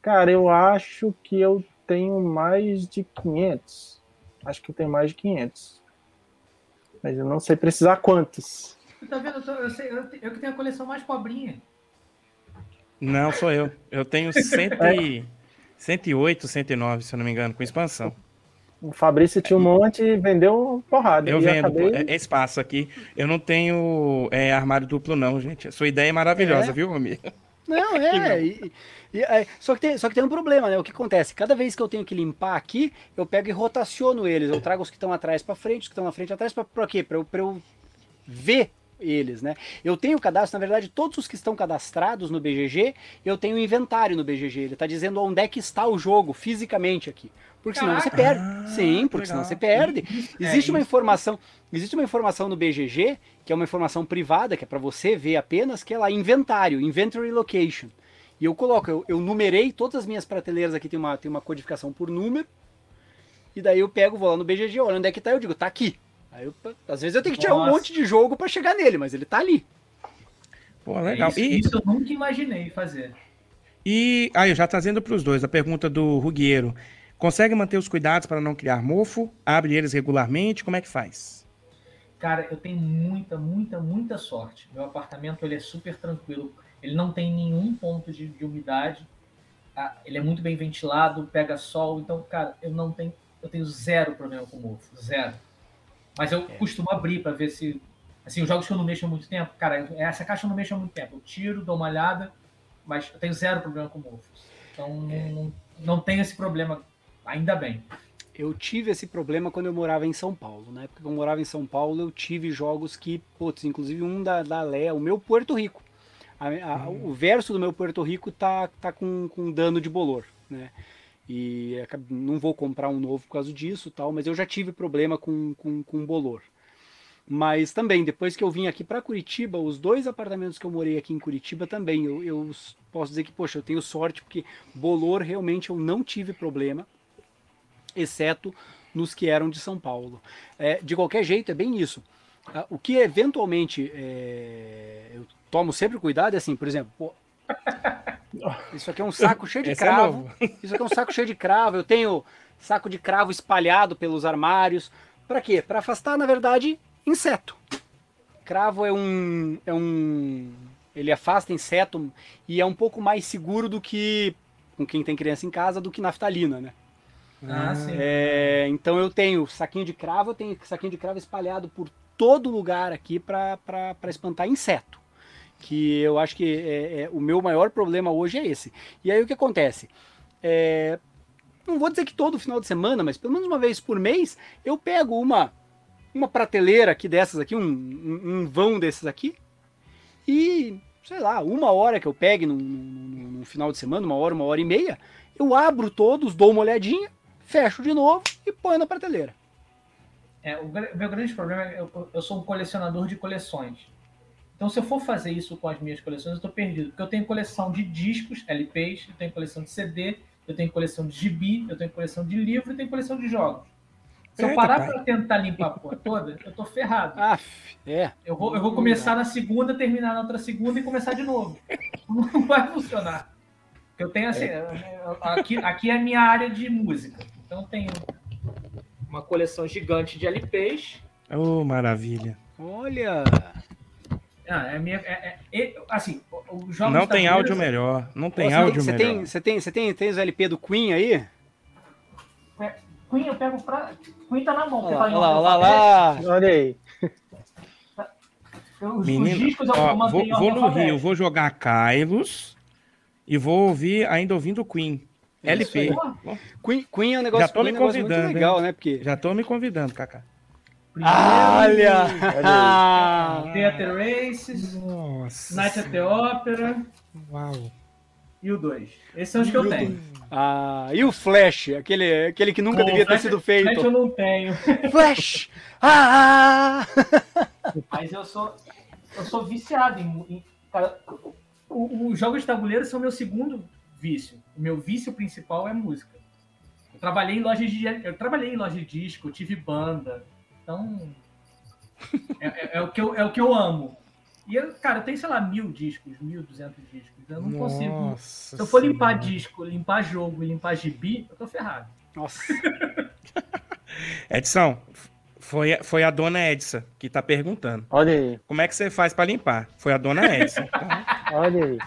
Cara, 0.00 0.30
eu 0.30 0.48
acho 0.48 1.12
que 1.24 1.40
eu 1.40 1.62
tenho 1.88 2.20
mais 2.20 2.86
de 2.86 3.02
500. 3.02 4.00
Acho 4.44 4.62
que 4.62 4.70
eu 4.70 4.74
tenho 4.74 4.90
mais 4.90 5.10
de 5.10 5.16
500. 5.16 5.82
Mas 7.02 7.16
eu 7.16 7.24
não 7.24 7.40
sei 7.40 7.56
precisar 7.56 7.96
quantos. 7.96 8.76
Tá 9.08 9.18
vendo? 9.18 9.36
Eu, 9.36 9.42
tô, 9.42 9.52
eu, 9.52 9.70
sei, 9.70 9.90
eu, 9.90 9.96
eu, 9.96 10.32
que 10.32 10.38
tenho 10.38 10.52
a 10.52 10.56
coleção 10.56 10.84
mais 10.84 11.02
pobrinha. 11.02 11.60
Não, 13.00 13.32
sou 13.32 13.50
eu. 13.50 13.70
Eu 13.90 14.04
tenho 14.04 14.32
cento 14.32 14.84
e, 14.84 15.24
108, 15.78 16.46
109, 16.46 17.02
se 17.02 17.14
eu 17.14 17.18
não 17.18 17.24
me 17.24 17.30
engano, 17.30 17.54
com 17.54 17.62
expansão. 17.62 18.14
O 18.82 18.92
Fabrício 18.92 19.40
tinha 19.42 19.56
um 19.56 19.62
monte 19.62 20.02
e 20.02 20.16
vendeu 20.16 20.84
porrada. 20.88 21.28
Eu 21.28 21.40
vendo 21.40 21.66
acabei... 21.66 21.90
É, 21.94 22.12
é 22.12 22.14
espaço 22.14 22.60
aqui. 22.60 22.88
Eu 23.16 23.26
não 23.26 23.38
tenho 23.38 24.28
é, 24.30 24.52
armário 24.52 24.86
duplo, 24.86 25.16
não, 25.16 25.40
gente. 25.40 25.66
A 25.66 25.72
sua 25.72 25.88
ideia 25.88 26.10
é 26.10 26.12
maravilhosa, 26.12 26.70
é? 26.70 26.72
viu, 26.72 26.88
Romir? 26.88 27.18
Não, 27.68 27.96
é. 28.00 28.42
E, 28.42 28.72
e, 29.12 29.22
é, 29.22 29.46
só, 29.60 29.74
que 29.74 29.80
tem, 29.80 29.98
só 29.98 30.08
que 30.08 30.14
tem 30.14 30.24
um 30.24 30.28
problema, 30.28 30.68
né? 30.70 30.78
O 30.78 30.82
que 30.82 30.90
acontece? 30.90 31.34
Cada 31.34 31.54
vez 31.54 31.76
que 31.76 31.82
eu 31.82 31.88
tenho 31.88 32.04
que 32.04 32.14
limpar 32.14 32.56
aqui, 32.56 32.92
eu 33.16 33.26
pego 33.26 33.48
e 33.48 33.52
rotaciono 33.52 34.26
eles. 34.26 34.50
Eu 34.50 34.60
trago 34.60 34.82
os 34.82 34.90
que 34.90 34.96
estão 34.96 35.12
atrás 35.12 35.42
para 35.42 35.54
frente, 35.54 35.82
os 35.82 35.88
que 35.88 35.92
estão 35.92 36.04
na 36.04 36.12
frente 36.12 36.32
atrás, 36.32 36.52
para 36.52 36.86
quê? 36.86 37.02
Para 37.02 37.18
eu, 37.18 37.26
eu 37.32 37.62
ver 38.26 38.70
eles, 39.00 39.42
né? 39.42 39.54
Eu 39.84 39.96
tenho 39.96 40.18
cadastro, 40.18 40.58
na 40.58 40.66
verdade, 40.66 40.88
todos 40.88 41.18
os 41.18 41.28
que 41.28 41.34
estão 41.34 41.54
cadastrados 41.54 42.30
no 42.30 42.40
BGG, 42.40 42.94
eu 43.24 43.38
tenho 43.38 43.58
inventário 43.58 44.16
no 44.16 44.24
BGG. 44.24 44.60
Ele 44.60 44.72
está 44.74 44.86
dizendo 44.86 45.22
onde 45.22 45.40
é 45.40 45.48
que 45.48 45.60
está 45.60 45.86
o 45.86 45.98
jogo 45.98 46.32
fisicamente 46.32 47.08
aqui. 47.08 47.30
Porque 47.62 47.78
senão 47.78 47.96
Caraca. 47.96 48.10
você 48.10 48.16
perde. 48.16 48.40
Ah, 48.40 48.66
Sim, 48.68 49.08
porque 49.08 49.26
legal. 49.26 49.26
senão 49.26 49.44
você 49.44 49.56
perde. 49.56 50.04
É 50.40 50.44
existe 50.44 50.70
é 50.70 50.72
uma 50.72 50.80
informação, 50.80 51.38
existe 51.72 51.94
uma 51.94 52.04
informação 52.04 52.48
no 52.48 52.56
BGG, 52.56 53.18
que 53.44 53.52
é 53.52 53.54
uma 53.54 53.64
informação 53.64 54.04
privada, 54.04 54.56
que 54.56 54.64
é 54.64 54.66
para 54.66 54.78
você 54.78 55.16
ver 55.16 55.36
apenas, 55.36 55.82
que 55.82 55.92
é 55.92 55.98
lá 55.98 56.10
inventário, 56.10 56.80
inventory 56.80 57.30
location. 57.30 57.88
E 58.40 58.44
eu 58.44 58.54
coloco, 58.54 58.88
eu, 58.90 59.04
eu 59.08 59.20
numerei 59.20 59.72
todas 59.72 59.96
as 59.96 60.06
minhas 60.06 60.24
prateleiras 60.24 60.74
aqui, 60.74 60.88
tem 60.88 60.98
uma, 60.98 61.16
tem 61.16 61.28
uma 61.28 61.40
codificação 61.40 61.92
por 61.92 62.08
número. 62.08 62.46
E 63.56 63.60
daí 63.60 63.80
eu 63.80 63.88
pego, 63.88 64.16
vou 64.16 64.30
lá 64.30 64.36
no 64.36 64.44
BGG, 64.44 64.78
olha 64.80 64.98
onde 64.98 65.08
é 65.08 65.12
que 65.12 65.20
tá, 65.20 65.32
eu 65.32 65.40
digo, 65.40 65.54
tá 65.54 65.66
aqui. 65.66 65.98
Aí 66.38 66.44
eu, 66.44 66.54
às 66.86 67.02
vezes 67.02 67.16
eu 67.16 67.22
tenho 67.22 67.34
que 67.34 67.40
tirar 67.40 67.54
Nossa. 67.54 67.68
um 67.68 67.74
monte 67.74 67.92
de 67.92 68.06
jogo 68.06 68.36
para 68.36 68.46
chegar 68.46 68.76
nele, 68.76 68.96
mas 68.96 69.12
ele 69.12 69.24
tá 69.24 69.38
ali. 69.38 69.66
Pô, 70.84 71.00
legal. 71.00 71.30
É 71.30 71.32
isso, 71.32 71.40
e... 71.40 71.58
isso 71.58 71.76
eu 71.76 71.82
nunca 71.84 72.12
imaginei 72.12 72.70
fazer. 72.70 73.12
E 73.84 74.30
aí, 74.32 74.54
já 74.54 74.64
trazendo 74.64 75.02
para 75.02 75.14
os 75.14 75.24
dois, 75.24 75.42
a 75.42 75.48
pergunta 75.48 75.90
do 75.90 76.18
Rugueiro. 76.20 76.76
Consegue 77.16 77.56
manter 77.56 77.76
os 77.76 77.88
cuidados 77.88 78.26
para 78.26 78.40
não 78.40 78.54
criar 78.54 78.80
mofo? 78.80 79.34
Abre 79.44 79.74
eles 79.74 79.92
regularmente? 79.92 80.62
Como 80.62 80.76
é 80.76 80.80
que 80.80 80.86
faz? 80.86 81.44
Cara, 82.20 82.46
eu 82.48 82.56
tenho 82.56 82.76
muita, 82.76 83.36
muita, 83.36 83.80
muita 83.80 84.16
sorte. 84.16 84.68
Meu 84.72 84.84
apartamento 84.84 85.44
ele 85.44 85.56
é 85.56 85.60
super 85.60 85.96
tranquilo. 85.96 86.54
Ele 86.80 86.94
não 86.94 87.10
tem 87.12 87.34
nenhum 87.34 87.74
ponto 87.74 88.12
de, 88.12 88.28
de 88.28 88.44
umidade. 88.44 89.04
Ah, 89.74 89.96
ele 90.06 90.18
é 90.18 90.22
muito 90.22 90.40
bem 90.40 90.54
ventilado, 90.54 91.28
pega 91.32 91.56
sol. 91.56 91.98
Então, 91.98 92.22
cara, 92.22 92.54
eu 92.62 92.70
não 92.70 92.92
tenho, 92.92 93.12
eu 93.42 93.48
tenho 93.48 93.64
zero 93.64 94.14
problema 94.14 94.46
com 94.46 94.56
mofo, 94.56 94.96
zero. 94.96 95.34
Mas 96.18 96.32
eu 96.32 96.40
é. 96.40 96.56
costumo 96.56 96.90
abrir 96.90 97.22
para 97.22 97.32
ver 97.32 97.48
se 97.48 97.80
Assim, 98.28 98.42
os 98.42 98.48
jogos 98.48 98.66
que 98.66 98.72
eu 98.74 98.76
não 98.76 98.84
mexo 98.84 99.06
há 99.06 99.08
muito 99.08 99.26
tempo, 99.26 99.54
cara, 99.56 99.88
essa 99.96 100.22
caixa 100.22 100.44
eu 100.44 100.50
não 100.50 100.56
mexo 100.56 100.74
há 100.74 100.76
muito 100.76 100.92
tempo. 100.92 101.16
Eu 101.16 101.20
tiro, 101.20 101.64
dou 101.64 101.76
uma 101.76 101.88
olhada, 101.88 102.30
mas 102.84 103.10
eu 103.14 103.18
tenho 103.18 103.32
zero 103.32 103.62
problema 103.62 103.88
com 103.88 104.00
mofos. 104.00 104.28
Então 104.70 105.08
é. 105.10 105.30
não, 105.30 105.52
não 105.78 105.98
tenho 105.98 106.20
esse 106.20 106.36
problema, 106.36 106.82
ainda 107.24 107.56
bem. 107.56 107.82
Eu 108.34 108.52
tive 108.52 108.90
esse 108.90 109.06
problema 109.06 109.50
quando 109.50 109.64
eu 109.64 109.72
morava 109.72 110.06
em 110.06 110.12
São 110.12 110.34
Paulo. 110.34 110.70
Na 110.70 110.82
época 110.82 111.00
que 111.00 111.06
eu 111.06 111.10
morava 111.10 111.40
em 111.40 111.44
São 111.46 111.64
Paulo, 111.66 112.02
eu 112.02 112.10
tive 112.10 112.50
jogos 112.50 112.96
que, 112.96 113.22
putz, 113.38 113.64
inclusive 113.64 114.02
um 114.02 114.22
da, 114.22 114.42
da 114.42 114.60
Lé, 114.60 114.92
o 114.92 115.00
meu 115.00 115.18
Porto 115.18 115.54
Rico. 115.54 115.82
A, 116.38 116.48
a, 116.48 116.90
hum. 116.90 117.06
O 117.06 117.14
verso 117.14 117.54
do 117.54 117.58
meu 117.58 117.72
Porto 117.72 118.02
Rico 118.02 118.30
tá, 118.30 118.68
tá 118.78 118.92
com, 118.92 119.26
com 119.30 119.50
dano 119.50 119.80
de 119.80 119.88
bolor, 119.88 120.26
né? 120.50 120.70
E 121.28 121.76
não 122.08 122.38
vou 122.38 122.54
comprar 122.54 122.88
um 122.88 122.98
novo 122.98 123.22
por 123.24 123.34
causa 123.34 123.52
disso, 123.52 123.90
tal, 123.90 124.10
mas 124.12 124.26
eu 124.26 124.34
já 124.34 124.46
tive 124.46 124.72
problema 124.72 125.18
com, 125.18 125.54
com, 125.54 125.82
com 125.82 126.06
bolor. 126.06 126.42
Mas 127.30 127.72
também, 127.74 128.04
depois 128.04 128.34
que 128.34 128.42
eu 128.42 128.50
vim 128.50 128.66
aqui 128.66 128.82
para 128.82 129.02
Curitiba, 129.02 129.58
os 129.58 129.78
dois 129.78 130.06
apartamentos 130.06 130.58
que 130.58 130.64
eu 130.64 130.70
morei 130.70 130.96
aqui 130.96 131.12
em 131.12 131.18
Curitiba 131.18 131.66
também, 131.66 132.06
eu, 132.06 132.24
eu, 132.24 132.50
posso 132.90 133.10
dizer 133.10 133.24
que, 133.24 133.32
poxa, 133.32 133.58
eu 133.58 133.62
tenho 133.62 133.82
sorte, 133.82 134.22
porque 134.22 134.46
bolor 134.74 135.20
realmente 135.20 135.68
eu 135.68 135.76
não 135.76 136.02
tive 136.02 136.32
problema, 136.32 136.86
exceto 137.94 138.54
nos 138.94 139.14
que 139.14 139.28
eram 139.28 139.50
de 139.50 139.60
São 139.60 139.78
Paulo. 139.78 140.22
É, 140.58 140.80
de 140.82 140.96
qualquer 140.96 141.22
jeito, 141.22 141.52
é 141.52 141.54
bem 141.54 141.78
isso. 141.78 142.02
Ah, 142.46 142.64
o 142.70 142.78
que 142.78 142.96
eventualmente 142.96 143.92
é, 143.94 145.10
eu 145.12 145.26
tomo 145.50 145.70
sempre 145.70 145.98
cuidado 145.98 146.32
é 146.32 146.38
assim, 146.38 146.56
por 146.56 146.66
exemplo, 146.66 146.90
pô, 146.96 147.12
isso 148.72 148.90
aqui 148.90 149.00
é 149.00 149.04
um 149.04 149.12
saco 149.12 149.46
cheio 149.46 149.64
de 149.64 149.70
Esse 149.70 149.82
é 149.82 149.86
cravo. 149.86 150.30
É 150.40 150.44
isso 150.62 150.74
aqui 150.74 150.82
é 150.82 150.86
um 150.86 150.88
saco 150.88 151.12
cheio 151.12 151.26
de 151.26 151.34
cravo. 151.34 151.76
Eu 151.76 151.84
tenho 151.84 152.24
saco 152.58 152.88
de 152.88 152.98
cravo 152.98 153.30
espalhado 153.30 153.96
pelos 153.96 154.24
armários. 154.24 154.90
Para 155.26 155.40
quê? 155.40 155.62
Para 155.62 155.78
afastar, 155.78 156.16
na 156.16 156.26
verdade, 156.26 156.78
inseto. 157.06 157.56
Cravo 158.44 158.84
é 158.84 158.92
um, 158.92 159.58
é 159.66 159.72
um. 159.72 160.52
Ele 160.94 161.12
afasta 161.12 161.52
inseto 161.52 162.12
e 162.46 162.60
é 162.60 162.66
um 162.66 162.74
pouco 162.74 163.00
mais 163.00 163.24
seguro 163.24 163.68
do 163.68 163.80
que 163.80 164.34
com 164.76 164.86
quem 164.86 165.02
tem 165.02 165.16
criança 165.16 165.44
em 165.44 165.50
casa 165.50 165.80
do 165.80 165.90
que 165.90 166.00
naftalina, 166.00 166.60
né? 166.60 166.72
Ah, 167.46 167.74
sim. 167.74 167.92
É, 167.92 168.66
então 168.68 168.98
eu 168.98 169.10
tenho 169.10 169.46
saquinho 169.46 169.84
de 169.84 169.92
cravo, 169.92 170.30
eu 170.30 170.34
tenho 170.34 170.58
saquinho 170.64 170.90
de 170.90 170.96
cravo 170.96 171.18
espalhado 171.18 171.68
por 171.68 171.88
todo 172.16 172.50
lugar 172.50 172.92
aqui 172.92 173.18
para 173.18 173.96
espantar 174.08 174.48
inseto. 174.48 174.98
Que 175.58 176.00
eu 176.00 176.18
acho 176.18 176.36
que 176.36 176.44
é, 176.44 177.02
é, 177.02 177.10
o 177.10 177.20
meu 177.20 177.42
maior 177.42 177.70
problema 177.70 178.10
hoje 178.10 178.38
é 178.38 178.46
esse. 178.46 178.72
E 179.02 179.10
aí 179.10 179.20
o 179.22 179.26
que 179.26 179.32
acontece? 179.32 179.88
É, 180.42 180.98
não 181.66 181.78
vou 181.78 181.90
dizer 181.90 182.04
que 182.04 182.14
todo 182.14 182.38
final 182.38 182.60
de 182.60 182.66
semana, 182.66 183.02
mas 183.02 183.16
pelo 183.16 183.32
menos 183.32 183.46
uma 183.46 183.58
vez 183.58 183.80
por 183.80 183.98
mês, 183.98 184.38
eu 184.64 184.78
pego 184.78 185.20
uma 185.20 185.52
uma 186.14 186.28
prateleira 186.28 186.90
aqui 186.92 187.08
dessas 187.08 187.38
aqui, 187.38 187.54
um, 187.54 187.60
um, 187.60 188.46
vão 188.46 188.78
desses 188.78 189.06
aqui, 189.06 189.36
e, 190.26 190.80
sei 191.04 191.20
lá, 191.20 191.40
uma 191.40 191.70
hora 191.70 192.00
que 192.00 192.06
eu 192.06 192.14
pegue 192.14 192.44
num, 192.46 192.56
num, 192.56 193.30
num, 193.30 193.44
final 193.44 193.70
de 193.70 193.78
semana, 193.78 194.04
uma 194.04 194.16
hora, 194.16 194.34
uma 194.34 194.44
hora 194.44 194.60
e 194.60 194.64
meia, 194.64 194.98
eu 195.38 195.54
abro 195.54 195.90
todos, 195.90 196.34
dou 196.34 196.50
uma 196.50 196.60
olhadinha, 196.60 197.10
fecho 197.40 197.82
de 197.82 197.94
novo 197.94 198.22
e 198.44 198.52
ponho 198.52 198.78
na 198.78 198.86
prateleira. 198.86 199.34
É, 200.42 200.56
o 200.56 200.68
meu 200.68 201.08
grande 201.08 201.34
problema 201.34 201.62
é 201.62 201.80
eu, 201.80 202.10
eu 202.12 202.22
sou 202.22 202.38
um 202.38 202.42
colecionador 202.42 203.06
de 203.06 203.16
coleções. 203.16 203.78
Então, 204.58 204.68
se 204.68 204.76
eu 204.76 204.82
for 204.82 205.00
fazer 205.00 205.30
isso 205.30 205.56
com 205.56 205.68
as 205.68 205.78
minhas 205.78 206.00
coleções, 206.00 206.32
eu 206.32 206.36
estou 206.36 206.50
perdido. 206.50 206.88
Porque 206.88 207.02
eu 207.02 207.06
tenho 207.06 207.24
coleção 207.24 207.70
de 207.70 207.84
discos, 207.84 208.44
LPs, 208.48 209.06
eu 209.08 209.14
tenho 209.16 209.30
coleção 209.30 209.62
de 209.62 209.70
CD, 209.70 210.18
eu 210.48 210.56
tenho 210.56 210.68
coleção 210.68 211.06
de 211.06 211.16
gibi, 211.16 211.64
eu 211.68 211.78
tenho 211.78 211.90
coleção 211.90 212.26
de 212.26 212.36
livro 212.36 212.72
e 212.72 212.76
tenho 212.76 212.90
coleção 212.90 213.16
de 213.16 213.28
jogos. 213.28 213.68
Se 214.34 214.44
eu 214.44 214.54
parar 214.56 214.84
para 214.84 215.00
tentar 215.04 215.38
limpar 215.38 215.66
a 215.66 215.70
porra 215.70 215.96
toda, 215.96 216.36
eu 216.44 216.52
tô 216.52 216.64
ferrado. 216.64 217.14
Ah, 217.16 217.38
é. 217.86 218.10
Eu 218.26 218.36
vou, 218.36 218.54
eu 218.56 218.60
vou 218.60 218.74
começar 218.74 219.14
na 219.14 219.24
segunda, 219.24 219.74
terminar 219.74 220.12
na 220.14 220.20
outra 220.20 220.38
segunda 220.38 220.80
e 220.80 220.82
começar 220.82 221.12
de 221.12 221.22
novo. 221.22 221.56
Não 222.08 222.44
vai 222.44 222.66
funcionar. 222.72 223.32
Eu 223.96 224.10
tenho 224.10 224.28
assim, 224.28 224.44
é. 224.44 224.64
aqui, 225.20 225.56
aqui 225.56 225.90
é 225.90 225.96
a 225.96 226.00
minha 226.00 226.20
área 226.20 226.50
de 226.50 226.68
música. 226.68 227.24
Então 227.46 227.62
eu 227.62 227.66
tenho 227.68 227.90
uma 229.08 229.22
coleção 229.22 229.66
gigante 229.68 230.18
de 230.18 230.26
LPs. 230.26 231.00
Oh, 231.30 231.64
maravilha. 231.64 232.36
Olha! 232.58 233.24
Ah, 234.48 234.66
é 234.72 234.78
minha, 234.78 234.96
é, 234.96 235.36
é, 235.52 235.60
é 235.60 235.74
assim, 235.90 236.22
os 236.50 236.74
jogos 236.74 236.94
Não 236.94 237.06
tem 237.06 237.28
áudio 237.28 237.54
melhor. 237.54 238.08
Não 238.14 238.30
tem 238.30 238.54
áudio 238.54 238.82
você 238.82 238.92
melhor. 238.92 239.06
Tem, 239.06 239.26
você 239.26 239.40
tem, 239.40 239.60
você 239.60 239.70
tem, 239.70 239.94
tem 239.94 240.08
os 240.08 240.16
LP 240.16 240.48
do 240.48 240.56
Queen 240.56 240.94
aí? 240.94 241.26
É, 242.58 242.74
Queen 243.10 243.26
eu 243.26 243.34
pego 243.34 243.62
pra. 243.62 243.92
Queen 244.28 244.44
tá 244.44 244.54
na 244.54 244.66
mão. 244.66 244.84
Olha 244.84 244.96
lá, 244.96 245.38
olha 245.38 245.40
lá, 245.40 245.56
lá, 245.56 246.20
Olha 246.24 246.48
aí. 246.48 246.76
Os, 248.80 249.06
Menino, 249.06 249.24
os 249.24 249.38
discos 249.38 249.68
eu 249.68 249.74
ó, 249.76 250.08
vou, 250.08 250.26
vou 250.38 250.54
no 250.54 250.68
Rio, 250.68 250.98
vou 250.98 251.14
jogar 251.14 251.58
Kylos 251.58 252.56
e 253.26 253.36
vou 253.36 253.68
ouvir, 253.68 254.08
ainda 254.08 254.34
ouvindo 254.34 254.64
Queen. 254.64 255.02
LP. 255.42 255.90
Queen, 256.64 256.86
Queen 256.92 257.14
é 257.14 257.18
um 257.18 257.22
negócio, 257.22 257.46
Já 257.46 257.52
tô 257.52 257.62
me 257.62 257.72
um 257.72 257.76
convidando, 257.76 258.28
legal, 258.28 258.60
né? 258.60 258.72
Porque... 258.72 259.02
Já 259.02 259.16
tô 259.16 259.34
me 259.34 259.44
convidando, 259.44 259.94
Kaká. 259.94 260.22
Olha! 261.02 262.06
Theater 263.52 263.94
Races, 263.94 264.74
Nossa 264.74 265.54
Night 265.54 265.78
at 265.78 265.90
the 265.90 266.02
Opera. 266.02 266.82
Uau! 267.30 267.72
E 268.42 268.52
o 268.52 268.58
2. 268.58 268.90
Esses 269.16 269.28
são 269.30 269.42
os 269.42 269.50
que 269.50 269.56
eu 269.56 269.68
tenho. 269.68 270.00
Ah, 270.30 270.90
e 270.92 271.02
o 271.02 271.10
Flash, 271.10 271.70
aquele, 271.70 272.26
aquele 272.26 272.52
que 272.52 272.62
nunca 272.62 272.84
devia 272.84 273.04
ter 273.04 273.18
sido 273.18 273.40
feito. 273.40 273.72
Flash 273.72 273.84
eu 273.84 273.90
não 273.90 274.10
tenho. 274.10 274.54
Flash! 274.90 275.50
Ah! 275.82 276.86
Mas 277.90 278.12
eu 278.12 278.24
sou, 278.24 278.54
eu 279.16 279.24
sou 279.24 279.44
viciado 279.44 280.00
em. 280.00 280.24
em 280.30 280.44
cara, 280.72 280.98
os 281.68 282.18
jogos 282.18 282.42
de 282.42 282.46
tabuleiro 282.46 282.84
são 282.84 283.00
meu 283.00 283.10
segundo 283.10 283.64
vício. 284.00 284.38
O 284.56 284.60
meu 284.60 284.76
vício 284.76 285.12
principal 285.12 285.68
é 285.68 285.72
música. 285.72 286.16
Eu 286.94 287.00
trabalhei 287.00 287.36
em 287.36 287.42
loja 287.42 287.66
de, 287.66 287.84
eu 288.04 288.16
trabalhei 288.16 288.54
em 288.54 288.56
loja 288.56 288.76
de 288.76 288.84
disco, 288.84 289.30
tive 289.30 289.56
banda. 289.56 290.24
Então. 290.68 291.00
É, 292.40 292.46
é, 292.46 292.70
é, 292.74 292.80
o 292.82 292.88
que 292.88 293.00
eu, 293.00 293.14
é 293.14 293.24
o 293.24 293.32
que 293.32 293.40
eu 293.40 293.54
amo. 293.54 293.96
E, 294.46 294.54
eu, 294.54 294.74
cara, 294.74 294.98
eu 294.98 295.02
tenho, 295.02 295.16
sei 295.16 295.28
lá, 295.28 295.40
mil 295.40 295.72
discos, 295.72 296.12
mil 296.20 296.42
duzentos 296.42 296.84
discos. 296.92 297.24
Eu 297.26 297.40
não 297.40 297.48
Nossa 297.48 297.74
consigo. 297.74 298.14
Se 298.18 298.60
eu 298.60 298.66
for 298.66 298.84
limpar 298.84 299.08
senhora. 299.14 299.26
disco, 299.26 299.64
limpar 299.64 300.02
jogo 300.02 300.42
e 300.42 300.46
limpar 300.46 300.74
gibi, 300.74 301.26
eu 301.30 301.36
tô 301.36 301.46
ferrado. 301.46 301.86
Nossa. 302.14 302.42
Edson, 304.28 304.78
foi, 305.40 305.78
foi 305.82 306.02
a 306.04 306.10
dona 306.10 306.50
Edson 306.50 306.82
que 306.98 307.08
tá 307.08 307.22
perguntando. 307.22 307.86
Olha 307.88 308.12
aí. 308.12 308.40
Como 308.46 308.60
é 308.60 308.68
que 308.68 308.76
você 308.76 308.90
faz 308.90 309.14
para 309.14 309.24
limpar? 309.24 309.68
Foi 309.78 309.94
a 309.94 309.98
dona 309.98 310.26
Edson. 310.36 310.66
Tá? 310.66 311.24
Olha 311.32 311.64
aí. 311.64 311.78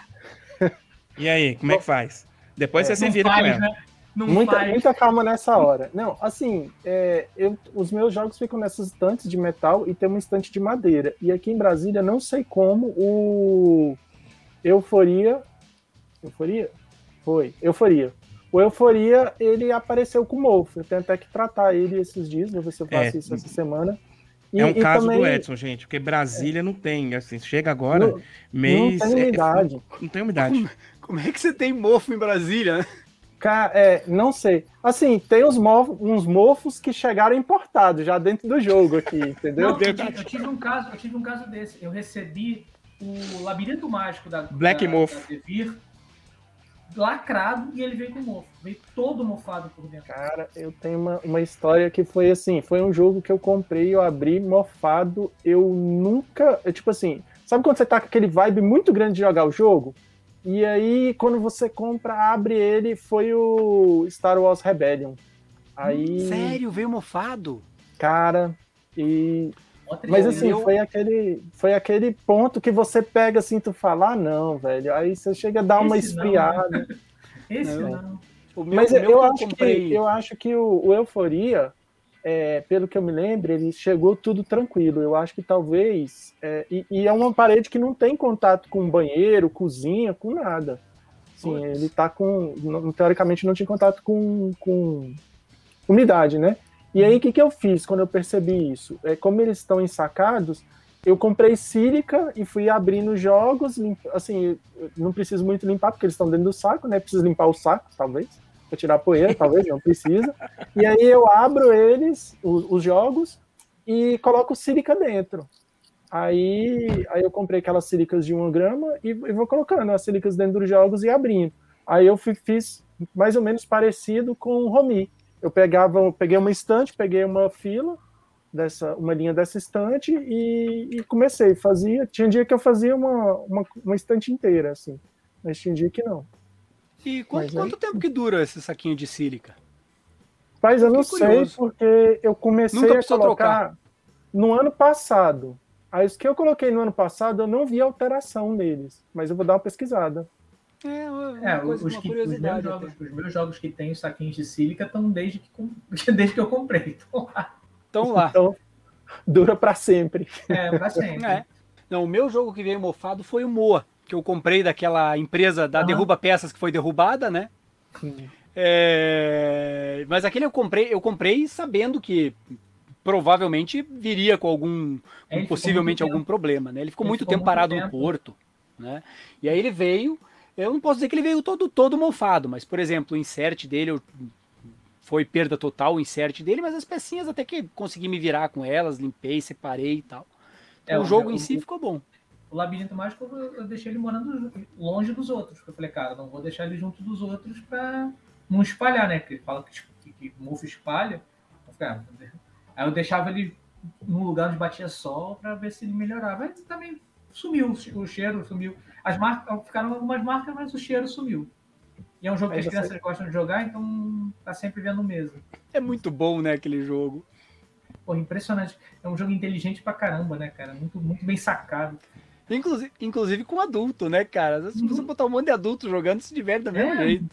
E 1.16 1.28
aí, 1.28 1.56
como 1.56 1.70
é 1.72 1.78
que 1.78 1.84
faz? 1.84 2.26
Depois 2.56 2.90
é, 2.90 2.96
você 2.96 3.06
se 3.06 3.10
vira 3.10 3.28
faz, 3.28 3.40
com 3.40 3.46
ela. 3.46 3.58
Né? 3.60 3.84
Muita, 4.14 4.64
muita 4.66 4.94
calma 4.94 5.24
nessa 5.24 5.56
hora. 5.56 5.90
Não, 5.94 6.16
assim, 6.20 6.70
é, 6.84 7.26
eu, 7.36 7.56
os 7.74 7.90
meus 7.90 8.12
jogos 8.12 8.38
ficam 8.38 8.58
nessas 8.58 8.88
estantes 8.88 9.28
de 9.28 9.36
metal 9.36 9.88
e 9.88 9.94
tem 9.94 10.08
uma 10.08 10.18
estante 10.18 10.52
de 10.52 10.60
madeira. 10.60 11.14
E 11.20 11.32
aqui 11.32 11.50
em 11.50 11.56
Brasília, 11.56 12.02
não 12.02 12.20
sei 12.20 12.44
como, 12.44 12.88
o 12.88 13.96
Euforia. 14.62 15.42
Euforia? 16.22 16.70
Foi, 17.24 17.54
Euforia. 17.62 18.12
O 18.50 18.60
Euforia, 18.60 19.32
ele 19.40 19.72
apareceu 19.72 20.26
com 20.26 20.38
mofo. 20.38 20.80
Eu 20.80 20.84
tenho 20.84 21.00
até 21.00 21.16
que 21.16 21.30
tratar 21.32 21.74
ele 21.74 21.98
esses 21.98 22.28
dias, 22.28 22.50
vou 22.50 22.60
ver 22.60 22.72
se 22.72 22.82
eu 22.82 22.86
faço 22.86 23.16
é, 23.16 23.18
isso 23.18 23.32
essa 23.32 23.48
semana. 23.48 23.98
E, 24.52 24.60
é 24.60 24.66
um 24.66 24.74
caso 24.74 25.06
também, 25.06 25.20
do 25.20 25.26
Edson, 25.26 25.56
gente, 25.56 25.86
porque 25.86 25.98
Brasília 25.98 26.58
é, 26.58 26.62
não 26.62 26.74
tem, 26.74 27.14
assim, 27.14 27.38
chega 27.38 27.70
agora, 27.70 28.08
não, 28.08 28.22
mês... 28.52 29.00
Não 29.00 29.08
tem 29.08 29.20
é, 29.20 29.22
umidade. 29.24 29.82
não 29.98 30.08
tem 30.08 30.22
umidade. 30.22 30.54
Como, 30.54 30.70
como, 31.00 31.20
é 31.20 31.32
que 31.32 31.40
você 31.40 31.54
tem 31.54 31.72
mofo 31.72 32.12
em 32.12 32.18
Brasília, 32.18 32.78
né? 32.78 32.86
Cara, 33.42 33.72
é, 33.76 34.04
não 34.06 34.30
sei. 34.30 34.64
Assim, 34.80 35.18
tem 35.18 35.44
uns 35.44 35.58
mofos, 35.58 35.96
uns 36.00 36.24
mofos 36.24 36.78
que 36.78 36.92
chegaram 36.92 37.34
importados 37.34 38.06
já 38.06 38.16
dentro 38.16 38.48
do 38.48 38.60
jogo 38.60 38.98
aqui, 38.98 39.18
entendeu? 39.18 39.70
Não, 39.70 39.80
eu, 39.80 39.92
tive, 39.92 40.16
eu, 40.16 40.24
tive, 40.24 40.46
um 40.46 40.56
caso, 40.56 40.90
eu 40.90 40.96
tive 40.96 41.16
um 41.16 41.22
caso 41.22 41.50
desse. 41.50 41.82
Eu 41.82 41.90
recebi 41.90 42.68
o 43.00 43.42
Labirinto 43.42 43.88
Mágico 43.90 44.30
da 44.30 44.42
Black 44.42 44.86
da, 44.86 44.92
Mofo. 44.92 45.18
Da 45.18 45.26
Devir, 45.26 45.74
lacrado 46.96 47.72
e 47.74 47.82
ele 47.82 47.96
veio 47.96 48.12
com 48.12 48.20
mofo. 48.20 48.46
Veio 48.62 48.76
todo 48.94 49.24
mofado 49.24 49.68
por 49.74 49.88
dentro. 49.88 50.06
Cara, 50.06 50.48
eu 50.54 50.70
tenho 50.70 51.00
uma, 51.00 51.18
uma 51.24 51.40
história 51.40 51.90
que 51.90 52.04
foi 52.04 52.30
assim, 52.30 52.62
foi 52.62 52.80
um 52.80 52.92
jogo 52.92 53.20
que 53.20 53.32
eu 53.32 53.40
comprei, 53.40 53.92
eu 53.92 54.00
abri 54.00 54.38
mofado, 54.38 55.32
eu 55.44 55.62
nunca, 55.68 56.60
eu, 56.64 56.72
tipo 56.72 56.90
assim, 56.90 57.24
sabe 57.44 57.64
quando 57.64 57.76
você 57.76 57.84
tá 57.84 57.98
com 57.98 58.06
aquele 58.06 58.28
vibe 58.28 58.60
muito 58.60 58.92
grande 58.92 59.14
de 59.14 59.20
jogar 59.20 59.44
o 59.44 59.50
jogo? 59.50 59.92
E 60.44 60.64
aí, 60.64 61.14
quando 61.14 61.40
você 61.40 61.68
compra, 61.68 62.32
abre 62.32 62.54
ele, 62.54 62.96
foi 62.96 63.32
o 63.32 64.06
Star 64.10 64.38
Wars 64.38 64.60
Rebellion. 64.60 65.14
Aí... 65.76 66.26
Sério? 66.28 66.70
Veio 66.70 66.88
mofado? 66.88 67.62
Cara, 67.98 68.54
e... 68.96 69.50
Mas 70.08 70.26
assim, 70.26 70.50
foi 70.62 70.78
aquele, 70.78 71.42
foi 71.52 71.74
aquele 71.74 72.12
ponto 72.26 72.60
que 72.60 72.70
você 72.70 73.02
pega 73.02 73.40
assim, 73.40 73.60
tu 73.60 73.72
fala, 73.72 74.12
ah, 74.12 74.16
não, 74.16 74.56
velho. 74.56 74.94
Aí 74.94 75.14
você 75.14 75.34
chega 75.34 75.60
a 75.60 75.62
dar 75.62 75.76
Esse 75.76 75.86
uma 75.86 75.98
esfriada. 75.98 76.68
Não, 76.70 76.78
né? 76.80 76.86
Esse 77.50 77.76
não. 77.76 77.90
não. 77.90 78.20
Meu, 78.56 78.74
Mas 78.74 78.92
eu, 78.92 79.22
acho 79.22 79.48
comprei... 79.48 79.88
que, 79.88 79.94
eu 79.94 80.06
acho 80.06 80.36
que 80.36 80.54
o, 80.54 80.86
o 80.86 80.94
Euforia, 80.94 81.72
é, 82.24 82.60
pelo 82.62 82.86
que 82.86 82.96
eu 82.96 83.02
me 83.02 83.10
lembro, 83.10 83.52
ele 83.52 83.72
chegou 83.72 84.14
tudo 84.14 84.44
tranquilo. 84.44 85.00
Eu 85.02 85.16
acho 85.16 85.34
que 85.34 85.42
talvez. 85.42 86.32
É, 86.40 86.66
e, 86.70 86.86
e, 86.90 87.08
é 87.08 87.12
uma 87.12 87.32
parede 87.32 87.68
que 87.68 87.78
não 87.78 87.92
tem 87.92 88.16
contato 88.16 88.68
com 88.68 88.88
banheiro, 88.88 89.50
cozinha, 89.50 90.14
com 90.14 90.34
nada. 90.34 90.80
Sim, 91.36 91.64
ele 91.64 91.88
tá 91.88 92.08
com. 92.08 92.54
Teoricamente 92.96 93.44
não 93.44 93.54
tinha 93.54 93.66
contato 93.66 94.02
com, 94.02 94.52
com 94.60 95.12
umidade, 95.88 96.38
né? 96.38 96.56
E 96.94 97.02
aí 97.02 97.16
o 97.16 97.20
que, 97.20 97.32
que 97.32 97.42
eu 97.42 97.50
fiz 97.50 97.84
quando 97.84 98.00
eu 98.00 98.06
percebi 98.06 98.70
isso? 98.70 98.98
É, 99.02 99.16
como 99.16 99.40
eles 99.40 99.58
estão 99.58 99.80
ensacados, 99.80 100.62
eu 101.04 101.16
comprei 101.16 101.56
sílica 101.56 102.32
e 102.36 102.44
fui 102.44 102.68
abrindo 102.68 103.16
jogos. 103.16 103.80
Assim, 104.12 104.56
não 104.96 105.12
preciso 105.12 105.44
muito 105.44 105.66
limpar, 105.66 105.90
porque 105.90 106.06
eles 106.06 106.14
estão 106.14 106.30
dentro 106.30 106.44
do 106.44 106.52
saco, 106.52 106.86
né? 106.86 107.00
Preciso 107.00 107.24
limpar 107.24 107.46
o 107.46 107.54
saco, 107.54 107.86
talvez 107.96 108.28
para 108.72 108.78
tirar 108.78 108.98
poeira, 109.00 109.34
talvez, 109.34 109.66
não 109.66 109.78
precisa. 109.78 110.34
E 110.74 110.86
aí 110.86 111.02
eu 111.02 111.30
abro 111.30 111.74
eles, 111.74 112.34
os, 112.42 112.64
os 112.70 112.82
jogos, 112.82 113.38
e 113.86 114.16
coloco 114.18 114.56
sílica 114.56 114.96
dentro. 114.96 115.46
Aí, 116.10 117.06
aí 117.10 117.22
eu 117.22 117.30
comprei 117.30 117.60
aquelas 117.60 117.84
sílicas 117.84 118.24
de 118.24 118.32
uma 118.32 118.50
grama 118.50 118.98
e, 119.04 119.10
e 119.10 119.32
vou 119.32 119.46
colocando 119.46 119.92
as 119.92 120.02
sílicas 120.02 120.36
dentro 120.36 120.60
dos 120.60 120.68
jogos 120.68 121.04
e 121.04 121.10
abrindo. 121.10 121.52
Aí 121.86 122.06
eu 122.06 122.16
fiz 122.16 122.82
mais 123.14 123.36
ou 123.36 123.42
menos 123.42 123.66
parecido 123.66 124.34
com 124.34 124.54
o 124.54 124.68
Romi. 124.68 125.10
Eu 125.42 125.50
pegava, 125.50 126.10
peguei 126.12 126.38
uma 126.38 126.50
estante, 126.50 126.94
peguei 126.94 127.24
uma 127.24 127.50
fila 127.50 127.98
dessa, 128.52 128.94
uma 128.94 129.12
linha 129.12 129.34
dessa 129.34 129.58
estante 129.58 130.14
e, 130.14 130.88
e 130.92 131.02
comecei. 131.02 131.54
Fazia, 131.54 132.06
tinha 132.06 132.28
dia 132.28 132.44
que 132.44 132.54
eu 132.54 132.58
fazia 132.58 132.96
uma, 132.96 133.34
uma, 133.34 133.64
uma 133.84 133.96
estante 133.96 134.32
inteira, 134.32 134.72
assim, 134.72 134.98
mas 135.44 135.58
tinha 135.58 135.74
dia 135.74 135.90
que 135.90 136.02
não. 136.02 136.24
E 137.04 137.24
quanto, 137.24 137.52
quanto 137.52 137.76
tempo 137.76 137.98
que 137.98 138.08
dura 138.08 138.42
esse 138.42 138.60
saquinho 138.62 138.94
de 138.94 139.06
sílica? 139.06 139.54
Mas 140.62 140.82
eu 140.82 140.90
não 140.90 141.02
sei, 141.02 141.44
porque 141.56 142.20
eu 142.22 142.34
comecei 142.34 142.80
Nunca 142.80 143.00
a 143.00 143.04
colocar 143.04 143.58
trocar. 143.58 143.78
no 144.32 144.52
ano 144.52 144.70
passado. 144.70 145.58
Aí 145.90 146.06
os 146.06 146.16
que 146.16 146.26
eu 146.26 146.34
coloquei 146.34 146.70
no 146.70 146.80
ano 146.80 146.92
passado, 146.92 147.42
eu 147.42 147.46
não 147.46 147.66
vi 147.66 147.80
alteração 147.80 148.52
neles. 148.52 149.04
Mas 149.12 149.28
eu 149.28 149.36
vou 149.36 149.44
dar 149.44 149.54
uma 149.54 149.60
pesquisada. 149.60 150.28
É, 150.84 151.10
uma, 151.10 151.50
é 151.50 151.58
coisa, 151.58 151.86
os, 151.86 151.96
que, 151.96 152.08
os, 152.08 152.38
meus 152.38 152.62
jogos, 152.62 152.92
os, 153.00 153.12
meus 153.12 153.32
jogos, 153.32 153.58
que 153.58 153.68
tem 153.70 153.90
os 153.90 154.00
saquinhos 154.00 154.34
de 154.36 154.44
sílica 154.44 154.84
estão 154.84 155.10
desde 155.10 155.40
que, 155.40 155.50
desde 156.12 156.34
que 156.34 156.40
eu 156.40 156.48
comprei. 156.48 156.96
Estão 156.98 157.24
lá. 157.34 157.56
Estão 157.86 158.12
lá. 158.12 158.28
Então, 158.30 158.56
dura 159.26 159.56
para 159.56 159.74
sempre. 159.74 160.28
É, 160.48 160.76
para 160.76 160.90
sempre. 160.90 161.26
É. 161.26 161.44
Não, 161.90 162.04
o 162.04 162.08
meu 162.08 162.28
jogo 162.28 162.52
que 162.54 162.62
veio 162.62 162.80
mofado 162.80 163.22
foi 163.22 163.44
o 163.44 163.48
Moa 163.48 163.84
que 164.12 164.14
eu 164.14 164.22
comprei 164.22 164.62
daquela 164.62 165.16
empresa 165.16 165.66
da 165.66 165.82
Derruba 165.82 166.18
Peças 166.18 166.52
que 166.52 166.58
foi 166.58 166.70
derrubada, 166.70 167.30
né? 167.30 167.48
É... 168.54 170.04
Mas 170.06 170.26
aquele 170.26 170.44
eu 170.44 170.50
comprei, 170.50 170.92
eu 170.92 171.00
comprei 171.00 171.48
sabendo 171.48 171.98
que 171.98 172.34
provavelmente 173.02 173.80
viria 173.80 174.36
com 174.36 174.48
algum, 174.48 174.98
com 175.30 175.46
possivelmente 175.46 176.02
algum 176.02 176.22
problema, 176.22 176.70
né? 176.70 176.82
Ele 176.82 176.90
ficou 176.90 177.06
ele 177.06 177.08
muito 177.08 177.20
ficou 177.20 177.32
tempo 177.32 177.40
muito 177.40 177.46
parado 177.46 177.74
tempo. 177.74 177.86
no 177.86 177.90
porto, 177.90 178.34
né? 178.78 179.02
E 179.42 179.48
aí 179.48 179.58
ele 179.58 179.70
veio, 179.70 180.18
eu 180.54 180.70
não 180.70 180.80
posso 180.80 180.96
dizer 180.96 181.08
que 181.08 181.14
ele 181.14 181.22
veio 181.22 181.42
todo 181.42 181.66
todo 181.66 181.96
mofado, 181.96 182.46
mas 182.46 182.62
por 182.62 182.78
exemplo, 182.78 183.16
o 183.16 183.18
insert 183.18 183.66
dele 183.66 183.92
eu, 183.92 184.02
foi 185.00 185.24
perda 185.24 185.56
total 185.56 185.94
o 185.94 186.00
insert 186.00 186.42
dele, 186.42 186.60
mas 186.60 186.74
as 186.74 186.84
pecinhas 186.84 187.26
até 187.26 187.46
que 187.46 187.62
consegui 187.74 188.06
me 188.06 188.18
virar 188.18 188.50
com 188.50 188.62
elas, 188.62 188.98
limpei, 188.98 189.40
separei 189.40 189.94
e 189.94 190.02
tal. 190.02 190.26
Então, 190.84 190.96
é, 190.96 190.98
o 190.98 191.04
jogo 191.06 191.30
em 191.30 191.38
si 191.38 191.58
ficou 191.58 191.78
bom 191.78 192.00
o 192.52 192.56
labirinto 192.56 192.94
mágico 192.94 193.24
eu 193.34 193.66
deixei 193.66 193.90
ele 193.90 193.98
morando 193.98 194.52
longe 194.76 195.12
dos 195.12 195.30
outros. 195.30 195.62
Eu 195.66 195.72
falei, 195.72 195.90
cara, 195.90 196.14
não 196.14 196.28
vou 196.28 196.42
deixar 196.42 196.66
ele 196.66 196.76
junto 196.76 197.02
dos 197.02 197.22
outros 197.22 197.58
pra 197.60 198.12
não 198.48 198.60
espalhar, 198.60 199.08
né? 199.08 199.18
Porque 199.18 199.34
ele 199.34 199.42
fala 199.42 199.64
que, 199.64 199.82
que, 200.00 200.12
que 200.12 200.34
mofo 200.38 200.66
espalha. 200.66 201.22
Eu 201.66 201.72
falei, 201.72 201.94
ah, 201.94 202.04
aí 202.76 202.86
eu 202.86 202.92
deixava 202.92 203.30
ele 203.30 203.56
num 204.06 204.22
lugar 204.22 204.50
onde 204.50 204.58
batia 204.58 204.86
sol 204.88 205.36
para 205.36 205.54
ver 205.54 205.72
se 205.72 205.86
ele 205.86 205.94
melhorava. 205.94 206.44
Aí 206.44 206.50
também 206.50 207.00
sumiu 207.32 207.70
o 207.70 208.06
cheiro, 208.06 208.44
sumiu. 208.44 208.76
As 209.02 209.16
marcas 209.16 209.66
ficaram 209.66 209.94
algumas 209.94 210.22
marcas, 210.22 210.54
mas 210.54 210.74
o 210.74 210.78
cheiro 210.78 211.08
sumiu. 211.08 211.50
E 212.20 212.28
é 212.28 212.32
um 212.32 212.36
jogo 212.36 212.52
que 212.52 212.60
as 212.60 212.68
crianças 212.68 213.00
gostam 213.00 213.26
de 213.26 213.32
jogar, 213.32 213.66
então 213.66 214.32
tá 214.44 214.52
sempre 214.52 214.80
vendo 214.82 215.02
mesmo. 215.02 215.42
É 215.72 215.80
muito 215.80 216.10
bom, 216.10 216.40
né, 216.40 216.52
aquele 216.52 216.82
jogo. 216.82 217.26
Porra, 218.04 218.18
impressionante. 218.18 218.78
É 219.02 219.08
um 219.08 219.16
jogo 219.16 219.32
inteligente 219.32 219.82
pra 219.82 219.92
caramba, 219.92 220.36
né, 220.36 220.48
cara? 220.48 220.74
Muito, 220.74 221.00
muito 221.00 221.24
bem 221.24 221.36
sacado. 221.36 221.98
Inclusive, 222.54 222.92
inclusive 223.00 223.44
com 223.44 223.60
adulto, 223.60 224.08
né, 224.08 224.24
cara? 224.24 224.70
Se 224.70 224.86
você 224.86 225.00
uhum. 225.00 225.06
botar 225.06 225.24
um 225.24 225.28
monte 225.28 225.46
de 225.46 225.52
adulto 225.52 225.88
jogando, 225.88 226.20
se 226.20 226.34
diverte 226.34 226.64
do 226.64 226.72
mesmo 226.72 226.92
é, 226.92 227.06
jeito. 227.06 227.24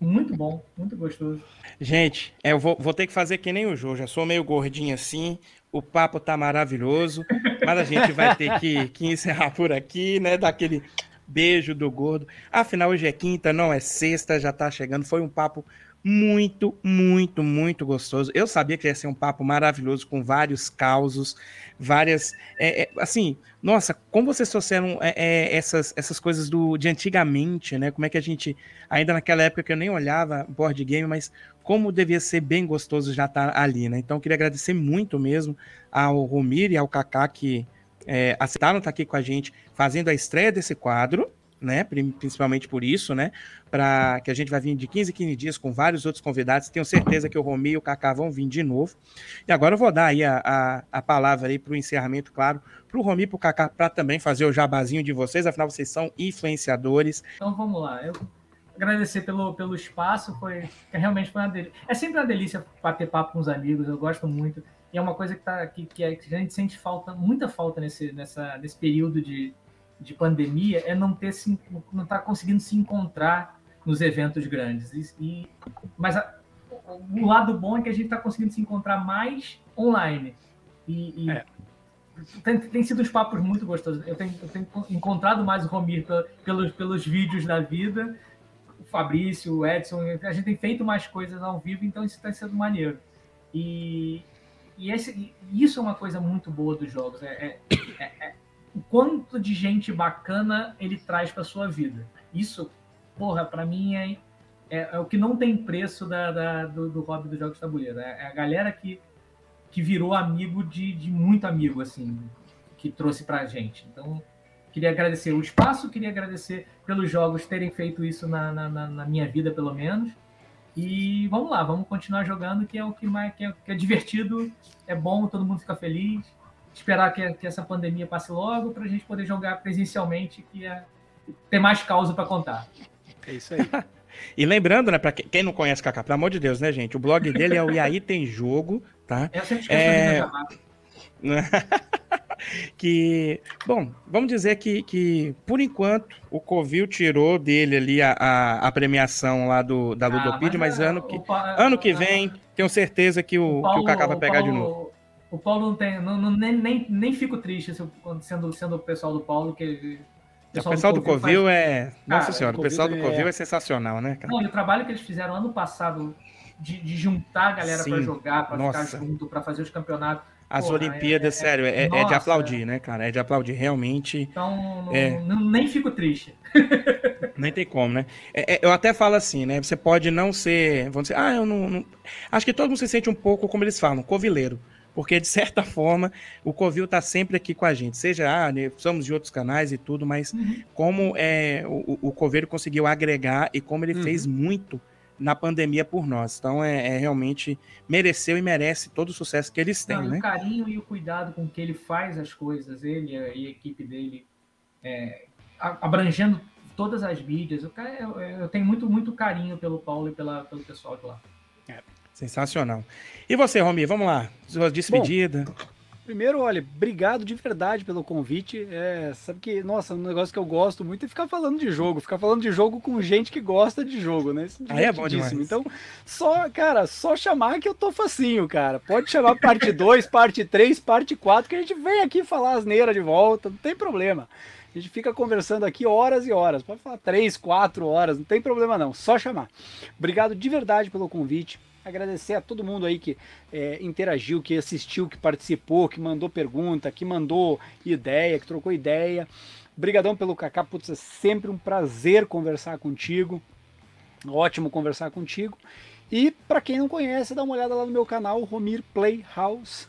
Muito 0.00 0.36
bom, 0.36 0.62
muito 0.76 0.96
gostoso. 0.96 1.40
Gente, 1.80 2.34
é, 2.42 2.52
eu 2.52 2.58
vou, 2.58 2.76
vou 2.78 2.92
ter 2.92 3.06
que 3.06 3.12
fazer 3.12 3.38
que 3.38 3.52
nem 3.52 3.66
o 3.66 3.76
Jô. 3.76 3.96
Já 3.96 4.06
sou 4.06 4.26
meio 4.26 4.44
gordinho 4.44 4.94
assim. 4.94 5.38
O 5.72 5.80
papo 5.80 6.20
tá 6.20 6.36
maravilhoso. 6.36 7.24
Mas 7.64 7.78
a 7.78 7.84
gente 7.84 8.12
vai 8.12 8.34
ter 8.36 8.58
que, 8.60 8.88
que 8.90 9.06
encerrar 9.06 9.50
por 9.50 9.72
aqui, 9.72 10.20
né? 10.20 10.36
Daquele 10.36 10.82
beijo 11.26 11.74
do 11.74 11.90
gordo. 11.90 12.26
Afinal, 12.50 12.90
hoje 12.90 13.06
é 13.06 13.12
quinta, 13.12 13.52
não 13.52 13.72
é 13.72 13.80
sexta, 13.80 14.40
já 14.40 14.52
tá 14.52 14.70
chegando. 14.70 15.04
Foi 15.04 15.20
um 15.20 15.28
papo 15.28 15.64
muito, 16.02 16.74
muito, 16.82 17.42
muito 17.42 17.84
gostoso. 17.84 18.30
Eu 18.34 18.46
sabia 18.46 18.78
que 18.78 18.86
ia 18.86 18.94
ser 18.94 19.08
um 19.08 19.14
papo 19.14 19.44
maravilhoso 19.44 20.06
com 20.06 20.22
vários 20.22 20.70
causos, 20.70 21.36
várias. 21.78 22.32
É, 22.58 22.82
é, 22.82 22.90
assim, 22.98 23.36
nossa, 23.62 23.94
como 24.10 24.32
vocês 24.32 24.48
trouxeram 24.48 24.98
é, 25.00 25.12
é, 25.16 25.56
essas, 25.56 25.92
essas 25.96 26.20
coisas 26.20 26.48
do, 26.48 26.76
de 26.78 26.88
antigamente, 26.88 27.76
né? 27.76 27.90
Como 27.90 28.06
é 28.06 28.08
que 28.08 28.16
a 28.18 28.22
gente, 28.22 28.56
ainda 28.88 29.12
naquela 29.12 29.42
época 29.42 29.62
que 29.62 29.72
eu 29.72 29.76
nem 29.76 29.90
olhava 29.90 30.46
board 30.48 30.82
game, 30.84 31.06
mas 31.06 31.32
como 31.62 31.92
devia 31.92 32.20
ser 32.20 32.40
bem 32.40 32.64
gostoso 32.64 33.12
já 33.12 33.26
estar 33.26 33.52
tá 33.52 33.60
ali, 33.60 33.88
né? 33.88 33.98
Então, 33.98 34.16
eu 34.16 34.20
queria 34.20 34.36
agradecer 34.36 34.72
muito 34.72 35.18
mesmo 35.18 35.56
ao 35.90 36.24
Romir 36.24 36.70
e 36.70 36.76
ao 36.76 36.88
Kaká 36.88 37.26
que 37.28 37.66
é, 38.06 38.36
aceitaram 38.40 38.78
estar 38.78 38.90
tá 38.90 38.90
aqui 38.90 39.04
com 39.04 39.16
a 39.16 39.22
gente 39.22 39.52
fazendo 39.74 40.08
a 40.08 40.14
estreia 40.14 40.50
desse 40.52 40.74
quadro 40.74 41.30
né? 41.60 41.84
Principalmente 41.84 42.68
por 42.68 42.84
isso, 42.84 43.14
né? 43.14 43.32
Para 43.70 44.20
que 44.20 44.30
a 44.30 44.34
gente 44.34 44.50
vai 44.50 44.60
vir 44.60 44.74
de 44.74 44.86
15 44.86 45.10
em 45.10 45.14
15 45.14 45.36
dias 45.36 45.58
com 45.58 45.72
vários 45.72 46.06
outros 46.06 46.20
convidados. 46.20 46.68
Tenho 46.68 46.84
certeza 46.84 47.28
que 47.28 47.38
o 47.38 47.42
Romi 47.42 47.70
e 47.70 47.76
o 47.76 47.80
Kaká 47.80 48.12
vão 48.12 48.30
vir 48.30 48.48
de 48.48 48.62
novo. 48.62 48.96
E 49.46 49.52
agora 49.52 49.74
eu 49.74 49.78
vou 49.78 49.92
dar 49.92 50.06
aí 50.06 50.24
a, 50.24 50.40
a, 50.44 50.84
a 50.92 51.02
palavra 51.02 51.48
aí 51.48 51.58
para 51.58 51.72
o 51.72 51.76
encerramento, 51.76 52.32
claro, 52.32 52.62
para 52.88 52.98
o 52.98 53.02
Romi 53.02 53.24
e 53.24 53.26
para 53.26 53.36
o 53.36 53.38
Kaká, 53.38 53.68
para 53.68 53.90
também 53.90 54.18
fazer 54.18 54.44
o 54.44 54.52
jabazinho 54.52 55.02
de 55.02 55.12
vocês, 55.12 55.46
afinal 55.46 55.70
vocês 55.70 55.88
são 55.88 56.12
influenciadores. 56.18 57.22
Então 57.36 57.54
vamos 57.54 57.82
lá. 57.82 58.02
Eu 58.04 58.12
agradecer 58.76 59.22
pelo, 59.22 59.54
pelo 59.54 59.74
espaço, 59.74 60.38
foi 60.38 60.68
realmente 60.92 61.30
foi 61.30 61.42
uma 61.42 61.48
delícia. 61.48 61.72
É 61.88 61.94
sempre 61.94 62.18
uma 62.18 62.26
delícia 62.26 62.64
bater 62.82 63.08
papo 63.08 63.32
com 63.32 63.40
os 63.40 63.48
amigos, 63.48 63.88
eu 63.88 63.98
gosto 63.98 64.26
muito. 64.26 64.62
E 64.92 64.96
é 64.96 65.00
uma 65.00 65.14
coisa 65.14 65.34
que, 65.34 65.42
tá, 65.42 65.66
que, 65.66 65.84
que, 65.84 66.02
a 66.02 66.10
gente 66.10 66.54
sente 66.54 66.78
falta, 66.78 67.12
muita 67.12 67.46
falta 67.46 67.80
nesse, 67.80 68.10
nessa, 68.12 68.56
nesse 68.56 68.76
período 68.76 69.20
de, 69.20 69.52
de 70.00 70.14
pandemia 70.14 70.82
é 70.86 70.94
não 70.94 71.12
ter 71.14 71.32
se, 71.32 71.58
não 71.92 72.04
estar 72.04 72.18
tá 72.18 72.24
conseguindo 72.24 72.60
se 72.60 72.76
encontrar 72.76 73.60
nos 73.84 74.00
eventos 74.00 74.46
grandes. 74.46 75.14
E, 75.18 75.48
mas 75.96 76.16
a, 76.16 76.38
o 76.88 77.26
lado 77.26 77.58
bom 77.58 77.78
é 77.78 77.82
que 77.82 77.88
a 77.88 77.92
gente 77.92 78.04
está 78.04 78.16
conseguindo 78.16 78.52
se 78.52 78.60
encontrar 78.60 79.04
mais 79.04 79.60
online. 79.76 80.34
E, 80.86 81.24
e 81.24 81.30
é. 81.30 81.44
tem, 82.42 82.58
tem, 82.58 82.82
sido 82.82 83.02
uns 83.02 83.10
papos 83.10 83.40
muito 83.40 83.66
gostosos. 83.66 84.06
Eu 84.06 84.14
tenho, 84.14 84.34
eu 84.42 84.48
tenho 84.48 84.66
encontrado 84.88 85.44
mais 85.44 85.64
o 85.64 85.68
Romir 85.68 86.06
pelos, 86.44 86.72
pelos 86.72 87.06
vídeos 87.06 87.44
da 87.44 87.60
vida, 87.60 88.16
o 88.78 88.84
Fabrício, 88.84 89.58
o 89.58 89.66
Edson. 89.66 90.00
A 90.22 90.32
gente 90.32 90.44
tem 90.44 90.56
feito 90.56 90.84
mais 90.84 91.06
coisas 91.06 91.42
ao 91.42 91.58
vivo, 91.58 91.84
então 91.84 92.04
isso 92.04 92.16
está 92.16 92.32
sendo 92.32 92.54
maneiro. 92.54 92.98
E, 93.52 94.22
e 94.76 94.92
esse, 94.92 95.34
isso 95.52 95.80
é 95.80 95.82
uma 95.82 95.94
coisa 95.94 96.20
muito 96.20 96.50
boa 96.50 96.76
dos 96.76 96.90
jogos. 96.90 97.22
É, 97.22 97.26
é, 97.26 97.58
é, 97.98 98.04
é 98.28 98.34
o 98.78 98.82
quanto 98.88 99.40
de 99.40 99.52
gente 99.54 99.92
bacana 99.92 100.76
ele 100.78 100.96
traz 100.96 101.32
para 101.32 101.42
sua 101.42 101.68
vida. 101.68 102.06
Isso, 102.32 102.70
porra, 103.16 103.44
para 103.44 103.66
mim 103.66 103.96
é, 103.96 104.16
é, 104.70 104.90
é, 104.92 104.98
o 105.00 105.04
que 105.04 105.18
não 105.18 105.36
tem 105.36 105.56
preço 105.56 106.06
da, 106.06 106.30
da 106.30 106.66
do, 106.66 106.88
do 106.88 107.00
hobby 107.00 107.28
dos 107.28 107.38
jogos 107.40 107.54
de 107.54 107.60
tabuleiro. 107.60 107.98
É, 107.98 108.22
é, 108.22 108.26
a 108.28 108.32
galera 108.32 108.70
que, 108.70 109.00
que 109.72 109.82
virou 109.82 110.14
amigo 110.14 110.62
de, 110.62 110.92
de 110.92 111.10
muito 111.10 111.44
amigo, 111.44 111.80
assim, 111.80 112.20
que 112.76 112.88
trouxe 112.88 113.24
pra 113.24 113.46
gente. 113.46 113.84
Então, 113.90 114.22
queria 114.70 114.90
agradecer 114.90 115.32
o 115.32 115.40
espaço, 115.40 115.90
queria 115.90 116.10
agradecer 116.10 116.68
pelos 116.86 117.10
jogos 117.10 117.46
terem 117.46 117.72
feito 117.72 118.04
isso 118.04 118.28
na, 118.28 118.52
na, 118.52 118.68
na 118.68 119.04
minha 119.06 119.26
vida, 119.26 119.50
pelo 119.50 119.74
menos. 119.74 120.12
E 120.76 121.26
vamos 121.26 121.50
lá, 121.50 121.64
vamos 121.64 121.88
continuar 121.88 122.22
jogando, 122.22 122.64
que 122.64 122.78
é 122.78 122.84
o 122.84 122.92
que 122.92 123.08
mais 123.08 123.34
que 123.34 123.44
é, 123.44 123.52
que 123.64 123.72
é 123.72 123.74
divertido, 123.74 124.52
é 124.86 124.94
bom, 124.94 125.26
todo 125.26 125.44
mundo 125.44 125.58
fica 125.58 125.74
feliz 125.74 126.37
esperar 126.78 127.12
que, 127.12 127.32
que 127.34 127.46
essa 127.46 127.62
pandemia 127.62 128.06
passe 128.06 128.32
logo 128.32 128.70
para 128.70 128.84
a 128.84 128.88
gente 128.88 129.04
poder 129.04 129.26
jogar 129.26 129.56
presencialmente, 129.62 130.44
que 130.52 130.66
é 130.66 130.84
ter 131.50 131.58
mais 131.58 131.82
causa 131.82 132.14
para 132.14 132.24
contar. 132.24 132.66
É 133.26 133.32
isso 133.32 133.54
aí. 133.54 133.60
E 134.36 134.44
lembrando, 134.44 134.90
né, 134.90 134.98
para 134.98 135.12
quem 135.12 135.42
não 135.42 135.52
conhece 135.52 135.82
Kaká, 135.82 136.02
pelo 136.02 136.14
amor 136.14 136.30
de 136.30 136.40
Deus, 136.40 136.60
né, 136.60 136.72
gente? 136.72 136.96
O 136.96 137.00
blog 137.00 137.30
dele 137.32 137.56
é 137.56 137.62
o 137.62 137.70
E 137.70 137.78
aí 137.78 138.00
tem 138.00 138.26
jogo, 138.26 138.82
tá? 139.06 139.30
Eu 139.32 139.44
sempre 139.44 139.62
esqueço 139.62 139.80
é... 139.80 140.24
que, 142.76 143.40
bom, 143.66 143.90
vamos 144.06 144.28
dizer 144.28 144.56
que, 144.56 144.82
que 144.82 145.34
por 145.44 145.60
enquanto 145.60 146.16
o 146.30 146.40
Covil 146.40 146.86
tirou 146.86 147.38
dele 147.38 147.76
ali 147.76 148.02
a, 148.02 148.12
a, 148.12 148.68
a 148.68 148.72
premiação 148.72 149.48
lá 149.48 149.62
do, 149.62 149.94
da 149.94 150.06
Ludopedia, 150.06 150.56
ah, 150.56 150.60
mas, 150.60 150.78
mas, 150.78 150.80
é, 150.80 150.86
ano, 150.86 151.02
que, 151.02 151.20
ano 151.56 151.78
que 151.78 151.92
vem 151.92 152.32
tenho 152.54 152.68
certeza 152.68 153.22
que 153.22 153.38
o, 153.38 153.58
o 153.58 153.62
Paulo, 153.62 153.76
que 153.76 153.82
o 153.82 153.84
Kaká 153.84 154.06
vai 154.06 154.16
pegar 154.16 154.42
Paulo, 154.42 154.52
de 154.52 154.58
novo. 154.58 154.92
O 155.30 155.38
Paulo 155.38 155.66
não 155.66 155.74
tem, 155.74 156.00
não, 156.00 156.16
não, 156.16 156.30
nem, 156.30 156.56
nem, 156.56 156.86
nem 156.88 157.12
fico 157.12 157.36
triste 157.36 157.74
sendo, 158.22 158.52
sendo 158.52 158.76
o 158.76 158.78
pessoal 158.78 159.12
do 159.12 159.20
Paulo 159.20 159.54
que 159.54 160.00
o 160.56 160.70
pessoal 160.70 160.92
do 160.92 161.02
Covil, 161.02 161.44
faz... 161.44 161.54
é. 161.54 161.92
Nossa 162.06 162.26
cara, 162.26 162.32
senhora, 162.32 162.56
o, 162.56 162.62
pessoal 162.62 162.88
do 162.88 162.96
Covil 162.96 163.26
é... 163.26 163.28
é... 163.28 163.32
sensacional, 163.32 164.00
né, 164.00 164.16
cara? 164.16 164.32
Não, 164.32 164.42
e 164.42 164.46
o 164.46 164.50
trabalho 164.50 164.86
que 164.86 164.92
eles 164.92 165.02
fizeram 165.02 165.34
ano 165.34 165.52
passado 165.52 166.14
de, 166.58 166.80
de 166.80 166.96
juntar 166.96 167.48
a 167.48 167.52
galera 167.52 167.84
para 167.84 168.00
jogar, 168.00 168.48
para 168.48 168.66
ficar 168.66 168.98
junto, 168.98 169.26
para 169.26 169.42
fazer 169.42 169.62
os 169.62 169.70
campeonatos. 169.70 170.24
As 170.50 170.64
Porra, 170.64 170.76
Olimpíadas, 170.76 171.36
é, 171.36 171.40
sério, 171.40 171.66
é, 171.66 171.84
é, 171.84 172.04
de 172.04 172.14
aplaudir, 172.14 172.64
né, 172.64 172.78
cara? 172.78 173.06
É 173.06 173.10
de 173.10 173.18
aplaudir, 173.18 173.52
realmente. 173.52 174.22
Então, 174.22 174.84
não, 174.86 174.96
é... 174.96 175.20
não, 175.20 175.44
nem 175.44 175.68
fico 175.68 175.90
triste. 175.90 176.34
nem 177.36 177.52
tem 177.52 177.66
como, 177.66 177.92
né? 177.92 178.06
É, 178.32 178.54
é, 178.54 178.58
eu 178.62 178.72
até 178.72 178.94
falo 178.94 179.14
assim, 179.14 179.44
né? 179.44 179.62
Você 179.62 179.76
pode 179.76 180.10
não 180.10 180.32
ser. 180.32 180.88
Vamos 180.88 181.08
dizer, 181.08 181.20
ah, 181.20 181.34
eu 181.34 181.44
não, 181.44 181.68
não. 181.68 181.84
Acho 182.32 182.46
que 182.46 182.54
todo 182.54 182.68
mundo 182.68 182.78
se 182.78 182.88
sente 182.88 183.10
um 183.10 183.14
pouco, 183.14 183.46
como 183.46 183.62
eles 183.62 183.78
falam, 183.78 184.02
covileiro 184.02 184.58
porque 184.98 185.20
de 185.20 185.28
certa 185.28 185.62
forma 185.78 186.10
o 186.42 186.52
Covil 186.52 186.84
está 186.84 187.00
sempre 187.00 187.36
aqui 187.36 187.54
com 187.54 187.64
a 187.64 187.72
gente, 187.72 187.96
seja 187.96 188.28
ah, 188.28 188.50
né, 188.50 188.72
somos 188.76 189.04
de 189.04 189.14
outros 189.14 189.30
canais 189.30 189.70
e 189.70 189.78
tudo, 189.78 190.04
mas 190.04 190.32
uhum. 190.32 190.64
como 190.74 191.12
é, 191.16 191.62
o, 191.68 191.96
o 192.02 192.10
Coveiro 192.10 192.48
conseguiu 192.48 192.84
agregar 192.84 193.48
e 193.54 193.60
como 193.60 193.84
ele 193.84 193.94
uhum. 193.94 194.02
fez 194.02 194.26
muito 194.26 194.80
na 195.16 195.36
pandemia 195.36 195.84
por 195.84 196.04
nós. 196.04 196.40
Então 196.40 196.64
é, 196.64 196.96
é, 196.96 196.98
realmente 196.98 197.56
mereceu 197.88 198.36
e 198.36 198.42
merece 198.42 198.90
todo 198.90 199.10
o 199.10 199.12
sucesso 199.12 199.52
que 199.52 199.60
eles 199.60 199.84
têm, 199.84 199.98
Não, 199.98 200.08
né? 200.08 200.18
O 200.18 200.20
carinho 200.20 200.68
e 200.68 200.76
o 200.76 200.82
cuidado 200.82 201.32
com 201.32 201.46
que 201.46 201.60
ele 201.60 201.74
faz 201.74 202.18
as 202.18 202.34
coisas, 202.34 202.82
ele 202.82 203.12
e 203.12 203.46
a 203.46 203.50
equipe 203.50 203.84
dele, 203.84 204.26
é, 204.82 205.26
abrangendo 205.60 206.40
todas 206.76 207.04
as 207.04 207.22
mídias. 207.22 207.62
Eu, 207.62 207.72
eu, 208.00 208.20
eu, 208.20 208.48
tenho 208.48 208.64
muito, 208.64 208.90
muito 208.90 209.12
carinho 209.12 209.56
pelo 209.58 209.78
Paulo 209.78 210.08
e 210.08 210.12
pela, 210.12 210.42
pelo 210.42 210.64
pessoal 210.64 210.96
de 210.96 211.06
lá. 211.06 211.20
Sensacional. 212.18 212.82
E 213.28 213.36
você, 213.36 213.60
Romi, 213.60 213.86
vamos 213.86 214.04
lá. 214.04 214.28
Sua 214.48 214.68
despedida. 214.68 215.44
Bom, 215.44 215.54
primeiro, 216.04 216.40
olha, 216.40 216.66
obrigado 216.74 217.24
de 217.24 217.32
verdade 217.36 217.84
pelo 217.84 218.02
convite. 218.02 218.66
É, 218.72 219.12
sabe 219.14 219.38
que, 219.38 219.62
nossa, 219.62 219.94
um 219.94 220.02
negócio 220.02 220.32
que 220.32 220.38
eu 220.38 220.44
gosto 220.44 220.84
muito 220.84 221.06
é 221.06 221.08
ficar 221.08 221.28
falando 221.28 221.60
de 221.60 221.70
jogo, 221.70 222.00
ficar 222.00 222.18
falando 222.18 222.42
de 222.42 222.50
jogo 222.50 222.80
com 222.80 223.00
gente 223.00 223.30
que 223.30 223.40
gosta 223.40 223.84
de 223.84 224.00
jogo, 224.00 224.32
né? 224.32 224.46
Isso 224.46 224.64
é, 224.68 224.86
é 224.86 224.92
bom 224.92 225.06
demais. 225.06 225.32
Então, 225.32 225.64
só, 226.04 226.50
cara, 226.50 226.88
só 226.88 227.14
chamar 227.14 227.60
que 227.60 227.68
eu 227.68 227.74
tô 227.74 227.92
facinho, 227.92 228.48
cara. 228.48 228.80
Pode 228.80 229.08
chamar 229.08 229.36
parte 229.36 229.70
2, 229.70 230.06
parte 230.10 230.44
3, 230.44 230.80
parte 230.80 231.14
4, 231.14 231.48
que 231.48 231.54
a 231.54 231.60
gente 231.60 231.74
vem 231.74 232.00
aqui 232.00 232.24
falar 232.24 232.54
asneira 232.54 232.92
de 232.92 233.00
volta, 233.00 233.48
não 233.48 233.58
tem 233.58 233.76
problema. 233.76 234.28
A 234.74 234.76
gente 234.76 234.90
fica 234.90 235.14
conversando 235.14 235.64
aqui 235.64 235.86
horas 235.86 236.26
e 236.26 236.32
horas. 236.32 236.64
Pode 236.64 236.80
falar 236.80 236.98
três, 236.98 237.36
quatro 237.36 237.86
horas, 237.86 238.18
não 238.18 238.24
tem 238.24 238.42
problema 238.42 238.76
não. 238.76 238.92
Só 238.92 239.16
chamar. 239.20 239.48
Obrigado 239.96 240.34
de 240.34 240.48
verdade 240.48 240.90
pelo 240.90 241.08
convite 241.08 241.60
agradecer 241.88 242.34
a 242.34 242.40
todo 242.40 242.64
mundo 242.64 242.86
aí 242.86 242.98
que 242.98 243.16
é, 243.52 243.78
interagiu, 243.82 244.42
que 244.42 244.56
assistiu, 244.56 245.08
que 245.08 245.16
participou, 245.16 245.88
que 245.88 246.00
mandou 246.00 246.28
pergunta, 246.28 246.90
que 246.90 247.04
mandou 247.04 247.58
ideia, 247.84 248.38
que 248.38 248.46
trocou 248.46 248.72
ideia. 248.72 249.26
Obrigadão 249.76 250.16
pelo 250.16 250.34
Cacá, 250.34 250.64
putz, 250.64 250.90
é 250.90 250.94
sempre 250.94 251.50
um 251.50 251.58
prazer 251.58 252.26
conversar 252.26 252.78
contigo. 252.78 253.40
Ótimo 254.26 254.70
conversar 254.70 255.10
contigo. 255.10 255.56
E 256.10 256.30
para 256.30 256.60
quem 256.60 256.78
não 256.78 256.88
conhece, 256.88 257.34
dá 257.34 257.42
uma 257.42 257.54
olhada 257.54 257.74
lá 257.74 257.84
no 257.84 257.92
meu 257.92 258.04
canal, 258.04 258.42
Romir 258.42 258.82
Playhouse, 258.94 259.86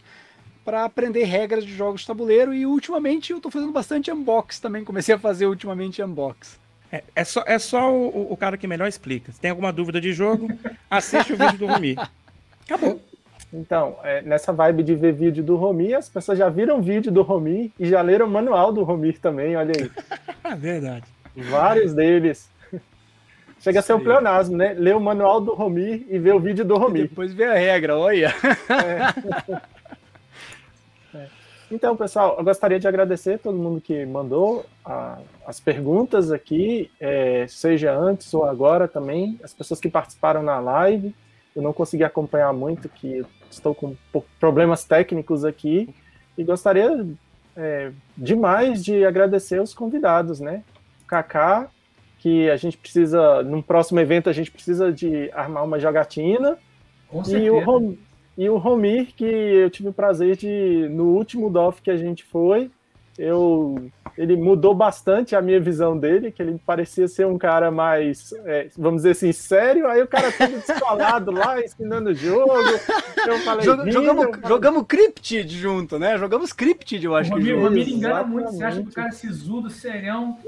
para 0.63 0.83
aprender 0.83 1.23
regras 1.23 1.65
de 1.65 1.73
jogos 1.73 2.01
de 2.01 2.07
tabuleiro. 2.07 2.53
E 2.53 2.65
ultimamente 2.65 3.31
eu 3.31 3.37
estou 3.37 3.51
fazendo 3.51 3.71
bastante 3.71 4.11
unbox 4.11 4.59
também. 4.59 4.83
Comecei 4.83 5.15
a 5.15 5.19
fazer 5.19 5.47
ultimamente 5.47 6.03
unbox. 6.03 6.59
É, 6.91 7.03
é, 7.15 7.23
só, 7.23 7.43
é 7.45 7.59
só 7.59 7.93
o, 7.93 8.33
o, 8.33 8.37
cara 8.37 8.57
que 8.57 8.67
melhor 8.67 8.87
explica. 8.87 9.31
Se 9.31 9.39
tem 9.39 9.51
alguma 9.51 9.71
dúvida 9.71 10.01
de 10.01 10.11
jogo, 10.11 10.47
assiste 10.89 11.33
o 11.33 11.37
vídeo 11.37 11.59
do 11.59 11.67
Romi. 11.67 11.95
Acabou. 12.65 12.99
Então, 13.53 13.97
é, 14.03 14.21
nessa 14.21 14.51
vibe 14.53 14.83
de 14.83 14.95
ver 14.95 15.13
vídeo 15.13 15.43
do 15.43 15.55
Romi, 15.55 15.93
as 15.93 16.09
pessoas 16.09 16.37
já 16.37 16.49
viram 16.49 16.81
vídeo 16.81 17.11
do 17.11 17.21
Romi 17.21 17.71
e 17.79 17.87
já 17.87 18.01
leram 18.01 18.27
o 18.27 18.29
manual 18.29 18.71
do 18.71 18.83
Romi 18.83 19.13
também, 19.13 19.55
olha 19.55 19.73
aí. 19.77 19.91
É 20.51 20.55
verdade. 20.55 21.03
Vários 21.35 21.93
deles. 21.93 22.49
Chega 23.59 23.81
a 23.81 23.83
ser 23.83 23.93
um 23.93 23.99
pleonasmo, 23.99 24.57
né? 24.57 24.73
Ler 24.73 24.95
o 24.95 24.99
manual 24.99 25.39
do 25.39 25.53
Romi 25.53 26.07
e 26.09 26.17
ver 26.17 26.33
o 26.33 26.39
vídeo 26.39 26.65
do 26.65 26.75
Romi. 26.75 27.03
depois 27.03 27.33
ver 27.33 27.49
a 27.49 27.55
regra, 27.55 27.97
olha. 27.97 28.33
É. 28.69 29.59
Então, 31.71 31.95
pessoal, 31.95 32.35
eu 32.37 32.43
gostaria 32.43 32.79
de 32.79 32.87
agradecer 32.87 33.35
a 33.35 33.37
todo 33.37 33.57
mundo 33.57 33.79
que 33.79 34.05
mandou 34.05 34.65
a, 34.83 35.19
as 35.45 35.59
perguntas 35.59 36.31
aqui, 36.31 36.89
é, 36.99 37.45
seja 37.47 37.95
antes 37.95 38.33
ou 38.33 38.43
agora 38.43 38.87
também, 38.87 39.39
as 39.43 39.53
pessoas 39.53 39.79
que 39.79 39.89
participaram 39.89 40.41
na 40.41 40.59
live. 40.59 41.13
Eu 41.55 41.61
não 41.61 41.71
consegui 41.71 42.03
acompanhar 42.03 42.51
muito, 42.53 42.89
que 42.89 43.23
estou 43.51 43.75
com 43.75 43.95
problemas 44.39 44.83
técnicos 44.83 45.45
aqui, 45.45 45.93
e 46.37 46.43
gostaria 46.43 47.05
é, 47.55 47.91
demais 48.17 48.83
de 48.83 49.05
agradecer 49.05 49.61
os 49.61 49.73
convidados, 49.73 50.39
né? 50.39 50.63
Kaká, 51.05 51.69
que 52.17 52.49
a 52.49 52.55
gente 52.55 52.77
precisa, 52.77 53.43
num 53.43 53.61
próximo 53.61 53.99
evento, 53.99 54.29
a 54.29 54.33
gente 54.33 54.49
precisa 54.49 54.91
de 54.91 55.29
armar 55.33 55.63
uma 55.63 55.79
jogatina. 55.79 56.57
Com 57.07 57.23
certeza. 57.23 57.45
E 57.45 57.49
o, 57.49 57.97
e 58.39 58.49
o 58.49 58.55
Romir, 58.55 59.07
que 59.17 59.25
eu 59.25 59.69
tive 59.69 59.89
o 59.89 59.93
prazer 59.93 60.37
de, 60.37 60.87
no 60.89 61.07
último 61.07 61.49
DOF 61.49 61.81
que 61.81 61.91
a 61.91 61.97
gente 61.97 62.23
foi, 62.23 62.71
eu, 63.17 63.91
ele 64.17 64.37
mudou 64.37 64.73
bastante 64.73 65.35
a 65.35 65.41
minha 65.41 65.59
visão 65.59 65.99
dele, 65.99 66.31
que 66.31 66.41
ele 66.41 66.57
parecia 66.65 67.05
ser 67.09 67.27
um 67.27 67.37
cara 67.37 67.69
mais, 67.69 68.31
é, 68.45 68.69
vamos 68.77 68.99
dizer 68.99 69.09
assim, 69.09 69.33
sério, 69.33 69.89
aí 69.89 70.01
o 70.01 70.07
cara 70.07 70.31
todo 70.31 70.51
descolado 70.51 71.31
lá, 71.31 71.59
ensinando 71.59 72.11
o 72.11 72.13
jogo. 72.13 72.53
Eu 73.27 73.39
falei, 73.39 73.65
Jog, 73.65 73.91
jogamos, 73.91 74.25
eu... 74.25 74.47
jogamos 74.47 74.83
Cryptid 74.87 75.49
junto, 75.49 75.99
né? 75.99 76.17
Jogamos 76.17 76.53
Cryptid, 76.53 77.03
eu 77.03 77.17
acho 77.17 77.31
o 77.31 77.33
Romir, 77.33 77.45
que. 77.45 77.53
O 77.59 77.61
Romir 77.61 77.89
engana 77.89 78.23
muito, 78.23 78.53
você 78.53 78.63
acha 78.63 78.81
que 78.81 78.87
o 78.87 78.93
cara 78.93 79.09
é 79.09 79.11
sisudo, 79.11 79.69
serião. 79.69 80.39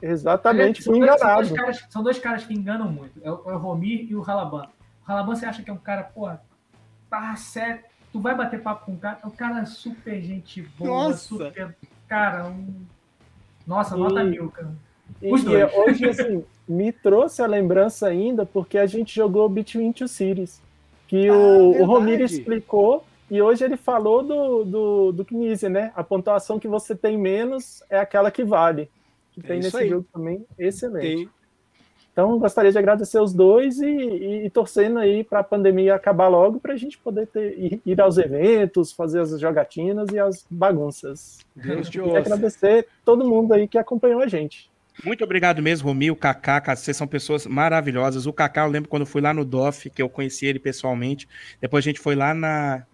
Exatamente, 0.00 0.82
fui 0.82 0.96
enganado. 0.96 1.20
São 1.20 1.36
dois, 1.36 1.52
caras, 1.52 1.86
são 1.90 2.02
dois 2.02 2.18
caras 2.18 2.44
que 2.46 2.54
enganam 2.54 2.90
muito, 2.90 3.20
é 3.22 3.30
o, 3.30 3.42
é 3.50 3.54
o 3.54 3.58
Romir 3.58 4.10
e 4.10 4.16
o 4.16 4.22
Halaban. 4.22 4.68
O 5.06 5.12
Halaban 5.12 5.36
você 5.36 5.44
acha 5.44 5.62
que 5.62 5.68
é 5.68 5.72
um 5.72 5.76
cara, 5.76 6.02
porra, 6.02 6.40
tá 7.20 7.36
certo. 7.36 7.84
Tu 8.12 8.20
vai 8.20 8.34
bater 8.34 8.62
papo 8.62 8.86
com 8.86 8.92
o 8.92 8.98
cara, 8.98 9.18
o 9.24 9.30
cara 9.30 9.60
é 9.60 9.64
super 9.66 10.20
gente 10.22 10.62
boa, 10.78 11.08
Nossa. 11.08 11.18
super. 11.18 11.76
Cara, 12.08 12.46
um. 12.46 12.84
Nossa, 13.66 13.96
e, 13.96 13.98
nota 13.98 14.22
mil, 14.22 14.50
cara. 14.50 14.72
Os 15.22 15.42
e, 15.42 15.44
dois. 15.44 15.72
hoje, 15.74 16.08
assim, 16.08 16.44
me 16.68 16.92
trouxe 16.92 17.42
a 17.42 17.46
lembrança 17.46 18.06
ainda 18.06 18.46
porque 18.46 18.78
a 18.78 18.86
gente 18.86 19.14
jogou 19.14 19.48
Between 19.48 19.92
Two 19.92 20.08
Cities. 20.08 20.62
Que 21.08 21.28
ah, 21.28 21.34
o, 21.34 21.82
o 21.82 21.84
Romir 21.84 22.20
explicou 22.20 23.04
e 23.30 23.40
hoje 23.40 23.64
ele 23.64 23.76
falou 23.76 24.22
do, 24.22 24.64
do, 24.64 25.12
do 25.12 25.24
Knizia, 25.24 25.68
né? 25.68 25.92
A 25.96 26.04
pontuação 26.04 26.58
que 26.58 26.68
você 26.68 26.94
tem 26.94 27.18
menos 27.18 27.82
é 27.90 27.98
aquela 27.98 28.30
que 28.30 28.44
vale. 28.44 28.90
Que 29.32 29.40
é 29.40 29.42
tem 29.42 29.60
nesse 29.60 29.76
aí. 29.76 29.88
jogo 29.88 30.06
também, 30.12 30.46
excelente. 30.58 31.16
Tem, 31.16 31.30
então, 32.14 32.38
gostaria 32.38 32.70
de 32.70 32.78
agradecer 32.78 33.18
os 33.18 33.34
dois 33.34 33.80
e, 33.80 33.88
e, 33.88 34.46
e 34.46 34.50
torcendo 34.50 35.00
aí 35.00 35.24
para 35.24 35.40
a 35.40 35.44
pandemia 35.44 35.96
acabar 35.96 36.28
logo, 36.28 36.60
para 36.60 36.72
a 36.72 36.76
gente 36.76 36.96
poder 36.96 37.26
ter, 37.26 37.58
ir, 37.58 37.82
ir, 37.84 38.00
aos 38.00 38.18
eventos, 38.18 38.92
fazer 38.92 39.18
as 39.18 39.40
jogatinas 39.40 40.08
e 40.12 40.18
as 40.20 40.46
bagunças. 40.48 41.40
Deus 41.56 41.90
te 41.90 41.98
e 41.98 42.16
agradecer 42.16 42.86
todo 43.04 43.28
mundo 43.28 43.52
aí 43.52 43.66
que 43.66 43.76
acompanhou 43.76 44.20
a 44.22 44.28
gente. 44.28 44.70
Muito 45.04 45.24
obrigado 45.24 45.60
mesmo, 45.60 45.88
Romi, 45.88 46.08
o 46.08 46.14
Kaká, 46.14 46.76
vocês 46.76 46.96
são 46.96 47.08
pessoas 47.08 47.48
maravilhosas. 47.48 48.26
O 48.26 48.32
Kaká, 48.32 48.62
eu 48.62 48.70
lembro 48.70 48.88
quando 48.88 49.02
eu 49.02 49.06
fui 49.06 49.20
lá 49.20 49.34
no 49.34 49.44
DOF, 49.44 49.90
que 49.90 50.00
eu 50.00 50.08
conheci 50.08 50.46
ele 50.46 50.60
pessoalmente. 50.60 51.28
Depois 51.60 51.84
a 51.84 51.86
gente 51.88 51.98
foi 51.98 52.14
lá 52.14 52.32
na, 52.32 52.84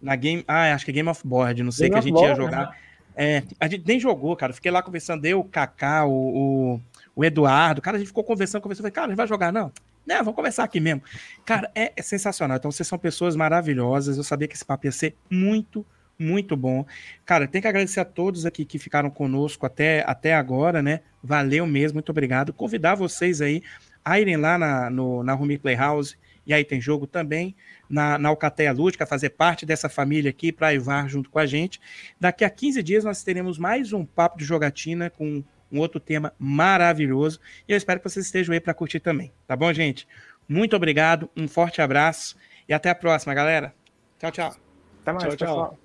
na 0.00 0.14
Game. 0.14 0.44
Ah, 0.46 0.72
acho 0.72 0.84
que 0.84 0.92
é 0.92 0.94
Game 0.94 1.08
of 1.08 1.26
Board, 1.26 1.60
não 1.60 1.72
sei, 1.72 1.88
Game 1.88 1.94
que 1.94 1.98
a 1.98 2.02
gente 2.02 2.14
Board, 2.14 2.28
ia 2.28 2.36
jogar. 2.36 2.68
Né? 2.68 2.76
É, 3.16 3.42
a 3.58 3.66
gente 3.66 3.84
nem 3.84 3.98
jogou, 3.98 4.36
cara. 4.36 4.52
Fiquei 4.52 4.70
lá 4.70 4.80
conversando, 4.80 5.24
eu, 5.24 5.40
o 5.40 5.44
Kaká, 5.44 6.06
o, 6.06 6.74
o 6.74 6.80
o 7.14 7.24
Eduardo, 7.24 7.80
cara, 7.80 7.96
a 7.96 8.00
gente 8.00 8.08
ficou 8.08 8.24
conversando, 8.24 8.62
conversando, 8.62 8.82
falei, 8.82 8.92
cara, 8.92 9.06
a 9.06 9.10
gente 9.10 9.16
vai 9.16 9.26
jogar, 9.26 9.52
não? 9.52 9.72
Né, 10.06 10.18
vamos 10.18 10.34
conversar 10.34 10.64
aqui 10.64 10.80
mesmo. 10.80 11.02
Cara, 11.44 11.70
é, 11.74 11.92
é, 11.96 12.02
sensacional. 12.02 12.56
Então, 12.56 12.70
vocês 12.70 12.86
são 12.86 12.98
pessoas 12.98 13.34
maravilhosas. 13.34 14.18
Eu 14.18 14.24
sabia 14.24 14.46
que 14.46 14.54
esse 14.54 14.64
papo 14.64 14.86
ia 14.86 14.92
ser 14.92 15.16
muito, 15.30 15.86
muito 16.18 16.56
bom. 16.56 16.84
Cara, 17.24 17.48
tem 17.48 17.62
que 17.62 17.68
agradecer 17.68 18.00
a 18.00 18.04
todos 18.04 18.44
aqui 18.44 18.64
que 18.64 18.78
ficaram 18.78 19.08
conosco 19.08 19.64
até, 19.64 20.04
até 20.06 20.34
agora, 20.34 20.82
né? 20.82 21.00
Valeu 21.22 21.66
mesmo, 21.66 21.96
muito 21.96 22.10
obrigado. 22.10 22.52
Convidar 22.52 22.96
vocês 22.96 23.40
aí 23.40 23.62
a 24.04 24.20
irem 24.20 24.36
lá 24.36 24.58
na, 24.58 24.90
no, 24.90 25.22
na 25.22 25.32
Rumi 25.32 25.56
Playhouse, 25.56 26.16
e 26.46 26.52
aí 26.52 26.62
tem 26.62 26.78
jogo 26.78 27.06
também, 27.06 27.56
na, 27.88 28.18
na 28.18 28.28
Alcateia 28.28 28.72
Lúdica, 28.72 29.06
fazer 29.06 29.30
parte 29.30 29.64
dessa 29.64 29.88
família 29.88 30.28
aqui 30.28 30.52
para 30.52 30.74
Ivar 30.74 31.08
junto 31.08 31.30
com 31.30 31.38
a 31.38 31.46
gente. 31.46 31.80
Daqui 32.20 32.44
a 32.44 32.50
15 32.50 32.82
dias 32.82 33.04
nós 33.04 33.22
teremos 33.22 33.58
mais 33.58 33.94
um 33.94 34.04
papo 34.04 34.36
de 34.36 34.44
jogatina 34.44 35.08
com 35.08 35.42
um 35.74 35.80
outro 35.80 35.98
tema 35.98 36.32
maravilhoso. 36.38 37.40
E 37.68 37.72
eu 37.72 37.76
espero 37.76 38.00
que 38.00 38.08
vocês 38.08 38.26
estejam 38.26 38.52
aí 38.52 38.60
para 38.60 38.72
curtir 38.72 39.00
também. 39.00 39.32
Tá 39.46 39.56
bom, 39.56 39.72
gente? 39.72 40.06
Muito 40.48 40.76
obrigado, 40.76 41.28
um 41.36 41.48
forte 41.48 41.82
abraço 41.82 42.36
e 42.68 42.72
até 42.72 42.90
a 42.90 42.94
próxima, 42.94 43.34
galera. 43.34 43.74
Tchau, 44.18 44.30
tchau. 44.30 44.56
Até 45.02 45.12
mais, 45.12 45.34
tchau, 45.34 45.36
tchau. 45.36 45.83